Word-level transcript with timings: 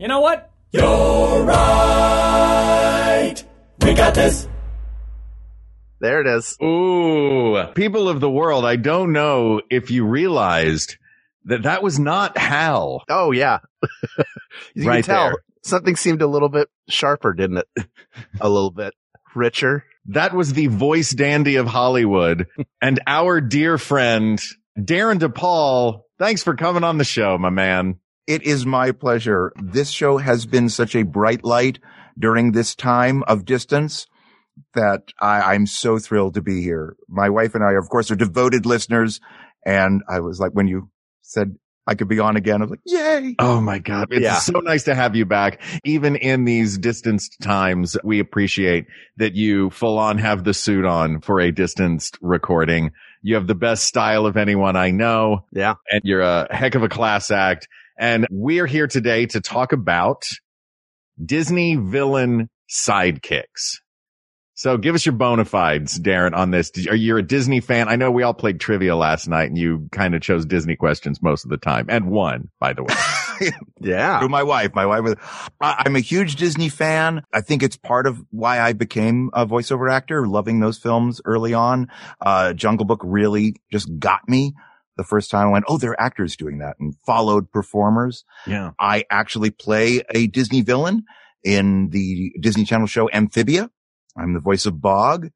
You 0.00 0.08
know 0.08 0.20
what? 0.20 0.50
You're 0.72 1.44
right. 1.44 3.34
We 3.82 3.92
got 3.92 4.14
this. 4.14 4.48
There 6.00 6.22
it 6.22 6.26
is. 6.26 6.56
Ooh, 6.62 7.62
people 7.74 8.08
of 8.08 8.18
the 8.20 8.30
world, 8.30 8.64
I 8.64 8.76
don't 8.76 9.12
know 9.12 9.60
if 9.70 9.90
you 9.90 10.06
realized 10.06 10.96
that 11.44 11.64
that 11.64 11.82
was 11.82 11.98
not 11.98 12.38
Hal. 12.38 13.04
Oh 13.10 13.30
yeah. 13.32 13.58
you 14.74 14.88
Right 14.88 15.04
can 15.04 15.14
tell 15.14 15.24
there. 15.24 15.36
something 15.64 15.96
seemed 15.96 16.22
a 16.22 16.26
little 16.26 16.48
bit 16.48 16.68
sharper, 16.88 17.34
didn't 17.34 17.58
it? 17.58 17.68
a 18.40 18.48
little 18.48 18.70
bit 18.70 18.94
richer. 19.34 19.84
That 20.06 20.32
was 20.32 20.54
the 20.54 20.68
voice 20.68 21.10
dandy 21.10 21.56
of 21.56 21.66
Hollywood 21.66 22.46
and 22.80 23.00
our 23.06 23.42
dear 23.42 23.76
friend, 23.76 24.40
Darin 24.82 25.18
De 25.18 25.28
Paul. 25.28 26.06
Thanks 26.18 26.42
for 26.42 26.56
coming 26.56 26.84
on 26.84 26.96
the 26.96 27.04
show, 27.04 27.36
my 27.36 27.50
man. 27.50 27.96
It 28.26 28.42
is 28.42 28.64
my 28.66 28.92
pleasure. 28.92 29.52
This 29.60 29.90
show 29.90 30.18
has 30.18 30.46
been 30.46 30.68
such 30.68 30.94
a 30.94 31.02
bright 31.02 31.44
light 31.44 31.78
during 32.18 32.52
this 32.52 32.74
time 32.74 33.22
of 33.24 33.44
distance 33.44 34.06
that 34.74 35.02
I, 35.20 35.54
I'm 35.54 35.66
so 35.66 35.98
thrilled 35.98 36.34
to 36.34 36.42
be 36.42 36.62
here. 36.62 36.96
My 37.08 37.28
wife 37.30 37.54
and 37.54 37.64
I, 37.64 37.72
of 37.72 37.88
course, 37.88 38.10
are 38.10 38.16
devoted 38.16 38.66
listeners. 38.66 39.20
And 39.66 40.02
I 40.08 40.20
was 40.20 40.38
like, 40.38 40.52
when 40.52 40.68
you 40.68 40.90
said 41.22 41.56
I 41.86 41.94
could 41.94 42.08
be 42.08 42.20
on 42.20 42.36
again, 42.36 42.60
I 42.60 42.64
was 42.66 42.70
like, 42.70 42.80
yay. 42.84 43.34
Oh 43.38 43.60
my 43.60 43.78
God. 43.78 44.08
It's 44.10 44.22
Yeah. 44.22 44.38
so 44.38 44.60
nice 44.60 44.84
to 44.84 44.94
have 44.94 45.16
you 45.16 45.24
back. 45.24 45.60
Even 45.84 46.14
in 46.14 46.44
these 46.44 46.78
distanced 46.78 47.38
times, 47.42 47.96
we 48.04 48.20
appreciate 48.20 48.86
that 49.16 49.34
you 49.34 49.70
full 49.70 49.98
on 49.98 50.18
have 50.18 50.44
the 50.44 50.54
suit 50.54 50.84
on 50.84 51.20
for 51.20 51.40
a 51.40 51.50
distanced 51.50 52.18
recording. 52.20 52.92
You 53.22 53.34
have 53.36 53.46
the 53.46 53.54
best 53.54 53.84
style 53.84 54.26
of 54.26 54.36
anyone 54.36 54.76
I 54.76 54.90
know. 54.92 55.46
Yeah. 55.52 55.74
And 55.90 56.02
you're 56.04 56.20
a 56.22 56.46
heck 56.54 56.74
of 56.74 56.82
a 56.82 56.88
class 56.88 57.30
act. 57.30 57.66
And 58.00 58.26
we're 58.30 58.64
here 58.66 58.86
today 58.86 59.26
to 59.26 59.42
talk 59.42 59.72
about 59.72 60.26
Disney 61.22 61.76
villain 61.76 62.48
sidekicks. 62.68 63.76
So 64.54 64.78
give 64.78 64.94
us 64.94 65.04
your 65.04 65.14
bona 65.14 65.44
fides, 65.44 65.98
Darin, 65.98 66.32
on 66.32 66.50
this. 66.50 66.70
Did- 66.70 66.88
Are 66.88 66.94
you 66.94 67.18
a 67.18 67.22
Disney 67.22 67.60
fan? 67.60 67.88
I 67.88 67.96
know 67.96 68.10
we 68.10 68.22
all 68.22 68.32
played 68.34 68.58
trivia 68.58 68.96
last 68.96 69.28
night 69.28 69.50
and 69.50 69.58
you 69.58 69.88
kind 69.92 70.14
of 70.14 70.22
chose 70.22 70.46
Disney 70.46 70.76
questions 70.76 71.20
most 71.22 71.44
of 71.44 71.50
the 71.50 71.58
time 71.58 71.86
and 71.90 72.06
won, 72.10 72.48
by 72.58 72.72
the 72.72 72.82
way. 72.84 72.94
Yeah. 73.80 74.18
Through 74.18 74.28
my 74.28 74.42
wife. 74.42 74.74
My 74.74 74.84
wife 74.84 75.02
was, 75.02 75.14
I- 75.62 75.84
I'm 75.86 75.96
a 75.96 76.00
huge 76.00 76.36
Disney 76.36 76.68
fan. 76.68 77.22
I 77.32 77.40
think 77.40 77.62
it's 77.62 77.76
part 77.78 78.06
of 78.06 78.22
why 78.30 78.60
I 78.60 78.74
became 78.74 79.30
a 79.32 79.46
voiceover 79.46 79.90
actor, 79.90 80.26
loving 80.26 80.60
those 80.60 80.76
films 80.76 81.22
early 81.24 81.54
on. 81.54 81.88
Uh, 82.20 82.52
Jungle 82.52 82.84
Book 82.84 83.00
really 83.02 83.56
just 83.72 83.88
got 83.98 84.28
me 84.28 84.52
the 85.00 85.04
first 85.08 85.30
time 85.30 85.48
I 85.48 85.50
went, 85.50 85.64
Oh, 85.68 85.78
there 85.78 85.92
are 85.92 86.00
actors 86.00 86.36
doing 86.36 86.58
that 86.58 86.76
and 86.78 86.94
followed 87.06 87.50
performers. 87.50 88.24
Yeah. 88.46 88.72
I 88.78 89.04
actually 89.10 89.50
play 89.50 90.02
a 90.14 90.26
Disney 90.26 90.60
villain 90.62 91.04
in 91.42 91.88
the 91.88 92.32
Disney 92.40 92.64
Channel 92.64 92.86
show 92.86 93.08
Amphibia. 93.12 93.70
I'm 94.16 94.34
the 94.34 94.40
voice 94.40 94.66
of 94.66 94.80
Bog, 94.80 95.30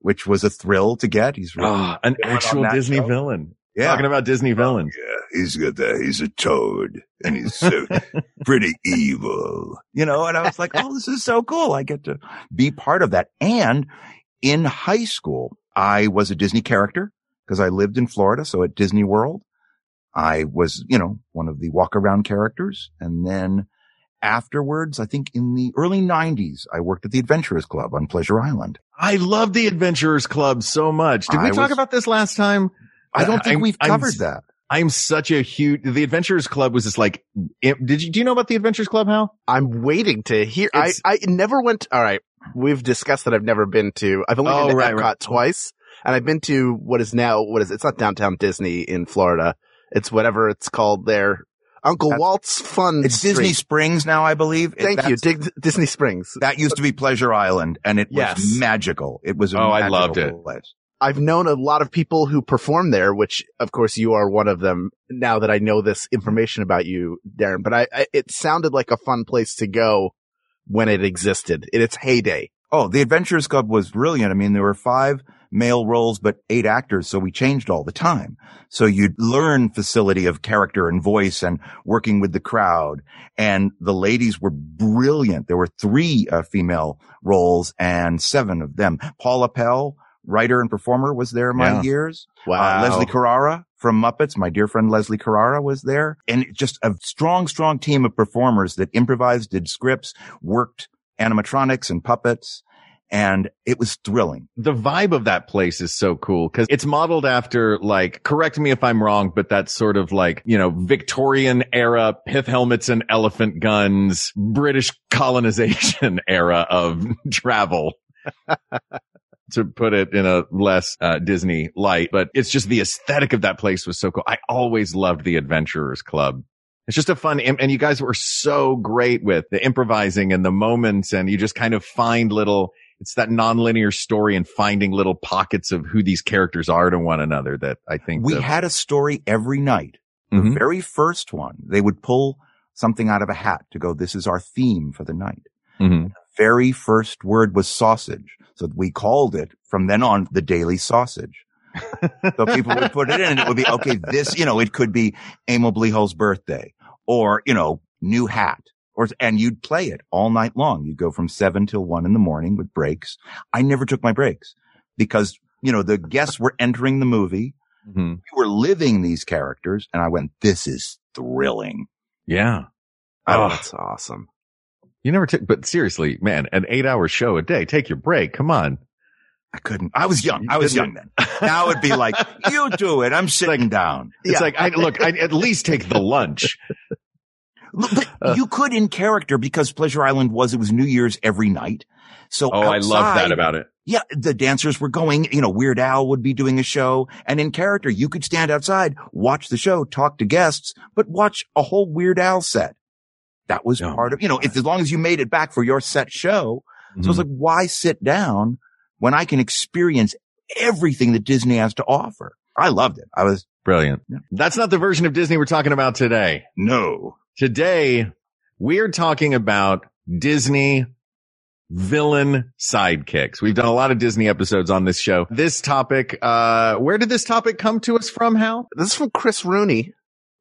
which 0.00 0.26
was 0.26 0.42
a 0.44 0.50
thrill 0.50 0.96
to 0.96 1.06
get. 1.08 1.36
He's 1.36 1.54
really 1.54 1.70
Ah, 1.70 1.98
an 2.02 2.16
actual 2.24 2.64
Disney 2.70 2.96
show. 2.96 3.06
villain. 3.06 3.54
Yeah. 3.76 3.86
Talking 3.88 4.06
about 4.06 4.24
Disney 4.24 4.52
villains. 4.52 4.94
Yeah, 4.96 5.40
he's 5.40 5.56
got 5.56 5.76
that. 5.76 6.00
He's 6.02 6.20
a 6.20 6.28
toad 6.28 7.02
and 7.24 7.36
he's 7.36 7.54
so 7.54 7.86
pretty 8.44 8.72
evil. 8.84 9.76
you 9.92 10.04
know, 10.06 10.26
and 10.26 10.36
I 10.36 10.42
was 10.42 10.58
like, 10.58 10.72
Oh, 10.74 10.92
this 10.94 11.08
is 11.08 11.22
so 11.24 11.42
cool. 11.42 11.72
I 11.72 11.82
get 11.82 12.04
to 12.04 12.18
be 12.54 12.70
part 12.70 13.02
of 13.02 13.10
that. 13.12 13.28
And 13.40 13.86
in 14.42 14.64
high 14.64 15.04
school, 15.04 15.56
I 15.76 16.06
was 16.08 16.30
a 16.30 16.36
Disney 16.36 16.62
character 16.62 17.12
because 17.46 17.60
I 17.60 17.68
lived 17.68 17.98
in 17.98 18.06
Florida. 18.06 18.44
So 18.44 18.62
at 18.62 18.74
Disney 18.74 19.04
World, 19.04 19.42
I 20.14 20.44
was, 20.44 20.84
you 20.88 20.98
know, 20.98 21.18
one 21.32 21.48
of 21.48 21.60
the 21.60 21.70
walk 21.70 21.96
around 21.96 22.24
characters. 22.24 22.90
And 23.00 23.26
then 23.26 23.66
afterwards, 24.22 24.98
I 25.00 25.06
think 25.06 25.30
in 25.34 25.54
the 25.54 25.72
early 25.76 26.00
nineties, 26.00 26.66
I 26.72 26.80
worked 26.80 27.04
at 27.04 27.10
the 27.10 27.18
Adventurers 27.18 27.66
Club 27.66 27.94
on 27.94 28.06
Pleasure 28.06 28.40
Island. 28.40 28.78
I 28.98 29.16
love 29.16 29.52
the 29.52 29.66
Adventurers 29.66 30.26
Club 30.26 30.62
so 30.62 30.92
much. 30.92 31.26
Did 31.26 31.40
we 31.40 31.48
I 31.48 31.50
talk 31.50 31.68
was- 31.68 31.72
about 31.72 31.90
this 31.90 32.06
last 32.06 32.36
time? 32.36 32.70
I 33.12 33.24
don't 33.24 33.42
think 33.44 33.54
I'm- 33.54 33.60
we've 33.60 33.76
I'm 33.80 33.90
covered 33.90 34.18
that. 34.18 34.42
I'm 34.70 34.88
such 34.88 35.30
a 35.30 35.42
huge, 35.42 35.82
the 35.84 36.02
Adventurers 36.02 36.48
Club 36.48 36.72
was 36.72 36.84
just 36.84 36.96
like, 36.98 37.22
it- 37.60 37.84
did 37.84 38.02
you, 38.02 38.10
do 38.10 38.18
you 38.18 38.24
know 38.24 38.32
about 38.32 38.48
the 38.48 38.56
Adventurers 38.56 38.88
Club, 38.88 39.06
Hal? 39.08 39.36
I'm 39.46 39.82
waiting 39.82 40.22
to 40.24 40.44
hear. 40.44 40.70
I, 40.74 40.92
I 41.04 41.18
never 41.26 41.60
went. 41.60 41.86
All 41.92 42.02
right. 42.02 42.20
We've 42.54 42.82
discussed 42.82 43.26
that 43.26 43.34
I've 43.34 43.44
never 43.44 43.66
been 43.66 43.92
to. 43.96 44.24
I've 44.28 44.38
only 44.38 44.52
Oh, 44.52 44.62
been 44.66 44.70
to 44.70 44.76
right, 44.76 44.94
Epcot 44.94 45.00
right. 45.00 45.20
twice 45.20 45.72
and 46.04 46.14
I've 46.14 46.24
been 46.24 46.40
to 46.42 46.72
what 46.74 47.00
is 47.00 47.14
now, 47.14 47.42
what 47.42 47.62
is 47.62 47.70
it? 47.70 47.74
It's 47.74 47.84
not 47.84 47.98
downtown 47.98 48.36
Disney 48.38 48.80
in 48.82 49.06
Florida. 49.06 49.54
It's 49.92 50.10
whatever 50.12 50.48
it's 50.48 50.68
called 50.68 51.06
there. 51.06 51.44
Uncle 51.82 52.10
That's- 52.10 52.20
Walt's 52.20 52.60
Fun 52.60 53.02
It's 53.04 53.20
Disney 53.20 53.52
Springs 53.52 54.06
now, 54.06 54.24
I 54.24 54.34
believe. 54.34 54.74
Thank 54.78 55.06
you. 55.06 55.16
That's- 55.16 55.20
Dig, 55.20 55.50
Disney 55.60 55.86
Springs. 55.86 56.32
That 56.40 56.58
used 56.58 56.76
to 56.76 56.82
be 56.82 56.92
Pleasure 56.92 57.32
Island 57.32 57.78
and 57.84 58.00
it 58.00 58.08
was 58.10 58.56
magical. 58.58 59.20
It 59.22 59.36
was 59.36 59.52
a 59.54 59.58
Oh, 59.60 59.68
I 59.70 59.88
loved 59.88 60.16
it. 60.16 60.32
place. 60.42 60.72
I've 61.00 61.18
known 61.18 61.46
a 61.46 61.52
lot 61.52 61.82
of 61.82 61.90
people 61.90 62.26
who 62.26 62.40
perform 62.40 62.90
there, 62.90 63.14
which 63.14 63.42
of 63.60 63.70
course 63.72 63.98
you 63.98 64.14
are 64.14 64.30
one 64.30 64.48
of 64.48 64.60
them 64.60 64.90
now 65.10 65.38
that 65.40 65.50
I 65.50 65.58
know 65.58 65.82
this 65.82 66.08
information 66.12 66.62
about 66.62 66.86
you, 66.86 67.18
Darin, 67.36 67.60
but 67.62 67.74
I, 67.74 67.86
I 67.92 68.06
it 68.14 68.30
sounded 68.30 68.72
like 68.72 68.90
a 68.90 68.96
fun 68.96 69.24
place 69.26 69.54
to 69.56 69.66
go 69.66 70.14
when 70.66 70.88
it 70.88 71.04
existed 71.04 71.66
in 71.74 71.82
its 71.82 71.96
heyday. 71.96 72.50
Oh, 72.72 72.88
the 72.88 73.02
Adventurers 73.02 73.46
Club 73.46 73.68
was 73.68 73.90
brilliant. 73.90 74.30
I 74.30 74.34
mean, 74.34 74.54
there 74.54 74.62
were 74.62 74.72
five 74.72 75.20
male 75.54 75.86
roles, 75.86 76.18
but 76.18 76.36
eight 76.50 76.66
actors. 76.66 77.06
So 77.08 77.18
we 77.18 77.30
changed 77.30 77.70
all 77.70 77.84
the 77.84 77.92
time. 77.92 78.36
So 78.68 78.86
you'd 78.86 79.14
learn 79.18 79.70
facility 79.70 80.26
of 80.26 80.42
character 80.42 80.88
and 80.88 81.02
voice 81.02 81.42
and 81.42 81.60
working 81.84 82.20
with 82.20 82.32
the 82.32 82.40
crowd. 82.40 83.02
And 83.38 83.70
the 83.80 83.94
ladies 83.94 84.40
were 84.40 84.50
brilliant. 84.50 85.46
There 85.48 85.56
were 85.56 85.68
three 85.80 86.26
uh, 86.30 86.42
female 86.42 87.00
roles 87.22 87.72
and 87.78 88.20
seven 88.20 88.60
of 88.62 88.76
them. 88.76 88.98
Paula 89.20 89.48
Pell, 89.48 89.96
writer 90.26 90.60
and 90.60 90.68
performer 90.68 91.14
was 91.14 91.30
there 91.30 91.52
my 91.52 91.70
Yeah. 91.70 91.82
years. 91.82 92.26
Wow. 92.46 92.78
Uh, 92.78 92.82
Leslie 92.82 93.06
Carrara 93.06 93.64
from 93.76 94.00
Muppets, 94.00 94.36
my 94.36 94.50
dear 94.50 94.66
friend 94.66 94.90
Leslie 94.90 95.18
Carrara 95.18 95.62
was 95.62 95.82
there. 95.82 96.16
And 96.26 96.46
just 96.52 96.78
a 96.82 96.94
strong, 97.02 97.46
strong 97.46 97.78
team 97.78 98.04
of 98.04 98.16
performers 98.16 98.74
that 98.76 98.88
improvised, 98.92 99.50
did 99.50 99.68
scripts, 99.68 100.14
worked 100.42 100.88
animatronics 101.20 101.90
and 101.90 102.02
puppets. 102.02 102.62
And 103.10 103.50
it 103.64 103.78
was 103.78 103.96
thrilling. 104.04 104.48
The 104.56 104.74
vibe 104.74 105.12
of 105.12 105.24
that 105.24 105.46
place 105.46 105.80
is 105.80 105.92
so 105.92 106.16
cool 106.16 106.48
because 106.48 106.66
it's 106.70 106.84
modeled 106.84 107.26
after 107.26 107.78
like, 107.78 108.22
correct 108.24 108.58
me 108.58 108.70
if 108.70 108.82
I'm 108.82 109.02
wrong, 109.02 109.30
but 109.34 109.48
that's 109.48 109.72
sort 109.72 109.96
of 109.96 110.10
like, 110.10 110.42
you 110.44 110.58
know, 110.58 110.70
Victorian 110.70 111.64
era 111.72 112.16
pith 112.26 112.46
helmets 112.46 112.88
and 112.88 113.04
elephant 113.08 113.60
guns, 113.60 114.32
British 114.36 114.90
colonization 115.10 116.20
era 116.28 116.66
of 116.68 117.06
travel. 117.30 117.92
to 119.52 119.64
put 119.64 119.92
it 119.92 120.12
in 120.12 120.26
a 120.26 120.44
less 120.50 120.96
uh, 121.00 121.18
Disney 121.18 121.70
light, 121.76 122.10
but 122.12 122.28
it's 122.34 122.50
just 122.50 122.68
the 122.68 122.80
aesthetic 122.80 123.32
of 123.32 123.42
that 123.42 123.58
place 123.58 123.86
was 123.86 123.98
so 123.98 124.10
cool. 124.10 124.22
I 124.26 124.38
always 124.48 124.94
loved 124.94 125.24
the 125.24 125.36
Adventurers 125.36 126.02
Club. 126.02 126.42
It's 126.86 126.94
just 126.94 127.08
a 127.08 127.16
fun, 127.16 127.40
and 127.40 127.70
you 127.70 127.78
guys 127.78 128.02
were 128.02 128.14
so 128.14 128.76
great 128.76 129.24
with 129.24 129.46
the 129.50 129.64
improvising 129.64 130.32
and 130.32 130.44
the 130.44 130.52
moments, 130.52 131.14
and 131.14 131.30
you 131.30 131.38
just 131.38 131.54
kind 131.54 131.72
of 131.72 131.84
find 131.84 132.30
little. 132.30 132.72
It's 133.04 133.16
that 133.16 133.28
nonlinear 133.28 133.92
story 133.92 134.34
and 134.34 134.48
finding 134.48 134.90
little 134.90 135.14
pockets 135.14 135.72
of 135.72 135.84
who 135.84 136.02
these 136.02 136.22
characters 136.22 136.70
are 136.70 136.88
to 136.88 136.98
one 136.98 137.20
another 137.20 137.58
that 137.58 137.76
I 137.86 137.98
think 137.98 138.24
We 138.24 138.32
the- 138.32 138.40
had 138.40 138.64
a 138.64 138.70
story 138.70 139.22
every 139.26 139.60
night. 139.60 139.98
The 140.30 140.40
very 140.58 140.80
first 140.80 141.34
one, 141.34 141.56
they 141.66 141.82
would 141.82 142.00
pull 142.02 142.38
something 142.72 143.10
out 143.10 143.20
of 143.20 143.28
a 143.28 143.34
hat 143.34 143.66
to 143.72 143.78
go, 143.78 143.92
this 143.92 144.14
is 144.14 144.26
our 144.26 144.40
theme 144.40 144.90
for 144.90 145.04
the 145.04 145.12
night. 145.12 145.42
Mhm. 145.78 146.12
Very 146.38 146.72
first 146.72 147.24
word 147.24 147.54
was 147.54 147.68
sausage. 147.68 148.38
So 148.54 148.70
we 148.74 148.90
called 148.90 149.34
it 149.34 149.50
from 149.68 149.86
then 149.86 150.02
on 150.02 150.26
the 150.32 150.40
daily 150.40 150.78
sausage. 150.78 151.44
so 152.36 152.46
people 152.46 152.74
would 152.74 152.90
put 152.92 153.10
it 153.10 153.20
in 153.20 153.32
and 153.32 153.38
it 153.40 153.46
would 153.48 153.58
be, 153.58 153.66
okay, 153.68 153.96
this, 154.10 154.38
you 154.38 154.46
know, 154.46 154.60
it 154.60 154.72
could 154.72 154.92
be 154.92 155.14
Emil 155.46 155.74
Bleehall's 155.74 156.14
birthday 156.14 156.72
or, 157.06 157.42
you 157.44 157.52
know, 157.52 157.82
new 158.00 158.24
hat 158.24 158.62
or, 158.94 159.08
and 159.20 159.40
you'd 159.40 159.62
play 159.62 159.86
it 159.86 160.00
all 160.10 160.30
night 160.30 160.52
long. 160.56 160.84
You'd 160.84 160.96
go 160.96 161.10
from 161.10 161.28
seven 161.28 161.66
till 161.66 161.84
one 161.84 162.06
in 162.06 162.12
the 162.12 162.18
morning 162.18 162.56
with 162.56 162.72
breaks. 162.74 163.16
I 163.52 163.62
never 163.62 163.84
took 163.86 164.02
my 164.02 164.12
breaks 164.12 164.54
because, 164.96 165.38
you 165.62 165.72
know, 165.72 165.82
the 165.82 165.98
guests 165.98 166.38
were 166.38 166.54
entering 166.58 167.00
the 167.00 167.06
movie. 167.06 167.54
Mhm. 167.88 168.16
We 168.16 168.36
were 168.36 168.46
living 168.46 169.02
these 169.02 169.24
characters 169.24 169.88
and 169.92 170.02
I 170.02 170.08
went, 170.08 170.30
this 170.40 170.66
is 170.66 170.98
thrilling. 171.14 171.86
Yeah. 172.26 172.64
Oh, 173.26 173.48
that's 173.48 173.74
awesome. 173.74 174.28
You 175.02 175.12
never 175.12 175.26
took, 175.26 175.46
but 175.46 175.66
seriously, 175.66 176.18
man, 176.22 176.46
an 176.52 176.64
eight 176.68 176.86
hour 176.86 177.08
show 177.08 177.36
a 177.36 177.42
day. 177.42 177.64
Take 177.66 177.88
your 177.88 177.96
break. 177.96 178.32
Come 178.32 178.50
on. 178.50 178.78
I 179.52 179.58
couldn't. 179.58 179.92
I 179.94 180.06
was 180.06 180.24
young. 180.24 180.46
I 180.48 180.58
was 180.58 180.74
young 180.74 180.94
then. 180.94 181.10
Now 181.40 181.68
it'd 181.70 181.82
be 181.82 181.94
like, 181.94 182.14
you 182.50 182.70
do 182.70 183.02
it. 183.02 183.12
I'm 183.12 183.28
sitting 183.28 183.68
down. 183.68 184.12
It's 184.24 184.34
Yeah. 184.34 184.40
like, 184.40 184.56
I 184.58 184.68
look, 184.68 185.00
I 185.00 185.10
at 185.10 185.32
least 185.32 185.64
take 185.66 185.88
the 185.88 186.00
lunch. 186.00 186.58
But 187.76 188.06
Uh. 188.22 188.34
you 188.36 188.46
could 188.46 188.72
in 188.72 188.88
character 188.88 189.36
because 189.38 189.72
Pleasure 189.72 190.04
Island 190.04 190.30
was, 190.32 190.54
it 190.54 190.58
was 190.58 190.72
New 190.72 190.84
Year's 190.84 191.18
every 191.22 191.48
night. 191.50 191.84
So 192.30 192.50
Oh, 192.52 192.60
I 192.62 192.78
love 192.78 193.16
that 193.16 193.32
about 193.32 193.54
it. 193.54 193.66
Yeah, 193.86 194.00
the 194.10 194.32
dancers 194.32 194.80
were 194.80 194.88
going, 194.88 195.30
you 195.32 195.40
know, 195.42 195.50
Weird 195.50 195.78
Al 195.78 196.08
would 196.08 196.22
be 196.22 196.32
doing 196.32 196.58
a 196.58 196.62
show 196.62 197.08
and 197.26 197.38
in 197.38 197.50
character, 197.50 197.90
you 197.90 198.08
could 198.08 198.24
stand 198.24 198.50
outside, 198.50 198.94
watch 199.12 199.48
the 199.48 199.56
show, 199.58 199.84
talk 199.84 200.18
to 200.18 200.24
guests, 200.24 200.72
but 200.94 201.06
watch 201.08 201.44
a 201.54 201.62
whole 201.62 201.92
Weird 201.92 202.18
Al 202.18 202.40
set. 202.40 202.76
That 203.48 203.66
was 203.66 203.82
Oh, 203.82 203.94
part 203.94 204.12
of, 204.14 204.22
you 204.22 204.28
know, 204.28 204.38
if 204.42 204.56
as 204.56 204.64
long 204.64 204.80
as 204.80 204.90
you 204.90 204.96
made 204.96 205.20
it 205.20 205.28
back 205.28 205.52
for 205.52 205.62
your 205.62 205.80
set 205.80 206.10
show. 206.10 206.62
So 206.94 207.00
Mm-hmm. 207.00 207.10
it's 207.10 207.18
like, 207.18 207.26
why 207.26 207.66
sit 207.66 208.02
down 208.02 208.58
when 208.98 209.12
I 209.14 209.24
can 209.26 209.40
experience 209.40 210.14
everything 210.58 211.12
that 211.12 211.24
Disney 211.24 211.56
has 211.56 211.74
to 211.74 211.84
offer? 211.84 212.36
I 212.56 212.68
loved 212.68 212.98
it. 212.98 213.04
I 213.14 213.24
was, 213.24 213.46
Brilliant. 213.64 214.02
Yeah. 214.08 214.18
That's 214.30 214.56
not 214.56 214.70
the 214.70 214.78
version 214.78 215.04
of 215.06 215.12
Disney 215.12 215.36
we're 215.36 215.44
talking 215.46 215.72
about 215.72 215.94
today. 215.96 216.44
no. 216.56 217.16
Today, 217.36 218.12
we're 218.60 218.90
talking 218.90 219.34
about 219.34 219.86
Disney 220.20 220.86
villain 221.68 222.52
sidekicks. 222.60 223.42
We've 223.42 223.56
done 223.56 223.64
a 223.66 223.72
lot 223.72 223.90
of 223.90 223.98
Disney 223.98 224.28
episodes 224.28 224.70
on 224.70 224.84
this 224.84 225.00
show. 225.00 225.26
This 225.30 225.60
topic, 225.60 226.16
uh, 226.22 226.76
where 226.76 226.96
did 226.96 227.08
this 227.08 227.24
topic 227.24 227.58
come 227.58 227.80
to 227.80 227.96
us 227.96 228.08
from, 228.08 228.36
Hal? 228.36 228.68
This 228.76 228.90
is 228.90 228.94
from 228.94 229.10
Chris 229.10 229.44
Rooney, 229.44 229.94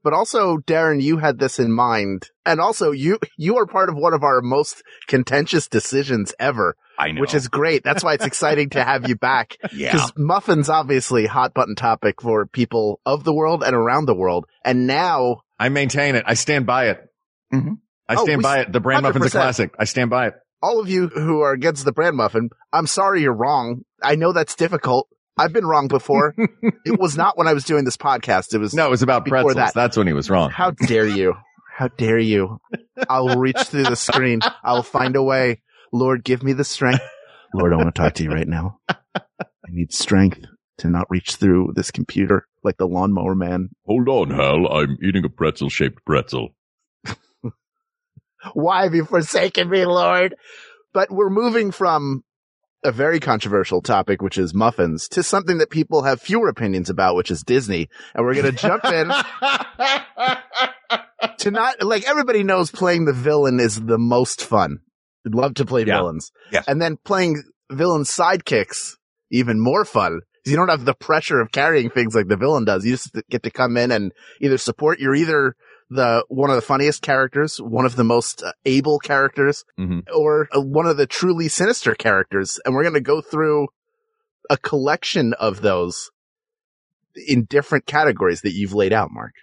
but 0.04 0.14
also 0.14 0.58
Darin, 0.58 1.02
you 1.02 1.18
had 1.18 1.40
this 1.40 1.58
in 1.58 1.72
mind. 1.72 2.30
And 2.46 2.62
also 2.62 2.92
you, 2.92 3.18
you 3.38 3.58
are 3.58 3.66
part 3.66 3.90
of 3.90 3.96
one 3.96 4.14
of 4.14 4.22
our 4.22 4.42
most 4.42 4.84
contentious 5.08 5.68
decisions 5.68 6.32
ever, 6.40 6.76
I 7.00 7.12
know. 7.12 7.22
which 7.22 7.34
is 7.34 7.48
great. 7.48 7.84
That's 7.84 8.04
why 8.04 8.14
it's 8.14 8.26
exciting 8.26 8.70
to 8.72 8.84
have 8.84 9.10
you 9.10 9.16
back. 9.16 9.58
yeah. 9.74 9.94
Because 9.94 10.14
muffins 10.16 10.70
obviously 10.70 11.26
hot 11.26 11.56
button 11.56 11.74
topic 11.74 12.22
for 12.22 12.46
people 12.46 13.00
of 13.04 13.24
the 13.24 13.34
world 13.34 13.64
and 13.64 13.76
around 13.76 14.06
the 14.06 14.14
world. 14.14 14.46
And 14.64 14.86
now 14.86 15.43
I 15.60 15.70
maintain 15.70 16.16
it. 16.16 16.24
I 16.28 16.34
stand 16.34 16.66
by 16.66 16.88
it. 16.90 17.00
Mhm. 17.54 17.78
I 18.10 18.16
Oh, 18.16 18.24
stand 18.24 18.40
we- 18.40 18.44
by 18.44 18.60
it. 18.60 18.72
The 18.72 18.80
brand 18.80 19.04
muffin's 19.04 19.28
a 19.28 19.30
classic. 19.30 19.74
I 19.80 19.86
stand 19.86 20.10
by 20.10 20.28
it. 20.28 20.34
all 20.62 20.80
of 20.80 20.88
you 20.90 21.08
who 21.10 21.42
are 21.42 21.52
against 21.52 21.84
the 21.84 21.92
brand 21.92 22.16
muffin, 22.16 22.50
I'm 22.72 22.88
sorry 22.88 23.22
you're 23.22 23.36
wrong. 23.36 23.82
I 24.02 24.16
know 24.16 24.32
that's 24.32 24.56
difficult. 24.56 25.10
I've 25.38 25.52
been 25.52 25.66
wrong 25.66 25.88
before. 25.90 26.34
it 26.86 27.00
was 27.00 27.18
not 27.18 27.38
when 27.38 27.48
I 27.48 27.54
was 27.54 27.64
doing 27.66 27.84
this 27.86 27.98
podcast. 27.98 28.54
It 28.54 28.60
was 28.60 28.74
No, 28.74 28.88
it 28.88 28.90
was 28.90 29.02
about 29.02 29.26
pretzels. 29.26 29.56
that- 29.56 29.74
That's 29.74 29.98
when 29.98 30.08
he 30.08 30.14
was 30.14 30.30
wrong. 30.30 30.52
How 30.52 30.72
dare 30.72 31.08
you? 31.08 31.34
How 31.76 31.88
dare 31.90 32.20
you? 32.20 32.60
I 33.10 33.20
will 33.22 33.38
reach 33.40 33.58
through 33.64 33.84
the 33.84 33.96
screen. 33.96 34.40
I 34.64 34.74
will 34.74 34.84
find 34.84 35.16
a 35.16 35.24
way. 35.24 35.62
Lord, 35.92 36.24
give 36.24 36.44
me 36.44 36.54
the 36.54 36.64
strength. 36.64 37.02
Lord, 37.54 37.74
I 37.74 37.78
want 37.78 37.94
to 37.94 38.02
talk 38.02 38.14
to 38.16 38.24
you 38.24 38.30
right 38.32 38.48
now. 38.48 38.80
I 39.18 39.22
need 39.70 39.92
strength 39.92 40.40
to 40.80 40.90
not 40.90 41.06
reach 41.10 41.36
through 41.36 41.74
this 41.76 41.92
computer 41.92 42.48
like 42.64 42.78
the 42.78 42.88
lawnmower 42.88 43.36
man. 43.36 43.70
Hold 43.86 44.10
on, 44.10 44.30
Hal. 44.32 44.68
I'm 44.72 44.98
eating 45.04 45.24
a 45.26 45.30
pretzel 45.30 45.70
shaped 45.70 46.04
pretzel. 46.06 46.50
Why 48.54 48.84
have 48.84 48.94
you 48.94 49.06
forsaken 49.06 49.70
me, 49.70 49.86
Lord? 49.86 50.36
But 50.94 51.10
we're 51.10 51.30
moving 51.30 51.72
from 51.72 52.24
a 52.84 52.92
very 52.92 53.22
controversial 53.22 53.82
topic, 53.82 54.22
which 54.22 54.38
is 54.38 54.54
muffins, 54.54 55.08
to 55.10 55.24
something 55.24 55.60
that 55.60 55.70
people 55.70 56.04
have 56.04 56.20
fewer 56.22 56.50
opinions 56.50 56.90
about, 56.90 57.16
which 57.16 57.32
is 57.32 57.42
Disney. 57.44 57.88
And 58.14 58.26
we're 58.26 58.34
going 58.36 58.54
to 58.54 58.62
jump 58.62 58.84
in 58.84 59.08
to 61.38 61.52
not, 61.52 61.82
like 61.82 62.04
everybody 62.06 62.44
knows 62.44 62.70
playing 62.70 63.06
the 63.06 63.14
villain 63.14 63.62
is 63.62 63.82
the 63.82 63.98
most 63.98 64.44
fun. 64.44 64.80
I'd 65.26 65.36
love 65.36 65.54
to 65.56 65.66
play 65.66 65.86
Yeah. 65.86 66.00
villains. 66.00 66.34
Yes. 66.52 66.66
And 66.68 66.82
then 66.82 66.98
playing 66.98 67.42
villain 67.72 68.02
sidekicks, 68.04 68.96
even 69.32 69.58
more 69.62 69.86
fun. 69.86 70.20
You 70.46 70.56
don't 70.56 70.70
have 70.70 70.86
the 70.86 70.94
pressure 70.94 71.40
of 71.40 71.52
carrying 71.52 71.90
things 71.90 72.16
like 72.16 72.28
the 72.28 72.36
villain 72.38 72.66
does. 72.66 72.86
You 72.86 72.92
just 72.94 73.12
get 73.30 73.44
to 73.44 73.52
come 73.52 73.78
in 73.78 73.92
and 73.92 74.12
either 74.42 74.58
support. 74.58 75.00
You're 75.00 75.16
either 75.16 75.56
the 75.90 76.26
one 76.28 76.50
of 76.50 76.56
the 76.56 76.62
funniest 76.62 77.02
characters, 77.02 77.58
one 77.62 77.86
of 77.86 77.96
the 77.96 78.04
most 78.04 78.42
uh, 78.44 78.52
able 78.66 79.00
characters, 79.00 79.64
Mhm. 79.80 80.04
or 80.14 80.50
uh, 80.56 80.60
one 80.62 80.86
of 80.86 80.98
the 80.98 81.06
truly 81.08 81.48
sinister 81.48 81.94
characters. 81.96 82.60
And 82.66 82.74
we're 82.76 82.84
going 82.84 82.94
to 82.96 83.02
go 83.02 83.22
through 83.22 83.68
a 84.50 84.58
collection 84.58 85.34
of 85.36 85.62
those 85.62 86.10
in 87.28 87.46
different 87.46 87.86
categories 87.86 88.42
that 88.42 88.54
you've 88.54 88.74
laid 88.74 88.92
out, 88.92 89.10
Mark. 89.12 89.34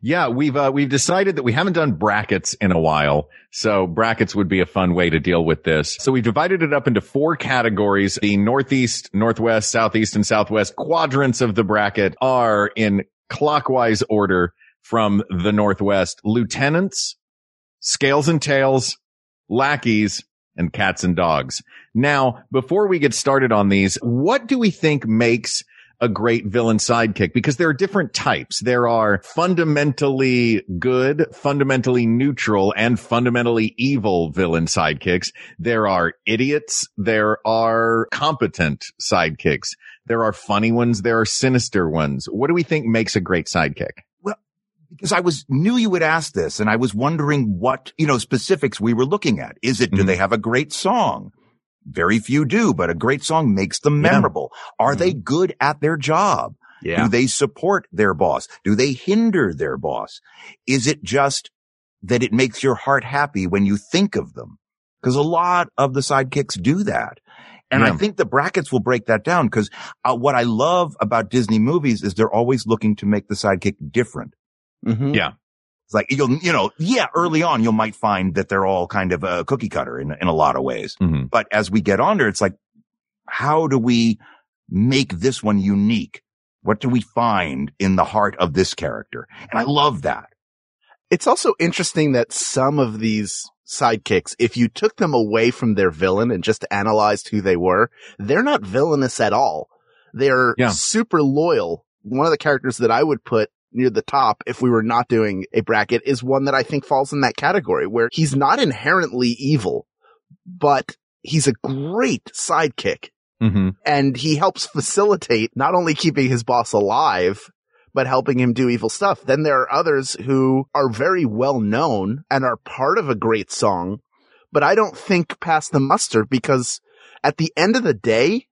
Yeah, 0.00 0.28
we've 0.28 0.56
uh, 0.56 0.70
we've 0.72 0.88
decided 0.88 1.36
that 1.36 1.42
we 1.42 1.52
haven't 1.52 1.74
done 1.74 1.92
brackets 1.92 2.54
in 2.54 2.72
a 2.72 2.78
while, 2.78 3.28
so 3.50 3.86
brackets 3.86 4.34
would 4.34 4.48
be 4.48 4.60
a 4.60 4.66
fun 4.66 4.94
way 4.94 5.10
to 5.10 5.20
deal 5.20 5.44
with 5.44 5.64
this. 5.64 5.96
So 6.00 6.12
we've 6.12 6.22
divided 6.22 6.62
it 6.62 6.72
up 6.72 6.86
into 6.86 7.00
four 7.00 7.36
categories. 7.36 8.18
The 8.20 8.36
northeast, 8.36 9.10
northwest, 9.12 9.70
southeast, 9.70 10.14
and 10.14 10.26
southwest 10.26 10.76
quadrants 10.76 11.40
of 11.40 11.54
the 11.54 11.64
bracket 11.64 12.16
are 12.20 12.70
in 12.76 13.04
clockwise 13.28 14.02
order 14.08 14.52
from 14.82 15.22
the 15.30 15.52
northwest: 15.52 16.20
lieutenants, 16.24 17.16
scales 17.80 18.28
and 18.28 18.40
tails, 18.40 18.98
lackeys, 19.48 20.24
and 20.56 20.72
cats 20.72 21.04
and 21.04 21.16
dogs. 21.16 21.62
Now, 21.94 22.44
before 22.50 22.86
we 22.86 22.98
get 22.98 23.14
started 23.14 23.52
on 23.52 23.68
these, 23.68 23.96
what 23.96 24.46
do 24.46 24.58
we 24.58 24.70
think 24.70 25.06
makes 25.06 25.62
a 26.02 26.08
great 26.08 26.44
villain 26.46 26.78
sidekick 26.78 27.32
because 27.32 27.56
there 27.56 27.68
are 27.68 27.72
different 27.72 28.12
types. 28.12 28.60
There 28.60 28.88
are 28.88 29.22
fundamentally 29.24 30.62
good, 30.78 31.26
fundamentally 31.32 32.06
neutral, 32.06 32.74
and 32.76 32.98
fundamentally 32.98 33.74
evil 33.78 34.30
villain 34.30 34.66
sidekicks. 34.66 35.32
There 35.58 35.86
are 35.86 36.14
idiots. 36.26 36.88
There 36.98 37.38
are 37.46 38.08
competent 38.10 38.84
sidekicks. 39.00 39.68
There 40.06 40.24
are 40.24 40.32
funny 40.32 40.72
ones. 40.72 41.02
There 41.02 41.20
are 41.20 41.24
sinister 41.24 41.88
ones. 41.88 42.26
What 42.30 42.48
do 42.48 42.54
we 42.54 42.64
think 42.64 42.84
makes 42.84 43.14
a 43.14 43.20
great 43.20 43.46
sidekick? 43.46 44.02
Well, 44.20 44.34
because 44.90 45.12
I 45.12 45.20
was 45.20 45.44
knew 45.48 45.76
you 45.76 45.88
would 45.90 46.02
ask 46.02 46.32
this 46.32 46.58
and 46.58 46.68
I 46.68 46.76
was 46.76 46.92
wondering 46.92 47.60
what, 47.60 47.92
you 47.96 48.08
know, 48.08 48.18
specifics 48.18 48.80
we 48.80 48.92
were 48.92 49.06
looking 49.06 49.38
at. 49.38 49.56
Is 49.62 49.80
it, 49.80 49.92
do 49.92 50.02
Mhm. 50.02 50.06
they 50.06 50.16
have 50.16 50.32
a 50.32 50.38
great 50.38 50.72
song? 50.72 51.32
Very 51.86 52.18
few 52.18 52.44
do, 52.44 52.72
but 52.74 52.90
a 52.90 52.94
great 52.94 53.22
song 53.24 53.54
makes 53.54 53.80
them 53.80 54.02
Yeah. 54.02 54.12
memorable. 54.12 54.52
Are 54.78 54.94
they 54.94 55.12
good 55.12 55.54
at 55.60 55.80
their 55.80 55.96
job? 55.96 56.54
Do 57.04 57.08
they 57.08 57.26
support 57.26 57.86
their 57.92 58.12
boss? 58.14 58.48
Do 58.64 58.74
they 58.74 58.92
hinder 58.92 59.54
their 59.54 59.76
boss? 59.78 60.20
Is 60.66 60.86
it 60.86 61.02
just 61.04 61.50
that 62.02 62.22
it 62.24 62.32
makes 62.32 62.62
your 62.62 62.74
heart 62.74 63.04
happy 63.04 63.46
when 63.46 63.64
you 63.66 63.76
think 63.76 64.16
of 64.16 64.34
them? 64.34 64.58
Because 65.00 65.14
a 65.16 65.22
lot 65.22 65.68
of 65.78 65.94
the 65.94 66.00
sidekicks 66.00 66.60
do 66.60 66.82
that. 66.84 67.18
And 67.70 67.84
I 67.84 67.92
think 67.92 68.16
the 68.16 68.26
brackets 68.26 68.70
will 68.70 68.80
break 68.80 69.06
that 69.06 69.24
down 69.24 69.46
because 69.46 69.70
uh, 70.04 70.14
what 70.14 70.34
I 70.34 70.42
love 70.42 70.94
about 71.00 71.30
Disney 71.30 71.58
movies 71.58 72.02
is 72.02 72.14
they're 72.14 72.30
always 72.30 72.66
looking 72.66 72.96
to 72.96 73.06
make 73.06 73.28
the 73.28 73.34
sidekick 73.34 73.76
different. 73.90 74.34
Mm-hmm. 74.86 75.14
Yeah. 75.14 75.32
It's 75.92 75.94
like 75.94 76.10
you'll, 76.10 76.38
you 76.38 76.52
know, 76.52 76.70
yeah, 76.78 77.06
early 77.14 77.42
on 77.42 77.62
you 77.62 77.70
might 77.70 77.94
find 77.94 78.34
that 78.36 78.48
they're 78.48 78.64
all 78.64 78.86
kind 78.86 79.12
of 79.12 79.22
a 79.24 79.44
cookie 79.44 79.68
cutter 79.68 80.00
in, 80.00 80.14
in 80.18 80.26
a 80.26 80.32
lot 80.32 80.56
of 80.56 80.62
ways. 80.62 80.96
Mhm. 80.98 81.28
But 81.28 81.46
as 81.52 81.70
we 81.70 81.82
get 81.82 82.00
on 82.00 82.16
there, 82.16 82.28
it's 82.28 82.40
like, 82.40 82.54
how 83.28 83.66
do 83.66 83.76
we 83.78 84.18
make 84.70 85.10
this 85.12 85.42
one 85.42 85.58
unique? 85.58 86.22
What 86.62 86.80
do 86.80 86.88
we 86.88 87.02
find 87.02 87.72
in 87.78 87.96
the 87.96 88.04
heart 88.04 88.36
of 88.38 88.54
this 88.54 88.72
character? 88.72 89.26
And 89.50 89.60
I 89.60 89.64
love 89.64 90.00
that. 90.02 90.30
It's 91.10 91.26
also 91.26 91.52
interesting 91.58 92.12
that 92.12 92.32
some 92.32 92.78
of 92.78 92.98
these 92.98 93.44
sidekicks, 93.66 94.34
if 94.38 94.56
you 94.56 94.68
took 94.68 94.96
them 94.96 95.12
away 95.12 95.50
from 95.50 95.74
their 95.74 95.90
villain 95.90 96.30
and 96.30 96.42
just 96.42 96.64
analyzed 96.70 97.28
who 97.28 97.42
they 97.42 97.56
were, 97.56 97.90
they're 98.18 98.42
not 98.42 98.62
villainous 98.64 99.20
at 99.20 99.34
all. 99.34 99.68
They're 100.14 100.54
Yeah. 100.56 100.70
super 100.70 101.20
loyal. 101.22 101.84
One 102.02 102.26
of 102.26 102.30
the 102.32 102.38
characters 102.38 102.78
that 102.78 102.90
I 102.90 103.02
would 103.02 103.24
put 103.24 103.50
near 103.72 103.90
the 103.90 104.02
top 104.02 104.42
if 104.46 104.62
we 104.62 104.70
were 104.70 104.82
not 104.82 105.08
doing 105.08 105.46
a 105.52 105.60
bracket 105.60 106.02
is 106.04 106.22
one 106.22 106.44
that 106.44 106.54
I 106.54 106.62
think 106.62 106.84
falls 106.84 107.12
in 107.12 107.20
that 107.22 107.36
category 107.36 107.86
where 107.86 108.08
he's 108.12 108.34
not 108.34 108.58
inherently 108.58 109.28
evil, 109.28 109.86
but 110.46 110.96
he's 111.22 111.46
a 111.46 111.52
great 111.52 112.24
sidekick 112.26 113.10
Mm-hmm. 113.42 113.70
and 113.84 114.16
he 114.16 114.36
helps 114.36 114.66
facilitate 114.66 115.50
not 115.56 115.74
only 115.74 115.94
keeping 115.94 116.28
his 116.28 116.44
boss 116.44 116.72
alive, 116.72 117.50
but 117.92 118.06
helping 118.06 118.38
him 118.38 118.52
do 118.52 118.68
evil 118.68 118.88
stuff. 118.88 119.20
Then 119.22 119.42
there 119.42 119.62
are 119.62 119.72
others 119.72 120.14
who 120.14 120.66
are 120.72 120.88
very 120.88 121.24
well 121.24 121.58
known 121.58 122.22
and 122.30 122.44
are 122.44 122.56
part 122.56 122.98
of 122.98 123.08
a 123.08 123.16
great 123.16 123.50
song, 123.50 123.98
but 124.52 124.62
I 124.62 124.76
don't 124.76 124.96
think 124.96 125.40
pass 125.40 125.68
the 125.68 125.80
muster 125.80 126.24
because 126.24 126.80
at 127.24 127.36
the 127.36 127.52
end 127.56 127.74
of 127.74 127.82
the 127.82 127.94
day, 127.94 128.46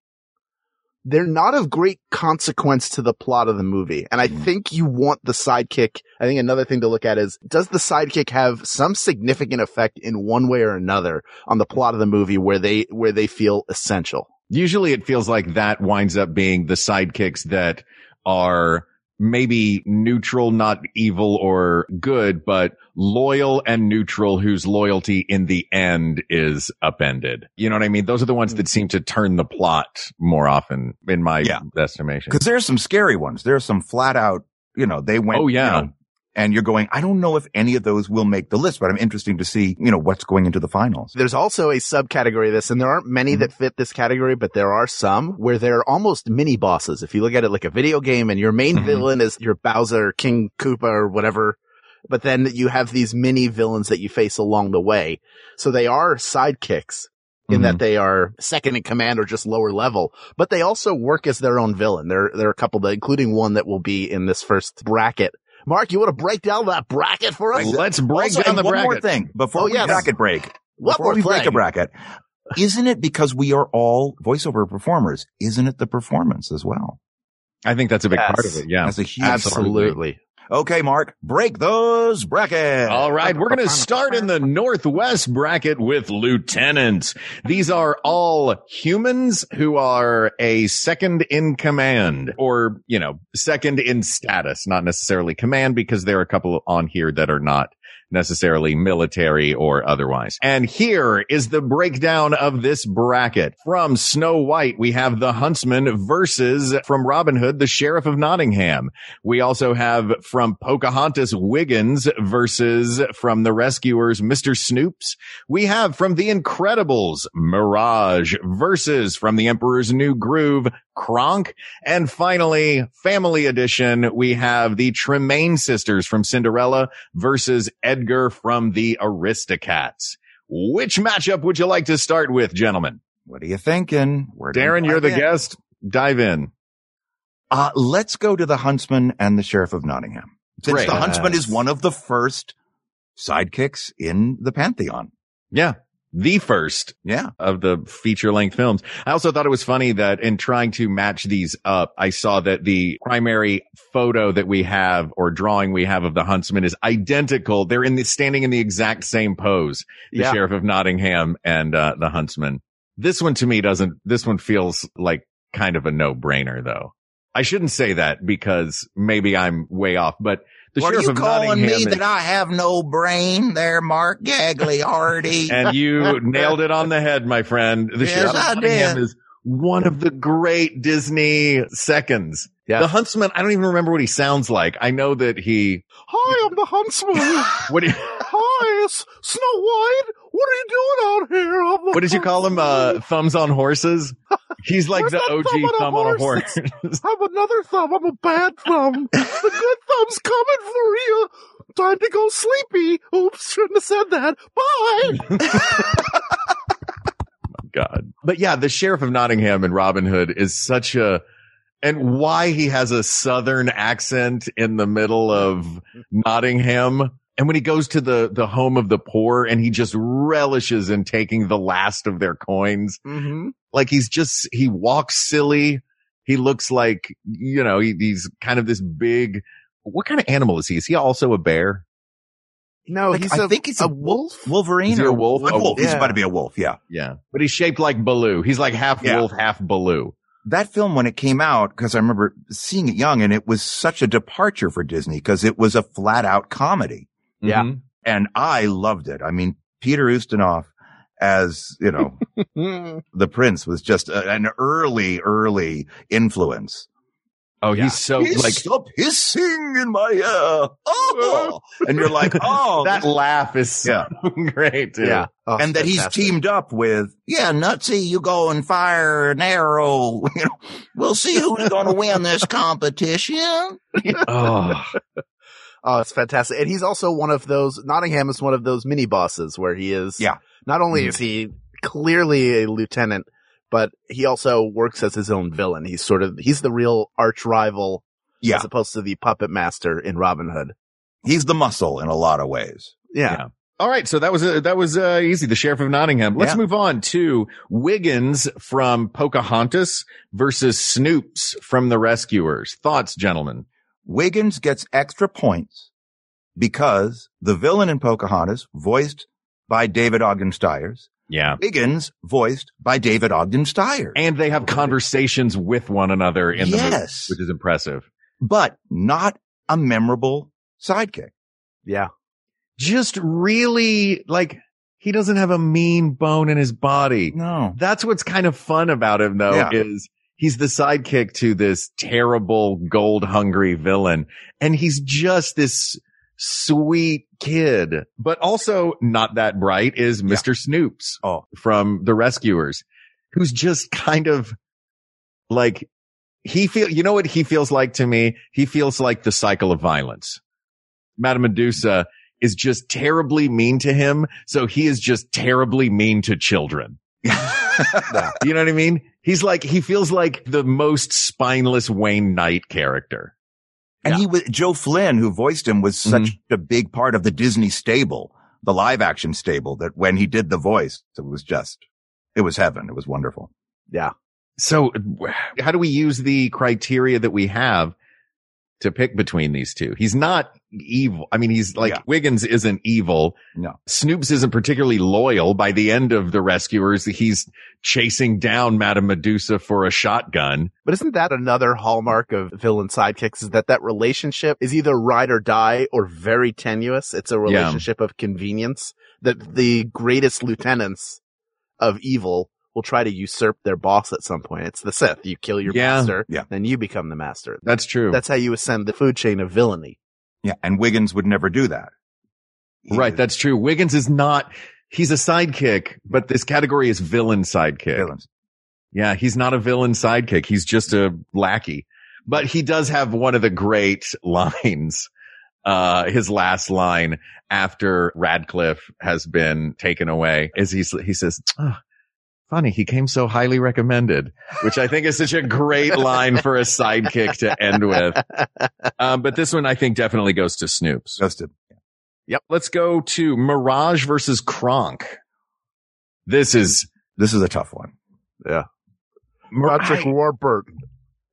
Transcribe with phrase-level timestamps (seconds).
[1.10, 4.06] they're not of great consequence to the plot of the movie.
[4.12, 4.42] And I mm.
[4.44, 6.02] think you want the sidekick.
[6.20, 9.98] I think another thing to look at is, does the sidekick have some significant effect
[9.98, 13.26] in one way or another on the plot of the movie where they, where they
[13.26, 14.28] feel essential?
[14.48, 17.82] Usually it feels like that winds up being the sidekicks that
[18.24, 18.86] are
[19.20, 26.24] maybe neutral, not evil or good, but loyal and neutral whose loyalty in the end
[26.30, 27.46] is upended.
[27.56, 28.06] You know what I mean?
[28.06, 31.60] Those are the ones that seem to turn the plot more often in my Yeah.
[31.76, 32.30] estimation.
[32.32, 33.42] Because there's some scary ones.
[33.42, 35.40] There's some flat out, you know, they went.
[35.40, 35.76] Oh, yeah.
[35.80, 35.92] you know,
[36.34, 38.90] and you're going, I don't know if any of those will make the list, but
[38.90, 41.12] I'm interested to see, you know, what's going into the finals.
[41.14, 43.40] There's also a subcategory of this, and there aren't many Mm-hmm.
[43.40, 47.02] that fit this category, but there are some where they're almost mini bosses.
[47.02, 48.84] If you look at it like a video game and your main Mhm.
[48.84, 51.58] villain is your Bowser, King Koopa, or whatever,
[52.08, 55.20] but then you have these mini villains that you face along the way.
[55.56, 57.06] So they are sidekicks
[57.48, 57.62] in Mm-hmm.
[57.64, 61.40] that they are second in command or just lower level, but they also work as
[61.40, 62.06] their own villain.
[62.08, 65.34] There, there are a couple that, including one that will be in this first bracket.
[65.66, 67.66] Mark, you want to break down that bracket for us?
[67.66, 68.90] Let's break Also, down and the one bracket.
[68.90, 70.50] more thing before Oh, we bracket break.
[70.76, 71.90] What before we're we break a bracket,
[72.56, 75.26] isn't it because we are all voiceover performers?
[75.40, 76.98] Isn't it the performance as well?
[77.64, 78.34] I think that's a big Yes.
[78.34, 78.70] part of it.
[78.70, 78.86] Yeah.
[78.86, 80.18] That's a huge Absolutely.
[80.52, 82.90] Okay, Mark, break those brackets.
[82.90, 87.14] All right, we're going to start in the Northwest bracket with lieutenants.
[87.44, 94.02] These are all humans who are a second in command or, you know, second in
[94.02, 97.72] status, not necessarily command because there are a couple on here that are not
[98.10, 100.38] necessarily military or otherwise.
[100.42, 103.54] And here is the breakdown of this bracket.
[103.64, 108.90] From Snow White, we have the Huntsman versus from Robin Hood, the Sheriff of Nottingham.
[109.22, 114.54] We also have from Pocahontas Wiggins versus from the Rescuers, Mr.
[114.54, 115.16] Snoops.
[115.48, 120.68] We have from The Incredibles, Mirage versus from The Emperor's New Groove,
[121.00, 121.54] Kronk.
[121.82, 128.98] And finally, family edition, we have the Tremaine sisters from Cinderella versus Edgar from the
[129.00, 130.18] Aristocats.
[130.46, 133.00] Which matchup would you like to start with, gentlemen?
[133.24, 134.28] What are you thinking?
[134.34, 135.18] Where Darin, you're the in?
[135.18, 135.56] guest.
[135.88, 136.52] Dive in.
[137.50, 140.36] Uh, let's go to the Huntsman and the Sheriff of Nottingham.
[140.62, 140.88] Since Great.
[140.88, 142.54] the Huntsman is one of the first
[143.16, 145.12] sidekicks in the Pantheon.
[145.50, 145.74] Yeah.
[146.12, 147.30] The first Yeah.
[147.38, 148.82] of the feature length films.
[149.06, 152.40] I also thought it was funny that in trying to match these up, I saw
[152.40, 153.62] that the primary
[153.92, 157.64] photo that we have or drawing we have of the huntsman is identical.
[157.64, 159.84] They're in the standing in the exact same pose.
[160.10, 160.32] The Yeah.
[160.32, 162.60] sheriff of Nottingham and uh, the huntsman.
[162.96, 166.92] This one to me doesn't, this one feels like kind of a no brainer though.
[167.34, 170.40] I shouldn't say that because maybe I'm way off, but
[170.74, 173.54] the what are sheriff you of calling Nottingham me is- that I have no brain
[173.54, 175.50] there, Mark Gagliardi?
[175.52, 177.90] and you nailed it on the head, my friend.
[177.92, 179.02] The Yes, Sheriff of Nottingham did.
[179.04, 182.48] is one of the great Disney seconds.
[182.66, 182.80] Yeah.
[182.80, 184.76] The Huntsman, I don't even remember what he sounds like.
[184.80, 187.16] I know that he, Hi, I'm the huntsman.
[187.70, 190.14] what, do you- Hi, it's Snow White.
[190.32, 191.60] What are you doing out here?
[191.62, 192.58] I'm what did you call him?
[192.58, 194.14] Uh, thumbs on horses?
[194.64, 196.58] He's like Where's the OG thumb on a thumb on a horse?
[197.04, 197.94] I'm another thumb.
[197.94, 199.08] I'm a bad thumb.
[199.12, 201.28] the good thumb's coming for you.
[201.76, 203.00] Time to go sleepy.
[203.14, 204.36] Oops, shouldn't have said that.
[204.54, 205.38] Bye.
[207.48, 208.12] My god.
[208.24, 211.22] But yeah, the Sheriff of Nottingham and Robin Hood is such a,
[211.82, 217.18] and why he has a southern accent in the middle of Nottingham.
[217.40, 220.90] And when he goes to the, the home of the poor and he just relishes
[220.90, 223.48] in taking the last of their coins, mm-hmm.
[223.72, 225.80] like he's just, he walks silly.
[226.24, 229.40] He looks like, you know, he, he's kind of this big,
[229.84, 230.76] what kind of animal is he?
[230.76, 231.86] Is he also a bear?
[232.86, 234.46] No, Like, he's I a, think he's a a wolf.
[234.46, 235.50] Wolverine Is he or a wolf?
[235.50, 235.78] A wolf.
[235.78, 236.58] He's about to be a wolf.
[236.58, 236.76] Yeah.
[236.90, 237.14] Yeah.
[237.32, 238.42] But he's shaped like Baloo.
[238.42, 239.16] He's like half Yeah.
[239.18, 240.14] wolf, half Baloo.
[240.44, 243.62] That film, when it came out, because I remember seeing it young and it was
[243.62, 247.06] such a departure for Disney because it was a flat out comedy
[247.40, 247.62] Yeah.
[247.62, 247.80] Mhm.
[248.04, 249.22] and I loved it.
[249.22, 250.64] I mean, Peter Ustinov
[251.20, 252.18] as, you know,
[253.14, 256.86] the prince was just a, an early, early influence.
[257.62, 257.84] Oh, Yeah.
[257.84, 260.68] he's so like, stop hissing in my ear.
[260.86, 261.60] Oh.
[261.86, 264.06] and you're like, oh, that laugh is so
[264.54, 264.94] great.
[264.94, 265.04] Too.
[265.04, 265.26] yeah.
[265.46, 270.22] Oh, and that he's teamed up with, yeah, Nutsy, you go and fire an arrow.
[270.36, 270.56] You know,
[270.96, 273.78] we'll see who's going to win this competition.
[274.26, 274.82] Oh,
[275.82, 276.58] Oh, it's fantastic.
[276.60, 279.92] And he's also one of those, Nottingham is one of those mini bosses where he
[279.92, 280.36] is, Yeah.
[280.66, 281.48] not only is he
[281.82, 283.26] clearly a lieutenant,
[283.70, 285.84] but he also works as his own villain.
[285.84, 288.04] He's sort of, he's the real arch rival
[288.42, 288.56] Yeah.
[288.56, 290.72] as opposed to the puppet master in Robin Hood.
[291.24, 292.94] He's the muscle in a lot of ways.
[293.14, 293.32] Yeah.
[293.32, 293.46] Yeah.
[293.78, 295.46] All right, so that was uh, that was uh, easy.
[295.46, 296.36] The sheriff of Nottingham.
[296.36, 296.56] Let's Yeah.
[296.58, 302.76] move on to Wiggins from Pocahontas versus Snoops from The Rescuers.
[302.82, 303.64] Thoughts, gentlemen?
[304.10, 305.90] Wiggins gets extra points
[306.58, 309.26] because the villain in Pocahontas, voiced
[309.68, 314.12] by David Ogden Stiers, Yeah, Wiggins voiced by David Ogden Stiers.
[314.16, 316.96] and they have conversations with one another in the movie,
[317.28, 318.10] which is impressive.
[318.40, 319.38] but not
[319.68, 320.50] a memorable
[320.82, 321.30] sidekick.
[321.84, 322.08] Yeah.
[322.78, 324.58] Just really like
[324.98, 327.30] he doesn't have a mean bone in his body.
[327.34, 327.74] No.
[327.76, 329.70] That's what's kind of fun about him though, Yeah.
[329.72, 330.08] is
[330.40, 334.24] he's the sidekick to this terrible gold hungry villain.
[334.58, 336.00] And he's just this
[336.38, 340.56] sweet kid, but also not that bright is Mr.
[340.56, 341.44] Snoops Oh.
[341.58, 342.82] from the rescuers,
[343.34, 344.54] who's just kind of
[345.50, 345.90] like
[346.42, 348.36] he feel, you know what he feels like to me?
[348.52, 350.40] He feels like the cycle of violence.
[351.18, 352.06] Madame Medusa
[352.40, 354.26] is just terribly mean to him.
[354.46, 356.98] So he is just terribly mean to children.
[357.24, 359.02] You know what I mean?
[359.22, 363.36] He's like, he feels like the most spineless Wayne Knight character.
[364.04, 366.54] And he was Joe Flynn, who voiced him, was such Mm-hmm.
[366.54, 370.48] a big part of the Disney stable, the live action stable that when he did
[370.48, 371.78] the voice, it was just,
[372.34, 372.86] it was heaven.
[372.88, 373.50] It was wonderful.
[373.90, 374.12] Yeah.
[374.58, 374.92] So
[375.58, 377.94] how do we use the criteria that we have
[378.80, 379.94] to pick between these two?
[379.96, 381.26] He's not evil.
[381.32, 382.02] I mean, he's like Yeah.
[382.06, 383.36] Wiggins isn't evil.
[383.54, 383.78] No.
[383.88, 385.54] Snoops isn't particularly loyal.
[385.54, 387.50] By the end of the rescuers, he's
[387.82, 390.70] chasing down Madame Medusa for a shotgun.
[390.84, 395.30] But isn't that another hallmark of villain sidekicks is that that relationship is either ride
[395.30, 397.14] or die or very tenuous.
[397.14, 401.20] It's a relationship of convenience that the greatest lieutenants
[401.78, 404.64] of evil will try to usurp their boss at some point.
[404.66, 405.24] It's the Sith.
[405.24, 405.96] You kill your Yeah.
[405.96, 406.44] master, Yeah.
[406.48, 407.58] then you become the master.
[407.62, 408.10] That's true.
[408.12, 409.98] That's how you ascend the food chain of villainy.
[410.42, 410.54] Yeah.
[410.62, 411.90] And Wiggins would never do that.
[412.82, 413.12] He right.
[413.12, 413.56] was That's true.
[413.56, 414.52] Wiggins is not,
[414.88, 417.96] he's a sidekick, but this category is villain sidekick.
[417.96, 418.26] villains.
[418.92, 420.46] Yeah, he's not a villain sidekick.
[420.46, 421.86] He's just a lackey.
[422.26, 425.08] But he does have one of the great lines,
[425.64, 427.18] uh, his last line
[427.50, 431.80] after Ratcliffe has been taken away is he, he says, "Ah,
[432.50, 436.56] funny, he came so highly recommended, which I think is such a great line for
[436.56, 438.14] a sidekick to end with.
[438.98, 441.16] Um, but this one I think definitely goes to Snoops.
[441.18, 441.50] Just a,
[442.26, 442.42] Yep.
[442.48, 445.04] Let's go to Mirage versus Kronk.
[446.26, 447.94] This is this is a tough one.
[448.48, 448.64] Yeah.
[449.66, 450.76] Patrick I- Warburton.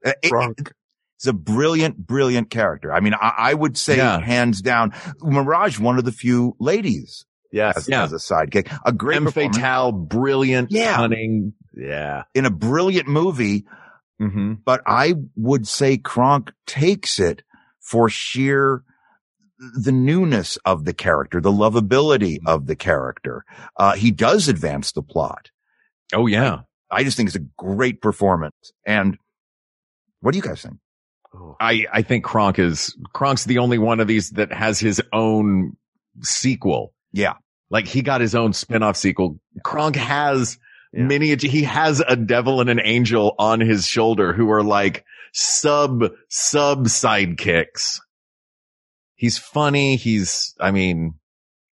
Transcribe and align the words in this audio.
Uh, 0.05 0.13
it- 0.23 0.29
Kronk. 0.29 0.71
It's 1.17 1.25
a 1.27 1.33
brilliant, 1.33 1.97
brilliant 1.97 2.51
character. 2.51 2.93
I 2.93 2.99
mean, 2.99 3.15
I, 3.15 3.33
I 3.37 3.53
would 3.55 3.75
say 3.77 3.97
Yeah. 3.97 4.19
hands 4.19 4.61
down, 4.61 4.93
Mirage, 5.21 5.79
one 5.79 5.97
of 5.97 6.05
the 6.05 6.11
few 6.11 6.55
ladies 6.59 7.25
Yes. 7.51 7.77
as, 7.77 7.89
Yeah. 7.89 8.03
as 8.03 8.13
a 8.13 8.17
sidekick, 8.17 8.75
a 8.85 8.91
great 8.91 9.17
femme 9.31 9.31
fatale, 9.31 9.91
brilliant, 9.91 10.71
Yeah. 10.71 10.95
cunning. 10.95 11.53
Yeah. 11.73 12.23
in 12.33 12.45
a 12.45 12.49
brilliant 12.51 13.07
movie. 13.07 13.65
Mm-hmm. 14.19 14.53
but 14.65 14.81
I 14.87 15.13
would 15.35 15.67
say 15.67 15.97
Kronk 15.97 16.51
takes 16.65 17.19
it 17.19 17.43
for 17.79 18.09
sheer 18.09 18.83
the 19.59 19.91
newness 19.91 20.57
of 20.65 20.85
the 20.85 20.93
character, 20.93 21.39
the 21.39 21.51
lovability 21.51 22.37
of 22.47 22.65
the 22.65 22.75
character. 22.75 23.45
Uh, 23.77 23.93
he 23.93 24.09
does 24.09 24.47
advance 24.47 24.91
the 24.91 25.03
plot. 25.03 25.51
Oh 26.15 26.25
yeah. 26.25 26.61
I 26.89 27.03
just 27.03 27.15
think 27.15 27.27
it's 27.29 27.35
a 27.35 27.45
great 27.57 28.01
performance. 28.01 28.55
And 28.87 29.19
what 30.21 30.31
do 30.31 30.37
you 30.39 30.43
guys 30.43 30.63
think? 30.63 30.77
I, 31.59 31.85
I 31.93 32.01
think 32.01 32.23
Kronk 32.23 32.57
is, 32.57 32.97
Kronk's 33.13 33.45
the 33.45 33.59
only 33.59 33.77
one 33.77 33.99
of 33.99 34.07
these 34.07 34.31
that 34.31 34.51
has 34.51 34.79
his 34.79 34.99
own 35.13 35.73
sequel. 36.23 36.93
Yeah. 37.11 37.33
Like 37.69 37.87
he 37.87 38.01
got 38.01 38.21
his 38.21 38.35
own 38.35 38.53
spin-off 38.53 38.95
sequel. 38.97 39.39
Kronk 39.63 39.95
has 39.97 40.57
Yeah. 40.93 41.03
miniature, 41.03 41.49
he 41.49 41.63
has 41.63 42.01
a 42.07 42.15
devil 42.15 42.61
and 42.61 42.69
an 42.69 42.79
angel 42.83 43.35
on 43.39 43.59
his 43.59 43.85
shoulder 43.87 44.33
who 44.33 44.49
are 44.51 44.63
like 44.63 45.03
sub, 45.33 46.03
sub 46.29 46.85
sidekicks. 46.85 47.99
He's 49.15 49.37
funny. 49.37 49.95
He's, 49.95 50.53
I 50.59 50.71
mean, 50.71 51.15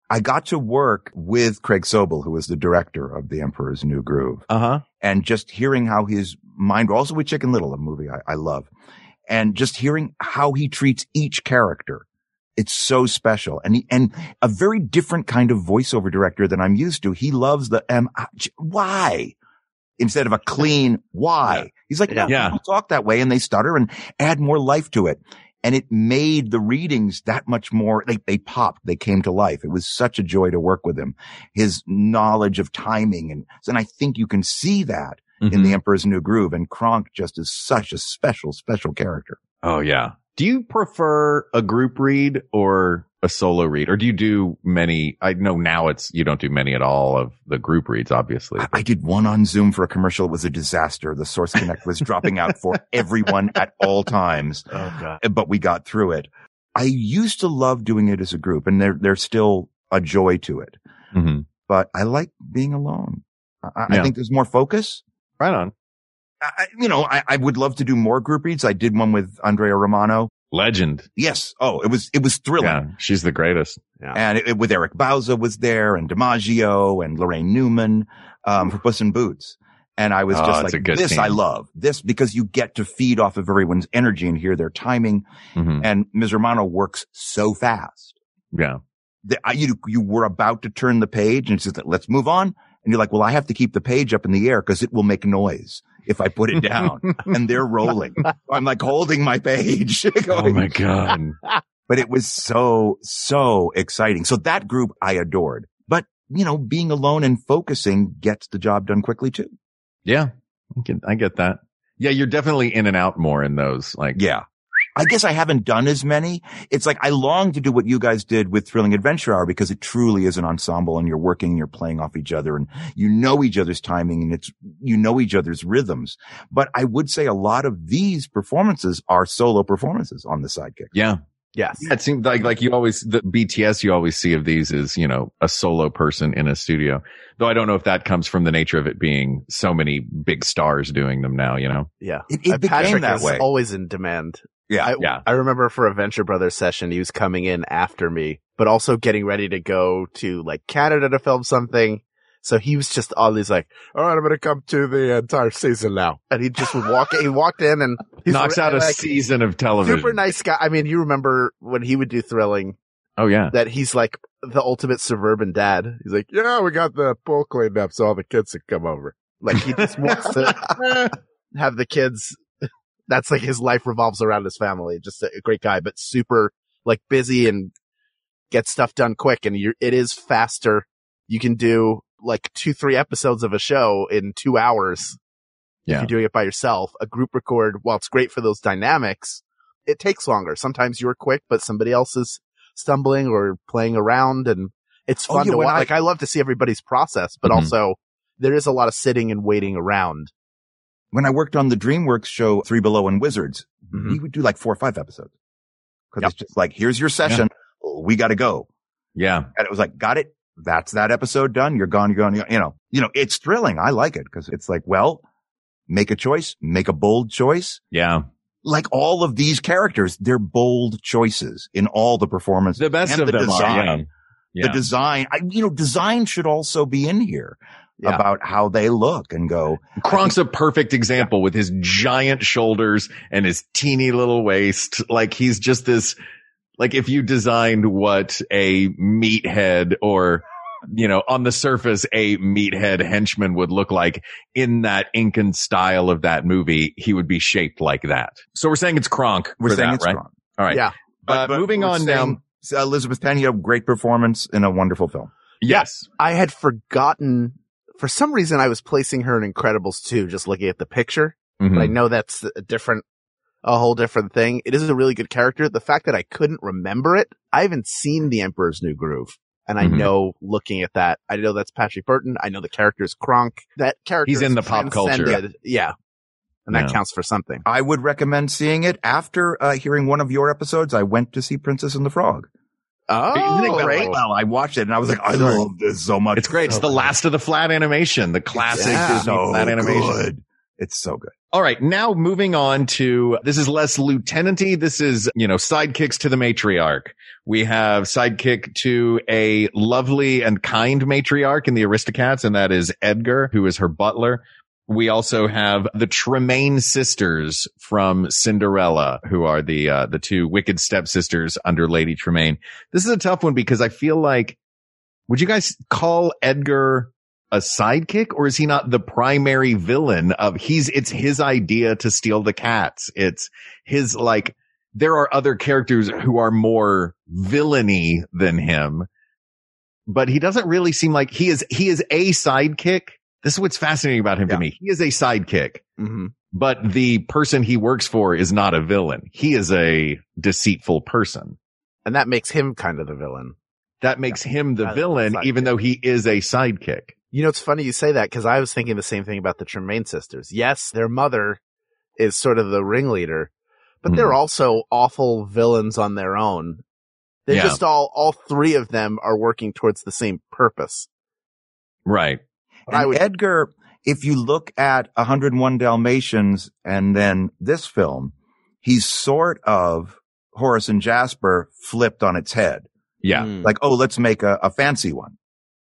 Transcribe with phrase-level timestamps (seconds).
[0.10, 4.02] I got to work with Craig Sobel, who was the director of The Emperor's New
[4.02, 4.44] Groove.
[4.50, 4.80] uh huh.
[5.02, 8.70] and just hearing how his mind, also with Chicken Little, a movie I, I love,
[9.28, 12.06] and just hearing how he treats each character.
[12.56, 13.62] It's so special.
[13.64, 17.12] And he, and a very different kind of voiceover director than I'm used to.
[17.12, 18.26] He loves the, um, uh,
[18.58, 19.34] why?
[20.00, 21.72] Instead of a clean why.
[21.90, 22.58] He's like, no, Yeah.
[22.66, 23.90] talk that way and they stutter and
[24.20, 25.20] add more life to it.
[25.64, 29.64] And it made the readings that much more, they, they popped, they came to life.
[29.64, 31.16] It was such a joy to work with him.
[31.54, 35.64] His knowledge of timing and, and I think you can see that in Mhm.
[35.64, 36.54] The Emperor's New Groove.
[36.54, 39.38] And Kronk just is such a special, special character.
[39.62, 40.12] Oh yeah.
[40.36, 45.18] Do you prefer a group read or a solo read, or do you do many?
[45.22, 48.60] I know now it's you don't do many at all of the group reads, obviously.
[48.60, 50.26] I, I did one on Zoom for a commercial.
[50.26, 51.14] It was a disaster.
[51.16, 55.20] The Source Connect was dropping out for everyone at all times, Oh god.
[55.32, 56.28] but we got through it.
[56.76, 60.38] I used to love doing it as a group and there, there's still a joy
[60.38, 60.78] to it,
[61.12, 63.24] hmm but I like being alone.
[63.64, 65.02] I, I think there's more focus.
[65.40, 65.72] Right on.
[66.58, 68.64] I, you know, I, I would love to do more group reads.
[68.66, 70.30] I did one with Andrea Romano.
[70.52, 71.10] Legend.
[71.16, 71.54] Yes.
[71.60, 72.66] Oh, it was, it was thrilling.
[72.68, 73.80] Yeah, she's the greatest.
[74.02, 74.14] Yeah.
[74.16, 78.06] And it, it- with Eric Bauza was there and DiMaggio and Laraine Newman,
[78.46, 79.58] um, for Puss in Boots.
[79.98, 81.20] And I was Oh, just like, this team.
[81.20, 84.70] I love this because you get to feed off of everyone's energy and hear their
[84.72, 85.24] timing.
[85.54, 86.34] hmm And Ms.
[86.34, 88.20] Romano works so fast.
[88.52, 88.80] Yeah.
[89.26, 92.28] that I, you, you were about to turn the page and it's just, let's move
[92.28, 92.48] on.
[92.48, 94.84] And you're like, well, I have to keep the page up in the air because
[94.84, 98.16] it will make noise if I put it down and they're rolling.
[98.52, 100.06] I'm like holding my page.
[100.28, 101.20] Oh my god.
[101.88, 104.26] but it was so, so exciting.
[104.26, 108.88] So that group I adored, but you know, being alone and focusing gets the job
[108.88, 109.50] done quickly too.
[110.04, 110.30] Yeah,
[110.78, 111.60] I get, I get that.
[111.98, 113.96] Yeah, you're definitely in and out more in those.
[113.96, 114.44] Like, Yeah.
[114.96, 116.42] I guess I haven't done as many.
[116.70, 119.72] It's like I long to do what you guys did with Thrilling Adventure Hour because
[119.72, 122.68] it truly is an ensemble and you're working and you're playing off each other and
[122.96, 124.52] you know each other's timing and it's,
[124.82, 126.18] you know each other's rhythms.
[126.52, 130.88] But I would say a lot of these performances are solo performances on the sidekick.
[130.94, 131.18] Yeah.
[131.56, 131.78] Yes.
[131.82, 134.98] Yeah, it seems like like you always the BTS you always see of these is
[134.98, 137.04] you know a solo person in a studio.
[137.38, 140.00] Though I don't know if that comes from the nature of it being so many
[140.00, 141.56] big stars doing them now.
[141.58, 141.92] You know.
[142.00, 142.22] Yeah.
[142.28, 143.38] It, it Uh, became Patrick that is way.
[143.38, 144.42] always in demand.
[144.70, 144.86] Yeah.
[144.86, 145.22] I, Yeah.
[145.26, 148.98] I remember for a Venture Brothers session, he was coming in after me, but also
[148.98, 152.02] getting ready to go to like Canada to film something.
[152.42, 155.50] So he was just always like, all right, I'm going to come to the entire
[155.52, 156.20] season now.
[156.30, 159.42] And he just would walk, he walked in and he's Knocks out a like, season
[159.42, 159.98] of television.
[160.00, 160.58] super nice guy.
[160.60, 162.76] I mean, you remember when he would do thrilling
[163.18, 163.50] Oh yeah.
[163.54, 165.86] that he's like the ultimate suburban dad.
[166.04, 168.86] He's like, yeah, we got the pool cleaned up so all the kids can come
[168.86, 169.16] over.
[169.40, 171.12] Like he just wants to
[171.56, 172.36] have the kids.
[173.08, 175.00] That's like his life revolves around his family.
[175.04, 176.52] Just a, a great guy, but super
[176.86, 177.72] like busy and
[178.52, 179.46] gets stuff done quick.
[179.46, 180.86] And you're, it is faster.
[181.28, 185.18] You can do like two, three episodes of a show in two hours.
[185.86, 185.98] If Yeah.
[186.00, 189.44] you're doing it by yourself, a group record, while it's great for those dynamics,
[189.86, 190.56] it takes longer.
[190.56, 192.40] Sometimes you're quick, but somebody else is
[192.76, 194.70] stumbling or playing around and
[195.08, 195.68] it's Oh, fun yeah, to watch.
[195.68, 197.56] I- like I love to see everybody's process, but Mhm.
[197.56, 197.96] also
[198.40, 200.32] there is a lot of sitting and waiting around.
[201.14, 204.10] When I worked on the DreamWorks show Three Below and Wizards, Mhm.
[204.12, 205.32] we would do like four or five episodes.
[206.12, 206.30] Cause Yep.
[206.32, 207.50] it's just like, here's your session.
[208.02, 208.68] We got to go.
[209.14, 209.38] Yeah.
[209.58, 210.36] And it was like, got it.
[210.58, 211.76] That's that episode done.
[211.76, 212.10] You're gone.
[212.10, 212.36] You're gone.
[212.36, 213.78] You're, you know, you know, it's thrilling.
[213.80, 215.22] I like it because it's like, well,
[215.88, 217.80] make a choice, make a bold choice.
[217.92, 218.24] Yeah.
[218.64, 222.80] Like all of these characters, they're bold choices in all the performances.
[222.80, 223.88] The best and of the them design.
[223.88, 223.98] are.
[223.98, 224.04] Yeah.
[224.56, 224.68] Yeah.
[224.68, 227.58] The design, I, you know, design should also be in here
[228.00, 228.16] Yeah.
[228.16, 229.78] about how they look and go.
[230.04, 235.02] Kronk's a perfect example with his giant shoulders and his teeny little waist.
[235.10, 236.16] Like he's just this,
[236.78, 240.44] like if you designed what a meathead or,
[240.94, 244.22] you know, on the surface, a meathead henchman would look like
[244.54, 248.34] in that Incan style of that movie, he would be shaped like that.
[248.56, 250.16] So we're saying it's Kronk We're saying that, it's right?
[250.16, 250.32] wrong.
[250.58, 250.76] All right.
[250.76, 250.92] Yeah.
[251.26, 252.80] Uh, moving on saying, now.
[252.80, 255.32] uh, Elizabeth Peña, you have great performance in a wonderful film.
[255.62, 256.04] Yes.
[256.20, 257.54] I had forgotten
[258.04, 261.38] for some reason I was placing her in Incredibles 2, just looking at the picture.
[261.62, 261.76] Mhm.
[261.76, 263.06] But I know that's a different,
[263.64, 264.62] a whole different thing.
[264.66, 265.70] It is a really good character.
[265.70, 269.30] The fact that I couldn't remember it, I haven't seen The Emperor's New Groove.
[269.70, 269.98] And I Mhm.
[270.00, 272.36] know looking at that, I know that's Patrick Burton.
[272.44, 273.62] I know the character's Kronk.
[273.78, 275.16] That character He's in is the pop culture.
[275.24, 275.56] transcended.
[275.64, 275.94] Yeah.
[276.68, 276.94] And that Yeah.
[276.94, 277.62] counts for something.
[277.66, 280.94] I would recommend seeing it after uh, hearing one of your episodes.
[280.94, 282.50] I went to see Princess and the Frog.
[283.10, 284.10] Oh, Isn't it great?
[284.10, 286.38] Well, I watched it and I was like, I love this so much.
[286.38, 286.66] It's great.
[286.66, 289.08] It's the last of the flat animation, the classic Yeah.
[289.10, 290.02] Disney so flat animation.
[290.02, 290.44] good.
[290.80, 291.32] It's so good.
[291.52, 291.80] All right.
[291.82, 294.80] Now moving on to, this is less lieutenanty.
[294.80, 297.08] This is, you know, sidekicks to the matriarch.
[297.46, 302.92] We have sidekick to a lovely and kind matriarch in the Aristocats, and that is
[303.02, 304.44] Edgar, who is her butler.
[304.88, 310.80] We also have the Tremaine sisters from Cinderella, who are the, uh, the two wicked
[310.80, 312.58] stepsisters under Lady Tremaine.
[312.92, 314.58] This is a tough one because I feel like,
[315.30, 317.14] would you guys call Edgar
[317.54, 322.10] a sidekick or is he not the primary villain of he's it's his idea to
[322.10, 323.52] steal the cats it's
[323.86, 324.56] his like
[324.96, 329.06] there are other characters who are more villainy than him
[330.08, 333.10] but he doesn't really seem like he is he is a sidekick
[333.44, 334.56] this is what's fascinating about him Yeah.
[334.56, 338.74] to me he is a sidekick hmm but the person he works for is not
[338.74, 341.58] a villain he is a deceitful person
[342.06, 343.56] And that makes him kind of the villain.
[344.02, 347.60] that makes him the than villain even though he is a sidekick You know, it's
[347.60, 350.52] funny you say that because I was thinking the same thing about the Tremaine sisters.
[350.52, 351.60] Yes, their mother
[352.20, 353.50] is sort of the ringleader,
[354.04, 354.16] but Mhm.
[354.18, 356.84] they're also awful villains on their own.
[357.48, 357.64] They're Yeah.
[357.64, 361.08] just all, all three of them are working towards the same purpose.
[362.06, 362.40] right
[362.88, 363.74] And would, Edgar,
[364.06, 368.34] if you look at 101 Dalmatians and then this film,
[368.80, 370.20] he's sort of
[370.54, 372.84] Horace and Jasper flipped on its head.
[373.22, 373.64] yeah Mm.
[373.64, 375.38] Like, oh, let's make a, a fancy one.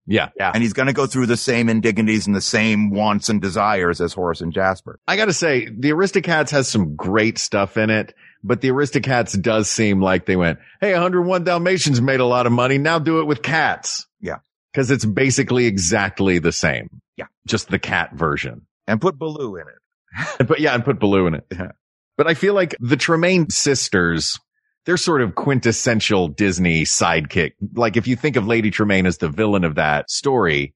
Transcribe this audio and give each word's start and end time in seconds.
yeah 0.07 0.29
And 0.53 0.63
he's 0.63 0.73
going 0.73 0.87
to 0.87 0.93
go 0.93 1.07
through 1.07 1.27
the 1.27 1.37
same 1.37 1.69
indignities 1.69 2.27
and 2.27 2.37
the 2.37 2.41
same 2.41 2.91
wants 2.91 3.29
and 3.29 3.41
desires 3.41 4.01
as 4.01 4.13
Horace 4.13 4.41
and 4.41 4.53
Jasper. 4.53 5.01
I 5.09 5.17
gotta 5.17 5.33
say, 5.33 5.67
the 5.67 5.91
Aristocats 5.91 6.51
has 6.51 6.69
some 6.69 6.97
great 6.97 7.39
stuff 7.39 7.77
in 7.77 7.91
it, 7.91 8.15
but 8.45 8.61
the 8.61 8.69
Aristocats 8.69 9.41
does 9.41 9.71
seem 9.71 10.01
like 10.01 10.27
they 10.27 10.37
went, 10.37 10.59
Hey, 10.81 10.93
101 10.93 11.45
Dalmatians 11.45 12.01
made 12.01 12.21
a 12.21 12.27
lot 12.27 12.47
of 12.47 12.53
money. 12.53 12.79
Now 12.79 12.99
do 12.99 13.21
it 13.21 13.25
with 13.25 13.43
cats. 13.43 14.07
Yeah. 14.21 14.39
Cause 14.75 14.91
it's 14.91 15.05
basically 15.05 15.67
exactly 15.67 16.39
the 16.39 16.53
same. 16.53 17.01
Yeah. 17.17 17.27
Just 17.47 17.69
the 17.69 17.79
cat 17.79 18.15
version. 18.15 18.67
And 18.87 19.01
put 19.01 19.19
Baloo 19.19 19.57
in 19.57 19.67
it. 19.69 20.47
But 20.47 20.61
yeah, 20.61 20.75
and 20.75 20.85
put 20.85 20.99
Baloo 20.99 21.27
in 21.27 21.35
it. 21.35 21.47
Yeah. 21.51 21.73
But 22.17 22.27
I 22.27 22.35
feel 22.35 22.55
like 22.55 22.75
the 22.81 22.97
Tremaine 22.97 23.49
sisters, 23.51 24.39
they're 24.85 24.97
sort 24.97 25.23
of 25.23 25.35
quintessential 25.35 26.29
Disney 26.29 26.83
sidekick. 26.83 27.53
Like 27.75 27.97
if 27.97 28.07
you 28.07 28.17
think 28.17 28.37
of 28.37 28.47
Lady 28.47 28.71
Tremaine 28.71 29.07
as 29.07 29.19
the 29.19 29.29
villain 29.29 29.65
of 29.65 29.77
that 29.77 30.11
story, 30.11 30.75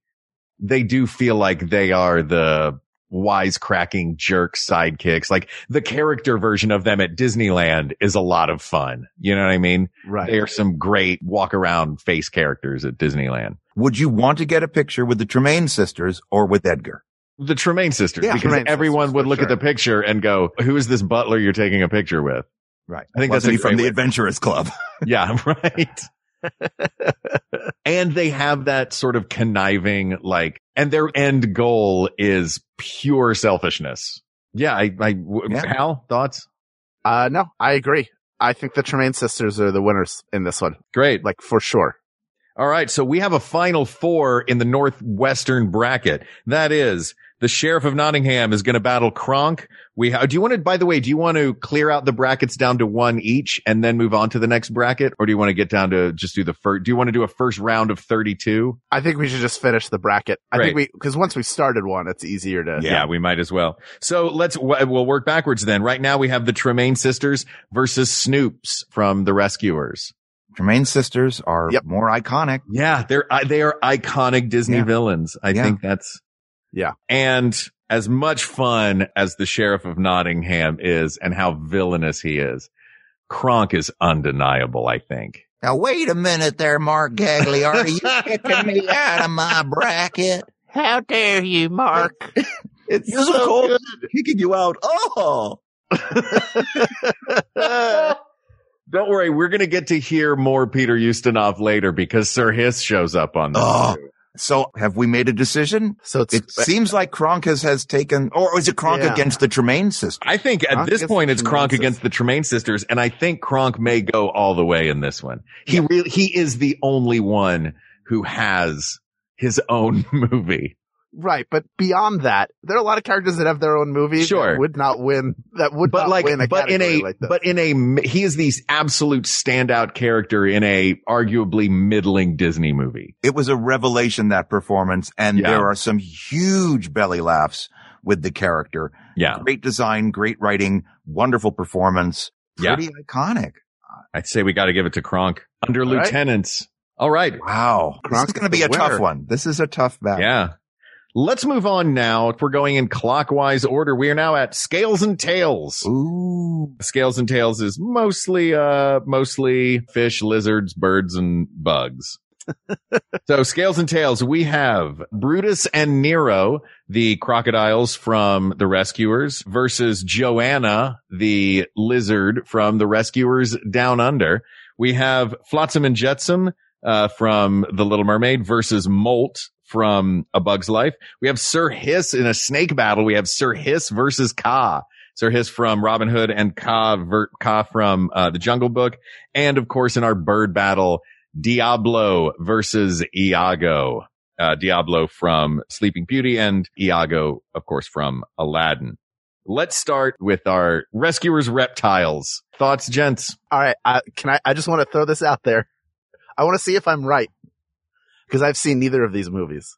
they 0.59 0.83
do 0.83 1.07
feel 1.07 1.37
like 1.37 1.69
they 1.69 1.93
are 1.93 2.23
the 2.23 2.81
wisecracking 3.13 4.17
jerk 4.17 4.57
sidekicks. 4.57 5.31
Like 5.31 5.49
the 5.69 5.81
character 5.83 6.39
version 6.39 6.71
of 6.71 6.85
them 6.85 7.01
at 7.01 7.17
Disneyland 7.17 7.93
is 8.01 8.15
a 8.15 8.21
lot 8.21 8.51
of 8.51 8.63
fun. 8.63 9.07
You 9.21 9.35
know 9.35 9.43
what 9.43 9.51
I 9.53 9.59
mean? 9.59 9.89
Right. 10.07 10.31
They 10.31 10.39
are 10.39 10.47
some 10.47 10.79
great 10.79 11.23
walk 11.23 11.55
around 11.55 12.01
face 12.01 12.29
characters 12.29 12.85
at 12.85 12.95
Disneyland. 12.97 13.59
Would 13.77 13.99
you 13.99 14.09
want 14.09 14.39
to 14.39 14.45
get 14.45 14.63
a 14.63 14.69
picture 14.69 15.05
with 15.05 15.19
the 15.19 15.27
Tremaine 15.27 15.69
sisters 15.69 16.21
or 16.31 16.47
with 16.47 16.65
Edgar? 16.67 17.05
The 17.39 17.55
Tremaine 17.55 17.93
sisters, 17.93 18.25
Yeah, 18.25 18.33
because 18.35 18.49
Tremaine 18.51 18.69
everyone 18.69 19.09
sisters, 19.09 19.15
would 19.15 19.23
for 19.25 19.29
look 19.29 19.43
at 19.43 19.49
the 19.49 19.59
picture 19.59 20.01
and 20.01 20.23
go, 20.23 20.53
who 20.63 20.77
is 20.77 20.89
this 20.89 21.03
butler 21.03 21.39
you're 21.39 21.53
taking 21.53 21.83
a 21.83 21.89
picture 21.89 22.23
with? 22.23 22.47
Right. 22.89 23.07
I 23.15 23.21
think 23.21 23.31
that's 23.33 23.45
Wasn't 23.45 23.51
a 23.51 23.53
he 23.53 23.59
from 23.59 23.69
great 23.71 23.77
the 23.77 23.83
way- 23.85 23.89
Adventurers 23.89 24.39
Club. 24.39 24.69
Yeah, 25.05 25.37
right. 25.47 26.01
And 27.85 28.13
they 28.13 28.31
have 28.31 28.67
that 28.67 28.93
sort 28.93 29.17
of 29.17 29.29
conniving, 29.29 30.19
like, 30.23 30.61
and 30.75 30.91
their 30.91 31.09
end 31.15 31.55
goal 31.55 32.11
is 32.19 32.61
pure 32.79 33.35
selfishness. 33.35 34.21
Yeah, 34.55 34.75
I, 34.75 34.91
Yeah. 34.99 35.67
Hal, 35.67 36.05
thoughts? 36.09 36.49
Uh, 37.05 37.29
no, 37.31 37.47
I 37.61 37.73
agree. 37.73 38.09
I 38.41 38.53
think 38.53 38.75
the 38.75 38.83
Tremaine 38.83 39.13
sisters 39.13 39.61
are 39.61 39.71
the 39.71 39.81
winners 39.83 40.23
in 40.33 40.45
this 40.45 40.61
one, 40.61 40.77
Great. 40.93 41.25
like 41.25 41.41
for 41.41 41.61
sure. 41.61 41.97
All 42.59 42.67
right. 42.67 42.91
So 42.91 43.05
we 43.05 43.21
have 43.21 43.33
a 43.35 43.41
final 43.41 43.85
four 43.85 44.41
in 44.41 44.59
the 44.59 44.65
Northwestern 44.65 45.71
bracket. 45.71 46.23
That 46.47 46.73
is 46.73 47.15
the 47.41 47.49
Sheriff 47.49 47.85
of 47.85 47.95
Nottingham 47.95 48.53
is 48.53 48.63
going 48.63 48.75
to 48.75 48.81
battle 48.81 49.11
Kronk. 49.11 49.69
We 49.95 50.11
ha- 50.11 50.25
do 50.27 50.35
you 50.35 50.41
want 50.41 50.53
to, 50.53 50.59
by 50.59 50.77
the 50.79 50.87
way, 50.87 51.01
do 51.01 51.09
you 51.11 51.17
want 51.19 51.37
to 51.37 51.53
clear 51.55 51.91
out 51.91 52.05
the 52.07 52.13
brackets 52.13 52.57
down 52.57 52.79
to 52.79 52.87
one 52.87 53.21
each 53.21 53.61
and 53.67 53.85
then 53.85 53.97
move 53.99 54.15
on 54.15 54.31
to 54.31 54.39
the 54.39 54.47
next 54.47 54.71
bracket? 54.71 55.13
Or 55.19 55.27
do 55.27 55.33
you 55.33 55.39
want 55.39 55.51
to 55.51 55.55
get 55.55 55.69
down 55.69 55.91
to 55.91 56.13
just 56.13 56.35
do 56.35 56.45
the 56.45 56.55
first, 56.55 56.85
do 56.85 56.91
you 56.91 56.97
want 56.97 57.09
to 57.09 57.13
do 57.13 57.23
a 57.23 57.29
first 57.29 57.59
round 57.59 57.91
of 57.91 57.99
32? 57.99 58.79
I 58.91 59.01
think 59.01 59.19
we 59.19 59.29
should 59.29 59.41
just 59.41 59.61
finish 59.61 59.89
the 59.89 59.99
bracket. 59.99 60.39
I 60.51 60.59
think 60.59 60.77
we, 60.77 60.89
cause 61.01 61.17
once 61.17 61.37
we 61.37 61.43
started 61.43 61.85
one, 61.85 62.09
it's 62.09 62.25
easier 62.25 62.65
to. 62.65 62.81
Yeah. 62.83 63.05
we 63.07 63.19
might 63.19 63.39
as 63.39 63.53
well. 63.53 63.79
So 64.01 64.29
let's, 64.29 64.57
we'll 64.59 65.07
work 65.07 65.27
backwards 65.27 65.65
then. 65.65 65.83
Right 65.83 66.01
now 66.01 66.19
we 66.19 66.29
have 66.29 66.47
the 66.47 66.53
Tremaine 66.53 66.97
sisters 66.97 67.45
versus 67.73 68.11
Snoops 68.11 68.85
from 68.91 69.25
the 69.25 69.35
Rescuers. 69.35 70.13
Tremaine 70.57 70.87
sisters 70.87 71.43
are 71.43 71.69
Yep. 71.71 71.85
more 71.85 72.09
iconic. 72.09 72.61
Yeah, 72.71 73.03
they're 73.07 73.27
they 73.47 73.61
are 73.61 73.77
iconic 73.83 74.49
Disney 74.49 74.79
Yeah. 74.79 74.85
villains. 74.85 75.37
I 75.43 75.51
Yeah. 75.51 75.63
think 75.65 75.83
that's 75.83 76.19
Yeah. 76.77 76.93
And 77.09 77.59
as 77.89 78.09
much 78.09 78.45
fun 78.45 79.09
as 79.17 79.37
the 79.37 79.47
sheriff 79.47 79.87
of 79.87 79.99
Nottingham 79.99 80.77
is, 80.79 81.17
and 81.17 81.33
how 81.33 81.55
villainous 81.55 82.21
he 82.21 82.39
is, 82.39 82.69
Kronk 83.29 83.73
is 83.73 83.91
undeniable. 84.01 84.87
I 84.87 84.99
think. 84.99 85.47
Now 85.63 85.77
wait 85.77 86.11
a 86.11 86.15
minute 86.15 86.59
there, 86.59 86.79
Mark 86.79 87.15
Gagliardi. 87.15 88.03
You 88.03 88.23
kicking 88.39 88.67
me 88.67 88.87
out 88.89 89.25
of 89.25 89.31
my 89.31 89.63
bracket. 89.63 90.45
How 90.67 91.01
dare 91.01 91.43
you, 91.43 91.71
Mark? 91.71 92.35
It's 92.89 93.13
so 93.13 93.45
cold. 93.45 93.81
Kicking 94.15 94.39
you 94.39 94.55
out. 94.55 94.77
Oh. 94.83 95.59
Don't 98.89 99.11
worry, 99.11 99.29
we're 99.29 99.49
gonna 99.49 99.67
get 99.67 99.89
to 99.89 99.99
hear 99.99 100.37
more 100.37 100.69
Peter 100.69 100.95
Ustinov 100.95 101.59
later 101.59 101.91
because 101.91 102.31
Sir 102.31 102.53
Hiss 102.53 102.81
shows 102.81 103.17
up 103.17 103.35
on 103.35 103.55
this. 103.55 103.63
Oh. 103.65 103.97
too. 103.97 104.09
So 104.41 104.71
have 104.77 104.97
we 104.97 105.07
made 105.07 105.29
a 105.29 105.33
decision? 105.33 105.97
So 106.03 106.23
it's, 106.23 106.35
It 106.35 106.51
seems 106.51 106.93
like 106.93 107.11
Kronk 107.11 107.45
has, 107.47 107.63
has 107.63 107.85
taken, 107.85 108.31
or 108.35 108.59
is 108.59 108.69
it 108.69 108.77
Kronk 108.77 109.03
Yeah. 109.03 109.13
against 109.13 109.41
the 109.41 109.49
Tremaine 109.49 109.91
sisters? 109.91 110.19
I 110.23 110.37
think 110.37 110.63
at 110.65 110.71
Kronk 110.75 110.91
this 110.91 111.05
point 111.05 111.31
it's 111.31 111.43
Tremaine 111.43 111.51
Kronk 111.59 111.71
sisters. 111.71 111.81
against 111.81 112.03
the 112.03 112.09
Tremaine 112.11 112.45
sisters, 112.45 112.85
and 112.85 113.01
I 113.01 113.09
think 113.09 113.41
Kronk 113.41 113.79
may 113.79 114.01
go 114.03 114.29
all 114.31 114.55
the 114.55 114.65
way 114.65 114.89
in 114.89 115.01
this 115.01 115.23
one. 115.23 115.41
He 115.67 115.81
really, 115.81 116.09
he 116.11 116.37
is 116.37 116.59
the 116.59 116.79
only 116.83 117.21
one 117.21 117.75
who 118.07 118.23
has 118.23 118.99
his 119.37 119.61
own 119.69 120.05
movie. 120.13 120.77
Right. 121.17 121.47
But 121.51 121.65
beyond 121.79 122.23
that, 122.23 122.51
there 122.63 122.77
are 122.77 122.81
a 122.81 122.85
lot 122.85 122.99
of 122.99 123.05
characters 123.05 123.37
that 123.39 123.47
have 123.47 123.59
their 123.61 123.77
own 123.77 123.93
movies. 123.93 124.27
Sure. 124.29 124.53
That 124.53 124.59
would 124.61 124.77
not 124.77 124.99
win. 125.01 125.35
That 125.59 125.73
would 125.73 125.91
But 125.91 126.03
not 126.03 126.09
like, 126.11 126.25
win 126.27 126.41
a 126.41 126.47
but 126.49 126.71
in 126.71 126.83
a, 126.83 126.99
like 127.03 127.19
this. 127.19 127.29
but 127.29 127.45
in 127.45 127.59
a, 127.59 128.03
he 128.07 128.23
is 128.23 128.37
the 128.37 128.53
absolute 128.69 129.25
standout 129.25 129.95
character 129.95 130.47
in 130.47 130.63
a 130.63 130.95
arguably 131.09 131.69
middling 131.69 132.37
Disney 132.37 132.73
movie. 132.73 133.17
It 133.23 133.35
was 133.35 133.49
a 133.49 133.57
revelation, 133.57 134.29
that 134.29 134.49
performance. 134.51 135.11
And 135.19 135.39
Yeah. 135.39 135.51
there 135.51 135.67
are 135.67 135.75
some 135.75 135.99
huge 135.99 136.93
belly 136.93 137.21
laughs 137.21 137.69
with 138.05 138.23
the 138.23 138.31
character. 138.31 138.93
Yeah. 139.17 139.39
Great 139.43 139.63
design, 139.63 140.11
great 140.11 140.37
writing, 140.41 140.85
wonderful 141.07 141.51
performance. 141.53 142.31
Yeah. 142.61 142.75
Pretty 142.77 142.93
iconic. 142.93 143.53
I'd 144.15 144.27
say 144.27 144.43
we 144.43 144.53
got 144.53 144.67
to 144.67 144.73
give 144.73 144.87
it 144.87 144.93
to 144.95 145.03
Kronk 145.03 145.43
under 145.67 145.83
All 145.85 145.95
right. 145.95 146.05
lieutenants. 146.05 146.67
All 146.99 147.11
right. 147.11 147.35
Wow. 147.39 148.01
Kronk's 148.05 148.27
this 148.27 148.29
is 148.29 148.41
going 148.41 148.45
to 148.45 148.51
be 148.51 148.59
the 148.61 148.67
a 148.67 148.69
tough 148.69 148.99
one. 149.01 149.27
This 149.29 149.47
is 149.47 149.61
a 149.61 149.67
tough 149.67 149.99
battle. 150.01 150.21
Yeah. 150.21 150.49
Let's 151.19 151.47
move 151.47 151.65
on 151.65 151.95
now. 151.95 152.35
We're 152.39 152.51
going 152.51 152.77
in 152.77 152.89
clockwise 152.89 153.65
order, 153.65 153.97
we 153.97 154.11
are 154.11 154.15
now 154.15 154.37
at 154.37 154.55
scales 154.55 155.01
and 155.01 155.19
tails. 155.19 155.83
Ooh. 155.87 156.75
Scales 156.83 157.19
and 157.19 157.27
tails 157.27 157.63
is 157.63 157.79
mostly, 157.81 158.55
uh, 158.55 159.01
mostly 159.07 159.79
fish, 159.95 160.21
lizards, 160.21 160.75
birds, 160.75 161.15
and 161.15 161.49
bugs. 161.51 162.19
so 163.27 163.43
scales 163.45 163.79
and 163.79 163.89
tails, 163.89 164.23
we 164.23 164.45
have 164.45 165.01
Brutus 165.11 165.65
and 165.73 166.03
Nero, 166.03 166.61
the 166.87 167.17
crocodiles 167.17 167.95
from 167.95 168.53
the 168.59 168.67
rescuers 168.67 169.43
versus 169.47 170.03
Joanna, 170.03 171.01
the 171.09 171.65
lizard 171.75 172.47
from 172.47 172.77
the 172.77 172.87
rescuers 172.87 173.57
down 173.71 174.01
under. 174.01 174.43
We 174.77 174.93
have 174.93 175.35
Flotsam 175.49 175.87
and 175.87 175.97
Jetsam, 175.97 176.53
uh, 176.85 177.09
from 177.09 177.65
the 177.73 177.87
Little 177.87 178.05
Mermaid 178.05 178.45
versus 178.47 178.87
Molt 178.87 179.49
from 179.67 180.27
A 180.33 180.41
Bug's 180.41 180.69
Life. 180.69 180.95
We 181.21 181.29
have 181.29 181.41
Sir 181.41 181.69
Hiss 181.69 182.15
in 182.15 182.27
a 182.27 182.35
snake 182.35 182.75
battle. 182.75 183.05
We 183.05 183.15
have 183.15 183.29
Sir 183.29 183.55
Hiss 183.55 183.89
versus 183.89 184.33
Kaa. 184.33 184.83
Sir 185.17 185.31
Hiss 185.31 185.49
from 185.49 185.83
Robin 185.83 186.09
Hood 186.09 186.31
and 186.31 186.55
Kaa, 186.55 186.97
ver- 186.97 187.31
Kaa 187.41 187.63
from 187.63 188.11
uh, 188.13 188.31
the 188.31 188.39
Jungle 188.39 188.69
Book. 188.69 188.97
And 189.35 189.57
of 189.59 189.67
course, 189.67 189.97
in 189.97 190.05
our 190.05 190.15
bird 190.15 190.53
battle, 190.53 191.01
Diablo 191.39 192.33
versus 192.39 193.05
Iago. 193.15 194.05
Uh, 194.39 194.55
Diablo 194.55 195.07
from 195.07 195.63
Sleeping 195.71 196.05
Beauty 196.05 196.39
and 196.39 196.69
Iago, 196.79 197.43
of 197.55 197.65
course, 197.65 197.89
from 197.89 198.23
Aladdin. 198.37 198.99
Let's 199.47 199.77
start 199.77 200.17
with 200.21 200.47
our 200.47 200.85
rescuers 200.93 201.49
reptiles. 201.49 202.43
Thoughts, 202.59 202.87
gents? 202.89 203.39
All 203.51 203.61
right. 203.61 203.77
I, 203.83 204.01
can 204.15 204.31
I, 204.31 204.41
I 204.45 204.53
just 204.53 204.69
want 204.69 204.83
to 204.83 204.93
throw 204.93 205.07
this 205.07 205.23
out 205.23 205.43
there. 205.43 205.69
I 206.37 206.45
want 206.45 206.57
to 206.57 206.63
see 206.63 206.77
if 206.77 206.87
I'm 206.87 207.07
right 207.07 207.31
because 208.27 208.43
I've 208.43 208.57
seen 208.57 208.79
neither 208.79 209.03
of 209.05 209.13
these 209.13 209.31
movies, 209.31 209.77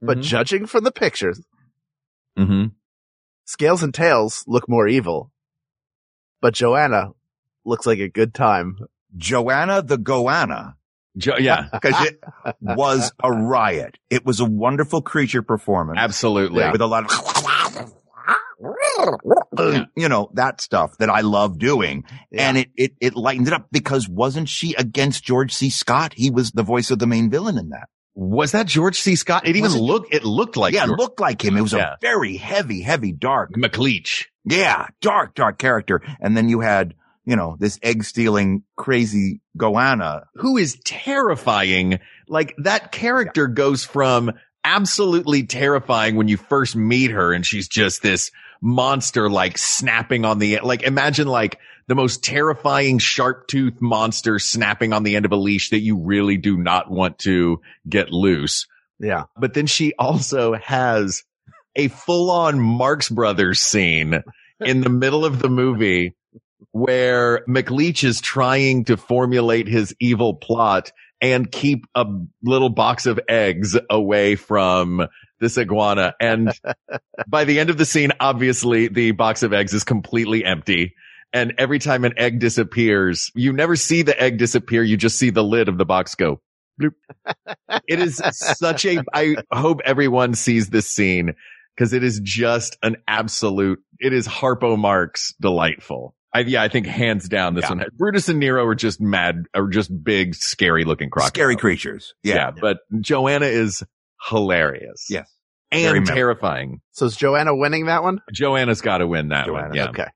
but 0.00 0.20
judging 0.20 0.66
from 0.66 0.84
the 0.84 0.92
pictures, 0.92 1.42
mm-hmm. 2.38 2.66
Scales 3.44 3.82
and 3.82 3.94
Tails 3.94 4.44
look 4.46 4.68
more 4.68 4.88
evil, 4.88 5.30
but 6.40 6.54
Joanna 6.54 7.10
looks 7.64 7.86
like 7.86 7.98
a 7.98 8.08
good 8.08 8.34
time. 8.34 8.78
Joanna 9.16 9.82
the 9.82 9.96
Goanna. 9.98 10.74
Jo- 11.16 11.36
yeah, 11.38 11.68
Because 11.72 11.94
it 12.06 12.20
was 12.60 13.12
a 13.22 13.30
riot. 13.30 13.96
It 14.10 14.26
was 14.26 14.40
a 14.40 14.44
wonderful 14.44 15.00
creature 15.02 15.42
performance. 15.42 15.98
absolutely. 16.00 16.68
With 16.70 16.80
a 16.80 16.86
lot 16.86 17.04
of, 17.04 17.10
you 19.96 20.08
know, 20.08 20.30
that 20.34 20.60
stuff 20.60 20.96
that 20.98 21.10
I 21.10 21.20
love 21.20 21.58
doing. 21.58 22.04
Yeah. 22.30 22.48
And 22.48 22.58
it, 22.58 22.70
it, 22.76 22.92
it 23.00 23.14
lightened 23.16 23.48
it 23.48 23.52
up 23.54 23.68
because 23.70 24.08
wasn't 24.08 24.48
she 24.48 24.74
against 24.74 25.24
George 25.24 25.52
C. 25.54 25.70
Scott? 25.70 26.12
He 26.16 26.30
was 26.30 26.50
the 26.52 26.62
voice 26.62 26.90
of 26.90 26.98
the 26.98 27.06
main 27.06 27.30
villain 27.30 27.58
in 27.58 27.70
that. 27.70 27.88
Was 28.16 28.52
that 28.52 28.66
George 28.66 28.98
C. 28.98 29.16
Scott? 29.16 29.46
It 29.46 29.56
even 29.56 29.62
Was 29.62 29.74
it- 29.74 29.80
looked, 29.82 30.14
it 30.14 30.24
looked 30.24 30.56
like 30.56 30.72
yeah, 30.74 30.84
it 30.84 30.90
looked 30.90 31.18
like 31.20 31.44
him. 31.44 31.56
It 31.56 31.62
was 31.62 31.72
Yeah. 31.72 31.94
a 31.94 31.96
very 32.00 32.36
heavy, 32.36 32.80
heavy, 32.82 33.12
dark. 33.12 33.50
McLeach. 33.56 34.26
Yeah, 34.44 34.86
dark, 35.00 35.34
dark 35.34 35.58
character. 35.58 36.00
And 36.20 36.36
then 36.36 36.48
you 36.48 36.60
had, 36.60 36.94
you 37.24 37.34
know, 37.34 37.56
this 37.58 37.78
egg 37.82 38.04
stealing 38.04 38.62
crazy 38.76 39.40
goanna. 39.58 40.24
who 40.34 40.56
is 40.58 40.78
terrifying. 40.84 41.98
Like 42.28 42.54
that 42.58 42.92
character 42.92 43.46
goes 43.48 43.84
from 43.84 44.32
absolutely 44.62 45.44
terrifying 45.44 46.16
when 46.16 46.28
you 46.28 46.36
first 46.36 46.76
meet 46.76 47.10
her 47.10 47.32
and 47.32 47.44
she's 47.44 47.68
just 47.68 48.02
this 48.02 48.30
monster 48.64 49.28
like 49.28 49.58
snapping 49.58 50.24
on 50.24 50.38
the 50.38 50.58
like 50.60 50.82
imagine 50.84 51.28
like 51.28 51.58
the 51.86 51.94
most 51.94 52.24
terrifying 52.24 52.98
sharp 52.98 53.46
tooth 53.46 53.78
monster 53.78 54.38
snapping 54.38 54.94
on 54.94 55.02
the 55.02 55.16
end 55.16 55.26
of 55.26 55.32
a 55.32 55.36
leash 55.36 55.68
that 55.68 55.80
you 55.80 55.98
really 55.98 56.38
do 56.38 56.56
not 56.56 56.90
want 56.90 57.18
to 57.18 57.60
get 57.86 58.10
loose. 58.10 58.66
Yeah. 58.98 59.24
But 59.36 59.52
then 59.52 59.66
she 59.66 59.92
also 59.98 60.54
has 60.54 61.24
a 61.76 61.88
full 61.88 62.30
on 62.30 62.58
Marx 62.58 63.10
Brothers 63.10 63.60
scene 63.60 64.22
in 64.60 64.80
the 64.80 64.88
middle 64.88 65.26
of 65.26 65.40
the 65.40 65.50
movie 65.50 66.14
where 66.70 67.44
McLeach 67.46 68.02
is 68.02 68.22
trying 68.22 68.86
to 68.86 68.96
formulate 68.96 69.68
his 69.68 69.94
evil 70.00 70.34
plot 70.34 70.90
and 71.20 71.52
keep 71.52 71.84
a 71.94 72.06
little 72.42 72.70
box 72.70 73.04
of 73.04 73.20
eggs 73.28 73.76
away 73.90 74.36
from 74.36 75.06
this 75.40 75.58
iguana. 75.58 76.14
And 76.20 76.52
by 77.28 77.44
the 77.44 77.58
end 77.60 77.70
of 77.70 77.78
the 77.78 77.84
scene, 77.86 78.12
obviously 78.20 78.88
the 78.88 79.12
box 79.12 79.42
of 79.42 79.52
eggs 79.52 79.72
is 79.74 79.84
completely 79.84 80.44
empty. 80.44 80.94
And 81.32 81.54
every 81.58 81.78
time 81.80 82.04
an 82.04 82.14
egg 82.16 82.38
disappears, 82.38 83.30
you 83.34 83.52
never 83.52 83.74
see 83.76 84.02
the 84.02 84.20
egg 84.20 84.38
disappear. 84.38 84.82
You 84.82 84.96
just 84.96 85.18
see 85.18 85.30
the 85.30 85.42
lid 85.42 85.68
of 85.68 85.78
the 85.78 85.84
box 85.84 86.14
go. 86.14 86.40
bloop. 86.80 86.92
it 87.88 87.98
is 87.98 88.22
such 88.32 88.84
a, 88.86 89.00
I 89.12 89.36
hope 89.52 89.80
everyone 89.84 90.34
sees 90.34 90.70
this 90.70 90.88
scene. 90.88 91.34
because 91.76 91.92
it 91.92 92.04
is 92.04 92.20
just 92.22 92.78
an 92.84 92.96
absolute, 93.08 93.80
it 93.98 94.12
is 94.12 94.28
Harpo 94.28 94.78
Marx 94.78 95.34
delightful. 95.40 96.14
I, 96.32 96.40
yeah, 96.40 96.62
I 96.62 96.68
think 96.68 96.86
hands 96.86 97.28
down 97.28 97.54
this 97.54 97.62
Yeah. 97.64 97.70
one. 97.70 97.84
Brutus 97.96 98.28
and 98.28 98.38
Nero 98.40 98.64
are 98.66 98.74
just 98.76 99.00
mad, 99.00 99.44
are 99.54 99.66
just 99.68 99.90
big, 100.04 100.34
scary 100.36 100.84
looking 100.84 101.10
crocodiles. 101.10 101.28
Scary 101.30 101.56
creatures. 101.56 102.14
Yeah. 102.22 102.34
Yeah. 102.34 102.50
but 102.60 102.78
Joanna 103.00 103.46
is 103.46 103.82
hilarious. 104.28 105.06
Yes. 105.10 105.30
And 105.72 106.06
terrifying. 106.06 106.80
So 106.92 107.06
is 107.06 107.16
Joanna 107.16 107.54
winning 107.56 107.86
that 107.86 108.02
one? 108.02 108.20
Joanna's 108.32 108.80
got 108.80 108.98
to 108.98 109.06
win 109.08 109.28
that 109.28 109.50
one. 109.50 109.62
Joanna, 109.62 109.74
Yeah. 109.76 109.88
Okay. 109.88 110.06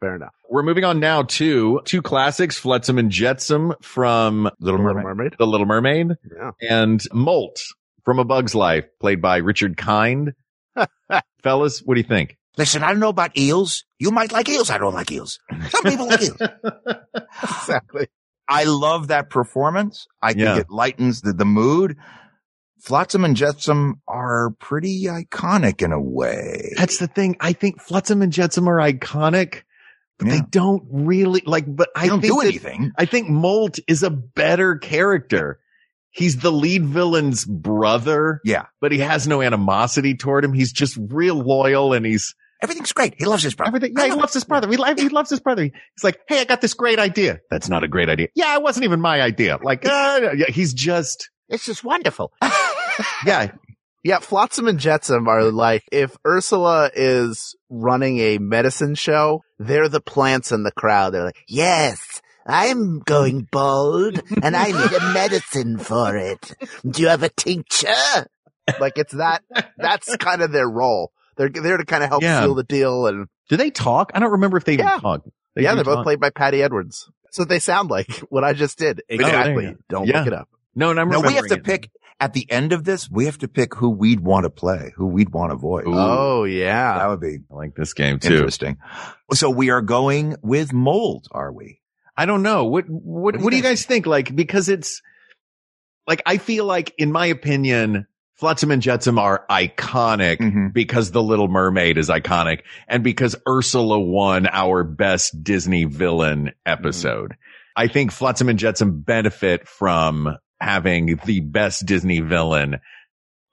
Fair 0.00 0.14
enough. 0.14 0.32
We're 0.48 0.62
moving 0.62 0.84
on 0.84 0.98
now 1.00 1.24
to 1.24 1.80
two 1.84 2.00
classics, 2.00 2.56
Flotsam 2.58 2.96
and 2.98 3.10
Jetsam 3.10 3.74
from 3.82 4.44
Little 4.60 4.78
Little 4.80 4.84
Mermaid. 4.94 5.04
Mermaid. 5.04 5.34
The 5.38 5.46
Little 5.46 5.66
Mermaid 5.66 6.12
Yeah. 6.34 6.50
and 6.62 7.02
Molt 7.12 7.60
from 8.04 8.18
A 8.18 8.24
Bug's 8.24 8.54
Life, 8.54 8.84
played 9.00 9.20
by 9.20 9.38
Richard 9.38 9.76
Kind. 9.76 10.32
Fellas, 11.42 11.80
what 11.80 11.94
do 11.96 12.00
you 12.00 12.06
think? 12.06 12.36
Listen, 12.56 12.82
I 12.82 12.88
don't 12.88 13.00
know 13.00 13.08
about 13.10 13.36
eels. 13.36 13.84
You 13.98 14.10
might 14.10 14.32
like 14.32 14.48
eels. 14.48 14.70
I 14.70 14.78
don't 14.78 14.94
like 14.94 15.10
eels. 15.12 15.38
Some 15.68 15.82
people 15.84 16.06
like 16.06 16.22
eels. 16.22 16.38
Exactly. 17.42 18.06
I 18.48 18.64
love 18.64 19.08
that 19.08 19.30
performance. 19.30 20.06
I 20.20 20.30
Yeah. 20.30 20.54
think 20.54 20.66
it 20.66 20.70
lightens 20.70 21.20
the, 21.20 21.32
the 21.32 21.44
mood. 21.44 21.96
Flotsam 22.80 23.24
and 23.24 23.36
Jetsam 23.36 24.00
are 24.08 24.50
pretty 24.58 25.04
iconic 25.04 25.82
in 25.82 25.92
a 25.92 26.00
way. 26.00 26.72
That's 26.76 26.98
the 26.98 27.06
thing. 27.06 27.36
I 27.40 27.52
think 27.52 27.80
Flotsam 27.80 28.22
and 28.22 28.32
Jetsam 28.32 28.68
are 28.68 28.76
iconic, 28.78 29.62
but 30.18 30.28
they 30.28 30.40
don't 30.50 30.82
really 30.90 31.42
like, 31.46 31.64
but 31.66 31.88
I 31.94 32.06
don't 32.08 32.20
think 32.20 32.32
do 32.32 32.40
that- 32.40 32.46
anything. 32.48 32.92
I 32.96 33.04
think 33.04 33.28
Molt 33.28 33.78
is 33.86 34.02
a 34.02 34.10
better 34.10 34.76
character. 34.76 35.58
He's 36.12 36.38
the 36.38 36.50
lead 36.50 36.84
villain's 36.86 37.44
brother, 37.44 38.40
Yeah. 38.44 38.64
but 38.80 38.90
he 38.92 38.98
has 38.98 39.28
no 39.28 39.42
animosity 39.42 40.16
toward 40.16 40.44
him. 40.44 40.52
He's 40.52 40.72
just 40.72 40.98
real 40.98 41.36
loyal 41.36 41.92
and 41.92 42.04
he's 42.04 42.34
Everything's 42.62 42.92
great. 42.92 43.14
He 43.16 43.24
loves 43.24 43.42
his 43.42 43.54
brother. 43.54 43.68
everything. 43.76 43.94
Yeah, 43.96 44.06
he 44.06 44.12
loves 44.12 44.34
his 44.34 44.44
brother. 44.44 44.68
He, 44.68 44.76
he 44.98 45.08
loves 45.08 45.30
his 45.30 45.40
brother. 45.40 45.62
He's 45.62 46.04
like, 46.04 46.20
Hey, 46.28 46.40
I 46.40 46.44
got 46.44 46.60
this 46.60 46.74
great 46.74 46.98
idea. 46.98 47.40
That's 47.50 47.70
not 47.70 47.84
a 47.84 47.88
great 47.88 48.10
idea. 48.10 48.28
Yeah, 48.34 48.54
it 48.56 48.62
wasn't 48.62 48.84
even 48.84 49.00
my 49.00 49.22
idea. 49.22 49.58
Like, 49.62 49.86
uh, 49.86 50.32
yeah, 50.36 50.44
he's 50.48 50.74
just, 50.74 51.30
This 51.48 51.68
is 51.68 51.82
wonderful. 51.82 52.32
yeah, 53.26 53.52
Yeah, 54.02 54.18
Flotsam 54.20 54.66
and 54.68 54.78
Jetsam 54.78 55.28
are 55.28 55.44
like, 55.50 55.84
if 55.92 56.16
Ursula 56.26 56.90
is 56.94 57.54
running 57.68 58.18
a 58.18 58.38
medicine 58.38 58.94
show, 58.94 59.42
they're 59.58 59.88
the 59.88 60.00
plants 60.00 60.52
in 60.52 60.62
the 60.62 60.72
crowd. 60.72 61.12
They're 61.14 61.24
like, 61.24 61.44
yes, 61.48 62.22
I'm 62.46 63.00
going 63.00 63.46
bald 63.52 64.20
and 64.42 64.56
I 64.56 64.66
need 64.68 64.92
a 64.92 65.12
medicine 65.12 65.78
for 65.78 66.16
it. 66.16 66.52
Do 66.88 67.02
you 67.02 67.08
have 67.08 67.22
a 67.22 67.28
tincture? 67.28 68.26
Like 68.80 68.94
it's 68.96 69.12
that, 69.12 69.42
that's 69.76 70.16
kind 70.16 70.42
of 70.42 70.52
their 70.52 70.68
role. 70.68 71.12
They're 71.36 71.48
there 71.50 71.76
to 71.76 71.84
kind 71.84 72.02
of 72.02 72.08
help 72.10 72.22
Yeah. 72.22 72.40
seal 72.40 72.54
the 72.54 72.64
deal. 72.64 73.06
And 73.06 73.26
do 73.48 73.56
they 73.56 73.70
talk? 73.70 74.12
I 74.14 74.20
don't 74.20 74.32
remember 74.32 74.56
if 74.56 74.64
they 74.64 74.74
even 74.74 74.86
talk. 74.86 75.22
They 75.54 75.62
yeah, 75.64 75.74
they're 75.74 75.84
both 75.84 76.04
played 76.04 76.20
by 76.20 76.30
Paddi 76.30 76.62
Edwards. 76.62 77.10
So 77.32 77.44
they 77.44 77.58
sound 77.58 77.90
like 77.90 78.08
what 78.30 78.44
I 78.44 78.52
just 78.54 78.78
did. 78.78 79.02
Exactly. 79.08 79.64
you 79.66 79.70
go. 79.72 79.78
Don't 79.88 80.06
Yeah. 80.06 80.18
look 80.20 80.26
it 80.28 80.32
up. 80.32 80.48
No, 80.74 80.90
and 80.90 81.00
I'm 81.00 81.08
No, 81.08 81.20
we 81.20 81.34
have 81.34 81.46
to 81.48 81.54
it. 81.54 81.64
pick 81.64 81.90
at 82.20 82.34
the 82.34 82.46
end 82.50 82.72
of 82.72 82.84
this. 82.84 83.10
We 83.10 83.24
have 83.24 83.38
to 83.38 83.48
pick 83.48 83.74
who 83.74 83.88
we'd 83.90 84.20
want 84.20 84.44
to 84.44 84.50
play, 84.50 84.92
who 84.96 85.06
we'd 85.06 85.30
want 85.30 85.50
to 85.52 85.56
voice. 85.56 85.86
Ooh. 85.86 85.94
Oh 85.96 86.44
yeah. 86.44 86.98
That 86.98 87.06
would 87.08 87.20
be 87.20 87.38
I 87.50 87.54
like 87.54 87.74
this 87.74 87.94
game 87.94 88.18
too. 88.18 88.34
interesting. 88.34 88.76
So 89.32 89.50
we 89.50 89.70
are 89.70 89.80
going 89.82 90.36
with 90.42 90.72
Molt, 90.72 91.26
are 91.32 91.52
we? 91.52 91.80
I 92.16 92.26
don't 92.26 92.42
know. 92.42 92.66
What 92.66 92.84
what 92.88 93.32
do 93.32 93.38
you 93.38 93.44
what 93.44 93.50
do 93.50 93.56
you 93.56 93.62
guys 93.62 93.84
think? 93.86 94.06
Like 94.06 94.34
because 94.36 94.68
it's 94.68 95.00
like 96.06 96.22
I 96.26 96.36
feel 96.36 96.64
like 96.66 96.92
in 96.98 97.10
my 97.12 97.26
opinion, 97.26 98.06
Flotsam 98.34 98.70
and 98.70 98.82
Jetsam 98.82 99.18
are 99.18 99.44
iconic 99.50 100.38
Mhm. 100.38 100.72
because 100.72 101.10
The 101.10 101.22
Little 101.22 101.48
Mermaid 101.48 101.98
is 101.98 102.08
iconic 102.08 102.60
and 102.88 103.04
because 103.04 103.36
Ursula 103.48 103.98
won 104.00 104.46
our 104.50 104.82
best 104.84 105.42
Disney 105.42 105.84
villain 105.84 106.52
episode. 106.66 107.36
I 107.76 107.86
think 107.86 108.12
Flotsam 108.12 108.48
and 108.48 108.58
Jetsam 108.58 109.00
benefit 109.02 109.68
from 109.68 110.36
having 110.60 111.18
the 111.24 111.40
best 111.40 111.86
Disney 111.86 112.20
villain 112.20 112.80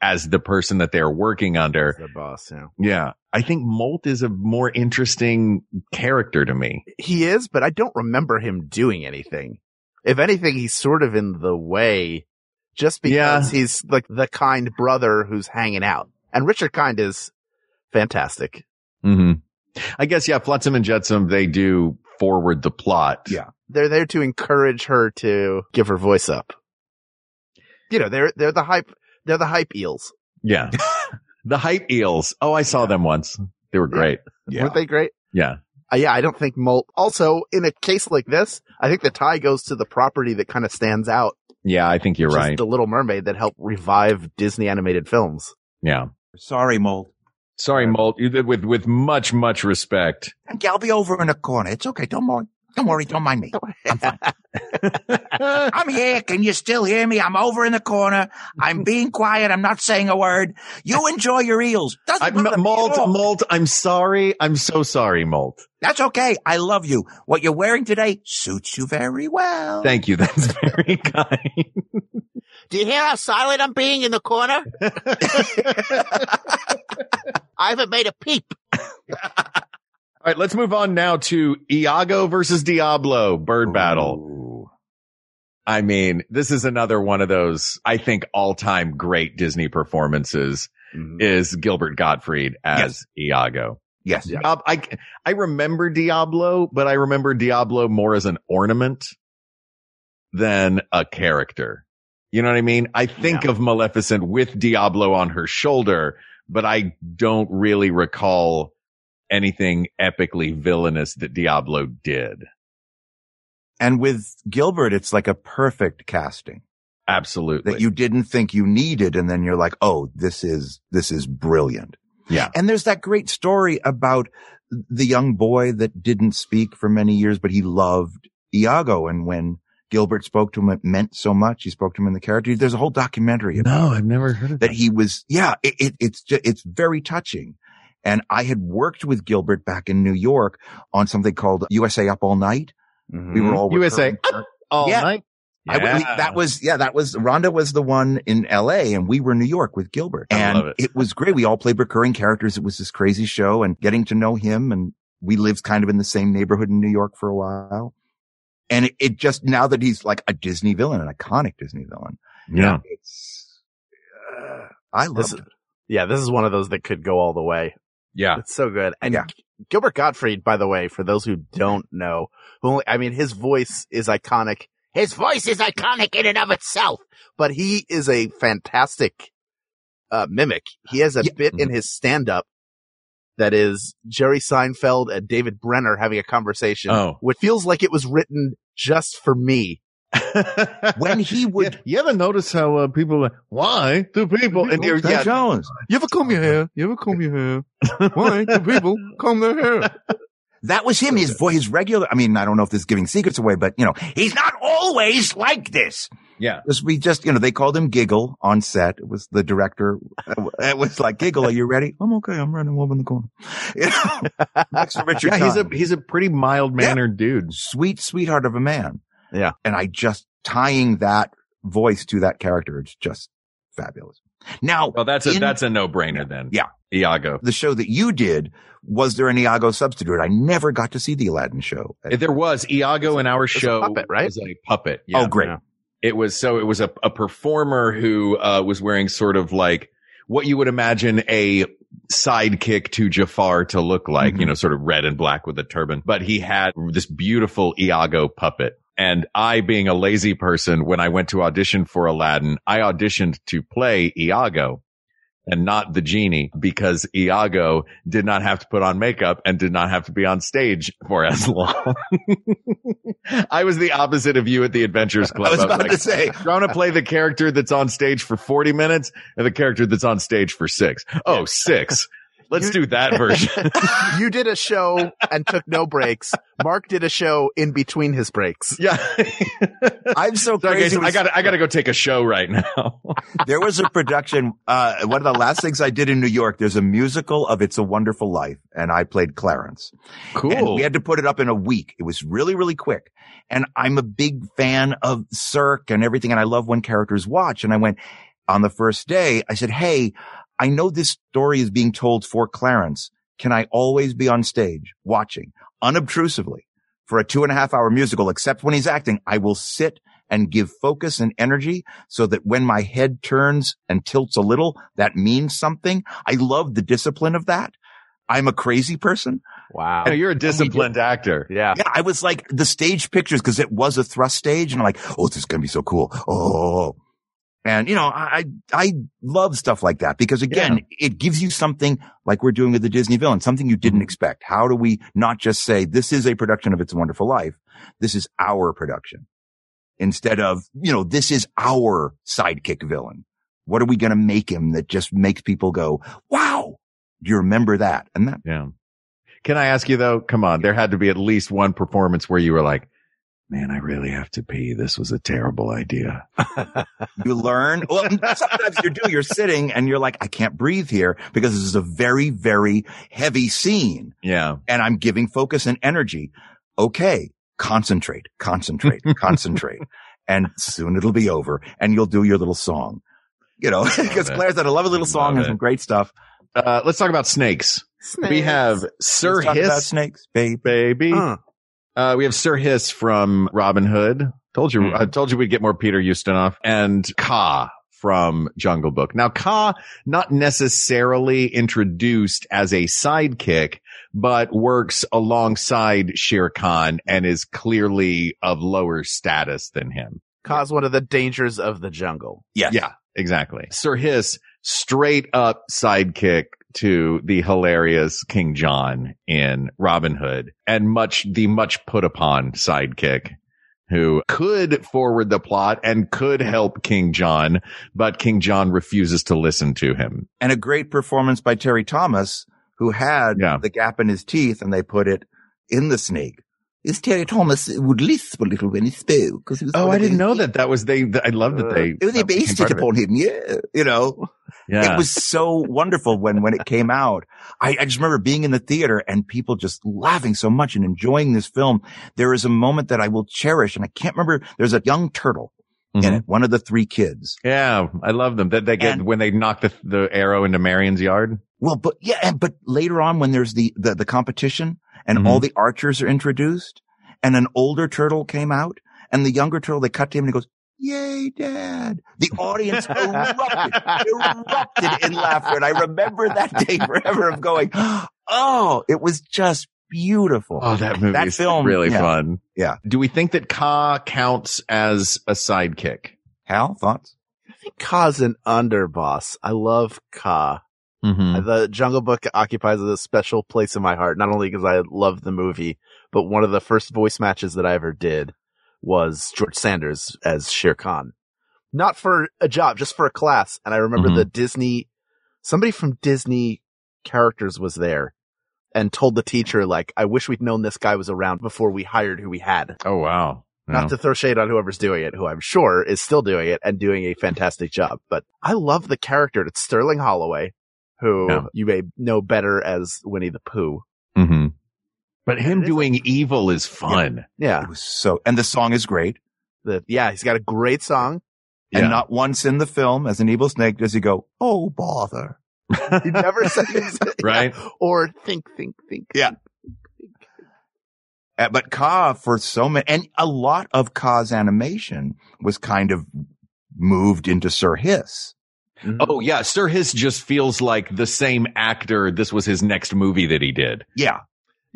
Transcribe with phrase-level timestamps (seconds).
[0.02, 1.96] as the person that they're working under.
[2.00, 2.52] The boss.
[2.52, 2.68] Yeah.
[2.78, 3.12] Yeah.
[3.34, 6.86] I think Molt is a more interesting character to me.
[6.98, 9.60] He is, but I don't remember him doing anything.
[10.04, 12.26] If anything, he's sort of in the way
[12.76, 16.10] just because he's like the kind brother who's hanging out.
[16.32, 17.32] And Richard Kind is
[17.92, 18.66] fantastic.
[19.02, 19.34] hmm
[20.00, 23.28] I guess, yeah, Flotsam and Jetsam, they do forward the plot.
[23.30, 23.50] Yeah.
[23.70, 26.54] They're there to encourage her to give her voice up.
[27.90, 28.92] You know, they're, they're the hype,
[29.26, 30.14] they're the hype eels.
[30.44, 30.72] Yeah.
[31.46, 32.36] the hype eels.
[32.42, 33.38] Oh, I saw them once.
[33.72, 34.20] They were great.
[34.48, 34.64] Yeah.
[34.64, 35.12] Weren't they great?
[35.34, 35.58] Yeah.
[35.92, 36.88] Uh, yeah, I don't think Molt.
[36.96, 40.48] Also, in a case like this, I think the tie goes to the property that
[40.48, 41.38] kind of stands out.
[41.64, 42.58] Yeah, I think you're right.
[42.58, 45.54] The Little Mermaid that helped revive Disney animated films.
[45.82, 46.08] yeah.
[46.40, 47.12] Sorry, Molt.
[47.58, 48.20] Sorry, Molt.
[48.20, 50.36] You did with, with much, much respect.
[50.68, 51.72] I'll be over in a corner.
[51.72, 52.06] It's okay.
[52.06, 52.46] Don't worry.
[52.76, 53.06] Don't worry.
[53.06, 53.52] Don't mind me.
[53.90, 54.20] I'm fine.
[55.40, 56.22] I'm here.
[56.22, 57.20] Can you still hear me?
[57.20, 58.30] I'm over in the corner.
[58.60, 59.52] I'm being quiet.
[59.52, 60.56] I'm not saying a word.
[60.84, 61.98] You enjoy your eels.
[62.08, 63.08] Doesn't I, bother me at Molt, all.
[63.08, 64.36] Molt, I'm sorry.
[64.40, 65.62] I'm so sorry, Molt.
[65.82, 66.38] That's okay.
[66.46, 67.06] I love you.
[67.26, 69.84] What you're wearing today suits you very well.
[69.84, 70.16] Thank you.
[70.16, 71.66] That's very kind.
[72.70, 74.64] Do you hear how silent I'm being in the corner?
[77.58, 78.54] I haven't made a peep.
[80.28, 84.70] All right, let's move on now to Iago versus Diablo bird battle.
[85.66, 90.68] I mean, this is another one of those, I think, all time great Disney performances
[91.22, 93.80] is Gilbert Gottfried as Iago.
[94.04, 94.30] Yes.
[94.30, 94.82] Uh, I,
[95.26, 99.08] I remember Diablo, but I remember Diablo more as an ornament
[100.34, 101.86] than a character.
[102.34, 102.90] You know what I mean?
[102.94, 108.74] I think of Maleficent with Diablo on her shoulder, but I don't really recall
[109.30, 112.46] anything epically villainous that Diablo did.
[113.80, 116.62] And with Gilbert, it's like a perfect casting
[117.08, 117.74] Absolutely.
[117.74, 119.16] that you didn't think you needed.
[119.16, 121.96] And then you're like, Oh, this is, this is brilliant.
[122.30, 122.50] yeah.
[122.56, 124.28] And there's that great story about
[124.72, 129.08] the young boy that didn't speak for many years, but he loved Iago.
[129.08, 129.60] And when
[129.92, 131.64] Gilbert spoke to him, it meant so much.
[131.64, 132.56] He spoke to him in the character.
[132.56, 135.76] There's a whole documentary about No, I've never heard of that he was, yeah, it,
[135.80, 137.56] it, it's, ju- it's very touching.
[138.08, 140.60] And I had worked with Gilbert back in New York
[140.94, 142.72] on something called USA Up All Night.
[143.12, 145.02] We were all USA Up all Yeah.
[145.02, 145.24] night.
[145.70, 149.20] I w- that was, yeah, that was, Rhonda was the one in LA and we
[149.20, 150.28] were in New York with Gilbert.
[150.32, 150.96] I and love it.
[150.96, 151.36] was great.
[151.36, 152.58] We all played recurring characters.
[152.58, 154.72] It was this crazy show and getting to know him.
[154.72, 157.94] And we lived kind of in the same neighborhood in New York for a while.
[158.70, 162.18] And it, it just, now that he's like a Disney villain, an iconic Disney villain,
[162.50, 162.78] yeah.
[162.86, 163.60] it's,
[164.40, 165.54] uh, I This loved it.
[165.90, 167.76] Yeah, this is one of those that could go all the way.
[168.18, 168.40] Yeah.
[168.40, 168.94] It's so good.
[169.02, 169.26] And Yeah.
[169.70, 172.28] Gilbert Gottfried, by the way, for those who don't know,
[172.62, 174.64] who only, I mean, his voice is iconic.
[174.94, 177.00] His voice is iconic in and of itself,
[177.38, 179.32] but he is a fantastic,
[180.12, 180.64] uh, mimic.
[180.90, 181.32] He has a Yeah.
[181.36, 182.46] bit in his stand up
[183.38, 187.18] that is Jerry Seinfeld and David Brenner having a conversation, Oh.
[187.22, 189.82] which feels like it was written just for me.
[190.98, 194.84] When he would- Yeah, you ever notice how uh, people are, why do people, and
[194.84, 195.70] you're, yeah, Jones.
[195.90, 196.70] You ever comb your hair?
[196.76, 198.10] You ever comb your hair?
[198.14, 199.96] Why do people comb their hair?
[200.64, 201.16] That was him.
[201.16, 202.08] His voice, his regular.
[202.12, 204.34] I mean, I don't know if this is giving secrets away, but you know, he's
[204.34, 206.10] not always like this.
[206.40, 206.62] yeah.
[206.66, 208.96] This- We just, you know, they called him Giggle on set.
[208.98, 210.00] It was the director.
[210.60, 211.96] It was like, Giggle, are you ready?
[212.02, 212.34] I'm okay.
[212.34, 213.28] I'm running over in the corner.
[213.76, 215.34] You know, next to Richard.
[215.34, 217.54] Yeah, he's a, he's a pretty mild mannered dude.
[217.54, 219.02] sweet, sweetheart of a man.
[219.32, 219.52] Yeah.
[219.64, 221.34] And I just tying that
[221.64, 222.80] voice to that character.
[222.80, 223.30] It's just
[223.76, 224.22] fabulous.
[224.62, 226.50] Now, Well, that's a, in that's a no brainer then.
[226.52, 226.68] Yeah.
[226.94, 227.38] Iago.
[227.44, 230.22] the show that you did, was there an Iago substitute?
[230.22, 231.98] I never got to see the Aladdin show.
[232.10, 233.82] There was Iago in our a show.
[233.82, 234.26] puppet, right?
[234.26, 235.04] Was a puppet.
[235.06, 235.20] Yeah.
[235.20, 235.48] oh, great.
[235.50, 235.58] Yeah.
[236.02, 239.90] It was so it was a, a performer who uh, was wearing sort of like
[240.28, 241.66] what you would imagine a
[242.12, 244.40] sidekick to Jafar to look like, Mhm.
[244.42, 246.02] you know, sort of red and black with a turban.
[246.06, 248.80] But he had this beautiful Iago puppet.
[248.98, 253.40] And I, being a lazy person, when I went to audition for Aladdin, I auditioned
[253.48, 254.82] to play Iago
[255.48, 259.72] and not the genie because Iago did not have to put on makeup and did
[259.72, 261.96] not have to be on stage for as long.
[263.50, 265.48] I was the opposite of you at the Adventurers Club.
[265.48, 268.24] I was about like, to say, I want to play the character that's on stage
[268.24, 271.06] for 40 minutes and the character that's on stage for six?
[271.26, 272.08] Oh, six.
[272.50, 273.72] Let's do that version.
[274.20, 276.34] you did a show and took no breaks.
[276.64, 278.78] Mark did a show in between his breaks.
[278.80, 278.98] yeah.
[280.16, 280.98] I'm so Sorry, guys, crazy.
[281.06, 283.02] I got I got to go take a show right now.
[283.48, 284.54] there was a production.
[284.68, 287.62] Uh, one of the last things I did in New York, there's a musical of
[287.62, 289.92] It's a Wonderful Life and I played Clarence.
[290.34, 290.76] And cool.
[290.76, 291.96] we had to put it up in a week.
[292.00, 293.12] It was really, really quick.
[293.50, 296.32] And I'm a big fan of Cirque and everything.
[296.32, 297.64] And I love when characters watch.
[297.64, 297.98] And I went
[298.48, 300.14] on the first day, I said, Hey,
[300.60, 303.12] I know this story is being told for Clarence.
[303.38, 305.54] Can I always be on stage watching
[305.84, 306.62] unobtrusively
[307.06, 309.22] for a two and a half hour musical, except when he's acting?
[309.28, 310.00] I will sit
[310.30, 314.80] and give focus and energy so that when my head turns and tilts a little,
[314.96, 316.04] that means something.
[316.26, 317.74] I love the discipline of that.
[318.30, 319.42] I'm a crazy person.
[319.72, 320.04] Wow.
[320.06, 321.48] You know, you're a disciplined actor.
[321.50, 321.76] Yeah.
[321.78, 324.86] Yeah, I was like the stage pictures because it was a thrust stage, and I'm
[324.86, 326.12] like, oh, this is gonna be so cool.
[326.28, 326.96] Oh,
[327.68, 332.00] and you know, I I love stuff like that because again, it gives you something
[332.26, 334.04] like we're doing with the Disney villain, something you didn't mm-hmm.
[334.04, 334.44] expect.
[334.46, 337.56] How do we not just say this is a production of It's a Wonderful Life?
[338.00, 339.28] This is our production
[340.00, 343.26] instead of you know this is our sidekick villain.
[343.66, 346.78] What are we gonna make him that just makes people go, wow?
[347.22, 348.08] Do you remember that?
[348.16, 348.68] And that Yeah.
[349.44, 350.22] Can I ask you though?
[350.22, 350.62] Come on.
[350.62, 352.88] There had to be at least one performance where you were like,
[353.50, 354.74] man, I really have to pee.
[354.74, 356.28] This was a terrible idea.
[357.26, 357.84] You learn.
[357.90, 358.04] Well,
[358.36, 359.10] sometimes you do.
[359.10, 362.86] You're sitting and you're like, I can't breathe here because this is a very, very
[363.10, 364.58] heavy scene Yeah.
[364.68, 366.32] and I'm giving focus and energy.
[366.78, 367.32] Okay.
[367.58, 369.80] Concentrate, concentrate, concentrate.
[370.28, 373.02] And soon it'll be over and you'll do your little song,
[373.58, 374.36] you know, because it.
[374.36, 375.48] Claire's had a lovely little song Love and it.
[375.50, 376.12] some great stuff.
[376.56, 377.84] Uh, let's talk about snakes.
[378.30, 380.62] We have Sir Let's talk about Hiss, snakes, babe.
[380.64, 381.12] baby.
[381.12, 381.38] Huh.
[381.98, 384.32] Uh, we have Sir Hiss from Robin Hood.
[384.54, 384.96] Told you, Hmm.
[384.96, 389.16] I told you we'd get more Peter Ustinov and Kaa from Jungle Book.
[389.16, 389.74] Now, Kaa
[390.06, 393.80] not necessarily introduced as a sidekick,
[394.14, 400.22] but works alongside Shere Khan and is clearly of lower status than him.
[400.44, 402.44] Cause one of the dangers of the jungle.
[402.54, 402.74] Yes.
[402.74, 403.66] Yeah, exactly.
[403.72, 406.46] Sir Hiss, straight up sidekick
[406.76, 413.32] to the hilarious King John in Robin Hood and much, the much put upon sidekick
[413.90, 417.62] who could forward the plot and could help King John,
[417.96, 420.28] but King John refuses to listen to him.
[420.42, 422.46] And a great performance by Terry Thomas,
[422.80, 423.58] who had Yeah.
[423.62, 425.24] the gap in his teeth and they put it
[425.70, 426.42] in the snake.
[426.84, 429.74] Is Terry Thomas would lisp a little when he spoke because he was.
[429.76, 430.54] oh, I didn't know that.
[430.54, 431.04] That was they.
[431.24, 431.92] I love that they.
[431.92, 433.56] Uh, it was they based it upon him, yeah.
[433.74, 434.28] You know,
[434.70, 434.94] Yeah.
[434.94, 437.26] it was so wonderful when when it came out.
[437.62, 440.84] I, I just remember being in the theater and people just laughing so much and
[440.86, 441.82] enjoying this film.
[442.16, 444.46] There is a moment that I will cherish, and I can't remember.
[444.58, 445.54] There's a young turtle
[445.96, 446.18] in Mhm.
[446.18, 447.38] it, one of the three kids.
[447.44, 448.50] Yeah, I love them.
[448.50, 451.40] That they get And- when they knock the the arrow into Marian's yard.
[451.60, 454.78] Well, but yeah, and, but later on when there's the, the, the competition
[455.08, 455.28] and Mhm.
[455.28, 456.82] all the archers are introduced
[457.24, 458.78] and an older turtle came out
[459.12, 460.48] and the younger turtle, they cut to him and he goes,
[460.80, 462.02] Yay, dad.
[462.20, 465.56] The audience erupted, erupted in laughter.
[465.56, 467.72] And I remember that day forever of going,
[468.28, 470.60] Oh, it was just beautiful.
[470.62, 472.00] Oh, that movie that film, really yeah.
[472.00, 472.40] fun.
[472.56, 472.76] Yeah.
[472.88, 476.12] Do we think that Kaa counts as a sidekick?
[476.44, 477.16] Hal, thoughts?
[477.50, 479.38] I think Kaa's an underboss.
[479.42, 480.62] I love Kaa.
[481.04, 481.46] Mm-hmm.
[481.46, 485.22] The Jungle Book occupies a special place in my heart, not only because I love
[485.22, 485.78] the movie,
[486.12, 488.34] but one of the first voice matches that I ever did
[488.82, 491.14] was George Sanders as Shere Khan.
[491.74, 493.60] Not for a job, just for a class.
[493.66, 494.16] And I remember Mhm.
[494.16, 494.88] the Disney,
[495.42, 496.62] somebody from Disney
[497.04, 498.14] characters was there
[498.74, 501.84] and told the teacher, like, I wish we'd known this guy was around before we
[501.84, 502.78] hired who we had.
[502.86, 503.44] Oh, wow.
[503.68, 503.88] Not No.
[503.90, 506.80] to throw shade on whoever's doing it, who I'm sure is still doing it and
[506.80, 508.00] doing a fantastic job.
[508.10, 509.42] But I love the character.
[509.46, 510.54] It's Sterling Holloway,
[511.02, 513.82] who you may know better as Winnie the Pooh.
[515.28, 517.26] But him It is doing evil is fun.
[517.38, 517.64] Yeah.
[517.64, 519.18] It was so, and the song is great.
[519.66, 521.22] The, yeah, he's got a great song.
[521.70, 521.80] Yeah.
[521.80, 525.38] And not once in the film as an evil snake does he go, Oh, bother.
[526.02, 527.54] He never says Right?
[527.82, 529.08] or think, think, think.
[529.14, 529.32] Yeah.
[531.38, 536.06] Uh, but Kaa for so many, and a lot of Kaa's animation was kind of
[536.76, 538.34] moved into Sir Hiss.
[539.02, 539.42] Oh, yeah.
[539.42, 542.12] Sir Hiss just feels like the same actor.
[542.12, 543.84] This was his next movie that he did.
[543.96, 544.20] Yeah.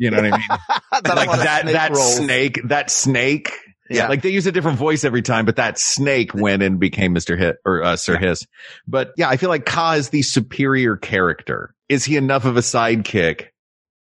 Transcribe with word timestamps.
You 0.02 0.10
know 0.10 0.16
what 0.16 0.32
I 0.32 0.36
mean? 0.36 0.46
A 0.92 1.14
like 1.14 1.30
that, 1.30 1.60
snake 1.62 1.74
that 1.74 1.96
snake, 1.96 2.60
that 2.64 2.90
snake. 2.90 3.52
Yeah. 3.88 4.08
Like 4.08 4.22
they 4.22 4.30
use 4.30 4.48
a 4.48 4.52
different 4.52 4.76
voice 4.76 5.04
every 5.04 5.22
time, 5.22 5.44
but 5.44 5.54
that 5.56 5.78
snake 5.78 6.34
went 6.34 6.60
and 6.64 6.80
became 6.80 7.14
Mr. 7.14 7.38
Hit 7.38 7.58
or 7.64 7.84
uh, 7.84 7.94
Sir 7.94 8.18
Hiss. 8.18 8.44
But 8.84 9.12
yeah, 9.16 9.28
I 9.28 9.36
feel 9.36 9.48
like 9.48 9.64
Kaa 9.64 9.92
is 9.92 10.08
the 10.08 10.22
superior 10.22 10.96
character. 10.96 11.72
Is 11.88 12.04
he 12.04 12.16
enough 12.16 12.44
of 12.46 12.56
a 12.56 12.62
sidekick 12.62 13.50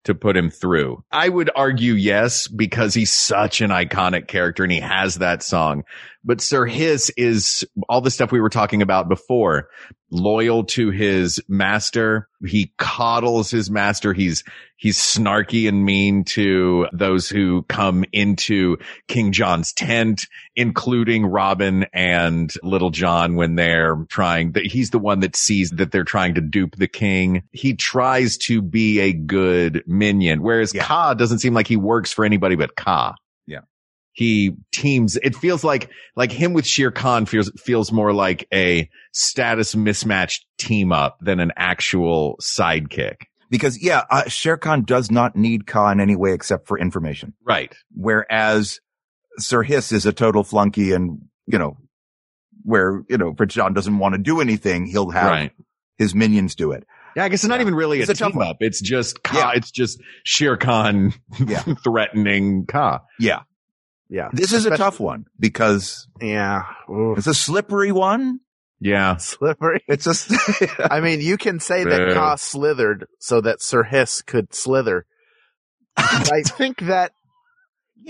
to 0.05 0.15
put 0.15 0.37
him 0.37 0.51
through? 0.51 1.03
I 1.11 1.29
would 1.29 1.51
argue 1.57 1.95
yes, 1.95 2.47
because 2.47 2.95
he's 2.95 3.11
such 3.11 3.61
an 3.61 3.71
iconic 3.71 4.29
character 4.29 4.63
and 4.63 4.71
he 4.71 4.79
has 4.79 5.17
that 5.17 5.43
song. 5.43 5.83
But 6.25 6.41
Sir 6.41 6.67
Hiss 6.67 7.11
is 7.17 7.65
all 7.89 8.01
the 8.01 8.11
stuff 8.11 8.31
we 8.31 8.41
were 8.41 8.49
talking 8.49 8.81
about 8.83 9.09
before. 9.09 9.69
Loyal 10.11 10.65
to 10.65 10.91
his 10.91 11.41
master. 11.49 12.29
He 12.47 12.73
coddles 12.79 13.51
his 13.51 13.71
master. 13.71 14.13
He's, 14.13 14.45
he's 14.77 14.99
snarky 14.99 15.69
and 15.69 15.85
mean 15.85 16.25
to 16.25 16.87
those 16.93 17.29
who 17.29 17.63
come 17.63 18.05
into 18.13 18.77
King 19.09 19.33
John's 19.33 19.73
tent, 19.73 20.27
including 20.55 21.27
Robin 21.27 21.87
and 21.93 22.53
Little 22.63 22.91
John 22.91 23.35
when 23.35 23.55
they're 23.57 24.05
trying 24.09 24.53
that 24.53 24.67
he's 24.67 24.91
the 24.91 24.99
one 24.99 25.21
that 25.21 25.35
sees 25.35 25.71
that 25.71 25.91
they're 25.93 26.05
trying 26.05 26.35
to 26.35 26.41
dupe 26.41 26.77
the 26.77 26.89
king. 26.89 27.43
He 27.53 27.75
tries 27.75 28.37
to 28.39 28.61
be 28.63 29.01
a 29.01 29.13
good 29.13 29.83
minion, 29.87 30.43
whereas 30.43 30.75
Yeah. 30.75 30.85
Kaa 30.85 31.15
doesn't 31.15 31.39
seem 31.41 31.55
like 31.55 31.67
he 31.67 31.77
works 31.77 32.13
for 32.13 32.25
anybody 32.25 32.55
but 32.55 32.77
Kaa. 32.77 33.15
Yeah. 34.17 34.25
He 34.25 34.53
teams, 34.73 35.17
it 35.17 35.35
feels 35.35 35.65
like, 35.65 35.91
like 36.17 36.33
him 36.33 36.53
with 36.53 36.67
Shere 36.67 36.91
Khan 36.91 37.27
feels, 37.27 37.51
feels 37.59 37.91
more 37.93 38.13
like 38.13 38.47
a 38.53 38.89
status 39.13 39.75
mismatched 39.75 40.45
team 40.59 40.93
up 40.93 41.19
than 41.21 41.41
an 41.41 41.53
actual 41.57 42.37
sidekick. 42.43 43.17
Because 43.51 43.83
yeah, 43.83 44.05
uh, 44.11 44.29
Shere 44.29 44.57
Khan 44.57 44.85
does 44.85 45.11
not 45.11 45.37
need 45.37 45.67
Kaa 45.67 45.91
in 45.91 46.01
any 46.01 46.17
way 46.17 46.33
except 46.33 46.67
for 46.69 46.79
information. 46.79 47.35
Right. 47.45 47.75
Whereas 47.95 48.81
Sir 49.39 49.63
Hiss 49.63 49.93
is 49.93 50.07
a 50.07 50.13
total 50.13 50.43
flunky 50.45 50.93
and, 50.93 51.19
you 51.47 51.59
know, 51.59 51.77
where, 52.65 53.03
you 53.09 53.19
know, 53.19 53.33
Prince 53.35 53.55
John 53.55 53.73
doesn't 53.75 53.99
want 53.99 54.15
to 54.15 54.19
do 54.19 54.41
anything. 54.41 54.87
He'll 54.87 55.11
have 55.11 55.31
Right. 55.31 55.53
his 55.99 56.15
minions 56.15 56.55
do 56.55 56.73
it. 56.73 56.85
Yeah, 57.17 57.25
I 57.25 57.29
guess 57.29 57.45
it's 57.45 57.49
not 57.49 57.61
even 57.61 57.75
really 57.75 58.01
It's 58.01 58.09
a, 58.21 58.27
a 58.27 58.31
team 58.31 58.41
up. 58.41 58.57
It's 58.61 58.81
just 58.81 59.23
Kaa, 59.23 59.37
Yeah. 59.37 59.53
it's 59.57 59.71
just 59.71 60.01
Shere 60.25 60.57
Khan 60.57 61.13
Yeah. 61.47 61.61
threatening 61.85 62.65
Kaa. 62.67 63.01
Yeah. 63.19 63.41
Yeah. 64.13 64.29
This 64.33 64.53
is 64.53 64.67
a 64.67 64.77
tough 64.77 65.01
one 65.01 65.25
because 65.41 66.07
Yeah. 66.21 66.63
Ooh. 66.91 67.15
it's 67.17 67.27
a 67.27 67.33
slippery 67.35 67.93
one. 67.93 68.41
Yeah. 68.79 69.17
Slippery. 69.19 69.81
It's 69.89 70.07
a, 70.07 70.89
I 70.93 71.01
mean, 71.01 71.21
you 71.21 71.39
can 71.39 71.61
say 71.61 71.85
that 71.85 72.09
Yeah. 72.09 72.15
Kaa 72.15 72.35
slithered 72.37 73.07
so 73.21 73.41
that 73.41 73.63
Sir 73.63 73.85
Hiss 73.85 74.21
could 74.23 74.53
slither. 74.55 75.07
I 75.97 76.43
think 76.45 76.81
that 76.81 77.13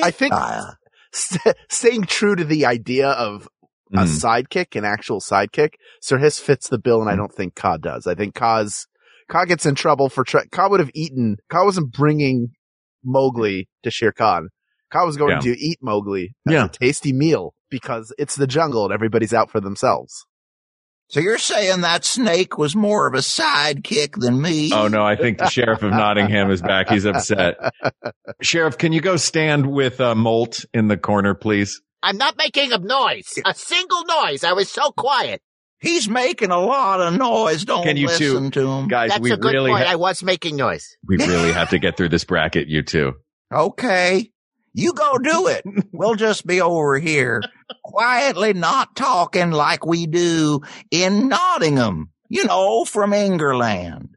I 0.03 0.11
think 0.11 0.33
Ah, 0.35 0.75
st- 1.13 1.55
staying 1.69 2.05
true 2.05 2.35
to 2.35 2.45
the 2.45 2.65
idea 2.67 3.11
of 3.11 3.49
a 3.95 3.99
Mhm. 3.99 4.21
sidekick, 4.23 4.75
an 4.75 4.85
actual 4.87 5.21
sidekick, 5.21 5.75
Sir 6.01 6.17
Hiss 6.19 6.39
fits 6.41 6.69
the 6.69 6.79
bill, 6.79 7.01
and 7.03 7.09
Mm. 7.11 7.13
I 7.13 7.17
don't 7.17 7.35
think 7.35 7.55
Kaa 7.55 7.77
does. 7.77 8.07
I 8.07 8.15
think 8.15 8.35
Kaa's 8.35 8.87
Kaa 9.31 9.45
gets 9.45 9.67
in 9.67 9.75
trouble 9.77 10.09
for 10.09 10.25
try- 10.25 10.47
Kaa 10.51 10.69
would 10.71 10.81
have 10.81 10.91
eaten. 10.95 11.37
Kaa 11.51 11.65
wasn't 11.65 11.93
bringing 11.93 12.49
Mowgli 13.05 13.69
to 13.83 13.91
Shere 13.91 14.13
Khan. 14.13 14.49
Kaa 14.93 15.05
was 15.07 15.17
going 15.17 15.33
Yeah. 15.33 15.41
to 15.53 15.59
eat 15.59 15.79
Mowgli 15.83 16.35
as 16.47 16.53
Yeah. 16.53 16.65
a 16.67 16.69
tasty 16.69 17.13
meal 17.13 17.55
because 17.71 18.13
it's 18.19 18.37
the 18.37 18.47
jungle 18.47 18.85
and 18.85 18.93
everybody's 18.93 19.33
out 19.33 19.51
for 19.51 19.61
themselves. 19.61 20.27
so 21.09 21.21
you're 21.21 21.37
saying 21.39 21.83
that 21.83 22.05
snake 22.07 22.57
was 22.57 22.75
more 22.75 23.07
of 23.07 23.13
a 23.15 23.19
sidekick 23.19 24.15
than 24.19 24.41
me? 24.41 24.71
Oh 24.73 24.89
no, 24.89 25.05
I 25.05 25.15
think 25.17 25.37
the 25.39 25.49
sheriff 25.49 25.83
of 25.83 25.91
Nottingham 25.91 26.51
is 26.51 26.63
back. 26.63 26.89
He's 26.89 27.05
upset. 27.05 27.57
Sheriff, 28.43 28.79
can 28.79 28.93
you 28.93 29.01
go 29.03 29.17
stand 29.17 29.67
with 29.71 30.01
uh, 30.01 30.15
Molt 30.15 30.65
in 30.73 30.89
the 30.89 30.97
corner, 30.97 31.35
please? 31.35 31.83
I'm 32.03 32.17
not 32.17 32.37
making 32.39 32.73
a 32.73 32.79
noise. 32.79 33.29
A 33.45 33.55
single 33.55 34.05
noise. 34.07 34.43
I 34.43 34.55
was 34.55 34.71
so 34.71 34.91
quiet. 34.93 35.41
He's 35.81 36.09
making 36.09 36.51
a 36.51 36.59
lot 36.61 37.01
of 37.01 37.15
noise. 37.19 37.65
Don't 37.65 37.83
Can 37.85 37.97
you 37.97 38.09
two- 38.09 38.33
listen 38.35 38.51
to 38.53 38.67
him. 38.67 38.89
Guys, 38.89 39.11
That's 39.11 39.21
we 39.21 39.33
a 39.33 39.37
good 39.37 39.53
really, 39.53 39.71
point. 39.73 39.85
ha- 39.85 39.93
I 39.93 39.97
was 39.97 40.23
making 40.23 40.57
noise. 40.57 40.97
we 41.07 41.17
really 41.19 41.53
have 41.53 41.71
to 41.71 41.79
get 41.79 41.97
through 41.97 42.09
this 42.09 42.25
bracket, 42.25 42.69
you 42.69 42.83
two. 42.83 43.13
Okay. 43.53 44.31
You 44.75 44.93
go 44.95 45.19
do 45.19 45.49
it. 45.49 45.65
we'll 45.93 46.15
just 46.15 46.47
be 46.47 46.61
over 46.61 46.99
here 46.99 47.43
quietly 47.85 48.53
not 48.55 48.97
talking 48.97 49.51
like 49.51 49.85
we 49.85 50.07
do 50.07 50.61
in 50.91 51.29
Nottingham, 51.29 52.11
you 52.29 52.45
know, 52.45 52.85
from 52.85 53.13
Ingerland, 53.13 54.09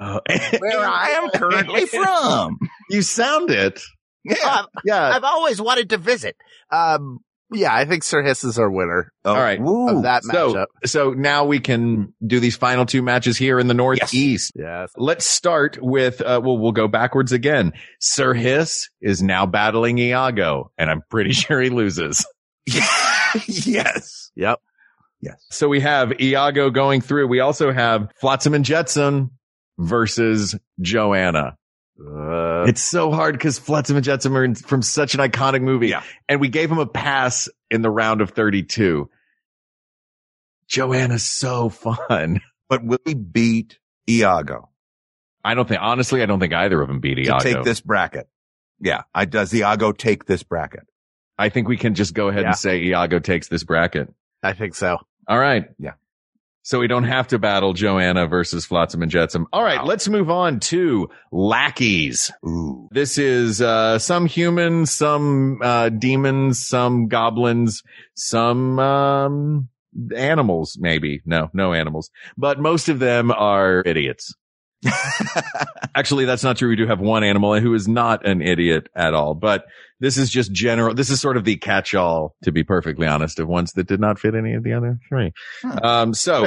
Oh, 0.00 0.20
where 0.58 0.80
I 0.80 1.10
am 1.22 1.30
currently 1.34 1.86
from. 1.86 2.58
you 2.90 3.02
sound 3.02 3.50
it. 3.50 3.80
Yeah. 4.24 4.36
Uh, 4.44 4.62
Yeah. 4.84 5.08
I've 5.14 5.24
always 5.24 5.60
wanted 5.60 5.90
to 5.90 5.98
visit. 5.98 6.36
Um, 6.70 7.18
yeah, 7.52 7.74
I 7.74 7.84
think 7.84 8.02
Sir 8.04 8.22
Hiss 8.22 8.44
is 8.44 8.58
our 8.58 8.70
winner 8.70 9.12
Oh, 9.24 9.34
All 9.34 9.40
right. 9.40 9.60
woo. 9.60 9.96
of 9.96 10.02
that 10.04 10.22
So, 10.24 10.54
matchup. 10.54 10.66
so 10.86 11.10
now 11.12 11.44
we 11.46 11.60
can 11.60 12.12
do 12.26 12.40
these 12.40 12.56
final 12.56 12.86
two 12.86 13.02
matches 13.02 13.36
here 13.36 13.58
in 13.58 13.66
the 13.68 13.74
Northeast. 13.74 14.52
Yes. 14.54 14.90
Let's 14.96 15.24
start 15.26 15.78
with, 15.80 16.20
uh, 16.20 16.40
well, 16.42 16.58
we'll 16.58 16.72
go 16.72 16.88
backwards 16.88 17.32
again. 17.32 17.72
Sir 18.00 18.34
Hiss 18.34 18.88
is 19.00 19.22
now 19.22 19.46
battling 19.46 19.98
Iago, 19.98 20.70
and 20.78 20.90
I'm 20.90 21.02
pretty 21.10 21.32
sure 21.34 21.60
he 21.60 21.70
loses. 21.70 22.24
yes. 23.46 24.30
Yep. 24.36 24.60
Yes. 25.20 25.44
So 25.50 25.68
we 25.68 25.80
have 25.80 26.20
Iago 26.20 26.70
going 26.70 27.00
through. 27.00 27.26
We 27.28 27.40
also 27.40 27.72
have 27.72 28.08
Flotsam 28.20 28.54
and 28.54 28.64
Jetsam 28.64 29.32
versus 29.78 30.54
Joanna. 30.80 31.56
Uh, 32.00 32.64
It's 32.68 32.82
so 32.82 33.10
hard 33.10 33.34
because 33.34 33.58
Flotsam 33.58 33.96
and 33.96 34.04
Jetsam 34.04 34.36
are 34.36 34.44
in, 34.44 34.54
from 34.54 34.82
such 34.82 35.14
an 35.14 35.20
iconic 35.20 35.62
movie. 35.62 35.88
Yeah. 35.88 36.02
And 36.28 36.40
we 36.40 36.48
gave 36.48 36.70
him 36.70 36.78
a 36.78 36.86
pass 36.86 37.48
in 37.70 37.82
the 37.82 37.90
round 37.90 38.20
of 38.20 38.30
32. 38.30 39.08
Joanna's 40.68 41.24
so 41.24 41.68
fun. 41.68 42.40
But 42.70 42.84
will 42.84 42.98
he 43.06 43.14
beat 43.14 43.78
Iago 44.10 44.68
I 45.42 45.54
don't 45.54 45.66
think, 45.66 45.80
honestly, 45.80 46.22
I 46.22 46.26
don't 46.26 46.38
think 46.38 46.52
either 46.52 46.82
of 46.82 46.88
them 46.88 47.00
beat 47.00 47.14
to 47.14 47.22
Iago. 47.22 47.38
take 47.38 47.62
this 47.64 47.80
bracket? 47.80 48.28
Yeah. 48.78 49.04
I, 49.14 49.24
does 49.24 49.54
Iago 49.54 49.92
take 49.92 50.26
this 50.26 50.42
bracket? 50.42 50.82
I 51.38 51.48
think 51.48 51.66
we 51.68 51.78
can 51.78 51.94
just 51.94 52.12
go 52.12 52.28
ahead 52.28 52.42
Yeah. 52.42 52.48
and 52.48 52.56
say 52.58 52.82
Iago 52.82 53.20
takes 53.20 53.48
this 53.48 53.64
bracket. 53.64 54.12
I 54.42 54.52
think 54.52 54.74
so. 54.74 54.98
All 55.26 55.38
right. 55.38 55.64
Yeah. 55.78 55.92
So 56.68 56.80
we 56.80 56.86
don't 56.86 57.04
have 57.04 57.28
to 57.28 57.38
battle 57.38 57.72
Joanna 57.72 58.26
versus 58.26 58.66
Flotsam 58.66 59.00
and 59.00 59.10
Jetsam. 59.10 59.46
All 59.54 59.62
right, 59.62 59.82
let's 59.86 60.06
move 60.06 60.28
on 60.28 60.60
to 60.60 61.08
lackeys. 61.32 62.30
Ooh. 62.46 62.90
This 62.92 63.16
is 63.16 63.62
uh 63.62 63.98
some 63.98 64.26
humans, 64.26 64.90
some 64.90 65.60
uh 65.62 65.88
demons, 65.88 66.66
some 66.66 67.08
goblins, 67.08 67.82
some 68.14 68.78
um 68.78 69.70
animals 70.14 70.76
maybe. 70.78 71.22
No, 71.24 71.48
no 71.54 71.72
animals. 71.72 72.10
But 72.36 72.60
most 72.60 72.90
of 72.90 72.98
them 72.98 73.32
are 73.32 73.82
idiots. 73.86 74.34
Actually, 75.94 76.24
that's 76.24 76.44
not 76.44 76.56
true. 76.56 76.68
We 76.68 76.76
do 76.76 76.86
have 76.86 77.00
one 77.00 77.24
animal 77.24 77.58
who 77.60 77.74
is 77.74 77.88
not 77.88 78.26
an 78.26 78.42
idiot 78.42 78.88
at 78.94 79.14
all, 79.14 79.34
but 79.34 79.64
this 80.00 80.16
is 80.16 80.30
just 80.30 80.52
general. 80.52 80.94
This 80.94 81.10
is 81.10 81.20
sort 81.20 81.36
of 81.36 81.44
the 81.44 81.56
catch-all, 81.56 82.36
to 82.42 82.52
be 82.52 82.62
perfectly 82.62 83.06
honest, 83.06 83.38
of 83.38 83.48
ones 83.48 83.72
that 83.72 83.88
did 83.88 84.00
not 84.00 84.18
fit 84.18 84.34
any 84.34 84.54
of 84.54 84.62
the 84.62 84.72
other 84.72 84.98
three. 85.08 85.32
Um, 85.82 86.14
so 86.14 86.46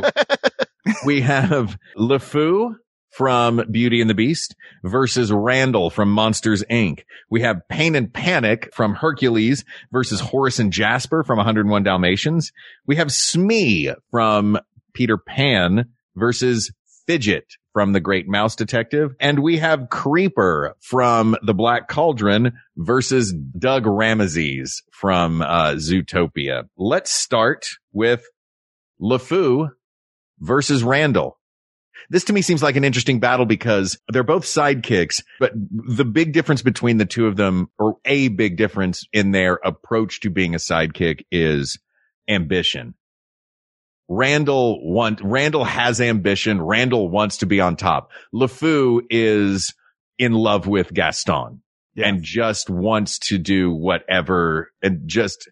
we 1.05 1.21
have 1.21 1.77
LeFou 1.97 2.75
from 3.11 3.61
Beauty 3.69 3.99
and 3.99 4.09
the 4.09 4.15
Beast 4.15 4.55
versus 4.83 5.31
Randall 5.31 5.89
from 5.89 6.11
Monsters 6.11 6.63
Inc. 6.71 7.01
We 7.29 7.41
have 7.41 7.67
Pain 7.69 7.95
and 7.95 8.11
Panic 8.13 8.73
from 8.73 8.95
Hercules 8.95 9.65
versus 9.91 10.21
Horace 10.21 10.59
and 10.59 10.71
Jasper 10.71 11.23
from 11.23 11.35
101 11.37 11.83
Dalmatians. 11.83 12.53
We 12.87 12.95
have 12.95 13.11
Smee 13.11 13.91
from 14.09 14.57
Peter 14.93 15.17
Pan 15.17 15.89
versus 16.15 16.71
Fidget 17.05 17.57
from 17.73 17.93
The 17.93 17.99
Great 17.99 18.27
Mouse 18.27 18.55
Detective. 18.55 19.15
And 19.19 19.39
we 19.39 19.57
have 19.57 19.89
Creeper 19.89 20.75
from 20.81 21.35
The 21.43 21.53
Black 21.53 21.87
Cauldron 21.87 22.53
versus 22.77 23.33
Doug 23.57 23.85
Ramses 23.85 24.83
from 24.91 25.41
uh, 25.41 25.73
Zootopia. 25.73 26.63
Let's 26.77 27.11
start 27.11 27.67
with 27.91 28.25
LeFou 29.01 29.69
versus 30.39 30.83
Randall. 30.83 31.37
This 32.09 32.25
to 32.25 32.33
me 32.33 32.41
seems 32.41 32.63
like 32.63 32.75
an 32.75 32.83
interesting 32.83 33.19
battle 33.19 33.45
because 33.45 33.97
they're 34.09 34.23
both 34.23 34.43
sidekicks, 34.43 35.23
but 35.39 35.53
the 35.55 36.03
big 36.03 36.33
difference 36.33 36.61
between 36.61 36.97
the 36.97 37.05
two 37.05 37.27
of 37.27 37.37
them, 37.37 37.69
or 37.77 37.97
a 38.05 38.27
big 38.29 38.57
difference 38.57 39.05
in 39.13 39.31
their 39.31 39.59
approach 39.63 40.19
to 40.21 40.29
being 40.29 40.55
a 40.55 40.57
sidekick 40.57 41.25
is 41.31 41.79
ambition. 42.27 42.95
Randall 44.13 44.79
want, 44.83 45.21
Randall 45.23 45.63
has 45.63 46.01
ambition. 46.01 46.61
Randall 46.61 47.07
wants 47.09 47.37
to 47.37 47.45
be 47.45 47.61
on 47.61 47.77
top. 47.77 48.11
LeFou 48.33 49.01
is 49.09 49.73
in 50.19 50.33
love 50.33 50.67
with 50.67 50.93
Gaston 50.93 51.61
and 51.95 52.21
just 52.21 52.69
wants 52.69 53.19
to 53.19 53.37
do 53.37 53.71
whatever 53.71 54.69
and 54.81 55.07
just, 55.07 55.49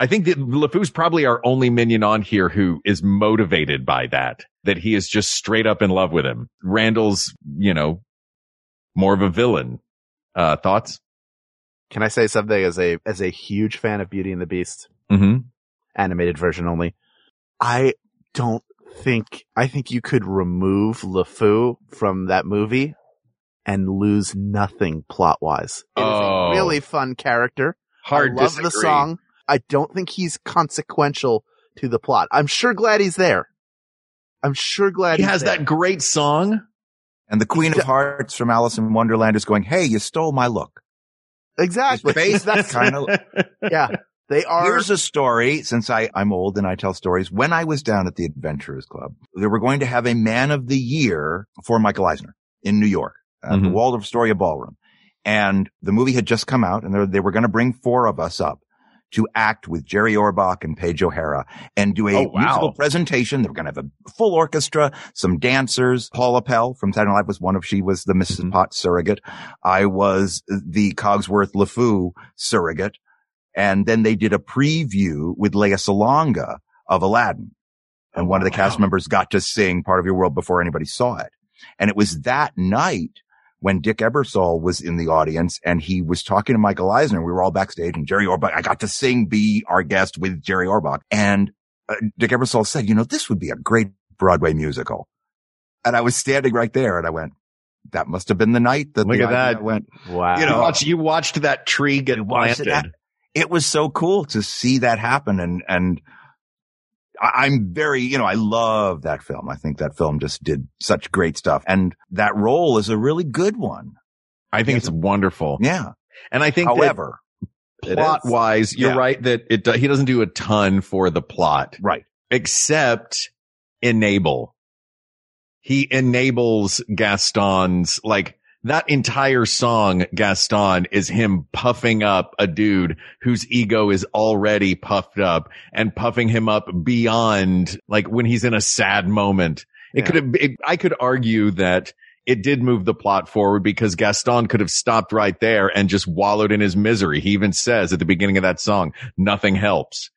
I 0.00 0.08
think 0.08 0.24
that 0.24 0.36
LeFou's 0.36 0.90
probably 0.90 1.26
our 1.26 1.40
only 1.44 1.70
minion 1.70 2.02
on 2.02 2.22
here 2.22 2.48
who 2.48 2.80
is 2.84 3.04
motivated 3.04 3.86
by 3.86 4.08
that, 4.08 4.46
that 4.64 4.78
he 4.78 4.96
is 4.96 5.08
just 5.08 5.30
straight 5.30 5.66
up 5.68 5.80
in 5.80 5.90
love 5.90 6.10
with 6.12 6.26
him. 6.26 6.48
Randall's, 6.60 7.32
you 7.56 7.72
know, 7.72 8.02
more 8.96 9.14
of 9.14 9.22
a 9.22 9.30
villain. 9.30 9.78
Uh, 10.34 10.56
thoughts? 10.56 10.98
Can 11.90 12.02
I 12.02 12.08
say 12.08 12.26
something 12.26 12.64
as 12.64 12.78
a 12.78 12.98
as 13.06 13.20
a 13.20 13.28
huge 13.28 13.76
fan 13.76 14.00
of 14.00 14.10
Beauty 14.10 14.32
and 14.32 14.40
the 14.40 14.46
Beast, 14.46 14.88
Mm-hmm. 15.10 15.42
animated 15.94 16.36
version 16.38 16.66
only? 16.66 16.94
I 17.62 17.94
don't 18.34 18.62
think 18.96 19.44
I 19.56 19.68
think 19.68 19.90
you 19.90 20.00
could 20.02 20.24
remove 20.26 21.00
LeFou 21.00 21.76
from 21.90 22.26
that 22.26 22.44
movie 22.44 22.94
and 23.64 23.88
lose 23.88 24.34
nothing 24.34 25.04
plot 25.08 25.38
wise. 25.40 25.84
It 25.96 26.00
is 26.00 26.06
Oh. 26.06 26.48
a 26.48 26.50
really 26.50 26.80
fun 26.80 27.14
character. 27.14 27.76
Hard 28.04 28.32
I 28.38 28.42
love 28.42 28.56
the 28.56 28.70
song. 28.70 29.18
I 29.48 29.58
don't 29.68 29.94
think 29.94 30.10
he's 30.10 30.38
consequential 30.44 31.44
to 31.76 31.88
the 31.88 31.98
plot. 32.00 32.28
I'm 32.32 32.46
sure 32.48 32.74
glad 32.74 33.00
he's 33.00 33.16
there. 33.16 33.48
I'm 34.42 34.54
sure 34.54 34.90
glad 34.90 35.18
He 35.20 35.22
he's 35.22 35.30
has 35.30 35.42
there. 35.44 35.58
that 35.58 35.64
great 35.64 36.02
song. 36.02 36.62
And 37.28 37.40
the 37.40 37.46
Queen 37.46 37.72
of 37.72 37.84
Hearts 37.84 38.34
from 38.36 38.50
Alice 38.50 38.76
in 38.76 38.92
Wonderland 38.92 39.36
is 39.36 39.44
going, 39.44 39.62
Hey, 39.62 39.84
you 39.84 40.00
stole 40.00 40.32
my 40.32 40.48
look. 40.48 40.82
exactly. 41.58 42.12
Face 42.12 42.42
That's 42.44 42.70
kind 42.72 42.94
of. 42.96 43.08
yeah. 43.70 43.88
They 44.28 44.44
are. 44.44 44.64
Here's 44.64 44.88
a 44.90 44.96
story, 44.98 45.62
since 45.62 45.90
I, 45.90 46.08
I'm 46.14 46.32
old 46.32 46.56
and 46.56 46.66
I 46.66 46.74
tell 46.74 46.94
stories. 46.94 47.30
When 47.30 47.52
I 47.52 47.64
was 47.64 47.82
down 47.82 48.06
at 48.06 48.16
the 48.16 48.24
Adventurers 48.24 48.86
Club, 48.86 49.14
they 49.36 49.46
were 49.46 49.58
going 49.60 49.80
to 49.80 49.86
have 49.86 50.06
a 50.06 50.14
man 50.14 50.50
of 50.50 50.68
the 50.68 50.78
year 50.78 51.46
for 51.64 51.78
Michael 51.78 52.06
Eisner 52.06 52.34
in 52.62 52.80
New 52.80 52.86
York 52.86 53.14
at 53.44 53.60
the 53.60 53.68
Mhm. 53.68 53.72
Waldorf 53.72 54.04
Astoria 54.04 54.34
Ballroom. 54.34 54.76
And 55.24 55.68
the 55.82 55.92
movie 55.92 56.12
had 56.12 56.26
just 56.26 56.46
come 56.46 56.64
out 56.64 56.84
and 56.84 57.12
they- 57.12 57.20
were 57.20 57.30
going 57.32 57.42
to 57.42 57.48
bring 57.48 57.72
four 57.72 58.06
of 58.06 58.18
us 58.18 58.40
up 58.40 58.60
to 59.12 59.28
act 59.34 59.68
with 59.68 59.84
Jerry 59.84 60.14
Orbach 60.14 60.64
and 60.64 60.74
Paige 60.76 61.02
O'Hara 61.02 61.44
and 61.76 61.94
do 61.94 62.08
a 62.08 62.14
Oh, 62.14 62.28
wow. 62.32 62.40
musical 62.40 62.72
presentation. 62.72 63.42
They 63.42 63.48
were 63.48 63.54
going 63.54 63.66
to 63.66 63.72
have 63.76 63.84
a 63.84 64.10
full 64.16 64.32
orchestra, 64.34 64.90
some 65.14 65.38
dancers. 65.38 66.08
Paula 66.14 66.40
Pell 66.40 66.72
from 66.74 66.92
Saturday 66.94 67.10
Night 67.10 67.16
Live 67.18 67.28
was 67.28 67.40
one 67.40 67.54
of, 67.54 67.66
she 67.66 67.82
was 67.82 68.04
the 68.04 68.14
missus 68.14 68.40
Mhm. 68.40 68.52
Potts 68.52 68.78
surrogate. 68.78 69.20
I 69.62 69.84
was 69.84 70.42
the 70.48 70.94
Cogsworth 70.94 71.52
LeFou 71.52 72.12
surrogate. 72.36 72.96
And 73.54 73.86
then 73.86 74.02
they 74.02 74.14
did 74.14 74.32
a 74.32 74.38
preview 74.38 75.34
with 75.36 75.54
Lea 75.54 75.72
Salonga 75.72 76.58
of 76.86 77.02
Aladdin. 77.02 77.52
And 78.14 78.28
one 78.28 78.40
of 78.40 78.44
the 78.44 78.50
cast 78.50 78.78
members 78.78 79.06
got 79.06 79.30
to 79.30 79.40
sing 79.40 79.82
part 79.82 79.98
of 80.00 80.06
your 80.06 80.14
world 80.14 80.34
before 80.34 80.60
anybody 80.60 80.84
saw 80.84 81.16
it. 81.16 81.30
And 81.78 81.88
it 81.88 81.96
was 81.96 82.22
that 82.22 82.52
night 82.56 83.20
when 83.60 83.80
Dick 83.80 83.98
Ebersol 83.98 84.60
was 84.60 84.80
in 84.80 84.96
the 84.96 85.08
audience 85.08 85.60
and 85.64 85.80
he 85.80 86.02
was 86.02 86.22
talking 86.22 86.54
to 86.54 86.58
Michael 86.58 86.90
Eisner. 86.90 87.22
We 87.22 87.32
were 87.32 87.42
all 87.42 87.52
backstage 87.52 87.96
and 87.96 88.06
Jerry 88.06 88.26
Orbach, 88.26 88.52
I 88.54 88.60
got 88.60 88.80
to 88.80 88.88
sing, 88.88 89.26
be 89.26 89.64
our 89.68 89.82
guest 89.82 90.18
with 90.18 90.42
Jerry 90.42 90.66
Orbach. 90.66 91.00
And 91.10 91.52
uh, 91.88 91.94
Dick 92.18 92.32
Ebersol 92.32 92.66
said, 92.66 92.88
you 92.88 92.94
know, 92.94 93.04
this 93.04 93.28
would 93.28 93.38
be 93.38 93.50
a 93.50 93.56
great 93.56 93.88
Broadway 94.18 94.52
musical. 94.52 95.08
And 95.84 95.96
I 95.96 96.00
was 96.00 96.16
standing 96.16 96.52
right 96.52 96.72
there 96.72 96.98
and 96.98 97.06
I 97.06 97.10
went, 97.10 97.32
that 97.92 98.08
must 98.08 98.28
have 98.28 98.38
been 98.38 98.52
the 98.52 98.60
night 98.60 98.94
that 98.94 99.06
Look 99.06 99.18
the 99.18 99.24
at 99.24 99.30
that. 99.30 99.62
went, 99.62 99.86
wow. 100.08 100.34
you 100.34 100.40
You, 100.40 100.46
know, 100.46 100.60
watched, 100.60 100.82
you 100.82 100.96
watched 100.96 101.42
that 101.42 101.66
tree 101.66 102.00
get 102.00 102.18
You 102.18 102.24
watched 102.24 102.60
it 102.60 102.66
planted. 102.66 102.92
It 103.34 103.50
was 103.50 103.66
so 103.66 103.88
cool 103.88 104.24
to 104.26 104.42
see 104.42 104.78
that 104.78 104.98
happen. 104.98 105.40
And, 105.40 105.62
and 105.68 106.00
I'm 107.20 107.72
very, 107.72 108.02
you 108.02 108.18
know, 108.18 108.24
I 108.24 108.34
love 108.34 109.02
that 109.02 109.22
film. 109.22 109.48
I 109.48 109.56
think 109.56 109.78
that 109.78 109.96
film 109.96 110.18
just 110.18 110.42
did 110.42 110.68
such 110.80 111.10
great 111.12 111.36
stuff. 111.36 111.62
And 111.66 111.94
that 112.10 112.34
role 112.36 112.78
is 112.78 112.88
a 112.88 112.96
really 112.96 113.24
good 113.24 113.56
one. 113.56 113.92
I 114.52 114.64
think 114.64 114.78
it's 114.78 114.90
wonderful. 114.90 115.58
Yeah. 115.60 115.92
And 116.30 116.42
I 116.42 116.50
think 116.50 116.68
However, 116.68 117.18
that 117.82 117.96
plot 117.96 118.20
wise, 118.24 118.76
you're 118.76 118.90
Yeah. 118.90 118.96
right 118.96 119.22
that 119.22 119.42
it, 119.50 119.66
he 119.76 119.86
doesn't 119.88 120.04
do 120.04 120.22
a 120.22 120.26
ton 120.26 120.80
for 120.82 121.10
the 121.10 121.22
plot 121.22 121.76
right. 121.80 122.04
except 122.30 123.30
enable. 123.80 124.54
He 125.60 125.88
enables 125.90 126.82
Gaston's 126.94 128.00
like 128.04 128.38
that 128.64 128.88
entire 128.88 129.44
song, 129.44 130.04
Gaston 130.14 130.86
is 130.92 131.08
him 131.08 131.46
puffing 131.52 132.02
up 132.02 132.34
a 132.38 132.46
dude 132.46 132.96
whose 133.22 133.50
ego 133.50 133.90
is 133.90 134.04
already 134.14 134.74
puffed 134.74 135.18
up 135.18 135.50
and 135.72 135.94
puffing 135.94 136.28
him 136.28 136.48
up 136.48 136.68
beyond 136.84 137.78
like 137.88 138.06
when 138.08 138.24
he's 138.26 138.44
in 138.44 138.54
a 138.54 138.60
sad 138.60 139.08
moment. 139.08 139.66
It 139.94 140.00
Yeah. 140.00 140.04
could 140.06 140.14
have, 140.14 140.34
it, 140.36 140.50
I 140.64 140.76
could 140.76 140.94
argue 141.00 141.50
that 141.52 141.92
it 142.24 142.42
did 142.42 142.62
move 142.62 142.84
the 142.84 142.94
plot 142.94 143.28
forward 143.28 143.64
because 143.64 143.96
Gaston 143.96 144.46
could 144.46 144.60
have 144.60 144.70
stopped 144.70 145.12
right 145.12 145.38
there 145.40 145.66
and 145.76 145.88
just 145.88 146.06
wallowed 146.06 146.52
in 146.52 146.60
his 146.60 146.76
misery. 146.76 147.18
He 147.20 147.30
even 147.30 147.52
says 147.52 147.92
at 147.92 147.98
the 147.98 148.04
beginning 148.04 148.36
of 148.36 148.44
that 148.44 148.60
song, 148.60 148.92
nothing 149.16 149.56
helps. 149.56 150.10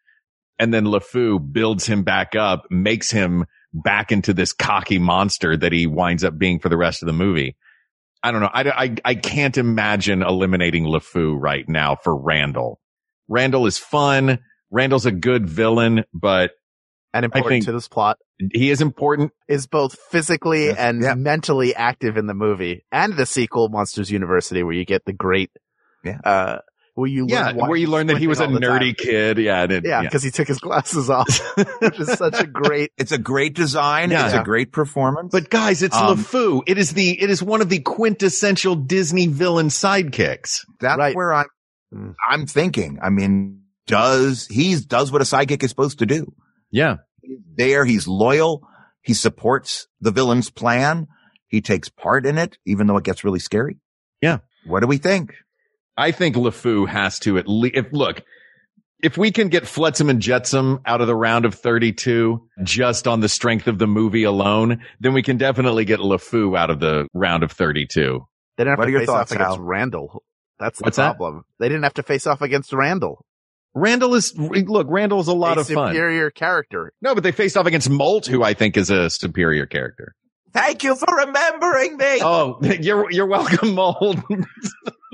And 0.60 0.72
then 0.74 0.86
LeFou 0.86 1.52
builds 1.52 1.88
him 1.88 2.04
back 2.04 2.36
up, 2.36 2.68
makes 2.70 3.10
him 3.10 3.46
back 3.74 4.12
into 4.12 4.34
this 4.34 4.54
cocky 4.54 5.00
monster 5.00 5.58
that 5.58 5.74
he 5.74 5.88
winds 5.88 6.24
up 6.24 6.38
being 6.38 6.60
for 6.60 6.70
the 6.70 6.78
rest 6.78 7.02
of 7.02 7.08
the 7.08 7.14
movie. 7.14 7.56
I 8.26 8.32
don't 8.32 8.42
know. 8.42 8.50
I, 8.52 8.64
I, 8.86 8.96
I 9.06 9.16
can't 9.16 9.58
imagine 9.58 10.24
eliminating 10.24 10.86
LeFou 10.86 11.36
right 11.40 11.68
now 11.70 11.96
for 11.96 12.16
Randall. 12.16 12.80
Randall 13.28 13.66
is 13.68 13.78
fun. 13.78 14.40
Randall's 14.72 15.06
a 15.06 15.12
good 15.12 15.48
villain, 15.48 16.04
but 16.14 16.52
and 17.14 17.24
important 17.24 17.50
think- 17.52 17.66
to 17.66 17.72
this 17.72 17.88
plot 17.88 18.18
he 18.52 18.70
is 18.70 18.82
important. 18.82 19.32
is 19.48 19.66
both 19.68 19.98
physically 20.12 20.66
Yes. 20.66 20.76
and 20.78 21.02
Yeah. 21.02 21.14
mentally 21.16 21.74
active 21.74 22.18
in 22.18 22.26
the 22.28 22.34
movie 22.34 22.84
and 22.92 23.16
the 23.16 23.26
sequel 23.26 23.70
Monsters 23.70 24.12
University 24.12 24.62
where 24.64 24.74
you 24.74 24.84
get 24.86 25.06
the 25.06 25.14
great 25.14 25.52
Yeah. 26.04 26.20
uh 26.26 26.58
where 26.96 27.08
you 27.10 27.28
Yeah. 27.30 27.48
learn 27.52 27.58
Where 27.70 27.78
you 27.78 27.88
learn 27.88 28.08
that 28.08 28.18
he 28.18 28.26
was 28.28 28.40
a 28.40 28.44
squinting 28.46 28.68
all 28.68 28.80
the 28.80 28.86
nerdy 28.86 28.98
kid. 28.98 29.38
Yeah. 29.38 29.64
and 29.64 29.72
it- 29.72 29.86
yeah 29.86 30.02
because 30.02 30.24
he 30.24 30.32
took 30.32 30.48
his 30.48 30.60
glasses 30.60 31.10
off 31.10 31.28
which 31.82 32.00
is 32.00 32.12
such 32.14 32.40
a 32.42 32.48
great 32.48 32.92
It's 32.98 33.12
a 33.12 33.18
great 33.18 33.54
design. 33.54 34.12
Yeah. 34.12 34.26
It's 34.26 34.34
a 34.34 34.44
great 34.44 34.72
performance. 34.72 35.30
But 35.32 35.50
guys, 35.50 35.84
it's 35.84 35.96
Um, 35.96 36.18
LeFou. 36.18 36.64
It 36.68 36.78
is 36.78 36.92
the, 36.94 37.22
it 37.22 37.30
is 37.30 37.44
one 37.44 37.62
of 37.62 37.70
the 37.70 37.80
quintessential 37.80 38.76
Disney 38.76 39.28
villain 39.28 39.68
sidekicks. 39.68 40.62
that's 40.80 40.98
right. 40.98 41.16
where 41.16 41.34
I'm, 41.34 41.46
Mm. 41.94 42.16
I'm 42.30 42.48
thinking. 42.48 42.98
I 43.02 43.10
mean, 43.10 43.62
does, 43.88 44.48
he 44.48 44.76
does 44.80 45.12
what 45.12 45.22
a 45.22 45.26
sidekick 45.26 45.64
is 45.64 45.70
supposed 45.70 46.00
to 46.00 46.06
do. 46.08 46.34
Yeah. 46.72 46.96
He's 47.22 47.38
there. 47.56 47.86
He's 47.86 48.08
loyal. 48.08 48.68
He 49.02 49.14
supports 49.14 49.88
the 50.02 50.12
villain's 50.12 50.50
plan. 50.50 51.08
He 51.48 51.62
takes 51.62 51.90
part 51.90 52.26
in 52.26 52.38
it, 52.40 52.58
even 52.66 52.88
though 52.88 52.98
it 52.98 53.04
gets 53.04 53.24
really 53.24 53.40
scary. 53.40 53.78
Yeah. 54.22 54.40
What 54.66 54.80
do 54.80 54.88
we 54.88 54.98
think? 54.98 55.36
I 55.98 56.12
think 56.12 56.36
LeFou 56.36 56.88
has 56.88 57.20
to 57.20 57.38
at 57.38 57.48
least, 57.48 57.76
if 57.76 57.94
look, 57.94 58.24
if 59.04 59.18
we 59.18 59.32
can 59.32 59.50
get 59.50 59.68
Flotsam 59.68 60.10
and 60.10 60.22
Jetsam 60.22 60.80
out 60.86 61.02
of 61.02 61.08
the 61.08 61.16
round 61.16 61.46
of 61.46 61.54
32 61.56 62.48
just 62.64 63.08
on 63.08 63.20
the 63.20 63.30
strength 63.30 63.68
of 63.68 63.78
the 63.78 63.88
movie 63.88 64.24
alone, 64.24 64.82
then 65.00 65.14
we 65.14 65.22
can 65.22 65.38
definitely 65.38 65.86
get 65.86 66.00
LeFou 66.00 66.58
out 66.58 66.70
of 66.70 66.80
the 66.80 67.08
round 67.14 67.44
of 67.44 67.52
32. 67.52 68.26
They 68.58 68.64
didn't 68.64 68.72
have 68.72 68.80
What 68.80 68.86
to 68.92 68.98
face 69.00 69.06
thoughts, 69.08 69.32
off 69.32 69.36
against 69.36 69.58
Hal? 69.58 69.64
Randall. 69.66 70.24
That's 70.60 70.80
the 70.80 70.84
What's 70.86 70.98
that? 70.98 71.18
problem. 71.18 71.44
They 71.60 71.68
didn't 71.68 71.84
have 71.84 71.94
to 71.96 72.04
face 72.04 72.26
off 72.26 72.42
against 72.42 72.72
Randall. 72.74 73.26
Randall 73.74 74.16
is, 74.16 74.34
look, 74.38 74.88
Randall's 74.90 75.28
a 75.28 75.34
lot 75.34 75.58
a 75.58 75.62
of 75.62 75.68
fun. 75.68 75.90
superior 75.90 76.32
character. 76.32 76.94
No, 77.02 77.14
but 77.14 77.24
they 77.24 77.34
faced 77.34 77.58
off 77.58 77.66
against 77.66 77.90
Molt, 77.90 78.26
who 78.26 78.42
I 78.42 78.54
think 78.54 78.78
is 78.78 78.90
a 78.90 79.10
superior 79.10 79.66
character. 79.66 80.16
Thank 80.54 80.84
you 80.86 80.96
for 80.96 81.14
remembering 81.14 81.98
me. 81.98 82.20
Oh, 82.22 82.58
you're, 82.80 83.12
you're 83.12 83.26
welcome, 83.28 83.76
Molt. 83.76 84.18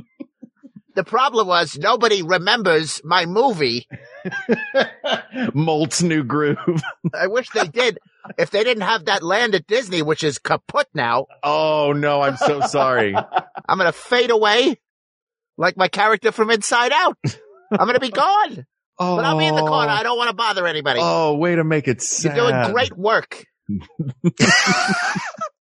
The 0.93 1.03
problem 1.03 1.47
was 1.47 1.77
nobody 1.77 2.21
remembers 2.21 3.01
my 3.03 3.25
movie. 3.25 3.87
Molt's 5.53 6.01
new 6.01 6.23
groove. 6.23 6.57
I 7.13 7.27
wish 7.27 7.49
they 7.51 7.67
did. 7.67 7.97
If 8.37 8.51
they 8.51 8.63
didn't 8.63 8.83
have 8.83 9.05
that 9.05 9.23
land 9.23 9.55
at 9.55 9.67
Disney, 9.67 10.01
which 10.01 10.23
is 10.23 10.37
kaput 10.37 10.87
now, 10.93 11.27
Oh 11.43 11.93
no, 11.93 12.21
I'm 12.21 12.37
so 12.37 12.61
sorry. 12.61 13.15
I'm 13.69 13.77
gonna 13.77 13.91
fade 13.91 14.31
away 14.31 14.79
like 15.57 15.77
my 15.77 15.87
character 15.87 16.31
from 16.31 16.51
Inside 16.51 16.91
Out. 16.91 17.17
I'm 17.71 17.87
gonna 17.87 17.99
be 17.99 18.09
gone. 18.09 18.65
Oh, 18.99 19.15
But 19.15 19.25
I'll 19.25 19.37
be 19.39 19.45
in 19.45 19.55
the 19.55 19.63
oh. 19.63 19.67
corner. 19.67 19.91
I 19.91 20.03
don't 20.03 20.17
want 20.17 20.29
to 20.29 20.35
bother 20.35 20.67
anybody. 20.67 20.99
Oh, 21.01 21.35
way 21.35 21.55
to 21.55 21.63
make 21.63 21.87
it 21.87 22.01
sad. 22.01 22.35
You're 22.35 22.51
doing 22.51 22.71
great 22.71 22.95
work. 22.97 23.45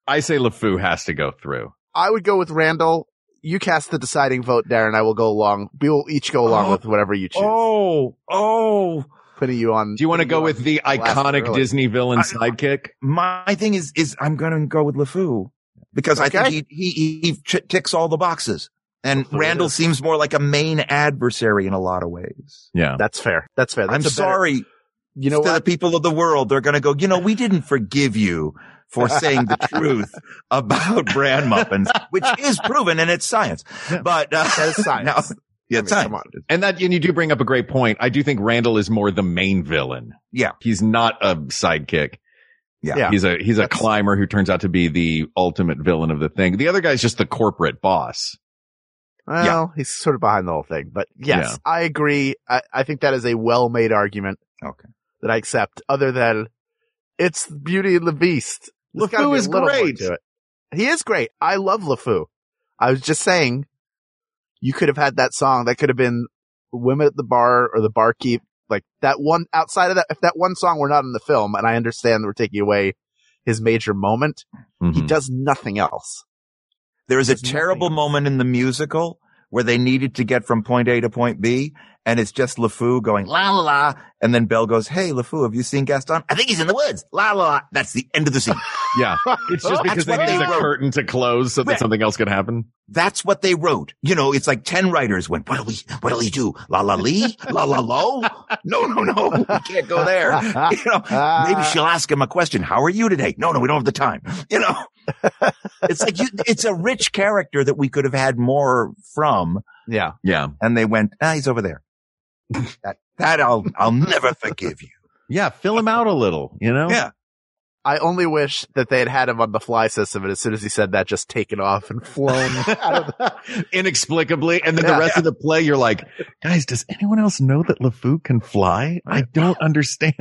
I 0.08 0.20
say 0.22 0.38
LeFou 0.38 0.80
has 0.80 1.06
to 1.06 1.14
go 1.14 1.32
through. 1.32 1.74
I 1.94 2.10
would 2.10 2.24
go 2.24 2.38
with 2.38 2.52
Randall. 2.52 3.08
You 3.42 3.60
cast 3.60 3.92
the 3.92 4.00
deciding 4.00 4.44
vote, 4.44 4.68
Darin. 4.68 4.96
I 4.96 5.02
will 5.02 5.14
go 5.14 5.30
along. 5.30 5.70
We 5.80 5.90
will 5.90 6.06
each 6.10 6.32
go 6.32 6.48
along 6.48 6.68
Oh. 6.68 6.72
with 6.72 6.86
whatever 6.86 7.14
you 7.14 7.30
choose. 7.30 7.44
Oh, 7.46 8.16
oh. 8.30 9.06
Putting 9.38 9.58
you 9.58 9.74
on. 9.74 9.96
Do 9.96 10.04
you 10.04 10.10
want 10.10 10.22
to 10.22 10.26
go 10.28 10.42
with 10.42 10.60
the 10.64 10.82
iconic 10.86 11.48
early. 11.48 11.60
Disney 11.60 11.86
villain 11.88 12.20
I- 12.20 12.24
sidekick? 12.24 12.88
My 13.02 13.56
thing 13.56 13.76
is, 13.76 13.92
is 13.96 14.16
I'm 14.20 14.36
going 14.36 14.52
to 14.60 14.66
go 14.66 14.84
with 14.84 14.96
LeFou 14.96 15.52
because 15.94 16.20
I 16.20 16.30
think 16.30 16.68
he, 16.70 16.92
he, 16.92 17.20
he 17.22 17.34
ch- 17.44 17.68
ticks 17.70 17.94
all 17.94 18.08
the 18.08 18.18
boxes. 18.18 18.70
And 19.04 19.26
LeFou 19.30 19.40
Randall 19.40 19.68
is. 19.68 19.74
seems 19.74 20.02
more 20.02 20.18
like 20.18 20.34
a 20.34 20.40
main 20.40 20.80
adversary 20.80 21.68
in 21.68 21.74
a 21.74 21.80
lot 21.80 22.02
of 22.04 22.10
ways. 22.10 22.70
Yeah. 22.74 22.96
That's 22.98 23.20
fair. 23.20 23.48
That's 23.56 23.74
fair. 23.76 23.86
That's 23.86 23.94
I'm 23.96 24.02
a 24.02 24.04
better- 24.04 24.10
sorry 24.16 24.66
you 25.20 25.30
know 25.32 25.42
to 25.44 25.52
the 25.54 25.62
people 25.62 25.96
of 25.96 26.04
the 26.04 26.12
world. 26.12 26.50
They're 26.50 26.62
going 26.62 26.74
to 26.76 26.80
go, 26.80 26.96
you 26.98 27.08
know, 27.08 27.20
we 27.20 27.36
didn't 27.36 27.62
forgive 27.64 28.16
you 28.18 28.54
for 28.90 29.10
saying 29.10 29.46
the 29.46 29.58
truth 29.70 30.14
about 30.52 31.06
brand 31.08 31.50
muffins, 31.50 31.90
which 32.12 32.26
is 32.40 32.60
proven 32.64 33.00
and 33.00 33.10
it's 33.10 33.26
science. 33.26 33.64
But, 33.90 34.34
uh, 34.34 34.44
That 34.44 34.68
is 34.70 34.76
science. 34.84 35.06
now- 35.06 35.36
yeah, 35.70 35.80
I 35.80 35.82
mean, 35.82 35.88
science. 35.90 36.04
come 36.06 36.16
on. 36.16 36.24
And 36.48 36.64
that, 36.64 36.82
and 36.82 36.94
you 36.94 37.00
do 37.00 37.12
bring 37.12 37.32
up 37.34 37.42
a 37.42 37.46
great 37.46 37.68
point. 37.68 37.98
I 38.00 38.08
do 38.08 38.24
think 38.24 38.40
Randall 38.42 38.78
is 38.78 38.90
more 38.90 39.12
the 39.12 39.22
main 39.24 39.64
villain. 39.66 40.14
Yeah. 40.32 40.52
He's 40.62 40.82
not 40.82 41.16
a 41.22 41.36
sidekick. 41.36 42.16
Yeah. 42.82 42.96
Yeah. 42.96 43.10
He's 43.12 43.26
a, 43.26 43.38
he's 43.38 43.58
a 43.58 43.64
That's- 43.64 43.78
climber 43.78 44.16
who 44.16 44.26
turns 44.28 44.50
out 44.50 44.62
to 44.62 44.70
be 44.70 44.88
the 44.88 45.26
ultimate 45.36 45.80
villain 45.80 46.10
of 46.12 46.20
the 46.22 46.30
thing. 46.30 46.56
The 46.56 46.70
other 46.70 46.80
guy's 46.80 47.02
just 47.02 47.18
the 47.18 47.26
corporate 47.26 47.82
boss. 47.82 48.38
Well, 49.26 49.74
he's 49.76 49.90
sort 49.90 50.16
of 50.16 50.22
behind 50.22 50.48
the 50.48 50.54
whole 50.54 50.64
thing, 50.64 50.90
but 50.94 51.10
yes, 51.18 51.50
Yeah. 51.52 51.58
I 51.66 51.82
agree. 51.82 52.36
I, 52.48 52.62
I 52.72 52.84
think 52.84 53.02
that 53.02 53.14
is 53.14 53.26
a 53.26 53.34
well-made 53.36 53.92
argument 53.92 54.40
Okay. 54.64 54.88
that 55.22 55.30
I 55.32 55.36
accept. 55.36 55.82
Other 55.90 56.14
than 56.14 56.48
it's 57.18 57.46
Beauty 57.50 57.98
and 57.98 58.08
the 58.08 58.14
Beast. 58.14 58.72
LeFou 58.98 59.36
is 59.38 59.48
great. 59.48 60.00
He 60.76 60.86
is 60.88 61.04
great. 61.04 61.30
I 61.40 61.56
love 61.56 61.82
LeFou. 61.82 62.26
I 62.80 62.92
was 62.92 63.02
just 63.02 63.22
saying, 63.22 63.66
you 64.60 64.74
could 64.74 64.88
have 64.90 64.98
had 64.98 65.18
that 65.18 65.34
song. 65.34 65.66
That 65.66 65.78
could 65.78 65.90
have 65.90 65.98
been 65.98 66.28
"Women 66.72 67.08
at 67.08 67.16
the 67.16 67.24
Bar" 67.24 67.70
or 67.74 67.82
"The 67.82 67.90
Barkeep." 67.90 68.42
Like 68.70 68.84
that 69.02 69.22
one 69.22 69.46
outside 69.54 69.92
of 69.92 69.96
that. 69.96 70.08
If 70.10 70.20
that 70.22 70.34
one 70.36 70.56
song 70.56 70.80
were 70.80 70.90
not 70.90 71.04
in 71.06 71.14
the 71.14 71.20
film, 71.20 71.56
and 71.56 71.66
I 71.66 71.76
understand 71.76 72.24
that 72.24 72.28
we're 72.28 72.34
taking 72.34 72.60
away 72.62 72.94
his 73.46 73.62
major 73.62 73.94
moment, 73.94 74.44
he 74.82 75.02
Mhm. 75.02 75.08
does 75.08 75.30
nothing 75.32 75.80
else. 75.80 76.26
There 77.08 77.20
is 77.20 77.30
a 77.30 77.36
terrible 77.36 77.88
else. 77.88 77.96
moment 77.96 78.28
in 78.28 78.38
the 78.38 78.44
musical 78.44 79.20
where 79.50 79.64
they 79.64 79.78
needed 79.78 80.16
to 80.16 80.26
get 80.26 80.46
from 80.46 80.64
point 80.64 80.90
A 80.90 81.00
to 81.00 81.10
point 81.10 81.40
B, 81.40 81.74
and 82.08 82.20
it's 82.20 82.32
just 82.32 82.58
LeFou 82.58 83.04
going 83.04 83.28
la 83.28 83.52
la 83.52 83.62
la, 83.62 83.94
and 84.22 84.34
then 84.34 84.46
Belle 84.46 84.66
goes, 84.66 84.88
"Hey, 84.88 85.10
LeFou, 85.12 85.44
have 85.44 85.54
you 85.54 85.62
seen 85.62 85.86
Gaston? 85.86 86.24
I 86.30 86.34
think 86.34 86.50
he's 86.50 86.60
in 86.60 86.66
the 86.66 86.74
woods." 86.74 87.06
La 87.12 87.34
la 87.34 87.44
la. 87.44 87.62
That's 87.72 87.94
the 87.94 88.08
end 88.16 88.28
of 88.28 88.34
the 88.34 88.42
scene. 88.42 88.56
Yeah. 88.98 89.18
It's 89.52 89.64
just 89.68 89.84
because 89.84 90.06
they 90.06 90.18
what 90.18 90.26
needed 90.26 90.42
they 90.42 90.46
the 90.46 90.52
wrote. 90.52 90.62
curtain 90.62 90.92
to 90.92 91.04
close 91.04 91.54
so 91.54 91.62
that 91.62 91.72
Right. 91.74 91.80
something 91.80 92.02
else 92.02 92.18
could 92.18 92.30
happen. 92.30 92.66
That's 92.88 93.24
what 93.24 93.42
they 93.44 93.54
wrote. 93.54 93.94
You 94.02 94.16
know, 94.16 94.32
it's 94.34 94.48
like 94.48 94.64
ten 94.64 94.90
writers 94.90 95.30
went. 95.30 95.48
What'll 95.48 95.66
we? 95.66 95.76
What'll 96.00 96.20
he 96.22 96.32
do? 96.32 96.54
La 96.68 96.82
la 96.82 96.96
lee? 96.96 97.36
La 97.52 97.66
la 97.66 97.80
lo? 97.80 98.22
No, 98.64 98.82
no, 98.88 99.04
no. 99.04 99.30
We 99.48 99.60
can't 99.68 99.88
go 99.88 100.04
there. 100.04 100.32
You 100.72 100.78
know, 100.86 101.04
maybe 101.48 101.62
she'll 101.72 101.86
ask 101.86 102.10
him 102.10 102.24
a 102.24 102.28
question. 102.28 102.64
How 102.64 102.82
are 102.86 102.90
you 102.90 103.08
today? 103.10 103.36
No, 103.38 103.52
no, 103.52 103.60
we 103.60 103.68
don't 103.68 103.76
have 103.78 103.86
the 103.86 103.92
time. 103.92 104.22
You 104.50 104.60
know, 104.62 104.76
it's 105.84 106.02
like 106.02 106.18
you, 106.18 106.28
it's 106.48 106.66
a 106.66 106.74
rich 106.74 107.12
character 107.12 107.64
that 107.64 107.78
we 107.78 107.90
could 107.90 108.06
have 108.06 108.14
had 108.16 108.40
more 108.40 108.94
from. 109.14 109.60
Yeah. 109.88 110.14
Yeah. 110.24 110.48
and 110.62 110.76
they 110.76 110.86
went, 110.86 111.12
ah, 111.22 111.34
he's 111.34 111.48
over 111.48 111.62
there. 111.62 111.84
That, 112.84 112.98
that 113.18 113.42
I'll, 113.42 113.66
I'll 113.76 113.92
never 113.92 114.34
forgive 114.34 114.82
you. 114.82 114.90
Yeah. 115.30 115.50
Fill 115.50 115.78
him 115.78 115.88
out 115.88 116.08
a 116.08 116.14
little, 116.14 116.58
you 116.62 116.74
know? 116.74 116.90
Yeah. 116.90 117.12
I 117.86 118.00
only 118.00 118.26
wish 118.26 118.66
that 118.76 118.90
they 118.90 119.00
had 119.00 119.08
had 119.08 119.30
him 119.30 119.40
on 119.40 119.54
the 119.54 119.62
fly 119.62 119.88
system, 119.88 120.24
and 120.24 120.32
as 120.34 120.42
soon 120.42 120.54
as 120.54 120.62
he 120.62 120.68
said 120.68 120.92
that, 120.92 121.08
just 121.08 121.30
taken 121.30 121.62
off 121.62 121.90
and 121.90 122.06
flown 122.06 122.52
out 122.68 122.94
of 122.94 123.08
the. 123.18 123.66
Inexplicably. 123.72 124.62
And 124.62 124.78
then 124.78 124.84
Yeah. 124.84 124.94
the 124.96 125.00
rest 125.00 125.18
of 125.18 125.24
the 125.24 125.32
play, 125.34 125.62
you're 125.62 125.78
like, 125.78 126.06
guys, 126.44 126.66
does 126.66 126.84
anyone 126.90 127.18
else 127.18 127.40
know 127.40 127.64
that 127.64 127.80
LeFou 127.80 128.22
can 128.22 128.42
fly? 128.42 129.00
I 129.08 129.22
don't 129.22 129.58
understand. 129.62 130.16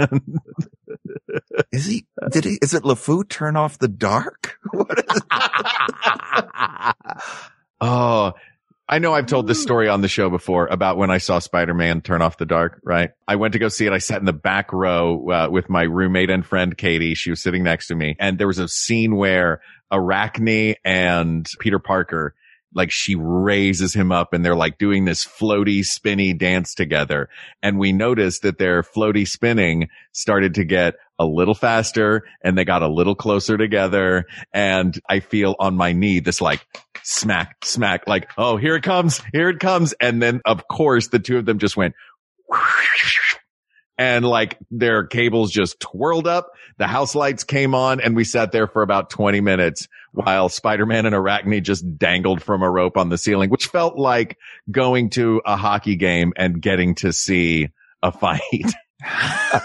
Is 1.72 1.87
he, 1.87 2.07
did 2.31 2.45
he, 2.45 2.59
is 2.62 2.72
it 2.72 2.85
LeFou 2.85 3.29
turn 3.29 3.57
off 3.57 3.79
the 3.79 3.89
dark? 3.89 4.57
What 4.72 4.99
is 4.99 5.22
Oh, 7.81 8.33
I 8.89 9.01
know 9.01 9.12
I've 9.12 9.26
told 9.26 9.49
this 9.49 9.61
story 9.61 9.89
on 9.89 10.01
the 10.01 10.09
show 10.09 10.30
before 10.30 10.68
about 10.68 10.97
when 10.97 11.11
I 11.11 11.18
saw 11.18 11.41
Spider-Man 11.41 12.03
turn 12.03 12.22
off 12.22 12.39
the 12.39 12.47
dark, 12.47 12.80
right? 12.84 13.11
I 13.26 13.34
went 13.34 13.55
to 13.55 13.59
go 13.59 13.68
see 13.68 13.84
it. 13.84 13.93
I 13.93 13.99
sat 13.99 14.20
in 14.20 14.26
the 14.26 14.32
back 14.32 14.72
row 14.72 15.28
uh, 15.28 15.49
with 15.51 15.68
my 15.68 15.82
roommate 15.82 16.30
and 16.30 16.47
friend 16.47 16.76
Katie. 16.76 17.14
She 17.14 17.30
was 17.30 17.43
sitting 17.43 17.64
next 17.64 17.89
to 17.89 17.97
me 17.97 18.14
and 18.20 18.39
there 18.39 18.47
was 18.47 18.61
a 18.61 18.68
scene 18.68 19.16
where 19.16 19.61
Arachne 19.91 20.76
and 20.84 21.49
Peter 21.59 21.80
Parker 21.80 22.34
like 22.76 22.91
she 22.91 23.14
raises 23.16 23.95
him 23.95 24.12
up 24.12 24.32
and 24.34 24.45
they're 24.45 24.55
like 24.55 24.78
doing 24.78 25.05
this 25.05 25.24
floaty 25.24 25.82
spinny 25.82 26.34
dance 26.34 26.74
together. 26.74 27.28
And 27.62 27.78
we 27.78 27.93
noticed 27.93 28.43
that 28.43 28.59
their 28.59 28.82
floaty 28.82 29.26
spinning 29.26 29.89
started 30.12 30.55
to 30.55 30.64
get 30.64 30.95
a 31.18 31.24
little 31.24 31.55
faster 31.55 32.24
and 32.45 32.57
they 32.57 32.66
got 32.66 32.82
a 32.82 32.89
little 32.89 33.14
closer 33.14 33.57
together. 33.57 34.26
And 34.53 34.99
I 35.09 35.20
feel 35.20 35.57
on 35.59 35.74
my 35.74 35.93
knee 35.93 36.20
this 36.20 36.43
like 36.43 36.66
smack, 37.07 37.64
smack, 37.64 38.07
like, 38.07 38.28
oh, 38.36 38.57
here 38.57 38.76
it 38.76 38.82
comes, 38.82 39.22
here 39.32 39.48
it 39.48 39.61
comes. 39.61 39.94
And 40.00 40.20
then 40.20 40.40
of 40.44 40.66
course 40.68 41.09
the 41.09 41.18
two 41.18 41.38
of 41.38 41.46
them 41.46 41.59
just 41.59 41.76
went 41.76 41.94
and 43.98 44.24
like 44.24 44.59
their 44.70 45.07
cables 45.07 45.50
just 45.50 45.80
twirled 45.80 46.26
up. 46.26 46.50
The 46.78 46.86
house 46.86 47.14
lights 47.14 47.44
came 47.44 47.74
on 47.74 48.00
and 48.00 48.14
we 48.14 48.24
sat 48.24 48.52
there 48.52 48.66
for 48.66 48.82
about 48.82 49.09
20 49.11 49.40
minutes 49.40 49.88
while 50.12 50.48
Spider-Man 50.48 51.07
and 51.07 51.14
Arachne 51.14 51.62
just 51.62 51.98
dangled 51.98 52.42
from 52.42 52.62
a 52.62 52.70
rope 52.70 52.96
on 52.96 53.09
the 53.09 53.18
ceiling, 53.18 53.50
which 53.50 53.68
felt 53.68 53.96
like 53.96 54.36
going 54.70 55.11
to 55.11 55.40
a 55.46 55.57
hockey 55.57 55.96
game 55.96 56.32
and 56.36 56.61
getting 56.61 56.94
to 56.96 57.12
see 57.12 57.68
a 58.02 58.12
fight. 58.12 58.72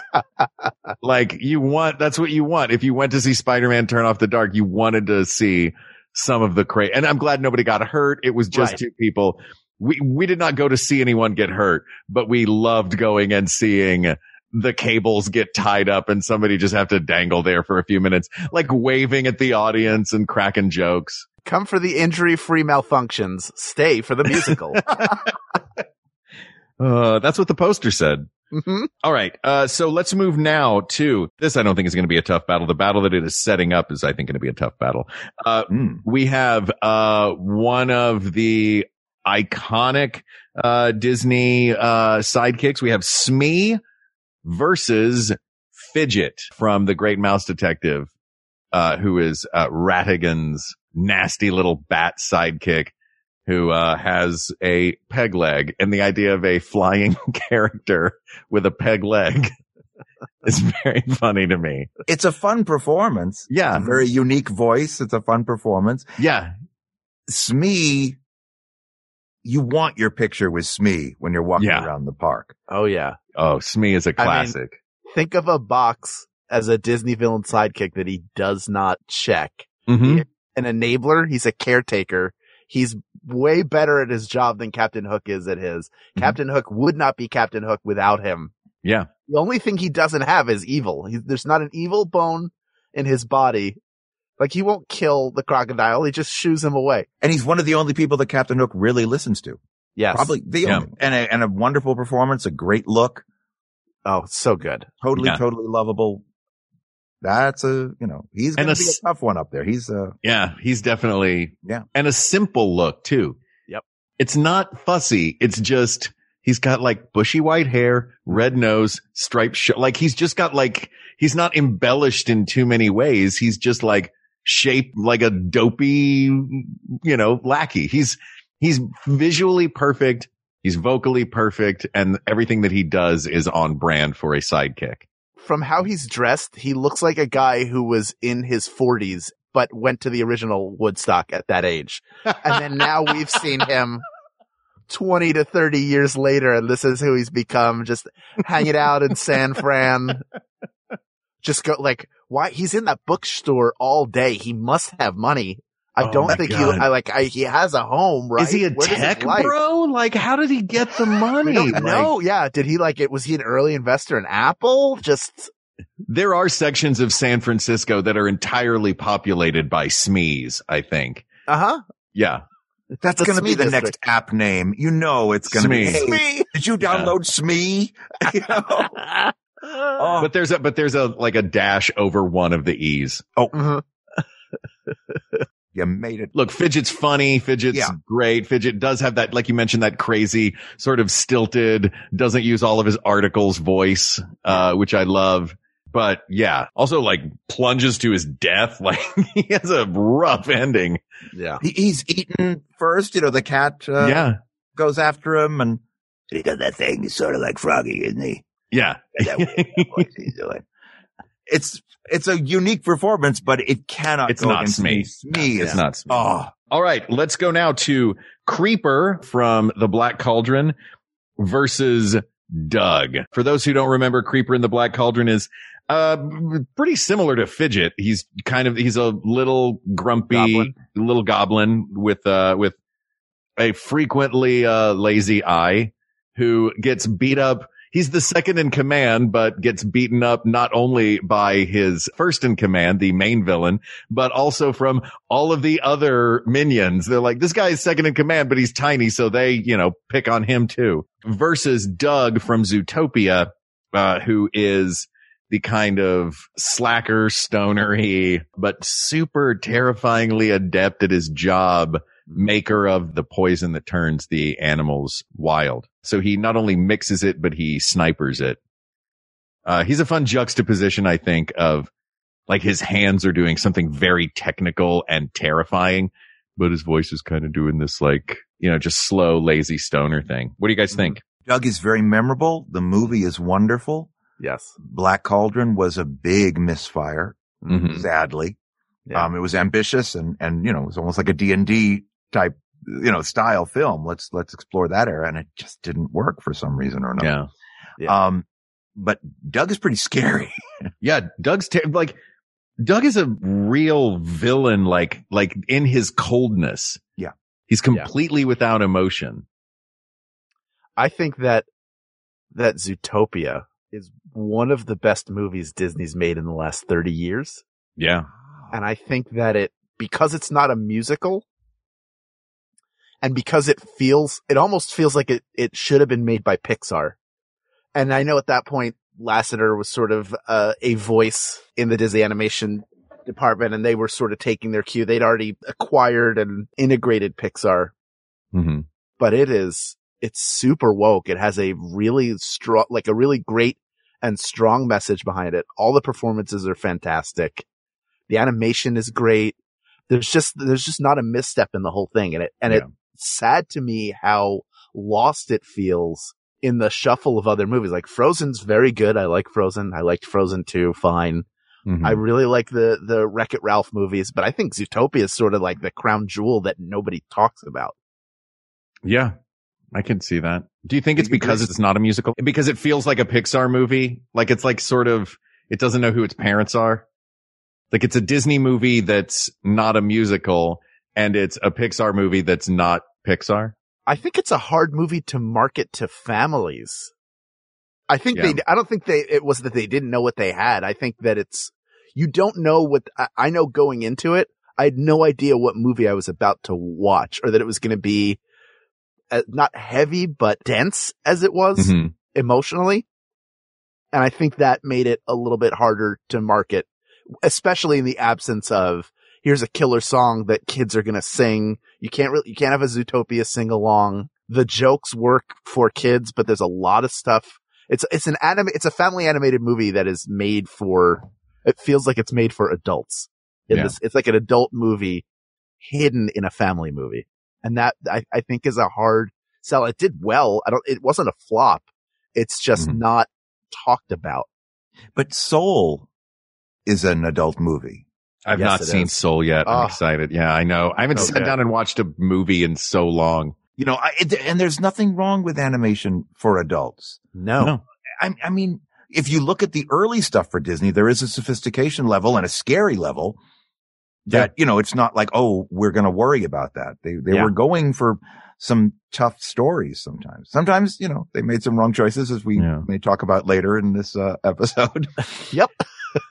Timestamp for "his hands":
272.63-273.25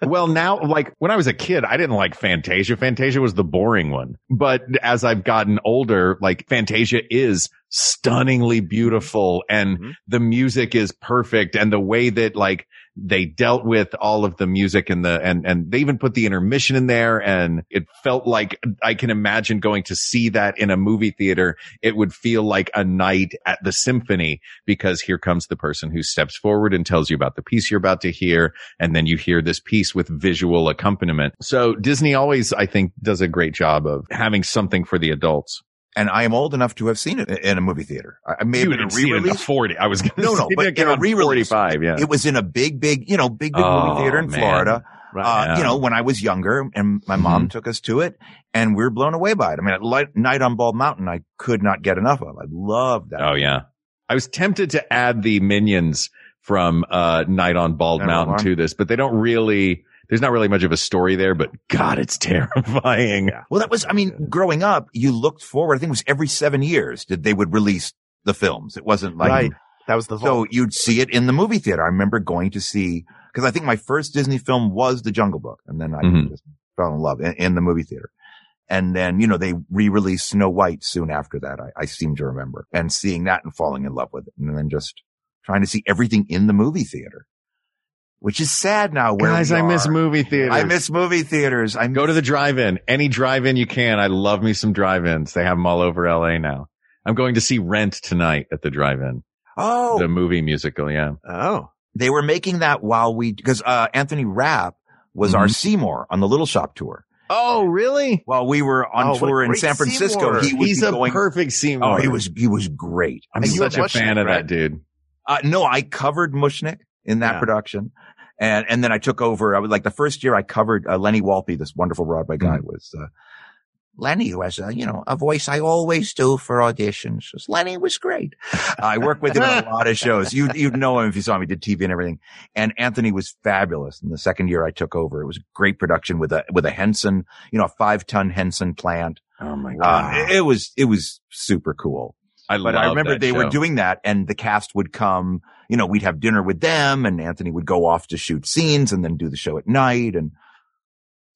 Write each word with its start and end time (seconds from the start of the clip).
Well, 0.03 0.27
now, 0.27 0.61
like 0.61 0.93
when 0.99 1.11
I 1.11 1.17
was 1.17 1.27
a 1.27 1.33
kid, 1.33 1.65
I 1.65 1.77
didn't 1.77 1.97
like 1.97 2.15
Fantasia. 2.15 2.77
Fantasia 2.77 3.21
was 3.21 3.35
the 3.35 3.45
boring 3.45 3.91
one. 3.91 4.17
But 4.29 4.63
as 4.83 5.05
I've 5.05 5.25
gotten 5.25 5.59
older, 5.65 6.19
like 6.21 6.49
Fantasia 6.49 7.01
is 7.15 7.49
stunningly 7.71 8.61
beautiful 8.61 9.45
and 9.49 9.79
Mhm. 9.79 9.93
the 10.09 10.21
music 10.21 10.75
is 10.75 10.93
perfect 10.93 11.57
and 11.57 11.73
the 11.73 11.81
way 11.81 12.11
that 12.11 12.35
like 12.37 12.67
they 12.97 13.25
dealt 13.25 13.65
with 13.65 13.95
all 14.01 14.25
of 14.25 14.37
the 14.37 14.47
music 14.49 14.91
and 14.91 15.05
the, 15.05 15.21
and, 15.23 15.47
and 15.47 15.71
they 15.71 15.79
even 15.79 15.97
put 15.97 16.15
the 16.15 16.27
intermission 16.27 16.75
in 16.75 16.89
there 16.89 17.19
and 17.23 17.63
it 17.71 17.85
felt 18.03 18.27
like 18.27 18.59
I 18.83 18.95
can 18.95 19.11
imagine 19.11 19.61
going 19.61 19.85
to 19.85 19.97
see 19.97 20.29
that 20.31 20.59
in 20.59 20.71
a 20.71 20.77
movie 20.77 21.13
theater. 21.17 21.57
It 21.81 21.97
would 21.97 22.13
feel 22.13 22.43
like 22.43 22.69
a 22.75 22.83
night 22.85 23.33
at 23.47 23.61
the 23.63 23.73
symphony 23.73 24.41
because 24.67 25.01
here 25.01 25.19
comes 25.19 25.47
the 25.47 25.57
person 25.57 25.93
who 25.93 26.03
steps 26.03 26.37
forward 26.37 26.75
and 26.75 26.85
tells 26.85 27.09
you 27.09 27.17
about 27.17 27.37
the 27.37 27.43
piece 27.43 27.71
you're 27.71 27.79
about 27.79 28.01
to 28.03 28.11
hear 28.11 28.53
and 28.81 28.95
then 28.95 29.07
you 29.07 29.17
hear 29.17 29.41
this 29.41 29.61
piece 29.61 29.95
with 29.95 30.09
visual 30.21 30.69
accompaniment. 30.69 31.35
So 31.41 31.77
Disney 31.77 32.15
always, 32.15 32.53
I 32.53 32.67
think, 32.67 32.93
does 33.01 33.21
a 33.21 33.29
great 33.29 33.55
job 33.55 33.87
of 33.87 34.05
having 34.11 34.43
something 34.43 34.85
for 34.85 34.99
the 34.99 35.11
adults. 35.11 35.63
And 35.97 36.09
I 36.11 36.23
am 36.23 36.33
old 36.35 36.55
enough 36.55 36.75
to 36.77 36.87
have 36.87 36.99
seen 36.99 37.19
it 37.19 37.29
in 37.29 37.59
a 37.59 37.61
movie 37.61 37.83
theater. 37.85 38.19
I 38.27 38.45
may 38.45 38.61
have 38.61 38.69
been 38.71 38.81
a 38.81 38.91
see 38.91 39.03
it 39.03 39.05
in 39.05 39.11
the 39.11 39.29
re-release. 39.29 39.43
40. 39.43 39.77
I 39.79 39.87
was 39.87 40.03
going 40.03 40.13
to 40.17 40.21
No, 40.23 40.35
no, 40.35 40.49
say 40.49 40.55
but 40.55 40.79
in 40.79 40.89
a 40.89 40.97
re-release. 40.97 41.49
45. 41.49 41.83
Yeah. 41.83 41.97
It 41.99 42.09
was 42.09 42.27
in 42.27 42.37
a 42.37 42.43
big, 42.43 42.81
big, 42.81 43.09
you 43.11 43.17
know, 43.17 43.29
big, 43.29 43.53
big 43.53 43.63
Oh, 43.65 43.89
movie 43.89 44.01
theater 44.03 44.19
in 44.19 44.31
man. 44.31 44.41
Florida. 44.41 44.85
Uh, 45.17 45.45
Yeah. 45.49 45.57
you 45.59 45.63
know, 45.65 45.77
when 45.77 45.93
I 45.93 46.03
was 46.03 46.23
younger 46.23 46.69
and 46.75 47.03
my 47.09 47.17
mom 47.17 47.49
took 47.49 47.67
us 47.67 47.81
to 47.81 48.01
it 48.01 48.17
and 48.55 48.77
we 48.77 48.85
were 48.85 48.91
blown 48.91 49.15
away 49.15 49.35
by 49.35 49.53
it. 49.53 49.59
I 49.59 49.63
mean, 49.63 49.75
at 49.75 49.83
Light, 49.83 50.15
Night 50.17 50.41
on 50.43 50.55
Bald 50.55 50.77
Mountain, 50.77 51.09
I 51.09 51.23
could 51.37 51.63
not 51.65 51.83
get 51.83 51.99
enough 51.99 52.23
of. 52.23 52.37
I 52.39 52.45
loved 52.49 53.11
that. 53.11 53.21
Oh 53.21 53.35
yeah. 53.35 53.63
I 54.09 54.15
was 54.15 54.29
tempted 54.29 54.71
to 54.71 54.93
add 54.93 55.23
the 55.25 55.41
minions 55.41 56.11
from 56.41 56.85
uh 56.89 57.25
Night 57.27 57.57
on 57.57 57.75
Bald 57.75 58.01
Night 58.01 58.07
Mountain 58.07 58.35
Bald. 58.37 58.45
to 58.45 58.55
this, 58.57 58.73
but 58.75 58.87
they 58.87 58.95
don't 58.97 59.15
really 59.17 59.85
there's 60.11 60.21
not 60.21 60.33
really 60.33 60.49
much 60.49 60.63
of 60.65 60.73
a 60.73 60.77
story 60.77 61.17
there, 61.17 61.35
but 61.35 61.51
God, 61.69 61.99
it's 61.99 62.19
terrifying. 62.19 63.31
Well, 63.49 63.61
that 63.61 63.71
was, 63.71 63.87
I 63.89 63.93
mean, 63.93 64.27
growing 64.29 64.63
up, 64.63 64.89
you 64.93 65.13
looked 65.13 65.43
forward. 65.43 65.77
I 65.77 65.79
think 65.79 65.89
it 65.89 65.91
was 65.91 66.05
every 66.07 66.29
seven 66.29 66.61
years 66.63 67.07
that 67.07 67.23
they 67.23 67.33
would 67.33 67.55
release 67.55 67.93
the 68.25 68.35
films. 68.35 68.77
It 68.77 68.85
wasn't 68.85 69.17
like, 69.17 69.31
right. 69.31 69.53
That 69.87 69.95
was 69.95 70.07
the 70.09 70.19
whole 70.19 70.45
so 70.45 70.47
you'd 70.51 70.75
see 70.75 71.01
it 71.01 71.11
in 71.11 71.27
the 71.27 71.33
movie 71.33 71.59
theater. 71.59 71.83
I 71.83 71.87
remember 71.87 72.21
going 72.21 72.51
to 72.53 72.61
see, 72.61 73.05
cause 73.35 73.45
I 73.45 73.51
think 73.51 73.65
my 73.65 73.77
first 73.77 74.13
Disney 74.13 74.39
film 74.39 74.73
was 74.73 75.03
The 75.03 75.11
Jungle 75.11 75.41
Book. 75.41 75.61
And 75.67 75.81
then 75.81 75.95
I 75.95 76.03
Mhm. 76.03 76.29
just 76.29 76.43
fell 76.77 76.95
in 76.95 77.01
love 77.01 77.21
in, 77.21 77.33
in 77.35 77.55
the 77.55 77.61
movie 77.61 77.83
theater. 77.83 78.11
And 78.69 78.95
then, 78.95 79.19
you 79.19 79.27
know, 79.27 79.37
they 79.37 79.55
re-released 79.71 80.29
Snow 80.29 80.49
White 80.49 80.85
soon 80.85 81.11
after 81.11 81.41
that. 81.41 81.59
I, 81.59 81.71
I 81.77 81.87
seem 81.87 82.15
to 82.17 82.27
remember 82.27 82.67
and 82.73 82.93
seeing 82.93 83.25
that 83.25 83.43
and 83.43 83.53
falling 83.55 83.85
in 83.85 83.93
love 83.95 84.11
with 84.13 84.29
it. 84.29 84.35
And 84.39 84.57
then 84.57 84.69
just 84.71 84.95
trying 85.45 85.63
to 85.63 85.67
see 85.67 85.83
everything 85.89 86.25
in 86.29 86.47
the 86.47 86.53
movie 86.53 86.85
theater, 86.85 87.27
which 88.21 88.41
is 88.41 88.51
sad 88.51 88.95
now. 88.95 89.15
Where 89.15 89.31
Guys, 89.33 89.51
I 89.53 89.63
miss 89.63 89.89
movie 89.89 90.23
theaters. 90.23 90.53
I 90.55 90.65
miss 90.65 90.91
movie 90.91 91.23
theaters. 91.23 91.75
I 91.77 91.89
Go 91.89 92.07
to 92.07 92.13
the 92.13 92.23
drive-in. 92.23 92.79
Any 92.87 93.09
drive-in 93.09 93.57
you 93.57 93.67
can. 93.67 93.99
I 93.99 94.07
love 94.07 94.43
me 94.43 94.53
some 94.53 94.73
drive-ins. 94.73 95.33
They 95.35 95.43
have 95.45 95.57
them 95.57 95.67
all 95.67 95.81
over 95.81 96.09
LA 96.09 96.39
now. 96.39 96.69
I'm 97.05 97.15
going 97.15 97.35
to 97.35 97.41
see 97.41 97.59
Rent 97.59 97.95
tonight 97.95 98.47
at 98.53 98.63
the 98.63 98.71
drive-in. 98.71 99.23
oh, 99.57 99.99
The 99.99 100.07
movie 100.09 100.43
musical, 100.43 100.91
yeah. 100.91 101.13
Oh. 101.29 101.71
they 101.95 102.09
were 102.11 102.23
making 102.23 102.61
that 102.61 102.83
while 102.85 103.15
we, 103.15 103.33
because, 103.33 103.63
uh, 103.67 103.89
Anthony 103.93 104.25
Rapp 104.25 104.75
was 105.13 105.35
our 105.35 105.47
Mhm. 105.47 105.55
Seymour 105.55 106.07
on 106.09 106.21
the 106.21 106.29
Little 106.29 106.47
Shop 106.47 106.75
tour. 106.77 107.05
Oh, 107.29 107.65
really? 107.65 108.23
While 108.27 108.47
we 108.47 108.61
were 108.63 108.87
on 108.87 109.09
Oh, 109.11 109.19
tour 109.19 109.43
in 109.43 109.55
San 109.57 109.75
Francisco, 109.77 110.41
Seymour. 110.41 110.65
he 110.67 110.73
a 110.73 110.91
going. 110.91 111.13
perfect 111.13 111.53
Seymour. 111.53 111.99
oh, 111.99 112.01
he 112.01 112.09
was, 112.09 112.29
he 112.37 112.47
was 112.49 112.69
great. 112.69 113.25
I'm 113.35 113.43
And 113.43 113.51
such 113.53 113.77
a 113.79 113.89
fan 113.89 114.19
of 114.19 114.27
right? 114.27 114.39
that 114.39 114.47
dude. 114.47 114.81
Uh, 115.27 115.39
no, 115.45 115.65
I 115.65 115.83
covered 115.83 116.33
Mushnik 116.33 116.79
in 117.05 117.21
that 117.21 117.35
Yeah. 117.35 117.39
production. 117.41 117.93
And, 118.41 118.65
and 118.69 118.83
then 118.83 118.91
I 118.91 118.99
took 118.99 119.21
over. 119.21 119.55
I 119.55 119.59
was 119.61 119.71
like 119.71 119.85
the 119.85 119.91
first 119.91 120.25
year 120.25 120.35
I 120.35 120.43
covered 120.43 120.87
uh, 120.89 120.97
Lenny 120.99 121.21
Wolpe, 121.21 121.57
this 121.59 121.77
wonderful 121.77 122.07
Broadway 122.07 122.39
guy 122.39 122.57
Mm. 122.59 122.65
was, 122.65 122.93
uh, 122.99 123.07
Lenny, 123.97 124.29
who 124.29 124.41
has 124.41 124.59
a, 124.59 124.75
you 124.75 124.87
know, 124.87 125.05
a 125.07 125.15
voice 125.15 125.47
I 125.47 125.61
always 125.61 126.15
do 126.15 126.39
for 126.39 126.59
auditions. 126.59 127.25
Lenny 127.49 127.77
was 127.77 127.99
great. 127.99 128.35
I 128.79 128.97
worked 128.97 129.21
with 129.21 129.37
him 129.37 129.43
on 129.43 129.65
a 129.65 129.69
lot 129.69 129.87
of 129.89 129.99
shows. 129.99 130.33
You, 130.41 130.49
you'd 130.55 130.77
know 130.77 131.01
him 131.01 131.09
if 131.11 131.17
you 131.17 131.23
saw 131.23 131.35
him. 131.35 131.43
He 131.43 131.47
did 131.47 131.61
TV 131.61 131.83
and 131.83 131.93
everything. 131.93 132.19
And 132.55 132.73
Anthony 132.79 133.13
was 133.13 133.37
fabulous. 133.45 134.01
And 134.01 134.11
the 134.11 134.17
second 134.17 134.49
year 134.49 134.65
I 134.65 134.71
took 134.71 134.95
over, 134.95 135.21
it 135.21 135.27
was 135.27 135.37
a 135.37 135.41
great 135.55 135.79
production 135.79 136.19
with 136.19 136.33
a, 136.33 136.45
with 136.51 136.65
a 136.65 136.71
Henson, 136.71 137.27
you 137.53 137.59
know, 137.59 137.67
a 137.67 137.69
five 137.69 138.07
ton 138.07 138.31
Henson 138.31 138.75
plant. 138.75 139.21
Oh 139.39 139.55
my 139.57 139.75
Uh, 139.75 140.13
it, 140.15 140.37
it 140.37 140.41
was, 140.43 140.73
it 140.79 140.85
was 140.87 141.21
super 141.31 141.75
cool. 141.75 142.15
I 142.49 142.57
But 142.57 142.77
I 142.77 142.89
remember 142.89 143.19
they 143.19 143.33
were 143.33 143.51
doing 143.51 143.75
that 143.75 144.01
and 144.03 144.27
the 144.27 144.35
cast 144.35 144.75
would 144.75 144.93
come, 144.95 145.43
you 145.71 145.77
know, 145.77 145.87
we'd 145.87 146.03
have 146.03 146.19
dinner 146.21 146.43
with 146.43 146.61
them 146.61 147.07
and 147.07 147.21
Anthony 147.21 147.51
would 147.51 147.65
go 147.67 147.87
off 147.87 148.09
to 148.09 148.17
shoot 148.17 148.47
scenes 148.47 148.93
and 148.93 149.05
then 149.05 149.17
do 149.17 149.29
the 149.29 149.37
show 149.37 149.57
at 149.57 149.69
night. 149.69 150.17
And 150.17 150.33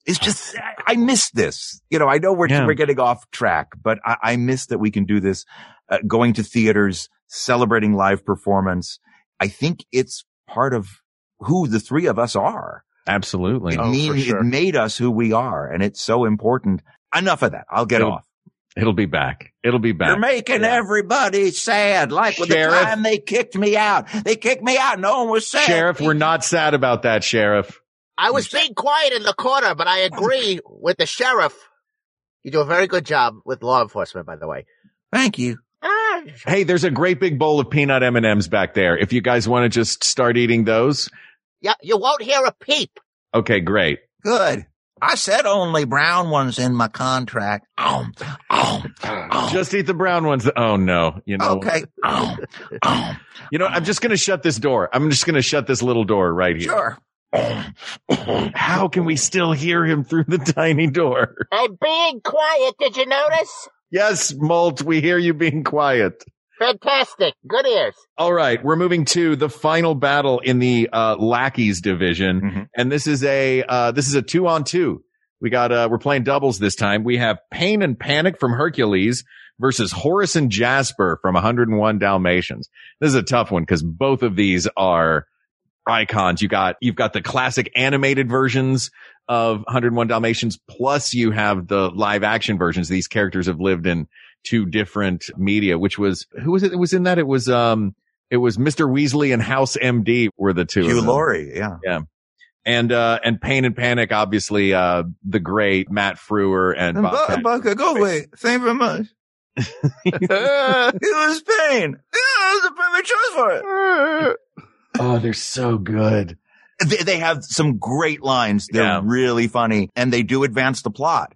it's 0.07 0.19
just, 0.19 0.57
I, 0.59 0.75
I 0.93 0.97
miss 0.97 1.31
this. 1.31 1.81
You 1.89 1.99
know, 1.99 2.09
I 2.09 2.19
know 2.19 2.33
we're, 2.33 2.49
Yeah. 2.49 2.67
we're 2.67 2.75
getting 2.75 2.99
off 3.01 3.31
track, 3.31 3.69
but 3.83 3.99
I, 4.05 4.17
I 4.23 4.37
miss 4.37 4.67
that 4.67 4.79
we 4.79 4.91
can 4.91 5.05
do 5.05 5.21
this, 5.21 5.45
uh, 5.89 5.99
going 6.07 6.33
to 6.35 6.43
theaters, 6.43 7.09
celebrating 7.29 7.95
live 7.95 8.25
performance. 8.25 8.99
I 9.41 9.49
think 9.49 9.85
it's 9.93 10.25
part 10.49 10.75
of 10.75 10.89
who 11.39 11.67
the 11.69 11.81
three 11.81 12.07
of 12.07 12.19
us 12.19 12.37
are. 12.37 12.85
Absolutely. 13.07 13.75
It 13.75 13.81
Oh, 13.81 13.91
mean, 13.91 14.17
sure. 14.19 14.41
it 14.41 14.45
made 14.45 14.77
us 14.77 14.97
who 14.99 15.11
we 15.11 15.33
are 15.33 15.71
and 15.71 15.83
it's 15.83 16.01
so 16.01 16.25
important. 16.25 16.83
Enough 17.17 17.43
of 17.43 17.53
that. 17.53 17.67
I'll 17.71 17.87
get 17.87 18.01
It'll- 18.01 18.15
off. 18.15 18.27
It'll 18.77 18.93
be 18.93 19.07
back. 19.07 19.53
It'll 19.63 19.79
be 19.79 19.93
back. 19.93 20.09
You're 20.09 20.19
making 20.19 20.65
everybody 20.65 21.53
sad. 21.53 22.11
Like 22.11 22.39
with 22.39 22.49
the 22.49 22.57
Sheriff. 22.57 22.83
time 22.83 23.03
they 23.05 23.19
kicked 23.19 23.57
me 23.57 23.77
out. 23.77 24.07
They 24.25 24.35
kicked 24.37 24.63
me 24.65 24.77
out. 24.77 24.99
No 24.99 25.21
one 25.21 25.31
was 25.31 25.47
sad. 25.47 25.67
Sheriff, 25.67 26.01
we're 26.01 26.13
not 26.15 26.45
sad 26.45 26.75
about 26.75 27.03
that, 27.03 27.23
Sheriff. 27.23 27.81
I 28.19 28.31
was 28.33 28.49
being 28.49 28.75
quiet 28.75 29.13
in 29.13 29.23
the 29.23 29.33
corner, 29.35 29.75
but 29.75 29.87
I 29.87 30.01
agree 30.01 30.61
with 30.67 30.97
the 30.99 31.07
sheriff. 31.07 31.57
You 32.43 32.51
do 32.51 32.61
a 32.61 32.65
very 32.65 32.87
good 32.87 33.05
job 33.07 33.37
with 33.45 33.63
law 33.63 33.81
enforcement, 33.83 34.27
by 34.27 34.37
the 34.37 34.47
way. 34.49 34.67
Thank 35.13 35.39
you. 35.39 35.59
Ah, 35.83 36.23
Hey, 36.47 36.65
there's 36.65 36.85
a 36.85 36.91
great 36.91 37.21
big 37.21 37.39
bowl 37.39 37.61
of 37.61 37.71
peanut 37.71 38.03
M&Ms 38.03 38.49
back 38.49 38.75
there. 38.75 38.97
If 38.97 39.13
you 39.13 39.21
guys 39.21 39.49
want 39.49 39.65
to 39.65 39.69
just 39.69 40.03
start 40.05 40.37
eating 40.37 40.65
those. 40.65 41.09
yeah, 41.61 41.75
you 41.83 41.97
won't 41.99 42.23
hear 42.23 42.45
a 42.45 42.53
peep. 42.53 42.99
Okay, 43.35 43.61
great. 43.61 43.99
Good. 44.23 44.67
I 45.07 45.17
said 45.17 45.45
only 45.45 45.85
brown 45.85 46.31
ones 46.31 46.59
in 46.59 46.75
my 46.75 46.89
contract. 46.89 47.67
Um, 47.77 48.13
um, 48.49 48.95
um. 49.03 49.53
Just 49.53 49.75
eat 49.75 49.83
the 49.83 49.95
brown 49.95 50.27
ones. 50.27 50.49
Oh 50.57 50.77
no. 50.77 51.21
You 51.27 51.39
know, 51.39 51.57
okay. 51.57 51.85
Um, 52.03 52.39
um, 52.83 53.17
you 53.51 53.59
know, 53.59 53.67
I'm 53.67 53.85
just 53.85 54.01
going 54.01 54.11
to 54.11 54.17
shut 54.17 54.43
this 54.43 54.57
door. 54.57 54.89
I'm 54.93 55.11
just 55.11 55.27
going 55.27 55.35
to 55.35 55.43
shut 55.43 55.67
this 55.67 55.83
little 55.83 56.05
door 56.05 56.33
right 56.33 56.57
here. 56.57 56.69
sure. 56.69 56.99
Um. 57.33 57.75
How 58.55 58.89
can 58.89 59.05
we 59.05 59.17
still 59.17 59.53
hear 59.53 59.85
him 59.85 60.05
through 60.05 60.25
the 60.29 60.39
tiny 60.39 60.87
door? 60.87 61.35
I'm 61.53 61.77
being 61.83 62.21
quiet. 62.21 62.75
Did 62.79 62.97
you 62.97 63.07
notice? 63.07 63.69
Yes, 63.91 64.35
Molt, 64.35 64.83
we 64.83 65.01
hear 65.01 65.19
you 65.19 65.35
being 65.35 65.63
quiet. 65.63 66.25
Fantastic. 66.65 67.35
Good 67.47 67.67
ears. 67.67 67.95
All 68.17 68.33
right, 68.33 68.63
we're 68.65 68.77
moving 68.77 69.05
to 69.07 69.37
the 69.37 69.49
final 69.51 69.95
battle 69.95 70.39
in 70.41 70.59
the 70.61 70.89
uh, 70.93 71.17
lackeys 71.17 71.81
division, 71.81 72.41
Mhm. 72.41 72.69
and 72.77 72.91
this 72.93 73.07
is 73.07 73.23
a 73.25 73.63
uh, 73.63 73.91
this 73.93 74.09
is 74.09 74.15
a 74.15 74.23
two 74.23 74.47
on 74.47 74.65
two. 74.65 75.03
We 75.41 75.51
got 75.51 75.73
uh, 75.73 75.89
we're 75.91 75.99
playing 75.99 76.25
doubles 76.25 76.59
this 76.59 76.75
time. 76.75 77.05
We 77.05 77.19
have 77.19 77.39
Pain 77.51 77.83
and 77.83 77.99
Panic 77.99 78.39
from 78.41 78.53
Hercules 78.53 79.25
versus 79.61 79.93
Horace 79.93 80.37
and 80.37 80.51
Jasper 80.51 81.19
from 81.23 81.35
101 81.35 81.99
Dalmatians. 81.99 82.69
This 83.01 83.09
is 83.09 83.15
a 83.15 83.23
tough 83.23 83.51
one 83.51 83.63
because 83.63 83.83
both 83.83 84.23
of 84.23 84.35
these 84.37 84.67
are 84.77 85.27
icons. 85.87 86.41
You 86.41 86.49
got 86.49 86.77
you've 86.81 86.97
got 86.97 87.13
the 87.13 87.21
classic 87.23 87.71
animated 87.77 88.31
versions 88.31 88.91
of 89.29 89.59
101 89.65 90.07
Dalmatians, 90.07 90.59
plus 90.69 91.13
you 91.15 91.31
have 91.31 91.67
the 91.69 91.91
live 91.91 92.23
action 92.23 92.57
versions. 92.59 92.89
These 92.89 93.09
characters 93.09 93.47
have 93.47 93.61
lived 93.61 93.87
in 93.87 94.07
two 94.45 94.67
different 94.67 95.25
media, 95.37 95.79
which 95.79 95.99
was 95.99 96.27
who 96.43 96.53
was 96.53 96.63
it 96.63 96.71
that 96.71 96.79
was 96.79 96.93
in 96.93 97.03
that? 97.05 97.19
It 97.19 97.27
was 97.27 97.49
um 97.49 97.95
it 98.31 98.37
was 98.39 98.57
Mr. 98.57 98.89
Weasley 98.91 99.33
and 99.33 99.43
House 99.43 99.77
MD 99.77 100.29
were 100.37 100.53
the 100.53 100.65
two. 100.65 100.83
Hugh 100.83 100.91
of 100.91 100.97
them. 100.97 101.07
Laurie. 101.07 101.57
Yeah. 101.57 101.77
Yeah. 101.85 102.01
And 102.67 102.93
uh 102.93 103.19
and 103.25 103.41
Pain 103.41 103.65
and 103.65 103.77
Panic, 103.77 104.13
obviously 104.13 104.73
uh 104.75 105.05
the 105.25 105.41
great 105.41 105.91
Matt 105.91 106.17
Frewer 106.17 106.73
and, 106.77 106.97
And 106.97 107.03
Bob 107.05 107.43
Buck, 107.43 107.63
Pat- 107.65 107.77
go 107.77 107.97
away. 107.97 108.27
Thank 108.39 108.61
you 108.61 108.65
very 108.65 108.75
much. 108.75 109.07
it 110.05 111.01
was 111.03 111.43
pain. 111.43 111.97
Yeah, 112.15 112.53
it 112.53 112.63
was 112.63 112.71
a 112.71 112.75
perfect 112.75 113.09
choice 113.09 113.35
for 113.35 114.31
it. 114.31 114.37
Oh, 114.97 115.19
they're 115.19 115.33
so 115.33 115.77
good. 115.77 116.39
They, 116.85 116.99
they 116.99 117.19
have 117.19 117.43
some 117.45 117.79
great 117.79 118.23
lines. 118.23 118.69
They're 118.71 118.85
Yeah. 118.85 119.01
really 119.03 119.49
funny 119.49 119.91
and 119.97 120.13
they 120.13 120.23
do 120.23 120.45
advance 120.45 120.83
the 120.83 120.91
plot 120.93 121.35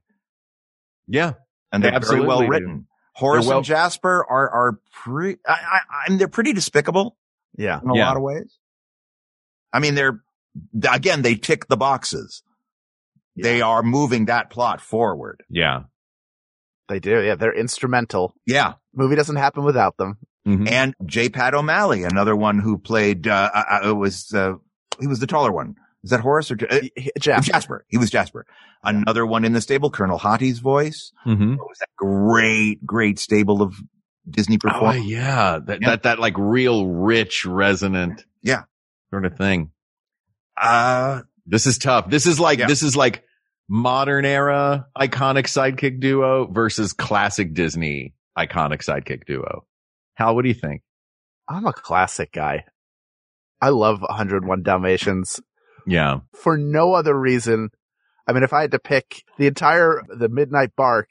Yeah. 1.09 1.33
and 1.73 1.83
they're 1.83 1.91
very 1.91 1.97
Absolutely 1.97 2.29
well 2.29 2.41
do. 2.43 2.47
written. 2.49 2.87
Horace 3.19 3.47
well- 3.47 3.59
and 3.59 3.67
Jasper 3.67 4.25
are, 4.29 4.49
are 4.51 4.79
pretty, 4.93 5.41
I, 5.47 5.53
I, 5.53 5.81
I 6.07 6.09
mean, 6.09 6.19
they're 6.19 6.29
pretty 6.29 6.53
despicable 6.53 7.17
Yeah. 7.57 7.81
in 7.83 7.91
a 7.91 7.97
Yeah. 7.97 8.07
lot 8.07 8.17
of 8.17 8.23
ways. 8.23 8.57
I 9.73 9.81
mean, 9.81 9.95
they're, 9.97 10.21
again, 10.91 11.23
they 11.23 11.35
tick 11.35 11.67
the 11.69 11.77
boxes. 11.77 12.43
They 13.37 13.61
are 13.61 13.83
moving 13.83 14.27
that 14.27 14.51
plot 14.51 14.81
forward. 14.81 15.43
Yeah. 15.51 15.83
They 16.89 17.01
do. 17.01 17.23
Yeah. 17.23 17.35
They're 17.35 17.55
instrumental. 17.57 18.35
Yeah. 18.47 18.75
Movie 18.95 19.17
doesn't 19.17 19.37
happen 19.37 19.65
without 19.65 19.97
them. 19.97 20.19
Mhm. 20.47 20.69
And 20.71 20.95
J. 21.05 21.29
Pat 21.29 21.55
O'Malley, 21.55 22.05
another 22.05 22.35
one 22.37 22.59
who 22.61 22.79
played, 22.79 23.27
uh, 23.29 23.51
uh, 23.53 23.65
uh, 23.85 23.89
it 23.91 23.93
was, 23.93 24.33
uh, 24.33 24.55
he 25.01 25.07
was 25.07 25.21
the 25.21 25.27
taller 25.27 25.53
one. 25.53 25.75
Is 26.05 26.11
that 26.11 26.21
Horace 26.21 26.51
or 26.51 26.57
J- 26.57 26.67
uh, 26.69 26.79
Y- 26.83 26.91
y- 26.97 27.11
Jasper? 27.41 27.85
He 27.89 27.99
was 27.99 28.11
Jasper. 28.11 28.47
Another 28.85 29.27
one 29.27 29.45
in 29.45 29.53
the 29.53 29.61
stable, 29.61 29.91
Colonel 29.91 30.19
Hathi's 30.19 30.61
voice. 30.61 31.13
Mhm. 31.27 31.57
What 31.59 31.69
was 31.69 31.79
that 31.79 31.89
great, 31.97 32.85
great 32.87 33.19
stable 33.19 33.63
of 33.63 33.75
Disney 34.29 34.57
Oh 34.57 34.69
performers? 34.69 35.05
yeah. 35.05 35.59
That 35.65 35.81
Yeah. 35.83 35.89
that 35.91 36.03
that 36.05 36.19
like 36.21 36.35
real 36.39 36.87
rich 36.87 37.45
resonant 37.45 38.25
Yeah. 38.43 38.63
sort 39.11 39.25
of 39.25 39.37
thing. 39.37 39.71
Uh, 40.61 41.23
This 41.47 41.67
is 41.67 41.79
tough. 41.79 42.11
This 42.11 42.27
is 42.27 42.39
like 42.39 42.59
Yeah. 42.59 42.67
this 42.67 42.83
is 42.83 42.95
like 42.95 43.25
modern 43.71 44.25
era 44.27 44.87
iconic 44.97 45.45
sidekick 45.47 45.99
duo 45.99 46.47
versus 46.47 46.93
classic 46.93 47.55
Disney 47.55 48.15
iconic 48.37 48.83
sidekick 48.85 49.25
duo. 49.27 49.65
Hal, 50.15 50.35
what 50.35 50.43
do 50.43 50.49
you 50.49 50.55
think? 50.55 50.83
I'm 51.49 51.67
a 51.67 51.73
classic 51.73 52.33
guy. 52.33 52.65
I 53.63 53.71
love 53.71 54.03
101 54.03 54.63
Dalmatians 54.63 55.41
Yeah. 55.89 56.21
for 56.35 56.57
no 56.59 56.93
other 56.95 57.19
reason. 57.19 57.71
I 58.27 58.33
mean, 58.33 58.43
if 58.43 58.53
I 58.53 58.61
had 58.63 58.73
to 58.73 58.79
pick 58.79 59.25
the 59.39 59.47
entire, 59.47 60.03
the 60.09 60.29
midnight 60.29 60.77
bark 60.77 61.09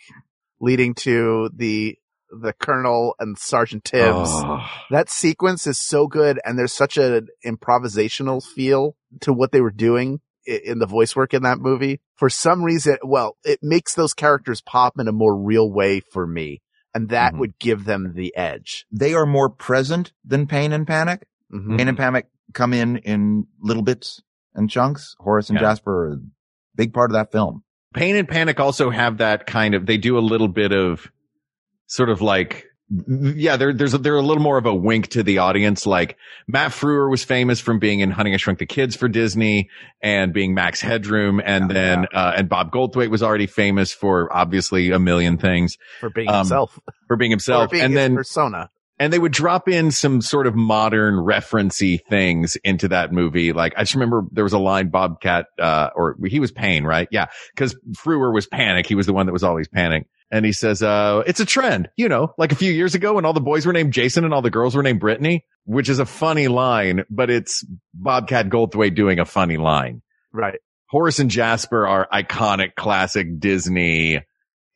leading 0.60 0.94
to 0.96 1.50
the, 1.56 1.98
the 2.30 2.54
colonel 2.54 3.16
and 3.20 3.38
Sergeant 3.38 3.84
Tibbs, 3.84 4.30
Oh. 4.32 4.66
that 4.92 5.10
sequence 5.10 5.66
is 5.68 5.80
so 5.80 6.08
good 6.08 6.40
and 6.46 6.58
there's 6.60 6.74
such 6.74 6.98
an 6.98 7.28
improvisational 7.46 8.44
feel 8.44 8.96
to 9.22 9.34
what 9.34 9.52
they 9.52 9.62
were 9.62 9.72
doing 9.72 10.20
in 10.46 10.80
the 10.80 10.86
voice 10.86 11.16
work 11.16 11.34
in 11.34 11.44
that 11.44 11.60
movie. 11.60 12.00
For 12.16 12.30
some 12.30 12.64
reason, 12.64 12.98
well, 13.04 13.38
it 13.44 13.60
makes 13.62 13.96
those 13.96 14.14
characters 14.14 14.62
pop 14.62 14.94
in 15.00 15.08
a 15.08 15.12
more 15.12 15.36
real 15.36 15.70
way 15.72 16.00
for 16.00 16.26
me. 16.26 16.62
And 16.94 17.10
that 17.10 17.34
Mhm. 17.34 17.40
would 17.40 17.60
give 17.60 17.86
them 17.86 18.14
the 18.16 18.36
edge. 18.36 18.86
they 18.92 19.14
are 19.14 19.26
more 19.26 19.50
present 19.50 20.14
than 20.26 20.48
Pain 20.48 20.72
and 20.72 20.88
Panic. 20.88 21.28
Mhm. 21.54 21.78
Pain 21.78 21.88
and 21.90 21.98
Panic 21.98 22.28
come 22.54 22.74
in 22.74 22.98
in 22.98 23.46
little 23.62 23.84
bits 23.84 24.22
and 24.58 24.70
chunks. 24.70 25.16
Horace 25.20 25.50
and 25.50 25.58
Yeah. 25.58 25.68
Jasper 25.68 26.10
are 26.10 26.14
a 26.14 26.18
big 26.76 26.94
part 26.94 27.10
of 27.12 27.14
that 27.14 27.32
film. 27.32 27.64
Pain 27.94 28.16
and 28.18 28.28
Panic 28.28 28.60
also 28.60 28.90
have 28.90 29.18
that 29.20 29.48
kind 29.48 29.74
of, 29.74 29.86
they 29.86 29.98
do 29.98 30.18
a 30.18 30.20
little 30.20 30.50
bit 30.50 30.72
of 30.74 31.10
sort 31.88 32.10
of 32.10 32.22
like, 32.22 32.66
yeah, 33.08 33.58
there, 33.58 33.74
there's 33.74 33.94
a, 33.94 33.98
they're 33.98 34.16
a 34.16 34.22
little 34.22 34.42
more 34.44 34.58
of 34.58 34.66
a 34.66 34.74
wink 34.74 35.08
to 35.10 35.22
the 35.24 35.40
audience. 35.40 35.86
Like 35.86 36.16
Matt 36.48 36.72
Frewer 36.72 37.10
was 37.10 37.24
famous 37.24 37.60
from 37.60 37.80
being 37.80 38.00
in 38.00 38.12
Honey 38.12 38.34
I 38.34 38.38
Shrunk 38.38 38.60
the 38.60 38.66
Kids 38.66 38.96
for 38.96 39.08
Disney 39.10 39.70
and 40.02 40.34
being 40.34 40.54
Max 40.54 40.80
Headroom. 40.80 41.42
And 41.44 41.70
Yeah, 41.70 41.74
then, 41.74 42.08
uh, 42.14 42.34
and 42.38 42.48
Bob 42.50 42.72
Goldthwait 42.72 43.10
was 43.10 43.22
already 43.24 43.48
famous 43.48 43.92
for 43.94 44.32
obviously 44.36 44.92
a 44.92 45.00
million 45.00 45.38
things 45.38 45.78
For 46.00 46.10
being 46.10 46.30
Um, 46.30 46.36
himself. 46.40 46.80
for 47.08 47.18
being 47.18 47.32
Or 47.34 47.36
himself. 47.36 47.72
being 47.72 47.84
and 47.84 47.94
his 47.94 47.98
then, 48.02 48.16
persona. 48.16 48.70
And 49.00 49.14
they 49.14 49.20
would 49.20 49.32
drop 49.32 49.68
in 49.70 49.92
some 49.92 50.22
sort 50.22 50.48
of 50.48 50.56
modern 50.56 51.16
referencey 51.16 52.04
things 52.10 52.56
into 52.64 52.88
that 52.88 53.12
movie. 53.12 53.54
Like 53.54 53.74
I 53.78 53.82
just 53.82 53.94
remember 53.94 54.24
there 54.32 54.44
was 54.44 54.54
a 54.54 54.60
line 54.60 54.90
Bobcat, 54.90 55.48
uh, 55.60 55.90
or 55.96 56.18
he 56.26 56.40
was 56.40 56.52
Pain, 56.52 56.84
right? 56.84 57.08
Yeah. 57.12 57.28
Cause 57.56 57.76
Frewer 57.94 58.34
was 58.34 58.48
Panic. 58.48 58.88
He 58.88 58.96
was 58.96 59.06
the 59.06 59.14
one 59.14 59.28
that 59.28 59.34
was 59.34 59.44
always 59.44 59.68
Panic. 59.68 60.08
And 60.30 60.46
he 60.46 60.52
says, 60.52 60.84
uh, 60.84 61.24
it's 61.26 61.40
a 61.40 61.46
trend, 61.46 61.90
you 61.96 62.10
know, 62.10 62.34
like 62.38 62.52
a 62.52 62.56
few 62.56 62.72
years 62.72 62.96
ago 62.96 63.14
when 63.14 63.24
all 63.24 63.32
the 63.34 63.40
boys 63.40 63.66
were 63.66 63.72
named 63.72 63.94
Jason 63.94 64.26
and 64.26 64.34
all 64.34 64.42
the 64.42 64.50
girls 64.50 64.76
were 64.76 64.84
named 64.84 65.00
Brittany, 65.00 65.46
which 65.64 65.88
is 65.88 66.00
a 66.00 66.06
funny 66.06 66.50
line, 66.50 67.06
but 67.10 67.30
it's 67.30 67.66
Bobcat 67.94 68.50
Goldthwait 68.50 68.94
doing 68.96 69.20
a 69.20 69.26
funny 69.26 69.58
line. 69.58 70.02
Right. 70.34 70.60
Horace 70.90 71.20
and 71.20 71.30
Jasper 71.30 71.88
are 71.88 72.08
iconic 72.12 72.76
classic 72.76 73.40
Disney 73.40 74.22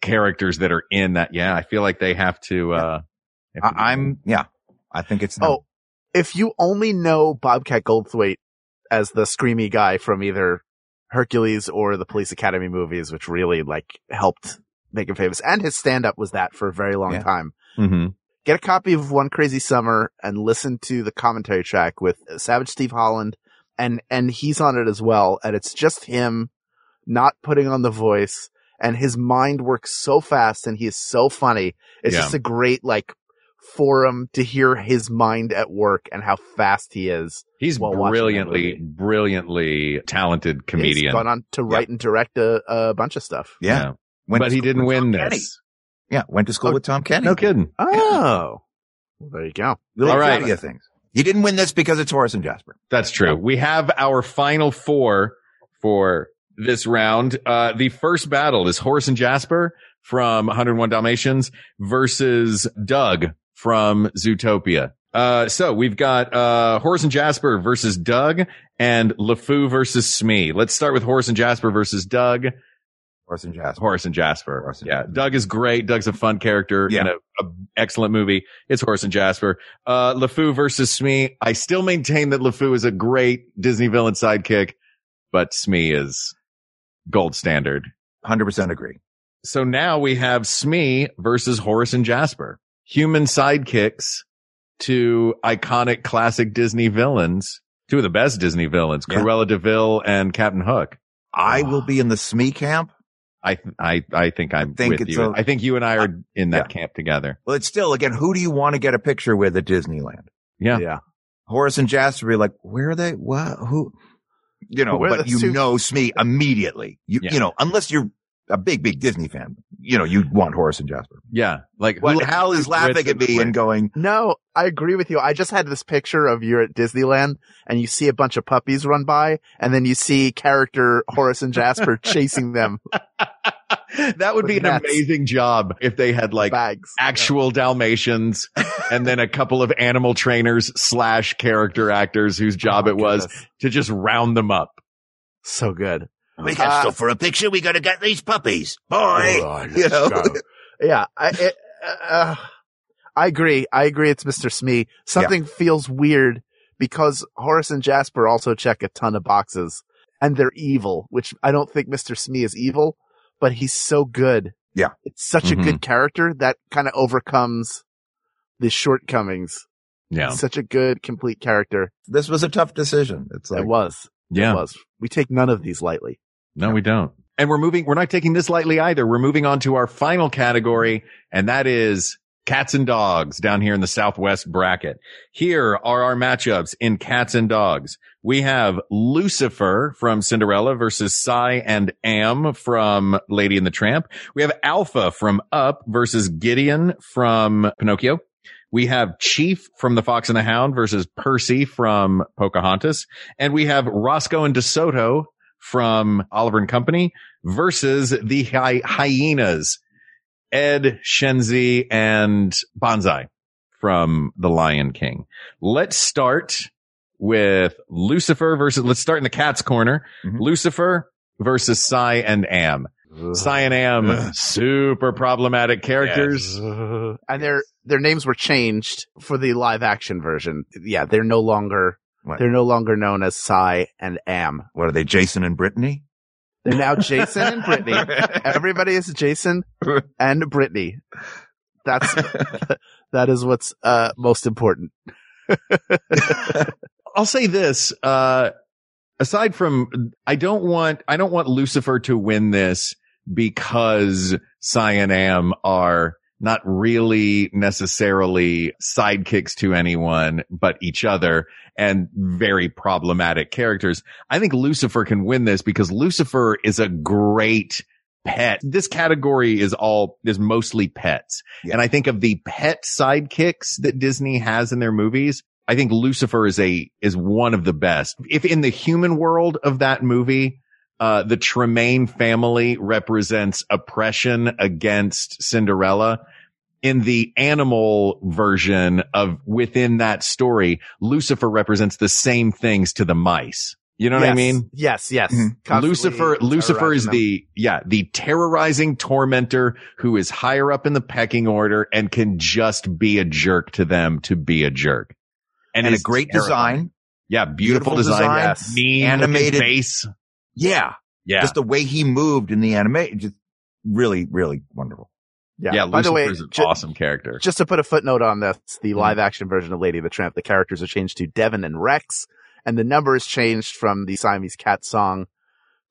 characters 0.01 0.59
that 0.59 0.71
are 0.71 0.83
in 0.89 1.13
that. 1.13 1.33
Yeah. 1.33 1.53
I 1.53 1.63
feel 1.63 1.81
like 1.81 1.99
they 1.99 2.13
have 2.13 2.39
to, 2.41 2.73
uh, 2.73 2.77
have 2.79 3.01
to 3.01 3.03
be- 3.03 3.10
I, 3.61 3.91
I'm, 3.91 4.19
yeah, 4.25 4.45
I 4.91 5.01
think 5.01 5.23
it's. 5.23 5.37
Oh, 5.41 5.65
if 6.13 6.35
you 6.35 6.53
only 6.59 6.93
know 6.93 7.33
Bobcat 7.33 7.83
Goldthwait 7.83 8.37
as 8.89 9.11
the 9.11 9.23
screamy 9.23 9.71
guy 9.71 9.97
from 9.97 10.21
either 10.23 10.63
Hercules 11.07 11.69
or 11.69 11.97
the 11.97 12.05
Police 12.05 12.31
Academy 12.31 12.67
movies, 12.67 13.11
which 13.11 13.27
really 13.27 13.63
like 13.63 13.99
helped 14.09 14.59
make 14.93 15.09
him 15.09 15.15
famous, 15.15 15.39
and 15.41 15.61
his 15.61 15.75
stand 15.75 16.05
up 16.05 16.17
was 16.17 16.31
that 16.31 16.53
for 16.53 16.67
a 16.69 16.73
very 16.73 16.95
long 16.95 17.13
Yeah. 17.13 17.23
time. 17.23 17.53
Mhm. 17.77 18.15
Get 18.43 18.55
a 18.55 18.59
copy 18.59 18.93
of 18.93 19.11
One 19.11 19.29
Crazy 19.29 19.59
Summer 19.59 20.11
and 20.23 20.37
listen 20.37 20.79
to 20.83 21.03
the 21.03 21.11
commentary 21.11 21.63
track 21.63 22.01
with 22.01 22.17
Savage 22.37 22.69
Steve 22.69 22.91
Holland, 22.91 23.37
and 23.77 24.01
and 24.09 24.31
he's 24.31 24.59
on 24.59 24.77
it 24.77 24.87
as 24.87 25.01
well, 25.01 25.39
and 25.43 25.55
it's 25.55 25.73
just 25.73 26.05
him 26.05 26.49
not 27.05 27.35
putting 27.43 27.67
on 27.67 27.81
the 27.83 27.89
voice, 27.91 28.49
and 28.79 28.97
his 28.97 29.15
mind 29.17 29.61
works 29.61 29.91
so 29.93 30.19
fast, 30.21 30.65
and 30.67 30.77
he 30.77 30.87
is 30.87 30.95
so 30.95 31.29
funny. 31.29 31.75
It's 32.03 32.15
Yeah. 32.15 32.21
just 32.21 32.33
a 32.33 32.39
great 32.39 32.83
like 32.83 33.13
forum 33.75 34.27
to 34.33 34.43
hear 34.43 34.75
his 34.75 35.09
mind 35.09 35.53
at 35.53 35.69
work 35.69 36.07
and 36.11 36.23
how 36.23 36.35
fast 36.57 36.93
he 36.93 37.09
is. 37.09 37.43
He's 37.59 37.79
while 37.79 37.91
watching 37.91 38.05
that 38.05 38.11
brilliantly, 38.11 38.63
movie. 38.73 38.79
brilliantly 38.81 40.01
talented 40.07 40.65
comedian. 40.67 40.87
He's 40.95 40.95
comedian. 41.03 41.13
gone 41.13 41.27
on 41.27 41.45
to 41.53 41.63
write 41.63 41.89
and 41.89 41.99
direct 41.99 42.37
a, 42.37 42.61
a 42.67 42.93
bunch 42.93 43.15
of 43.15 43.23
stuff. 43.23 43.55
yeah. 43.61 43.93
Went 44.27 44.43
But 44.43 44.51
he 44.51 44.61
didn't 44.61 44.85
win 44.85 45.11
Tom 45.11 45.13
Kenny. 45.13 45.29
this. 45.37 45.59
Yeah. 46.09 46.23
Went 46.27 46.47
to 46.47 46.53
school 46.53 46.69
Oh, 46.71 46.73
with 46.73 46.83
Tom 46.83 47.03
Kenny. 47.03 47.25
No 47.25 47.35
kidding. 47.35 47.71
Oh, 47.77 48.61
well, 49.19 49.29
there 49.31 49.45
you 49.45 49.51
go. 49.53 49.75
Little 49.95 50.13
All 50.13 50.19
right. 50.19 50.37
trivia 50.37 50.57
things. 50.57 50.81
He 51.13 51.23
didn't 51.23 51.41
win 51.41 51.55
this 51.57 51.73
because 51.73 51.99
it's 51.99 52.11
Horace 52.11 52.33
and 52.33 52.43
Jasper. 52.43 52.77
That's 52.89 53.11
true. 53.11 53.35
We 53.35 53.57
have 53.57 53.91
our 53.97 54.21
final 54.21 54.71
four 54.71 55.33
for 55.81 56.27
this 56.55 56.87
round. 56.87 57.37
Uh, 57.45 57.73
the 57.73 57.89
first 57.89 58.29
battle 58.29 58.67
is 58.67 58.77
Horace 58.77 59.07
and 59.09 59.17
Jasper 59.17 59.73
from 60.01 60.47
101 60.47 60.89
Dalmatians 60.89 61.51
versus 61.79 62.67
Doug 62.85 63.27
from 63.61 64.09
Zootopia. 64.17 64.93
Uh, 65.13 65.47
so 65.47 65.71
we've 65.71 65.95
got, 65.95 66.33
uh, 66.33 66.79
Horace 66.79 67.03
and 67.03 67.11
Jasper 67.11 67.59
versus 67.59 67.95
Doug 67.95 68.47
and 68.79 69.11
LeFou 69.17 69.69
versus 69.69 70.09
Smee. 70.11 70.51
Let's 70.51 70.73
start 70.73 70.93
with 70.93 71.03
Horace 71.03 71.27
and 71.27 71.37
Jasper 71.37 71.69
versus 71.69 72.05
Doug. 72.05 72.45
Horace 73.27 73.43
and 73.43 73.53
Jasper. 73.53 73.79
Horace 73.79 74.05
and 74.05 74.15
Jasper. 74.15 74.61
Horace 74.61 74.79
and 74.81 74.87
yeah. 74.87 74.95
Jasper. 75.01 75.11
Doug 75.11 75.35
is 75.35 75.45
great. 75.45 75.85
Doug's 75.85 76.07
a 76.07 76.13
fun 76.13 76.39
character 76.39 76.87
Yeah. 76.89 77.01
in 77.01 77.07
a, 77.07 77.45
a 77.45 77.51
excellent 77.77 78.13
movie. 78.13 78.45
It's 78.67 78.81
Horace 78.81 79.03
and 79.03 79.11
Jasper. 79.13 79.59
Uh, 79.85 80.15
LeFou 80.15 80.55
versus 80.55 80.89
Smee. 80.89 81.37
I 81.39 81.53
still 81.53 81.83
maintain 81.83 82.29
that 82.31 82.41
LeFou 82.41 82.73
is 82.73 82.83
a 82.83 82.91
great 82.91 83.43
Disney 83.61 83.87
villain 83.89 84.15
sidekick, 84.15 84.73
but 85.31 85.53
Smee 85.53 85.91
is 85.91 86.33
gold 87.11 87.35
standard. 87.35 87.85
100% 88.25 88.71
agree. 88.71 88.97
So 89.45 89.63
now 89.65 89.99
we 89.99 90.15
have 90.15 90.47
Smee 90.47 91.09
versus 91.19 91.59
Horace 91.59 91.93
and 91.93 92.05
Jasper. 92.05 92.59
Human 92.85 93.23
sidekicks 93.23 94.19
to 94.79 95.35
iconic 95.43 96.03
classic 96.03 96.53
Disney 96.53 96.87
villains. 96.87 97.61
Two 97.89 97.97
of 97.97 98.03
the 98.03 98.09
best 98.09 98.39
Disney 98.39 98.65
villains, 98.67 99.05
Yeah. 99.09 99.19
Cruella 99.19 99.47
de 99.47 99.57
Vil 99.57 100.01
and 100.05 100.33
Captain 100.33 100.61
Hook. 100.61 100.97
I 101.33 101.61
will 101.63 101.81
be 101.81 101.99
in 101.99 102.07
the 102.07 102.17
Smee 102.17 102.51
camp. 102.51 102.91
I, 103.43 103.57
I, 103.79 104.03
I 104.13 104.29
think 104.29 104.53
I'm 104.53 104.75
think 104.75 104.99
with 104.99 105.09
you. 105.09 105.21
a- 105.23 105.31
I 105.33 105.43
think 105.43 105.63
you 105.63 105.75
and 105.75 105.83
I 105.83 105.97
are 105.97 106.19
in 106.35 106.51
that 106.51 106.67
Yeah. 106.69 106.73
camp 106.81 106.93
together. 106.93 107.39
Well, 107.45 107.55
it's 107.55 107.67
still, 107.67 107.93
again, 107.93 108.11
who 108.13 108.33
do 108.33 108.39
you 108.39 108.51
want 108.51 108.75
to 108.75 108.79
get 108.79 108.93
a 108.93 108.99
picture 108.99 109.35
with 109.35 109.57
at 109.57 109.65
Disneyland? 109.65 110.27
Yeah. 110.59 110.77
Yeah. 110.79 110.99
Horace 111.47 111.77
and 111.77 111.87
Jasper 111.87 112.27
be 112.27 112.35
like, 112.35 112.51
where 112.61 112.91
are 112.91 112.95
they? 112.95 113.11
What? 113.11 113.57
Who? 113.67 113.91
You 114.69 114.85
know, 114.85 114.97
Where 114.97 115.09
but 115.09 115.27
you 115.27 115.39
two- 115.39 115.51
know 115.51 115.77
Smee 115.77 116.11
immediately. 116.17 116.99
You, 117.07 117.21
Yeah. 117.23 117.33
you 117.33 117.39
know, 117.39 117.53
unless 117.59 117.89
you're 117.91 118.09
a 118.49 118.57
big, 118.57 118.83
big 118.83 118.99
Disney 118.99 119.27
fan, 119.27 119.55
you 119.79 119.97
know, 119.97 120.03
you 120.03 120.23
want 120.31 120.55
Horace 120.55 120.79
and 120.79 120.89
Jasper. 120.89 121.21
Yeah. 121.31 121.59
Like 121.79 122.01
But 122.01 122.13
who- 122.15 122.25
Hal 122.25 122.51
is 122.51 122.67
laughing 122.67 123.07
at 123.07 123.17
me 123.17 123.25
the- 123.25 123.39
and 123.39 123.53
going, 123.53 123.91
No, 123.95 124.35
I 124.55 124.65
agree 124.65 124.95
with 124.95 125.09
you. 125.09 125.19
I 125.19 125.33
just 125.33 125.51
had 125.51 125.67
this 125.67 125.83
picture 125.83 126.25
of 126.27 126.43
you're 126.43 126.61
at 126.61 126.73
Disneyland 126.73 127.35
and 127.67 127.79
you 127.79 127.87
see 127.87 128.07
a 128.09 128.13
bunch 128.13 128.35
of 128.37 128.45
puppies 128.45 128.85
run 128.85 129.05
by 129.05 129.39
and 129.59 129.73
then 129.73 129.85
you 129.85 129.95
see 129.95 130.31
character 130.33 131.03
Horace 131.09 131.41
and 131.41 131.53
Jasper 131.53 131.97
chasing 132.03 132.51
them 132.53 132.79
that 134.17 134.35
would 134.35 134.47
be 134.47 134.57
an 134.57 134.63
nets. 134.63 134.85
amazing 134.85 135.25
job 135.25 135.75
if 135.81 135.95
they 135.95 136.11
had 136.13 136.33
like 136.33 136.51
bags. 136.51 136.91
actual 136.99 137.51
Dalmatians 137.51 138.49
and 138.91 139.05
then 139.05 139.19
a 139.19 139.27
couple 139.27 139.61
of 139.63 139.71
animal 139.77 140.13
trainers 140.13 140.71
slash 140.81 141.33
character 141.35 141.91
actors 141.91 142.37
whose 142.37 142.55
job 142.55 142.85
Oh, 142.87 142.91
it 142.91 142.97
was 142.97 143.23
oh 143.23 143.27
goodness. 143.27 143.47
to 143.61 143.69
just 143.69 143.89
round 143.89 144.35
them 144.35 144.51
up. 144.51 144.71
So 145.43 145.73
good. 145.73 146.07
We 146.43 146.55
got 146.55 146.67
Uh, 146.67 146.81
stuff 146.81 146.97
for 146.97 147.09
a 147.09 147.15
picture. 147.15 147.49
We 147.49 147.61
got 147.61 147.73
to 147.73 147.79
get 147.79 148.01
these 148.01 148.21
puppies. 148.21 148.77
Boy. 148.89 149.37
Oh, 149.41 149.67
you 149.75 149.89
know, 149.89 150.09
Yeah. 150.81 151.05
I, 151.17 151.29
it, 151.29 151.55
uh, 152.03 152.35
I 153.15 153.27
agree. 153.27 153.65
I 153.71 153.83
agree. 153.85 154.09
It's 154.09 154.23
Mr. 154.23 154.51
Smee. 154.51 154.87
Something 155.05 155.45
feels 155.45 155.89
weird 155.89 156.41
because 156.79 157.25
Horace 157.35 157.69
and 157.71 157.83
Jasper 157.83 158.27
also 158.27 158.55
check 158.55 158.81
a 158.83 158.89
ton 158.89 159.15
of 159.15 159.23
boxes 159.23 159.83
and 160.19 160.35
they're 160.37 160.51
evil, 160.55 161.07
which 161.09 161.33
I 161.43 161.51
don't 161.51 161.69
think 161.69 161.87
Mr. 161.89 162.17
Smee 162.17 162.43
is 162.43 162.55
evil, 162.57 162.97
but 163.39 163.53
he's 163.53 163.73
so 163.73 164.05
good. 164.05 164.53
Yeah. 164.73 164.89
It's 165.03 165.27
such 165.27 165.45
Mhm. 165.45 165.51
a 165.59 165.63
good 165.63 165.81
character 165.81 166.33
that 166.37 166.57
kind 166.71 166.87
of 166.87 166.93
overcomes 166.95 167.83
the 168.59 168.69
shortcomings. 168.69 169.67
Yeah. 170.09 170.29
Such 170.29 170.57
a 170.57 170.63
good, 170.63 171.01
complete 171.03 171.39
character. 171.39 171.91
this 172.07 172.27
was 172.29 172.43
a 172.43 172.49
tough 172.49 172.73
decision. 172.73 173.27
It's 173.33 173.49
like, 173.51 173.61
it 173.61 173.67
was. 173.67 174.09
Yeah. 174.29 174.51
It 174.51 174.55
was. 174.55 174.77
We 174.99 175.07
take 175.09 175.29
none 175.31 175.49
of 175.49 175.61
these 175.63 175.81
lightly. 175.81 176.19
No, 176.55 176.71
we 176.71 176.81
don't. 176.81 177.11
And 177.37 177.49
we're 177.49 177.57
moving, 177.57 177.85
we're 177.85 177.95
not 177.95 178.09
taking 178.09 178.33
this 178.33 178.49
lightly 178.49 178.79
either. 178.79 179.07
We're 179.07 179.19
moving 179.19 179.45
on 179.45 179.59
to 179.61 179.75
our 179.75 179.87
final 179.87 180.29
category, 180.29 181.03
and 181.31 181.49
that 181.49 181.65
is 181.65 182.17
cats 182.45 182.73
and 182.73 182.85
dogs 182.85 183.37
down 183.37 183.61
here 183.61 183.73
in 183.73 183.81
the 183.81 183.87
Southwest 183.87 184.51
bracket. 184.51 184.99
Here 185.31 185.79
are 185.83 186.03
our 186.03 186.15
matchups 186.15 186.75
in 186.79 186.97
cats 186.97 187.35
and 187.35 187.47
dogs. 187.47 187.97
We 188.23 188.41
have 188.41 188.79
Lucifer 188.91 189.95
from 189.97 190.21
Cinderella 190.21 190.75
versus 190.75 191.13
Cy 191.13 191.53
and 191.65 191.93
Am 192.03 192.53
from 192.53 193.19
Lady 193.29 193.57
and 193.57 193.65
the 193.65 193.71
Tramp. 193.71 194.07
We 194.35 194.43
have 194.43 194.51
Alpha 194.63 195.11
from 195.11 195.41
Up 195.51 195.81
versus 195.87 196.29
Gideon 196.29 196.93
from 197.01 197.71
Pinocchio. 197.79 198.19
We 198.71 198.85
have 198.85 199.17
Chief 199.19 199.67
from 199.77 199.95
The 199.95 200.03
Fox 200.03 200.29
and 200.29 200.37
the 200.37 200.43
Hound 200.43 200.75
versus 200.75 201.05
Percy 201.17 201.65
from 201.65 202.23
Pocahontas. 202.37 203.05
And 203.37 203.53
we 203.53 203.65
have 203.65 203.85
Roscoe 203.87 204.45
and 204.45 204.55
DeSoto 204.55 205.25
from 205.61 206.25
Oliver 206.31 206.57
and 206.57 206.67
Company 206.67 207.13
versus 207.45 208.09
the 208.21 208.43
hy- 208.43 208.81
hyenas, 208.83 209.79
Ed, 210.51 210.99
Shenzi, 211.03 211.87
and 211.89 212.53
Banzai 212.75 213.27
from 213.79 214.31
The 214.37 214.49
Lion 214.49 214.91
King. 214.91 215.25
Let's 215.61 215.95
start 215.95 216.59
with 217.19 217.75
Lucifer 217.89 218.55
versus, 218.57 218.83
let's 218.83 218.99
start 218.99 219.17
in 219.19 219.23
the 219.23 219.29
cat's 219.29 219.61
corner. 219.61 220.05
Mhm. 220.25 220.39
Lucifer 220.39 221.09
versus 221.39 221.83
Cy 221.85 222.15
and 222.15 222.45
Am. 222.51 222.87
Cy 223.33 223.61
and 223.61 223.73
Am, 223.73 224.31
super 224.33 225.11
problematic 225.11 225.81
characters. 225.83 226.55
and 226.57 227.17
their 227.41 227.61
their 227.83 227.99
names 227.99 228.25
were 228.25 228.33
changed 228.33 229.05
for 229.19 229.37
the 229.37 229.53
live 229.53 229.83
action 229.83 230.21
version. 230.21 230.63
Yeah, 230.81 231.05
they're 231.05 231.23
no 231.23 231.41
longer 231.41 231.97
What? 232.23 232.39
they're 232.39 232.51
no 232.51 232.63
longer 232.63 232.95
known 232.95 233.23
as 233.23 233.35
Cy 233.35 233.87
and 233.99 234.19
Am. 234.27 234.63
what 234.73 234.87
are 234.87 234.91
they, 234.91 235.03
Jason 235.03 235.43
and 235.43 235.57
Brittany? 235.57 236.03
They're 236.63 236.77
now 236.77 236.95
Jason 236.95 237.41
and 237.41 237.63
Brittany. 237.63 237.93
Everybody 238.45 238.93
is 238.93 239.07
Jason 239.07 239.63
and 240.19 240.49
Brittany. 240.49 240.97
That's 241.85 242.13
that 243.11 243.29
is 243.29 243.43
what's 243.43 243.73
uh 243.81 244.11
most 244.17 244.45
important. 244.45 244.91
I'll 247.15 247.25
say 247.25 247.47
this, 247.47 247.91
uh, 248.03 248.51
aside 249.19 249.55
from, 249.55 250.11
I 250.25 250.35
don't 250.35 250.63
want, 250.63 251.01
I 251.07 251.17
don't 251.17 251.31
want 251.31 251.47
Lucifer 251.47 251.99
to 252.01 252.17
win 252.17 252.51
this 252.51 252.95
because 253.31 254.35
Cy 254.59 254.93
and 254.93 255.11
Am 255.11 255.53
are 255.63 256.15
not 256.41 256.61
really 256.65 257.49
necessarily 257.53 258.73
sidekicks 258.81 259.55
to 259.55 259.73
anyone 259.73 260.43
but 260.49 260.77
each 260.81 261.05
other 261.05 261.47
and 261.77 262.09
very 262.13 262.67
problematic 262.67 263.51
characters. 263.51 264.03
I 264.29 264.39
think 264.39 264.53
Lucifer 264.53 265.05
can 265.05 265.23
win 265.23 265.45
this 265.45 265.61
because 265.61 265.91
Lucifer 265.91 266.57
is 266.63 266.79
a 266.79 266.89
great 266.89 267.85
pet. 268.25 268.59
This 268.63 268.87
category 268.87 269.59
is 269.59 269.73
all, 269.73 270.19
is 270.25 270.39
mostly 270.39 270.87
pets. 270.87 271.43
Yeah. 271.63 271.73
And 271.73 271.81
I 271.81 271.87
think 271.87 272.07
of 272.07 272.21
the 272.21 272.41
pet 272.45 272.83
sidekicks 272.83 273.81
that 273.81 273.99
Disney 273.99 274.39
has 274.39 274.71
in 274.71 274.79
their 274.79 274.91
movies. 274.91 275.43
I 275.67 275.75
think 275.75 275.91
Lucifer 275.91 276.45
is 276.45 276.59
a, 276.59 276.91
is 277.01 277.15
one 277.15 277.53
of 277.53 277.63
the 277.63 277.73
best. 277.73 278.17
If 278.29 278.45
in 278.45 278.61
the 278.61 278.69
human 278.69 279.17
world 279.17 279.57
of 279.63 279.79
that 279.79 280.03
movie, 280.03 280.59
uh, 281.01 281.23
the 281.23 281.35
Tremaine 281.35 282.07
family 282.07 282.77
represents 282.77 283.65
oppression 283.69 284.55
against 284.59 285.43
Cinderella. 285.43 286.19
In 286.83 287.01
the 287.01 287.33
animal 287.37 288.19
version 288.23 289.03
of 289.13 289.39
within 289.45 289.97
that 289.97 290.23
story, 290.23 290.79
Lucifer 290.99 291.49
represents 291.49 291.97
the 291.97 292.09
same 292.09 292.51
things 292.51 292.93
to 292.93 293.05
the 293.05 293.13
mice. 293.13 293.75
You 293.99 294.09
know 294.09 294.19
what 294.19 294.29
I 294.29 294.33
mean? 294.33 294.69
Yes, 294.73 295.11
yes. 295.11 295.31
Mhm. 295.31 295.81
Lucifer, 295.83 296.37
Lucifer 296.41 296.91
is 296.91 297.05
them. 297.05 297.11
the, 297.13 297.45
yeah, 297.55 297.81
the 297.85 298.05
terrorizing 298.13 298.95
tormentor 298.95 299.75
who 299.99 300.17
is 300.17 300.31
higher 300.31 300.71
up 300.71 300.87
in 300.87 300.93
the 300.93 301.01
pecking 301.01 301.47
order 301.47 301.87
and 301.93 302.11
can 302.11 302.39
just 302.39 302.97
be 302.97 303.19
a 303.19 303.25
jerk 303.25 303.69
to 303.73 303.85
them 303.85 304.19
to 304.21 304.35
be 304.35 304.63
a 304.63 304.71
jerk. 304.71 305.13
And, 305.75 305.85
a 305.85 305.99
great 305.99 306.29
terrifying. 306.31 306.75
design. 306.77 306.91
Yeah, 307.29 307.45
beautiful, 307.45 307.93
Beautiful 307.93 307.97
design. 307.97 308.21
design. 308.21 308.37
Yes. 308.39 308.73
Mean 308.73 309.05
Animated- 309.05 309.59
face. 309.59 310.07
Yeah. 310.55 310.93
Yeah. 311.25 311.41
Just 311.41 311.53
the 311.55 311.61
way 311.63 311.83
he 311.83 312.03
moved 312.03 312.51
in 312.51 312.61
the 312.61 312.75
anime, 312.75 313.17
just 313.19 313.35
really, 313.85 314.27
really 314.29 314.63
wonderful. 314.73 315.09
Yeah. 315.59 315.71
yeah, 315.73 315.85
By 315.85 316.01
the 316.01 316.11
way, 316.11 316.23
Lucifer's 316.27 316.41
an 316.41 316.49
ju- 316.51 316.63
awesome 316.63 316.93
character. 316.95 317.37
just 317.39 317.57
to 317.59 317.65
put 317.67 317.77
a 317.79 317.83
footnote 317.83 318.21
on 318.23 318.39
this, 318.39 318.57
Mm-hmm. 318.57 318.87
the 318.87 318.93
live 318.95 319.19
action 319.19 319.47
version 319.47 319.71
of 319.73 319.79
Lady 319.79 319.99
of 319.99 320.03
the 320.03 320.09
Tramp, 320.09 320.33
the 320.33 320.41
characters 320.41 320.81
are 320.81 320.87
changed 320.87 321.17
to 321.17 321.27
Devon 321.27 321.63
and 321.63 321.79
Rex, 321.81 322.25
and 322.65 322.77
the 322.77 322.83
number 322.83 323.15
is 323.15 323.25
changed 323.27 323.75
from 323.75 324.05
the 324.05 324.15
Siamese 324.15 324.55
cat 324.55 324.83
song 324.83 325.27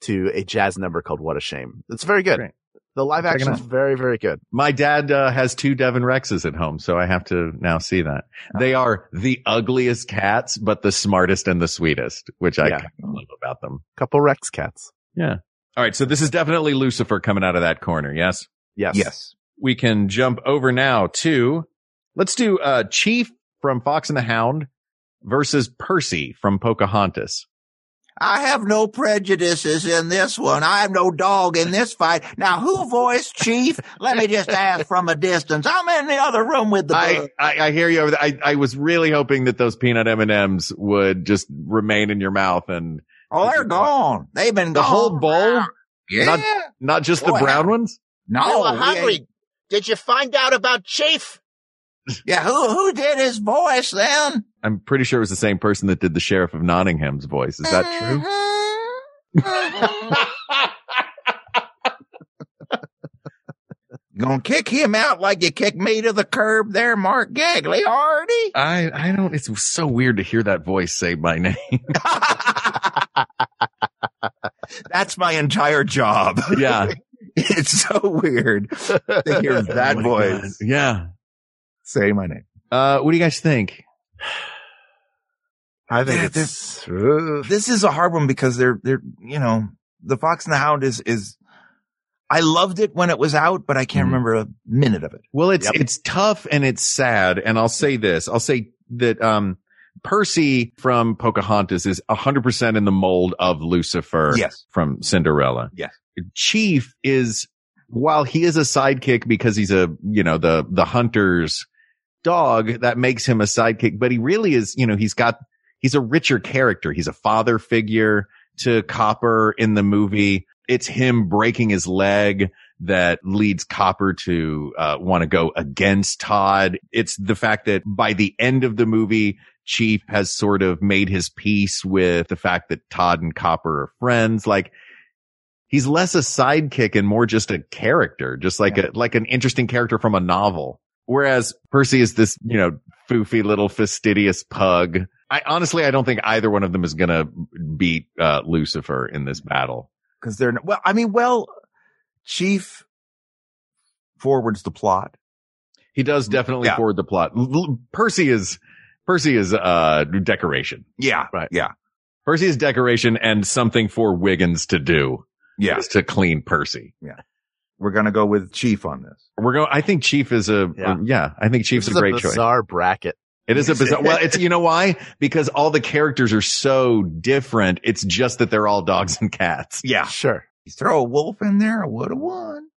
to 0.02 0.30
a 0.34 0.42
jazz 0.42 0.76
number 0.78 1.02
called 1.02 1.20
What 1.20 1.36
a 1.36 1.40
Shame. 1.40 1.84
It's 1.88 2.04
very 2.04 2.22
good. 2.24 2.38
Great. 2.38 2.50
The 2.96 3.04
live 3.04 3.24
action 3.24 3.52
is 3.52 3.60
very, 3.60 3.96
very 3.96 4.18
good. 4.18 4.40
My 4.50 4.72
dad 4.72 5.10
uh, 5.12 5.30
has 5.30 5.54
two 5.54 5.74
Devon 5.76 6.02
Rexes 6.02 6.44
at 6.44 6.54
home, 6.56 6.78
so 6.80 6.98
I 6.98 7.06
have 7.06 7.24
to 7.26 7.52
now 7.60 7.78
see 7.78 8.02
that. 8.02 8.24
They 8.58 8.74
are 8.74 9.08
the 9.12 9.40
ugliest 9.46 10.08
cats, 10.08 10.58
but 10.58 10.82
the 10.82 10.90
smartest 10.92 11.46
and 11.46 11.62
the 11.62 11.68
sweetest, 11.68 12.30
which 12.38 12.58
I 12.58 12.68
Yeah. 12.68 12.78
kind 12.80 12.90
of 13.04 13.10
love 13.10 13.24
about 13.40 13.60
them. 13.60 13.84
Couple 13.96 14.20
Rex 14.20 14.50
cats. 14.50 14.90
Yeah. 15.14 15.36
All 15.76 15.84
right. 15.84 15.94
So 15.94 16.04
this 16.04 16.20
is 16.20 16.30
definitely 16.30 16.74
Lucifer 16.74 17.20
coming 17.20 17.44
out 17.44 17.54
of 17.54 17.62
that 17.62 17.80
corner. 17.80 18.12
Yes. 18.12 18.46
Yes. 18.76 18.96
Yes. 18.96 19.34
we 19.62 19.74
can 19.74 20.08
jump 20.08 20.40
over 20.46 20.72
now 20.72 21.06
to 21.08 21.64
let's 22.16 22.34
do 22.34 22.58
uh 22.58 22.84
Chief 22.84 23.30
from 23.60 23.80
Fox 23.82 24.08
and 24.08 24.16
the 24.16 24.22
Hound 24.22 24.66
versus 25.22 25.68
Percy 25.78 26.34
from 26.40 26.58
Pocahontas. 26.58 27.46
I 28.22 28.42
have 28.48 28.62
no 28.64 28.86
prejudices 28.86 29.86
in 29.86 30.08
this 30.10 30.38
one. 30.38 30.62
I 30.62 30.82
have 30.82 30.90
no 30.90 31.10
dog 31.10 31.56
in 31.56 31.70
this 31.70 31.94
fight. 31.94 32.22
Now, 32.36 32.60
who 32.60 32.88
voiced 32.90 33.34
Chief? 33.34 33.80
Let 33.98 34.16
me 34.18 34.26
just 34.26 34.50
ask 34.50 34.86
from 34.86 35.08
a 35.08 35.14
distance. 35.16 35.66
I'm 35.68 35.88
in 36.00 36.06
the 36.06 36.16
other 36.16 36.44
room 36.44 36.70
with 36.70 36.88
the 36.88 36.96
I. 36.96 37.28
I 37.38 37.58
I 37.68 37.70
hear 37.72 37.88
you 37.88 38.00
over 38.00 38.10
there. 38.10 38.22
I 38.22 38.38
I 38.44 38.54
was 38.56 38.76
really 38.76 39.10
hoping 39.10 39.44
that 39.44 39.56
those 39.56 39.74
peanut 39.76 40.06
M 40.06 40.20
and 40.20 40.30
M's 40.30 40.70
would 40.76 41.24
just 41.24 41.46
remain 41.66 42.10
in 42.10 42.20
your 42.20 42.30
mouth 42.30 42.68
and 42.68 43.00
Oh, 43.32 43.48
they're 43.48 43.64
gone. 43.64 44.28
They've 44.34 44.54
been 44.54 44.72
the 44.74 44.80
gone. 44.80 44.90
whole 44.90 45.18
bowl. 45.18 45.62
Yeah. 46.10 46.24
Not, 46.24 46.40
not 46.80 47.02
just 47.04 47.24
the 47.24 47.30
Boy, 47.30 47.38
brown 47.38 47.68
ones? 47.68 48.00
no, 48.28 48.44
you 48.44 48.58
were 48.60 48.76
hungry. 48.76 49.14
ain't- 49.14 49.28
Did 49.70 49.86
you 49.88 49.94
find 49.96 50.34
out 50.34 50.52
about 50.52 50.84
Chief? 50.84 51.40
Yeah, 52.26 52.42
who 52.42 52.68
who 52.68 52.92
did 52.92 53.18
his 53.18 53.38
voice 53.38 53.92
then? 53.92 54.44
I'm 54.62 54.80
pretty 54.80 55.04
sure 55.04 55.18
it 55.18 55.20
was 55.20 55.30
the 55.30 55.36
same 55.36 55.58
person 55.58 55.88
that 55.88 56.00
did 56.00 56.14
the 56.14 56.20
sheriff 56.20 56.54
of 56.54 56.62
Nottingham's 56.62 57.24
voice. 57.24 57.58
Is 57.60 57.70
that 57.70 57.84
true? 57.98 58.22
Gonna 64.18 64.40
kick 64.42 64.68
him 64.68 64.94
out 64.94 65.20
like 65.20 65.42
you 65.42 65.50
kicked 65.50 65.78
me 65.78 66.02
to 66.02 66.12
the 66.12 66.24
curb 66.24 66.72
there, 66.72 66.94
Mark 66.94 67.32
Gagliardi? 67.32 68.50
I, 68.54 68.90
I 68.92 69.12
don't, 69.16 69.34
it's 69.34 69.62
so 69.62 69.86
weird 69.86 70.18
to 70.18 70.22
hear 70.22 70.42
that 70.42 70.62
voice 70.64 70.92
say 70.92 71.14
my 71.14 71.38
name. 71.38 71.56
That's 74.92 75.16
my 75.16 75.32
entire 75.32 75.84
job. 75.84 76.38
yeah. 76.58 76.92
it's 77.36 77.82
so 77.82 78.00
weird 78.22 78.70
to 78.70 79.38
hear 79.40 79.62
that 79.62 79.96
Oh 79.96 80.02
voice 80.02 80.58
God. 80.58 80.66
Yeah. 80.68 81.06
say 81.82 82.12
my 82.12 82.26
name. 82.26 82.44
Uh, 82.70 82.98
what 82.98 83.12
do 83.12 83.16
you 83.16 83.22
guys 83.24 83.40
think? 83.40 83.84
I 85.88 86.04
think 86.04 86.18
Yeah, 86.20 86.26
it's. 86.26 86.84
This 87.48 87.68
is 87.68 87.82
a 87.84 87.90
hard 87.90 88.12
one 88.12 88.26
because 88.26 88.56
they're, 88.56 88.78
they're, 88.82 89.02
you 89.20 89.38
know, 89.38 89.68
the 90.02 90.16
Fox 90.16 90.44
and 90.46 90.52
the 90.52 90.58
Hound 90.58 90.84
is, 90.84 91.00
is, 91.00 91.36
I 92.30 92.40
loved 92.40 92.78
it 92.78 92.94
when 92.94 93.10
it 93.10 93.18
was 93.18 93.34
out, 93.34 93.66
but 93.66 93.76
I 93.76 93.84
can't 93.84 94.04
Mhm. 94.06 94.12
remember 94.12 94.34
a 94.34 94.46
minute 94.66 95.02
of 95.02 95.14
it. 95.14 95.22
Well, 95.32 95.50
it's, 95.50 95.66
Yep. 95.66 95.74
it's 95.74 95.98
tough 95.98 96.46
and 96.50 96.64
it's 96.64 96.82
sad. 96.86 97.38
And 97.40 97.58
I'll 97.58 97.68
say 97.68 97.96
this, 97.96 98.28
I'll 98.28 98.38
say 98.40 98.70
that, 98.96 99.20
um, 99.20 99.58
Percy 100.04 100.72
from 100.78 101.16
Pocahontas 101.16 101.84
is 101.84 102.00
hundred 102.08 102.42
percent 102.44 102.76
in 102.76 102.84
the 102.84 102.92
mold 102.92 103.34
of 103.40 103.60
Lucifer 103.60 104.32
Yes. 104.36 104.64
from 104.70 105.02
Cinderella. 105.02 105.70
Yes. 105.74 105.92
Chief 106.34 106.94
is, 107.02 107.48
while 107.88 108.22
he 108.24 108.44
is 108.44 108.56
a 108.56 108.60
sidekick 108.60 109.26
because 109.26 109.56
he's 109.56 109.72
a, 109.72 109.88
you 110.04 110.22
know, 110.22 110.38
the, 110.38 110.64
the 110.70 110.84
hunter's 110.84 111.66
dog, 112.22 112.80
that 112.80 112.98
makes 112.98 113.26
him 113.26 113.40
a 113.40 113.44
sidekick, 113.44 113.98
but 113.98 114.10
he 114.10 114.18
really 114.18 114.54
is, 114.54 114.74
you 114.76 114.86
know, 114.86 114.96
he's 114.96 115.14
got, 115.14 115.38
he's 115.78 115.94
a 115.94 116.00
richer 116.00 116.38
character. 116.38 116.92
He's 116.92 117.08
a 117.08 117.12
father 117.12 117.58
figure 117.58 118.28
to 118.58 118.82
Copper 118.82 119.52
in 119.56 119.74
the 119.74 119.82
movie. 119.82 120.46
It's 120.68 120.86
him 120.86 121.28
breaking 121.28 121.70
his 121.70 121.86
leg 121.86 122.50
that 122.80 123.20
leads 123.24 123.64
Copper 123.64 124.12
to, 124.12 124.74
uh, 124.78 124.96
want 125.00 125.22
to 125.22 125.26
go 125.26 125.52
against 125.54 126.20
Todd. 126.20 126.78
It's 126.92 127.16
the 127.16 127.34
fact 127.34 127.66
that 127.66 127.82
by 127.84 128.12
the 128.12 128.34
end 128.38 128.64
of 128.64 128.76
the 128.76 128.86
movie, 128.86 129.38
Chief 129.64 130.02
has 130.08 130.32
sort 130.32 130.62
of 130.62 130.82
made 130.82 131.08
his 131.08 131.28
peace 131.28 131.84
with 131.84 132.28
the 132.28 132.36
fact 132.36 132.70
that 132.70 132.88
Todd 132.90 133.22
and 133.22 133.34
Copper 133.34 133.82
are 133.82 133.92
friends. 134.00 134.46
Like, 134.46 134.72
he's 135.68 135.86
less 135.86 136.14
a 136.14 136.18
sidekick 136.18 136.96
and 136.96 137.06
more 137.06 137.26
just 137.26 137.50
a 137.50 137.60
character, 137.70 138.36
just 138.36 138.58
like 138.58 138.78
a, 138.78 138.90
like 138.94 139.14
an 139.14 139.26
interesting 139.26 139.66
character 139.66 139.98
from 139.98 140.14
a 140.14 140.20
novel. 140.20 140.80
Whereas 141.10 141.54
Percy 141.72 142.00
is 142.00 142.14
this, 142.14 142.38
you 142.44 142.56
know, 142.56 142.78
foofy 143.08 143.42
little 143.42 143.68
fastidious 143.68 144.44
pug. 144.44 145.06
I 145.28 145.42
honestly, 145.44 145.84
I 145.84 145.90
don't 145.90 146.04
think 146.04 146.20
either 146.22 146.48
one 146.48 146.62
of 146.62 146.70
them 146.70 146.84
is 146.84 146.94
going 146.94 147.08
to 147.08 147.24
beat, 147.76 148.06
uh, 148.20 148.42
Lucifer 148.46 149.06
in 149.06 149.24
this 149.24 149.40
battle. 149.40 149.90
Cause 150.22 150.36
they're, 150.36 150.52
not 150.52 150.64
well, 150.64 150.80
I 150.84 150.92
mean, 150.92 151.10
well, 151.10 151.48
Chief 152.24 152.84
forwards 154.20 154.62
the 154.62 154.70
plot. 154.70 155.16
He 155.94 156.04
does 156.04 156.28
definitely 156.28 156.68
Yeah. 156.68 156.76
forward 156.76 156.94
the 156.94 157.02
plot. 157.02 157.32
Percy 157.92 158.28
is, 158.28 158.60
Percy 159.04 159.34
is, 159.36 159.52
uh, 159.52 160.04
decoration. 160.22 160.84
Yeah. 160.96 161.26
Right. 161.32 161.48
Yeah. 161.50 161.72
Percy 162.24 162.46
is 162.46 162.56
decoration 162.56 163.16
and 163.16 163.44
something 163.44 163.88
for 163.88 164.14
Wiggins 164.14 164.66
to 164.66 164.78
do 164.78 165.24
Yeah. 165.58 165.78
is 165.78 165.88
to 165.88 166.04
clean 166.04 166.42
Percy. 166.42 166.94
We're 167.80 167.90
going 167.92 168.04
to 168.04 168.10
go 168.12 168.26
with 168.26 168.52
Chief 168.52 168.84
on 168.86 169.02
this. 169.02 169.30
We're 169.38 169.54
going, 169.54 169.68
I 169.70 169.80
think 169.80 170.02
Chief 170.04 170.30
is 170.32 170.48
a, 170.48 170.70
Yeah. 170.76 170.96
yeah, 171.02 171.30
I 171.38 171.48
think 171.48 171.64
Chief's 171.64 171.86
this 171.86 171.94
a 171.94 171.98
is 171.98 172.00
great 172.00 172.14
a 172.14 172.18
choice. 172.18 172.30
bizarre 172.32 172.62
bracket. 172.62 173.16
It 173.48 173.56
is 173.56 173.68
a 173.68 173.74
bizarre. 173.74 174.02
Well, 174.02 174.18
it's, 174.20 174.38
you 174.38 174.48
know 174.50 174.60
why? 174.60 174.96
Because 175.18 175.48
all 175.48 175.70
the 175.70 175.80
characters 175.80 176.32
are 176.32 176.42
so 176.42 177.02
different. 177.02 177.80
It's 177.82 178.04
just 178.04 178.38
that 178.38 178.50
they're 178.50 178.68
all 178.68 178.82
dogs 178.82 179.18
and 179.20 179.32
cats. 179.32 179.80
Yeah. 179.82 180.04
Sure. 180.06 180.44
You 180.66 180.72
throw 180.72 181.00
a 181.00 181.04
wolf 181.04 181.40
in 181.42 181.58
there, 181.58 181.82
I 181.82 181.86
would 181.88 182.10
have 182.10 182.18
won. 182.18 182.68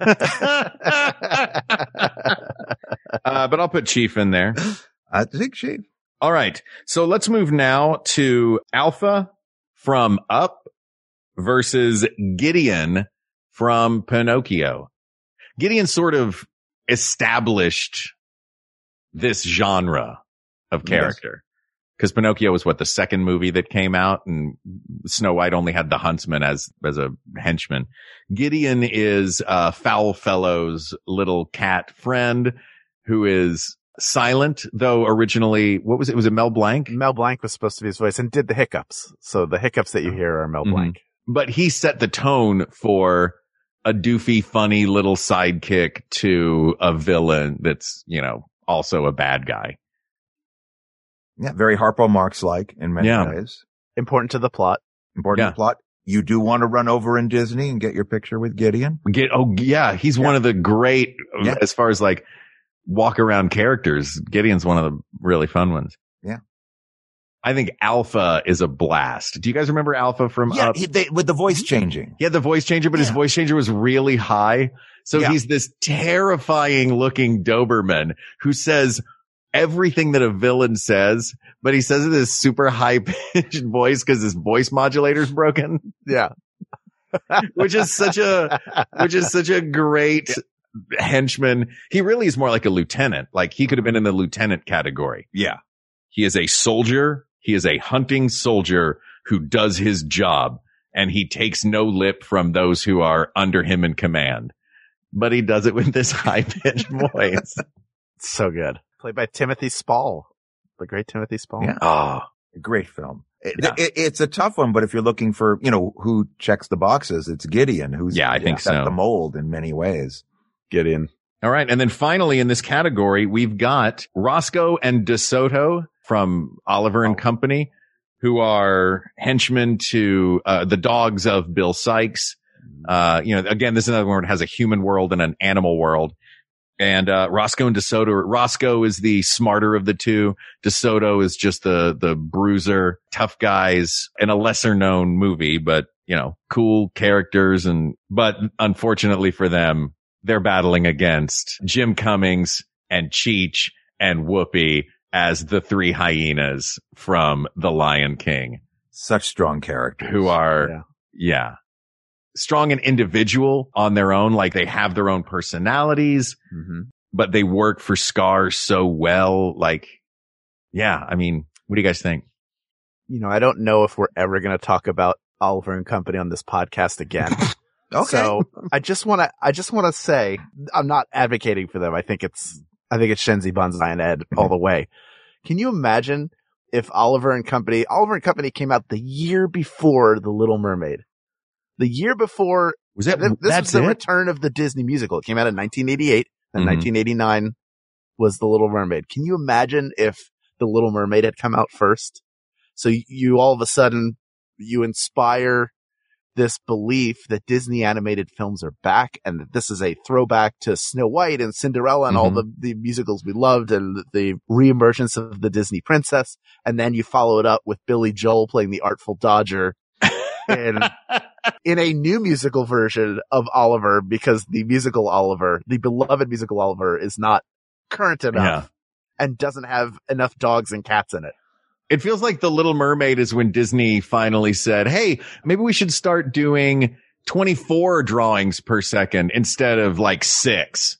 Uh, 3.24 3.46
but 3.48 3.60
I'll 3.60 3.68
put 3.68 3.86
Chief 3.86 4.16
in 4.16 4.30
there. 4.30 4.54
I 5.12 5.24
think 5.24 5.54
Chief. 5.54 5.80
All 6.20 6.32
right. 6.32 6.60
So 6.86 7.04
let's 7.04 7.28
move 7.28 7.52
now 7.52 8.00
to 8.06 8.60
Alpha 8.72 9.30
from 9.74 10.18
Up 10.30 10.58
versus 11.36 12.06
Gideon 12.36 13.06
from 13.52 14.02
Pinocchio. 14.02 14.88
Gideon 15.58 15.86
sort 15.86 16.14
of 16.14 16.44
established 16.88 18.12
this 19.12 19.42
genre 19.42 20.20
of 20.70 20.84
character. 20.84 21.42
Cause 22.00 22.10
Pinocchio 22.12 22.50
was 22.50 22.64
what 22.64 22.78
the 22.78 22.86
second 22.86 23.22
movie 23.22 23.50
that 23.50 23.68
came 23.68 23.94
out 23.94 24.22
and 24.26 24.56
Snow 25.06 25.34
White 25.34 25.52
only 25.54 25.72
had 25.72 25.88
the 25.88 25.98
huntsman 25.98 26.42
as, 26.42 26.68
as 26.84 26.98
a 26.98 27.10
henchman. 27.36 27.86
Gideon 28.34 28.82
is, 28.82 29.40
uh, 29.46 29.70
Foulfellow's 29.70 30.96
little 31.06 31.46
cat 31.46 31.92
friend 31.96 32.54
who 33.04 33.24
is 33.24 33.76
silent, 34.00 34.62
though 34.72 35.04
originally, 35.06 35.76
what 35.76 35.98
was 35.98 36.08
it? 36.08 36.16
Was 36.16 36.26
it 36.26 36.32
Mel 36.32 36.50
Blanc? 36.50 36.88
Mel 36.90 37.12
Blanc 37.12 37.42
was 37.42 37.52
supposed 37.52 37.78
to 37.78 37.84
be 37.84 37.88
his 37.88 37.98
voice 37.98 38.18
and 38.18 38.30
did 38.32 38.48
the 38.48 38.54
hiccups. 38.54 39.12
So 39.20 39.46
the 39.46 39.58
hiccups 39.58 39.92
that 39.92 40.02
you 40.02 40.10
hear 40.12 40.40
are 40.40 40.48
Mel 40.48 40.64
Mhm. 40.64 40.70
Blanc. 40.72 41.00
But 41.28 41.50
he 41.50 41.68
set 41.68 42.00
the 42.00 42.08
tone 42.08 42.66
for 42.72 43.34
a 43.84 43.92
doofy, 43.92 44.42
funny 44.44 44.86
little 44.86 45.16
sidekick 45.16 46.02
to 46.10 46.76
a 46.80 46.96
villain 46.96 47.58
that's, 47.60 48.04
you 48.06 48.20
know, 48.22 48.46
also 48.68 49.06
a 49.06 49.12
bad 49.12 49.46
guy. 49.46 49.76
Yeah. 51.38 51.52
Very 51.52 51.76
Harpo 51.76 52.08
Marx 52.08 52.42
like 52.42 52.74
in 52.78 52.92
many 52.92 53.08
Yeah. 53.08 53.28
ways. 53.28 53.64
Important 53.96 54.32
to 54.32 54.38
the 54.38 54.50
plot. 54.50 54.80
Important 55.16 55.48
Yeah. 55.48 55.52
plot. 55.52 55.76
You 56.04 56.22
do 56.22 56.40
want 56.40 56.62
to 56.62 56.66
run 56.66 56.88
over 56.88 57.16
in 57.18 57.28
Disney 57.28 57.68
and 57.70 57.80
get 57.80 57.94
your 57.94 58.04
picture 58.04 58.38
with 58.38 58.56
Gideon. 58.56 58.98
Get, 59.10 59.30
oh 59.32 59.54
yeah, 59.58 59.94
he's 59.94 60.18
one 60.18 60.34
of 60.34 60.42
the 60.42 60.52
great, 60.52 61.16
Yeah. 61.42 61.54
as 61.60 61.72
far 61.72 61.88
as 61.90 62.00
like 62.00 62.24
walk 62.86 63.18
around 63.20 63.50
characters. 63.50 64.20
Gideon's 64.30 64.64
one 64.64 64.78
of 64.78 64.84
the 64.92 64.98
really 65.20 65.46
fun 65.46 65.72
ones. 65.72 65.96
Yeah. 67.44 67.50
I 67.50 67.54
think 67.54 67.70
Alpha 67.80 68.42
is 68.46 68.60
a 68.60 68.68
blast. 68.68 69.40
Do 69.40 69.48
you 69.48 69.54
guys 69.54 69.68
remember 69.68 69.94
Alpha 69.94 70.28
from 70.28 70.52
Yeah. 70.52 70.70
Up? 70.70 70.76
he- 70.76 70.86
they, 70.86 71.08
with 71.10 71.26
the 71.26 71.32
voice 71.32 71.58
mm-hmm. 71.58 71.66
changing. 71.66 72.14
He 72.18 72.24
had 72.24 72.32
the 72.32 72.40
voice 72.40 72.64
changer, 72.64 72.90
but 72.90 73.00
his 73.00 73.10
voice 73.10 73.34
changer 73.34 73.54
was 73.56 73.68
really 73.70 74.16
high. 74.16 74.70
So 75.04 75.18
Yeah. 75.18 75.30
he's 75.30 75.46
this 75.46 75.72
terrifying 75.80 76.94
looking 76.94 77.42
Doberman 77.44 78.14
who 78.40 78.52
says 78.52 79.00
everything 79.52 80.12
that 80.12 80.22
a 80.22 80.30
villain 80.30 80.76
says, 80.76 81.34
but 81.62 81.74
he 81.74 81.80
says 81.80 82.02
it 82.02 82.06
in 82.06 82.12
this 82.12 82.32
super 82.32 82.70
high 82.70 83.00
pitched 83.00 83.62
voice 83.64 84.02
because 84.04 84.22
his 84.22 84.34
voice 84.34 84.70
modulator's 84.72 85.30
broken, 85.32 85.92
Yeah. 86.06 86.30
which 87.54 87.74
is 87.74 87.92
such 87.94 88.16
a, 88.18 88.58
which 89.00 89.14
is 89.14 89.30
such 89.30 89.50
a 89.50 89.60
great 89.60 90.30
henchman. 90.98 91.68
He 91.90 92.00
really 92.00 92.26
is 92.26 92.38
more 92.38 92.48
like 92.48 92.64
a 92.64 92.70
lieutenant. 92.70 93.28
Like 93.34 93.52
he 93.52 93.66
could 93.66 93.76
have 93.78 93.84
been 93.84 93.96
in 93.96 94.04
the 94.04 94.12
lieutenant 94.12 94.64
category. 94.64 95.28
Yeah. 95.32 95.56
He 96.08 96.24
is 96.24 96.36
a 96.36 96.46
soldier. 96.46 97.26
He 97.42 97.54
is 97.54 97.66
a 97.66 97.78
hunting 97.78 98.28
soldier 98.28 99.00
who 99.26 99.38
does 99.40 99.76
his 99.76 100.02
job 100.02 100.58
and 100.94 101.10
he 101.10 101.28
takes 101.28 101.64
no 101.64 101.84
lip 101.84 102.22
from 102.24 102.52
those 102.52 102.82
who 102.82 103.00
are 103.02 103.30
under 103.36 103.62
him 103.62 103.84
in 103.84 103.94
command. 103.94 104.52
But 105.12 105.32
he 105.32 105.42
does 105.42 105.66
it 105.66 105.74
with 105.74 105.92
this 105.92 106.10
high 106.12 106.42
pitched 106.42 106.88
voice. 106.88 107.54
So 108.18 108.50
good. 108.50 108.80
Played 109.00 109.14
by 109.16 109.26
Timothy 109.26 109.68
Spall. 109.68 110.26
The 110.78 110.86
great 110.86 111.06
Timothy 111.08 111.38
Spall. 111.38 111.64
Yeah. 111.64 111.78
Oh, 111.82 112.20
great 112.60 112.88
film. 112.88 113.24
It- 113.40 113.56
Yeah. 113.62 113.74
it- 113.76 113.92
it's 113.96 114.20
a 114.20 114.26
tough 114.26 114.56
one, 114.58 114.72
but 114.72 114.84
if 114.84 114.92
you're 114.92 115.02
looking 115.02 115.32
for, 115.32 115.58
you 115.62 115.70
know, 115.70 115.92
who 115.98 116.28
checks 116.38 116.68
the 116.68 116.76
boxes, 116.76 117.28
it's 117.28 117.46
Gideon 117.46 117.92
who's 117.92 118.16
Yeah, 118.16 118.30
I 118.30 118.38
think 118.38 118.60
set 118.60 118.72
so. 118.74 118.84
the 118.84 118.90
mold 118.90 119.36
in 119.36 119.50
many 119.50 119.72
ways. 119.72 120.24
Gideon. 120.70 121.08
all 121.42 121.50
right. 121.50 121.68
And 121.70 121.80
then 121.80 121.88
finally 121.88 122.38
in 122.38 122.46
this 122.48 122.62
category, 122.62 123.26
we've 123.26 123.58
got 123.58 124.06
Roscoe 124.14 124.78
and 124.82 125.04
DeSoto 125.06 125.86
from 126.02 126.58
Oliver 126.66 127.04
and 127.04 127.16
Company, 127.16 127.72
who 128.20 128.38
are 128.38 129.10
henchmen 129.18 129.78
to 129.90 130.40
uh, 130.46 130.64
the 130.64 130.76
dogs 130.76 131.26
of 131.26 131.52
Bill 131.54 131.72
Sykes. 131.72 132.36
Uh, 132.88 133.22
you 133.24 133.34
know, 133.34 133.48
again, 133.48 133.74
this 133.74 133.84
is 133.84 133.88
another 133.88 134.06
one 134.06 134.22
that 134.22 134.28
has 134.28 134.40
a 134.40 134.46
human 134.46 134.82
world 134.82 135.12
and 135.12 135.22
an 135.22 135.36
animal 135.40 135.78
world. 135.78 136.14
And, 136.78 137.08
uh, 137.08 137.28
Roscoe 137.30 137.68
and 137.68 137.76
DeSoto, 137.76 138.22
Roscoe 138.24 138.82
is 138.82 138.96
the 138.96 139.22
smarter 139.22 139.76
of 139.76 139.84
the 139.84 139.94
two. 139.94 140.34
DeSoto 140.64 141.22
is 141.22 141.36
just 141.36 141.62
the, 141.62 141.96
the 141.96 142.16
bruiser, 142.16 142.98
tough 143.12 143.38
guys 143.38 144.08
in 144.18 144.30
a 144.30 144.36
lesser 144.36 144.74
known 144.74 145.16
movie, 145.16 145.58
but, 145.58 145.86
you 146.06 146.16
know, 146.16 146.36
cool 146.50 146.90
characters. 146.96 147.66
And, 147.66 147.94
but 148.10 148.36
unfortunately 148.58 149.30
for 149.30 149.48
them, 149.48 149.94
they're 150.24 150.40
battling 150.40 150.86
against 150.86 151.60
Jim 151.64 151.94
Cummings 151.94 152.62
and 152.90 153.10
Cheech 153.10 153.70
and 154.00 154.26
Whoopi 154.26 154.86
as 155.12 155.46
the 155.46 155.60
three 155.60 155.92
hyenas 155.92 156.78
from 156.94 157.46
The 157.56 157.70
Lion 157.70 158.16
King 158.16 158.60
Such 158.90 159.26
strong 159.28 159.60
characters. 159.60 160.08
who 160.10 160.28
are, 160.28 160.68
Yeah. 160.68 160.80
yeah. 161.14 161.54
strong 162.36 162.72
and 162.72 162.80
individual 162.80 163.68
on 163.74 163.92
their 163.94 164.12
own. 164.12 164.32
Like 164.32 164.54
they 164.54 164.64
have 164.64 164.94
their 164.94 165.10
own 165.10 165.22
personalities, 165.22 166.36
Mhm. 166.54 166.88
but 167.12 167.30
they 167.32 167.42
work 167.42 167.78
for 167.80 167.94
Scar 167.96 168.50
so 168.50 168.86
well. 168.86 169.58
Like, 169.58 169.86
yeah, 170.72 171.04
I 171.06 171.14
mean, 171.14 171.44
what 171.66 171.76
do 171.76 171.82
you 171.82 171.86
guys 171.86 172.00
think? 172.00 172.24
You 173.08 173.20
know, 173.20 173.28
I 173.28 173.38
don't 173.38 173.60
know 173.60 173.84
if 173.84 173.98
we're 173.98 174.06
ever 174.16 174.40
going 174.40 174.56
to 174.56 174.64
talk 174.64 174.86
about 174.86 175.18
Oliver 175.42 175.74
and 175.76 175.84
Company 175.84 176.16
on 176.18 176.28
this 176.30 176.42
podcast 176.42 177.00
again. 177.00 177.32
Okay. 177.94 178.06
So 178.06 178.44
I 178.72 178.78
just 178.78 179.04
want 179.04 179.20
to, 179.20 179.30
I 179.42 179.52
just 179.52 179.70
want 179.70 179.84
to 179.84 179.92
say, 179.92 180.38
I'm 180.72 180.86
not 180.86 181.08
advocating 181.12 181.68
for 181.68 181.78
them. 181.78 181.94
I 181.94 182.00
think 182.00 182.24
it's, 182.24 182.58
I 182.92 182.98
think 182.98 183.10
it's 183.10 183.22
Shenzi 183.24 183.52
Banzai 183.54 183.90
and 183.90 184.00
Ed 184.02 184.22
all 184.36 184.48
the 184.50 184.56
way. 184.58 184.86
Can 185.46 185.58
you 185.58 185.70
imagine 185.70 186.28
if 186.72 186.90
Oliver 186.92 187.32
and 187.32 187.44
Company, 187.46 187.86
Oliver 187.86 188.14
and 188.14 188.22
Company 188.22 188.50
came 188.50 188.70
out 188.70 188.88
the 188.88 189.00
year 189.00 189.48
before 189.48 190.20
The 190.20 190.30
Little 190.30 190.58
Mermaid, 190.58 191.00
the 191.78 191.88
year 191.88 192.14
before 192.14 192.74
Was 192.94 193.06
that, 193.06 193.18
this 193.18 193.32
that's 193.40 193.60
was 193.60 193.72
the 193.72 193.82
it? 193.84 193.86
return 193.88 194.28
of 194.28 194.40
the 194.42 194.50
Disney 194.50 194.82
musical. 194.82 195.18
It 195.18 195.24
came 195.24 195.38
out 195.38 195.46
in 195.46 195.54
1988 195.56 196.26
and 196.52 196.64
Mhm. 196.64 196.66
1989 196.66 197.52
was 198.18 198.36
The 198.36 198.46
Little 198.46 198.68
Mermaid. 198.68 199.08
Can 199.08 199.24
you 199.24 199.34
imagine 199.34 199.90
if 199.96 200.18
The 200.60 200.66
Little 200.66 200.90
Mermaid 200.92 201.24
had 201.24 201.36
come 201.38 201.54
out 201.54 201.70
first? 201.70 202.22
So 202.74 202.90
you 203.08 203.38
all 203.38 203.54
of 203.54 203.60
a 203.62 203.66
sudden, 203.66 204.16
you 204.58 204.82
inspire 204.82 205.72
this 206.36 206.58
belief 206.66 207.26
that 207.28 207.44
Disney 207.46 207.84
animated 207.84 208.30
films 208.36 208.62
are 208.62 208.74
back 208.82 209.18
and 209.24 209.40
that 209.40 209.52
this 209.52 209.70
is 209.70 209.82
a 209.82 209.96
throwback 210.06 210.54
to 210.60 210.76
Snow 210.76 211.06
White 211.06 211.40
and 211.40 211.54
Cinderella 211.54 212.08
and 212.08 212.16
all 212.16 212.30
Mhm. 212.30 212.34
the, 212.36 212.52
the 212.58 212.74
musicals 212.74 213.22
we 213.24 213.32
loved 213.32 213.70
and 213.70 214.04
the 214.12 214.34
reemergence 214.50 215.16
of 215.16 215.40
the 215.40 215.50
Disney 215.50 215.80
princess. 215.80 216.36
And 216.64 216.78
then 216.80 216.94
you 216.94 217.02
follow 217.02 217.38
it 217.38 217.46
up 217.46 217.60
with 217.66 217.78
Billy 217.86 218.12
Joel 218.12 218.46
playing 218.48 218.70
the 218.70 218.80
Artful 218.80 219.16
Dodger 219.16 219.74
in 220.48 220.78
in 221.64 221.78
a 221.78 221.92
new 221.92 222.20
musical 222.20 222.64
version 222.64 223.20
of 223.30 223.46
Oliver 223.52 224.00
because 224.00 224.44
the 224.48 224.64
musical 224.64 225.08
Oliver, 225.08 225.60
the 225.66 225.78
beloved 225.78 226.28
musical 226.28 226.60
Oliver 226.60 226.96
is 226.98 227.18
not 227.18 227.42
current 227.90 228.24
enough 228.24 228.70
and 229.18 229.36
doesn't 229.36 229.64
have 229.64 229.98
enough 230.08 230.34
dogs 230.36 230.72
and 230.72 230.82
cats 230.84 231.14
in 231.14 231.24
it. 231.24 231.34
It 231.92 232.00
feels 232.00 232.22
like 232.22 232.40
the 232.40 232.50
Little 232.50 232.72
Mermaid 232.72 233.18
is 233.18 233.34
when 233.34 233.52
Disney 233.52 234.00
finally 234.00 234.54
said, 234.54 234.88
Hey, 234.88 235.20
maybe 235.44 235.60
we 235.60 235.74
should 235.74 235.92
start 235.92 236.32
doing 236.32 236.96
24 237.26 238.02
drawings 238.02 238.60
per 238.60 238.80
second 238.80 239.30
instead 239.34 239.78
of 239.78 239.98
like 239.98 240.24
six. 240.24 240.96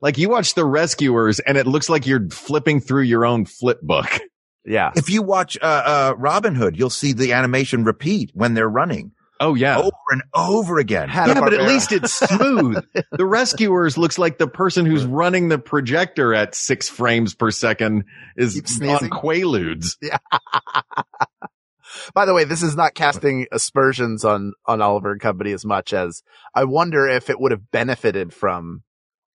Like 0.00 0.16
you 0.16 0.28
watch 0.28 0.54
the 0.54 0.64
rescuers 0.64 1.40
and 1.40 1.58
it 1.58 1.66
looks 1.66 1.88
like 1.88 2.06
you're 2.06 2.30
flipping 2.30 2.80
through 2.80 3.02
your 3.02 3.26
own 3.26 3.46
flip 3.46 3.80
book. 3.82 4.06
Yeah. 4.64 4.92
if 4.94 5.08
you 5.08 5.22
watch 5.22 5.56
uh, 5.62 5.64
uh, 5.64 6.14
Robin 6.18 6.54
Hood, 6.54 6.78
you'll 6.78 6.90
see 6.90 7.14
the 7.14 7.32
animation 7.32 7.84
repeat 7.84 8.30
when 8.34 8.52
they're 8.52 8.68
running 8.68 9.12
Oh 9.40 9.54
yeah. 9.54 9.78
over 9.78 9.92
and 10.10 10.22
over 10.34 10.78
again. 10.78 11.08
Hanna- 11.08 11.34
yeah, 11.34 11.40
but 11.40 11.54
at 11.54 11.62
least 11.62 11.92
it's 11.92 12.12
smooth. 12.12 12.84
the 13.12 13.24
rescuers 13.24 13.96
looks 13.96 14.18
like 14.18 14.38
the 14.38 14.48
person 14.48 14.84
who's 14.84 15.04
running 15.04 15.48
the 15.48 15.58
projector 15.58 16.34
at 16.34 16.54
six 16.54 16.88
frames 16.88 17.34
per 17.34 17.50
second 17.50 18.04
is 18.36 18.58
on 18.58 18.66
sneezing. 18.66 19.10
Quaaludes. 19.10 19.96
By 22.14 22.26
the 22.26 22.34
way, 22.34 22.44
this 22.44 22.62
is 22.62 22.76
not 22.76 22.94
casting 22.94 23.46
aspersions 23.50 24.24
on, 24.24 24.52
on 24.66 24.82
Oliver 24.82 25.12
and 25.12 25.20
Company 25.20 25.52
as 25.52 25.64
much 25.64 25.92
as 25.92 26.22
I 26.54 26.64
wonder 26.64 27.08
if 27.08 27.30
it 27.30 27.40
would 27.40 27.52
have 27.52 27.70
benefited 27.70 28.32
from 28.32 28.82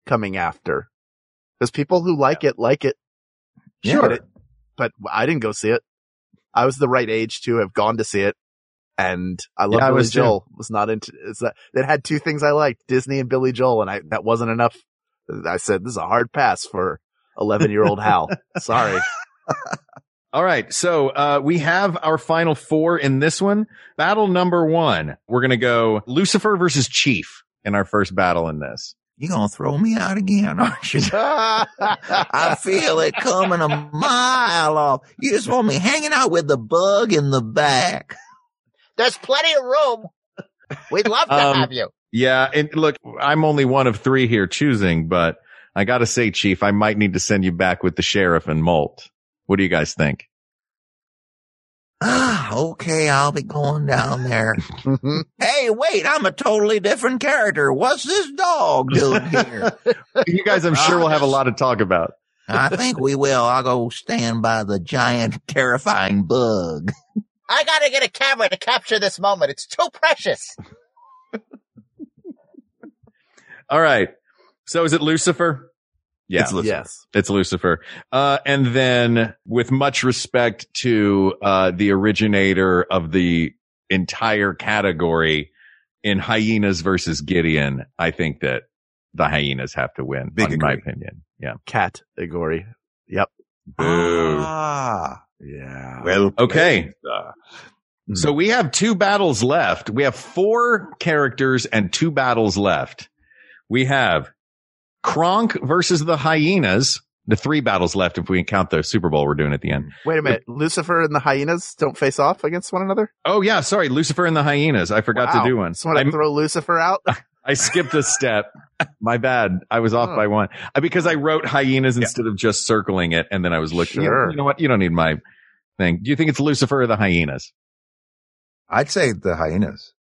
coming 0.05 0.37
after. 0.37 0.89
Because 1.59 1.71
people 1.71 2.03
who 2.03 2.17
like 2.17 2.43
it, 2.43 2.59
like 2.59 2.85
it. 2.85 2.95
Sure. 3.83 4.01
But, 4.01 4.11
it, 4.11 4.21
but 4.77 4.91
I 5.11 5.25
didn't 5.25 5.41
go 5.41 5.51
see 5.51 5.69
it. 5.69 5.81
I 6.53 6.65
was 6.65 6.77
the 6.77 6.89
right 6.89 7.09
age 7.09 7.41
to 7.41 7.57
have 7.57 7.73
gone 7.73 7.97
to 7.97 8.03
see 8.03 8.21
it. 8.21 8.35
And 8.97 9.39
I 9.57 9.65
love 9.65 9.79
Yeah, 9.79 9.85
I 9.85 9.89
Billy 9.89 9.97
was 9.97 10.11
too. 10.11 10.19
Joel. 10.19 10.45
Was 10.55 10.69
not 10.69 10.89
into, 10.89 11.11
it's 11.25 11.39
that, 11.39 11.55
it 11.73 11.85
had 11.85 12.03
two 12.03 12.19
things 12.19 12.43
I 12.43 12.51
liked, 12.51 12.83
Disney 12.87 13.19
and 13.19 13.29
Billy 13.29 13.51
Joel. 13.51 13.81
And 13.81 13.89
I, 13.89 14.01
that 14.09 14.23
wasn't 14.23 14.51
enough. 14.51 14.75
I 15.45 15.57
said, 15.57 15.83
this 15.83 15.91
is 15.91 15.97
a 15.97 16.07
hard 16.07 16.31
pass 16.31 16.65
for 16.65 16.99
11 17.39 17.71
year 17.71 17.83
old 17.83 17.99
Hal. 17.99 18.29
Sorry. 18.57 18.99
All 20.33 20.43
right. 20.43 20.71
So, 20.73 21.09
uh, 21.09 21.41
we 21.43 21.59
have 21.59 21.97
our 22.01 22.17
final 22.17 22.55
four 22.55 22.97
in 22.97 23.19
this 23.19 23.41
one. 23.41 23.67
Battle 23.97 24.27
number 24.27 24.65
one. 24.65 25.17
We're 25.27 25.41
going 25.41 25.51
to 25.51 25.57
go 25.57 26.01
Lucifer 26.07 26.57
versus 26.57 26.87
Chief 26.87 27.43
in 27.63 27.75
our 27.75 27.85
first 27.85 28.15
battle 28.15 28.49
in 28.49 28.59
this. 28.59 28.95
You're 29.17 29.29
going 29.29 29.47
to 29.47 29.55
throw 29.55 29.77
me 29.77 29.95
out 29.95 30.17
again, 30.17 30.59
aren't 30.59 30.93
you? 30.93 31.01
I 31.13 32.57
feel 32.59 32.99
it 32.99 33.15
coming 33.15 33.61
a 33.61 33.67
mile 33.67 34.77
off. 34.77 35.01
You 35.19 35.31
just 35.31 35.47
want 35.47 35.67
me 35.67 35.75
hanging 35.75 36.11
out 36.11 36.31
with 36.31 36.47
the 36.47 36.57
bug 36.57 37.13
in 37.13 37.29
the 37.29 37.41
back. 37.41 38.15
There's 38.97 39.17
plenty 39.17 39.53
of 39.53 39.63
room. 39.63 40.05
We'd 40.91 41.07
love 41.07 41.27
to 41.29 41.33
Um, 41.35 41.55
have 41.57 41.71
you. 41.71 41.89
Yeah. 42.11 42.49
And 42.53 42.69
look, 42.75 42.95
I'm 43.19 43.43
only 43.45 43.65
one 43.65 43.87
of 43.87 43.97
three 43.97 44.27
here 44.27 44.47
choosing, 44.47 45.07
but 45.07 45.37
I 45.75 45.83
got 45.85 45.99
to 45.99 46.05
say, 46.05 46.31
Chief, 46.31 46.61
I 46.63 46.71
might 46.71 46.97
need 46.97 47.13
to 47.13 47.19
send 47.19 47.43
you 47.43 47.51
back 47.51 47.83
with 47.83 47.95
the 47.95 48.01
sheriff 48.03 48.47
and 48.47 48.63
Molt. 48.63 49.09
What 49.45 49.57
do 49.57 49.63
you 49.63 49.69
guys 49.69 49.93
think? 49.93 50.25
Ah, 52.01 52.53
okay, 52.53 53.09
I'll 53.09 53.31
be 53.31 53.43
going 53.43 53.85
down 53.85 54.23
there. 54.23 54.55
hey, 55.39 55.69
wait, 55.69 56.05
I'm 56.05 56.25
a 56.25 56.31
totally 56.31 56.79
different 56.79 57.21
character. 57.21 57.71
What's 57.71 58.03
this 58.03 58.31
dog 58.31 58.91
doing 58.91 59.25
here? 59.29 59.71
You 60.27 60.43
guys, 60.43 60.63
I'm 60.63 60.75
sure 60.75 60.99
we'll 60.99 61.07
have 61.07 61.23
a 61.23 61.27
lot 61.27 61.43
to 61.45 61.51
talk 61.51 61.81
about. 61.81 62.13
I 62.47 62.69
think 62.75 62.99
we 62.99 63.15
will. 63.15 63.43
I'll 63.43 63.63
go 63.63 63.89
stand 63.89 64.41
by 64.43 64.63
the 64.63 64.79
giant, 64.79 65.39
terrifying 65.47 66.23
bug. 66.23 66.91
I 67.49 67.63
gotta 67.63 67.89
get 67.89 68.03
a 68.03 68.09
camera 68.09 68.49
to 68.49 68.57
capture 68.57 68.99
this 68.99 69.19
moment. 69.19 69.51
It's 69.51 69.67
too 69.67 69.87
precious. 69.93 70.55
All 73.69 73.81
right. 73.81 74.09
So 74.65 74.83
is 74.83 74.93
it 74.93 75.01
Lucifer? 75.01 75.71
Yeah. 76.27 76.41
It's 76.41 76.53
Lucifer. 76.53 76.75
yes. 76.75 77.05
It's 77.13 77.29
Lucifer. 77.29 77.81
Uh, 78.11 78.39
and 78.45 78.67
then 78.67 79.33
with 79.45 79.71
much 79.71 80.03
respect 80.03 80.67
to, 80.75 81.35
uh, 81.41 81.71
the 81.71 81.91
originator 81.91 82.83
of 82.83 83.11
the 83.11 83.53
entire 83.89 84.53
category 84.53 85.51
in 86.03 86.19
hyenas 86.19 86.81
versus 86.81 87.21
Gideon, 87.21 87.85
I 87.99 88.11
think 88.11 88.39
that 88.41 88.63
the 89.13 89.25
hyenas 89.25 89.73
have 89.75 89.93
to 89.95 90.05
win, 90.05 90.29
Big 90.33 90.51
in 90.51 90.59
my 90.59 90.73
opinion. 90.73 91.23
Yeah. 91.39 91.55
Cat 91.65 92.01
Igori. 92.19 92.65
Yep. 93.07 93.29
Boo. 93.65 94.37
Ah, 94.39 95.23
Yeah. 95.39 96.01
well, 96.03 96.33
Okay. 96.37 96.81
played, 96.83 96.93
uh, 97.11 97.31
So 98.15 98.33
we 98.33 98.49
have 98.49 98.71
two 98.71 98.95
battles 98.95 99.41
left. 99.43 99.89
We 99.89 100.03
have 100.03 100.15
four 100.15 100.93
characters 100.99 101.65
and 101.65 101.91
two 101.91 102.11
battles 102.11 102.57
left. 102.57 103.09
We 103.69 103.85
have 103.85 104.29
Kronk 105.03 105.53
versus 105.63 106.03
the 106.03 106.17
hyenas. 106.17 107.01
The 107.27 107.37
three 107.37 107.61
battles 107.61 107.95
left 107.95 108.17
if 108.17 108.29
we 108.29 108.43
count 108.43 108.69
the 108.69 108.83
Super 108.83 109.09
Bowl 109.09 109.25
we're 109.25 109.35
doing 109.35 109.53
at 109.53 109.61
the 109.61 109.71
end. 109.71 109.93
Wait 110.05 110.19
a 110.19 110.21
minute. 110.21 110.43
Lucifer 110.47 111.01
and 111.01 111.15
the 111.15 111.19
hyenas 111.19 111.73
don't 111.75 111.97
face 111.97 112.19
off 112.19 112.43
against 112.43 112.73
one 112.73 112.81
another? 112.81 113.13
Oh 113.23 113.41
yeah, 113.41 113.61
sorry, 113.61 113.87
Lucifer 113.87 114.25
and 114.25 114.35
the 114.35 114.43
hyenas. 114.43 114.91
I 114.91 114.99
forgot 114.99 115.33
Wow. 115.33 115.43
to 115.43 115.49
do 115.49 115.55
one. 115.57 115.71
Just 115.71 115.85
want 115.85 115.99
to 115.99 116.05
I, 116.05 116.11
throw 116.11 116.33
Lucifer 116.33 116.77
out? 116.77 116.99
I 117.45 117.55
skipped 117.55 117.93
a 117.93 118.03
step. 118.03 118.53
My 119.01 119.17
bad. 119.17 119.59
I 119.69 119.79
was 119.79 119.93
off 119.93 120.09
Oh. 120.11 120.15
by 120.15 120.27
one 120.27 120.47
Uh, 120.75 120.79
because 120.81 121.05
I 121.05 121.15
wrote 121.15 121.45
hyenas 121.45 121.97
instead 121.97 122.25
of 122.25 122.35
just 122.37 122.65
circling 122.65 123.11
it, 123.11 123.27
and 123.31 123.43
then 123.43 123.53
I 123.53 123.59
was 123.59 123.73
looking. 123.73 124.01
You 124.01 124.09
know- 124.09 124.13
Sure. 124.15 124.29
You 124.31 124.35
know 124.37 124.43
what? 124.45 124.59
You 124.59 124.67
don't 124.67 124.79
need 124.79 124.91
my 124.93 125.15
thing. 125.77 125.99
Do 126.01 126.09
you 126.09 126.15
think 126.15 126.29
it's 126.29 126.39
Lucifer 126.39 126.81
or 126.81 126.87
the 126.87 126.95
hyenas? 126.95 127.51
I'd 128.69 128.89
say 128.89 129.11
the 129.11 129.35
hyenas. 129.35 129.93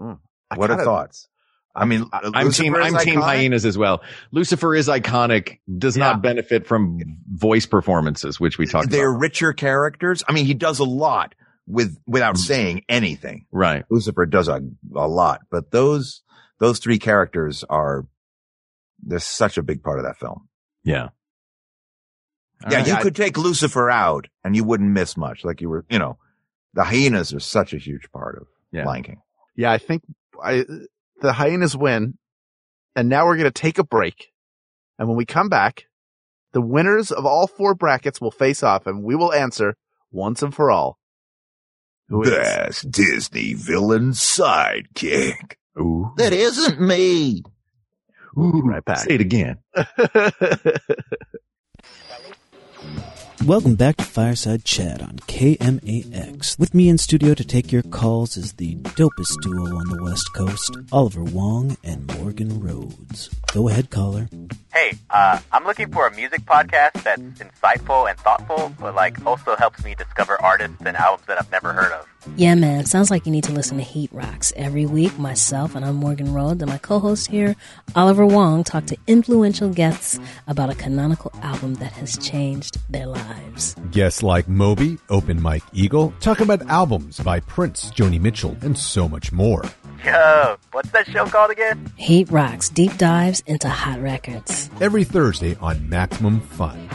I 0.00 0.56
What 0.56 0.70
are 0.70 0.74
kinda- 0.74 0.84
thoughts? 0.84 1.28
I 1.76 1.84
mean, 1.86 2.08
I'm 2.12 2.46
Lucifer 2.46 2.62
team. 2.62 2.74
I'm 2.76 2.96
team 2.98 3.20
hyenas 3.20 3.64
as 3.66 3.76
well. 3.76 4.00
Lucifer 4.30 4.76
is 4.76 4.86
iconic. 4.86 5.58
Does 5.78 5.96
Yeah. 5.96 6.04
not 6.12 6.22
benefit 6.22 6.68
from 6.68 7.00
voice 7.32 7.66
performances, 7.66 8.38
which 8.38 8.58
we 8.58 8.66
talked 8.66 8.86
about. 8.86 8.92
They're 8.96 9.10
about. 9.10 9.20
richer 9.20 9.52
characters. 9.52 10.22
I 10.28 10.32
mean, 10.32 10.46
he 10.46 10.54
does 10.54 10.78
a 10.78 10.84
lot 10.84 11.34
with 11.66 11.96
without 12.06 12.36
mm. 12.36 12.38
saying 12.38 12.84
anything. 12.88 13.46
Right. 13.50 13.84
Lucifer 13.90 14.26
does 14.26 14.48
a, 14.48 14.60
a 14.94 15.08
lot, 15.08 15.42
but 15.50 15.70
those 15.70 16.22
those 16.58 16.78
three 16.78 16.98
characters 16.98 17.64
are 17.68 18.06
they're 19.02 19.18
such 19.18 19.58
a 19.58 19.62
big 19.62 19.82
part 19.82 19.98
of 19.98 20.04
that 20.04 20.18
film. 20.18 20.48
Yeah. 20.82 21.08
yeah, 22.70 22.78
right. 22.78 22.86
you 22.86 22.94
I- 22.94 23.02
could 23.02 23.16
take 23.16 23.36
Lucifer 23.36 23.90
out 23.90 24.26
and 24.42 24.54
you 24.54 24.64
wouldn't 24.64 24.90
miss 24.90 25.16
much. 25.16 25.44
Like 25.44 25.60
you 25.60 25.68
were, 25.68 25.84
you 25.90 25.98
know, 25.98 26.18
the 26.74 26.84
hyenas 26.84 27.34
are 27.34 27.40
such 27.40 27.72
a 27.72 27.78
huge 27.78 28.10
part 28.12 28.36
of 28.38 28.46
Yeah. 28.72 28.84
Lion 28.84 29.02
King. 29.02 29.22
Yeah, 29.56 29.72
I 29.72 29.78
think 29.78 30.02
I, 30.42 30.64
the 31.20 31.32
hyenas 31.32 31.76
win. 31.76 32.18
And 32.96 33.08
now 33.08 33.26
we're 33.26 33.36
going 33.36 33.44
to 33.44 33.50
take 33.50 33.78
a 33.78 33.84
break. 33.84 34.32
And 34.98 35.08
when 35.08 35.16
we 35.16 35.26
come 35.26 35.48
back, 35.48 35.86
the 36.52 36.60
winners 36.60 37.10
of 37.10 37.26
all 37.26 37.48
four 37.48 37.74
brackets 37.74 38.20
will 38.20 38.30
face 38.30 38.62
off 38.62 38.86
and 38.86 39.02
we 39.02 39.16
will 39.16 39.32
answer 39.32 39.76
once 40.12 40.42
and 40.42 40.54
for 40.54 40.70
all. 40.70 40.98
Who 42.08 42.22
is? 42.22 42.30
Best 42.30 42.90
Disney 42.90 43.54
villain 43.54 44.10
sidekick. 44.12 45.56
Ooh. 45.80 46.12
That 46.16 46.32
isn't 46.32 46.80
me. 46.80 47.42
We'll 48.36 48.52
right 48.62 48.84
back. 48.84 48.98
Say 48.98 49.14
it 49.16 49.20
again. 49.20 49.58
Welcome 53.46 53.74
back 53.74 53.98
to 53.98 54.04
Fireside 54.04 54.64
Chat 54.64 55.02
on 55.02 55.16
KMAX. 55.26 56.58
With 56.58 56.72
me 56.72 56.88
in 56.88 56.96
studio 56.96 57.34
to 57.34 57.44
take 57.44 57.70
your 57.70 57.82
calls 57.82 58.38
is 58.38 58.54
the 58.54 58.76
dopest 58.76 59.38
duo 59.42 59.76
on 59.76 59.90
the 59.90 60.02
West 60.02 60.32
Coast, 60.32 60.74
Oliver 60.90 61.22
Wang 61.22 61.76
and 61.84 62.06
Morgan 62.18 62.58
Rhodes. 62.58 63.28
Go 63.52 63.68
ahead, 63.68 63.90
caller. 63.90 64.30
Hey, 64.72 64.94
uh, 65.10 65.40
I'm 65.52 65.64
looking 65.64 65.92
for 65.92 66.06
a 66.06 66.16
music 66.16 66.40
podcast 66.46 67.02
that's 67.02 67.20
insightful 67.20 68.08
and 68.08 68.18
thoughtful, 68.18 68.72
but 68.80 68.94
like 68.94 69.24
also 69.26 69.56
helps 69.56 69.84
me 69.84 69.94
discover 69.94 70.40
artists 70.40 70.80
and 70.86 70.96
albums 70.96 71.26
that 71.26 71.38
I've 71.38 71.50
never 71.50 71.74
heard 71.74 71.92
of. 71.92 72.08
Yeah, 72.36 72.54
man. 72.54 72.86
Sounds 72.86 73.10
like 73.10 73.26
you 73.26 73.32
need 73.32 73.44
to 73.44 73.52
listen 73.52 73.76
to 73.76 73.84
Heat 73.84 74.10
Rocks 74.12 74.52
every 74.56 74.86
week. 74.86 75.18
Myself 75.18 75.74
and 75.74 75.84
I'm 75.84 75.96
Morgan 75.96 76.32
Rhodes 76.32 76.62
and 76.62 76.70
my 76.70 76.78
co-host 76.78 77.28
here, 77.30 77.54
Oliver 77.94 78.24
Wang, 78.26 78.64
talk 78.64 78.86
to 78.86 78.96
influential 79.06 79.68
guests 79.68 80.18
about 80.46 80.70
a 80.70 80.74
canonical 80.74 81.32
album 81.42 81.74
that 81.74 81.92
has 81.92 82.16
changed 82.16 82.78
their 82.90 83.06
lives. 83.06 83.76
Guests 83.90 84.22
like 84.22 84.48
Moby, 84.48 84.98
Open 85.10 85.40
Mike 85.40 85.62
Eagle, 85.72 86.14
talk 86.20 86.40
about 86.40 86.66
albums 86.70 87.20
by 87.20 87.40
Prince, 87.40 87.90
Joni 87.90 88.20
Mitchell, 88.20 88.56
and 88.62 88.76
so 88.76 89.06
much 89.06 89.30
more. 89.30 89.62
Yo, 90.02 90.56
what's 90.72 90.90
that 90.90 91.06
show 91.06 91.26
called 91.26 91.50
again? 91.50 91.92
Heat 91.96 92.30
Rocks 92.30 92.68
deep 92.70 92.96
dives 92.96 93.42
into 93.46 93.68
hot 93.68 94.00
records. 94.00 94.70
Every 94.80 95.04
Thursday 95.04 95.56
on 95.60 95.88
Maximum 95.88 96.40
Fun. 96.40 96.88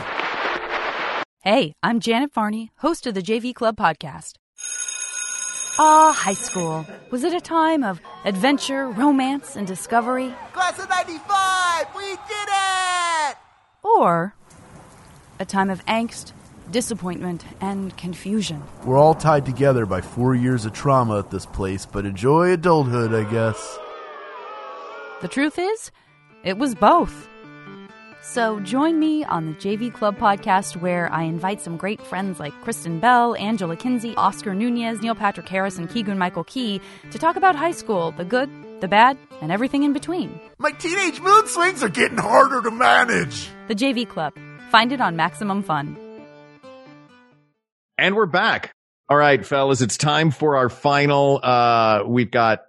Hey, 1.42 1.72
I'm 1.82 2.00
Janet 2.00 2.34
Varney, 2.34 2.70
host 2.78 3.06
of 3.06 3.14
the 3.14 3.22
JV 3.22 3.54
Club 3.54 3.76
podcast. 3.76 4.39
Ah, 5.82 6.12
high 6.12 6.34
school. 6.34 6.86
Was 7.10 7.24
it 7.24 7.32
a 7.32 7.40
time 7.40 7.82
of 7.84 8.02
adventure, 8.26 8.90
romance, 8.90 9.56
and 9.56 9.66
discovery? 9.66 10.34
Class 10.52 10.78
of 10.78 10.90
95! 10.90 11.86
We 11.96 12.02
did 12.02 12.48
it! 12.50 13.36
Or 13.82 14.34
a 15.38 15.46
time 15.46 15.70
of 15.70 15.82
angst, 15.86 16.32
disappointment, 16.70 17.46
and 17.62 17.96
confusion? 17.96 18.62
We're 18.84 18.98
all 18.98 19.14
tied 19.14 19.46
together 19.46 19.86
by 19.86 20.02
four 20.02 20.34
years 20.34 20.66
of 20.66 20.74
trauma 20.74 21.20
at 21.20 21.30
this 21.30 21.46
place, 21.46 21.86
but 21.86 22.04
enjoy 22.04 22.52
adulthood, 22.52 23.14
I 23.14 23.24
guess. 23.30 23.78
The 25.22 25.28
truth 25.28 25.58
is, 25.58 25.90
it 26.44 26.58
was 26.58 26.74
both. 26.74 27.26
So 28.22 28.60
join 28.60 28.98
me 28.98 29.24
on 29.24 29.46
the 29.46 29.52
JV 29.54 29.92
Club 29.92 30.18
podcast, 30.18 30.76
where 30.76 31.10
I 31.12 31.22
invite 31.22 31.60
some 31.60 31.76
great 31.76 32.00
friends 32.02 32.38
like 32.38 32.52
Kristen 32.62 33.00
Bell, 33.00 33.34
Angela 33.36 33.76
Kinsey, 33.76 34.14
Oscar 34.16 34.54
Nunez, 34.54 35.00
Neil 35.00 35.14
Patrick 35.14 35.48
Harris, 35.48 35.78
and 35.78 35.88
Keegan 35.88 36.18
Michael 36.18 36.44
Key 36.44 36.80
to 37.10 37.18
talk 37.18 37.36
about 37.36 37.56
high 37.56 37.70
school, 37.72 38.12
the 38.12 38.24
good, 38.24 38.50
the 38.80 38.88
bad, 38.88 39.16
and 39.40 39.50
everything 39.50 39.84
in 39.84 39.92
between. 39.92 40.38
My 40.58 40.70
teenage 40.72 41.20
mood 41.20 41.48
swings 41.48 41.82
are 41.82 41.88
getting 41.88 42.18
harder 42.18 42.60
to 42.62 42.70
manage. 42.70 43.48
The 43.68 43.74
JV 43.74 44.06
Club. 44.06 44.34
Find 44.70 44.92
it 44.92 45.00
on 45.00 45.16
Maximum 45.16 45.62
Fun. 45.62 45.96
And 47.96 48.14
we're 48.14 48.26
back. 48.26 48.72
All 49.08 49.16
right, 49.16 49.44
fellas, 49.44 49.80
it's 49.80 49.96
time 49.96 50.30
for 50.30 50.56
our 50.56 50.68
final. 50.68 51.40
Uh, 51.42 52.04
we've 52.06 52.30
got 52.30 52.60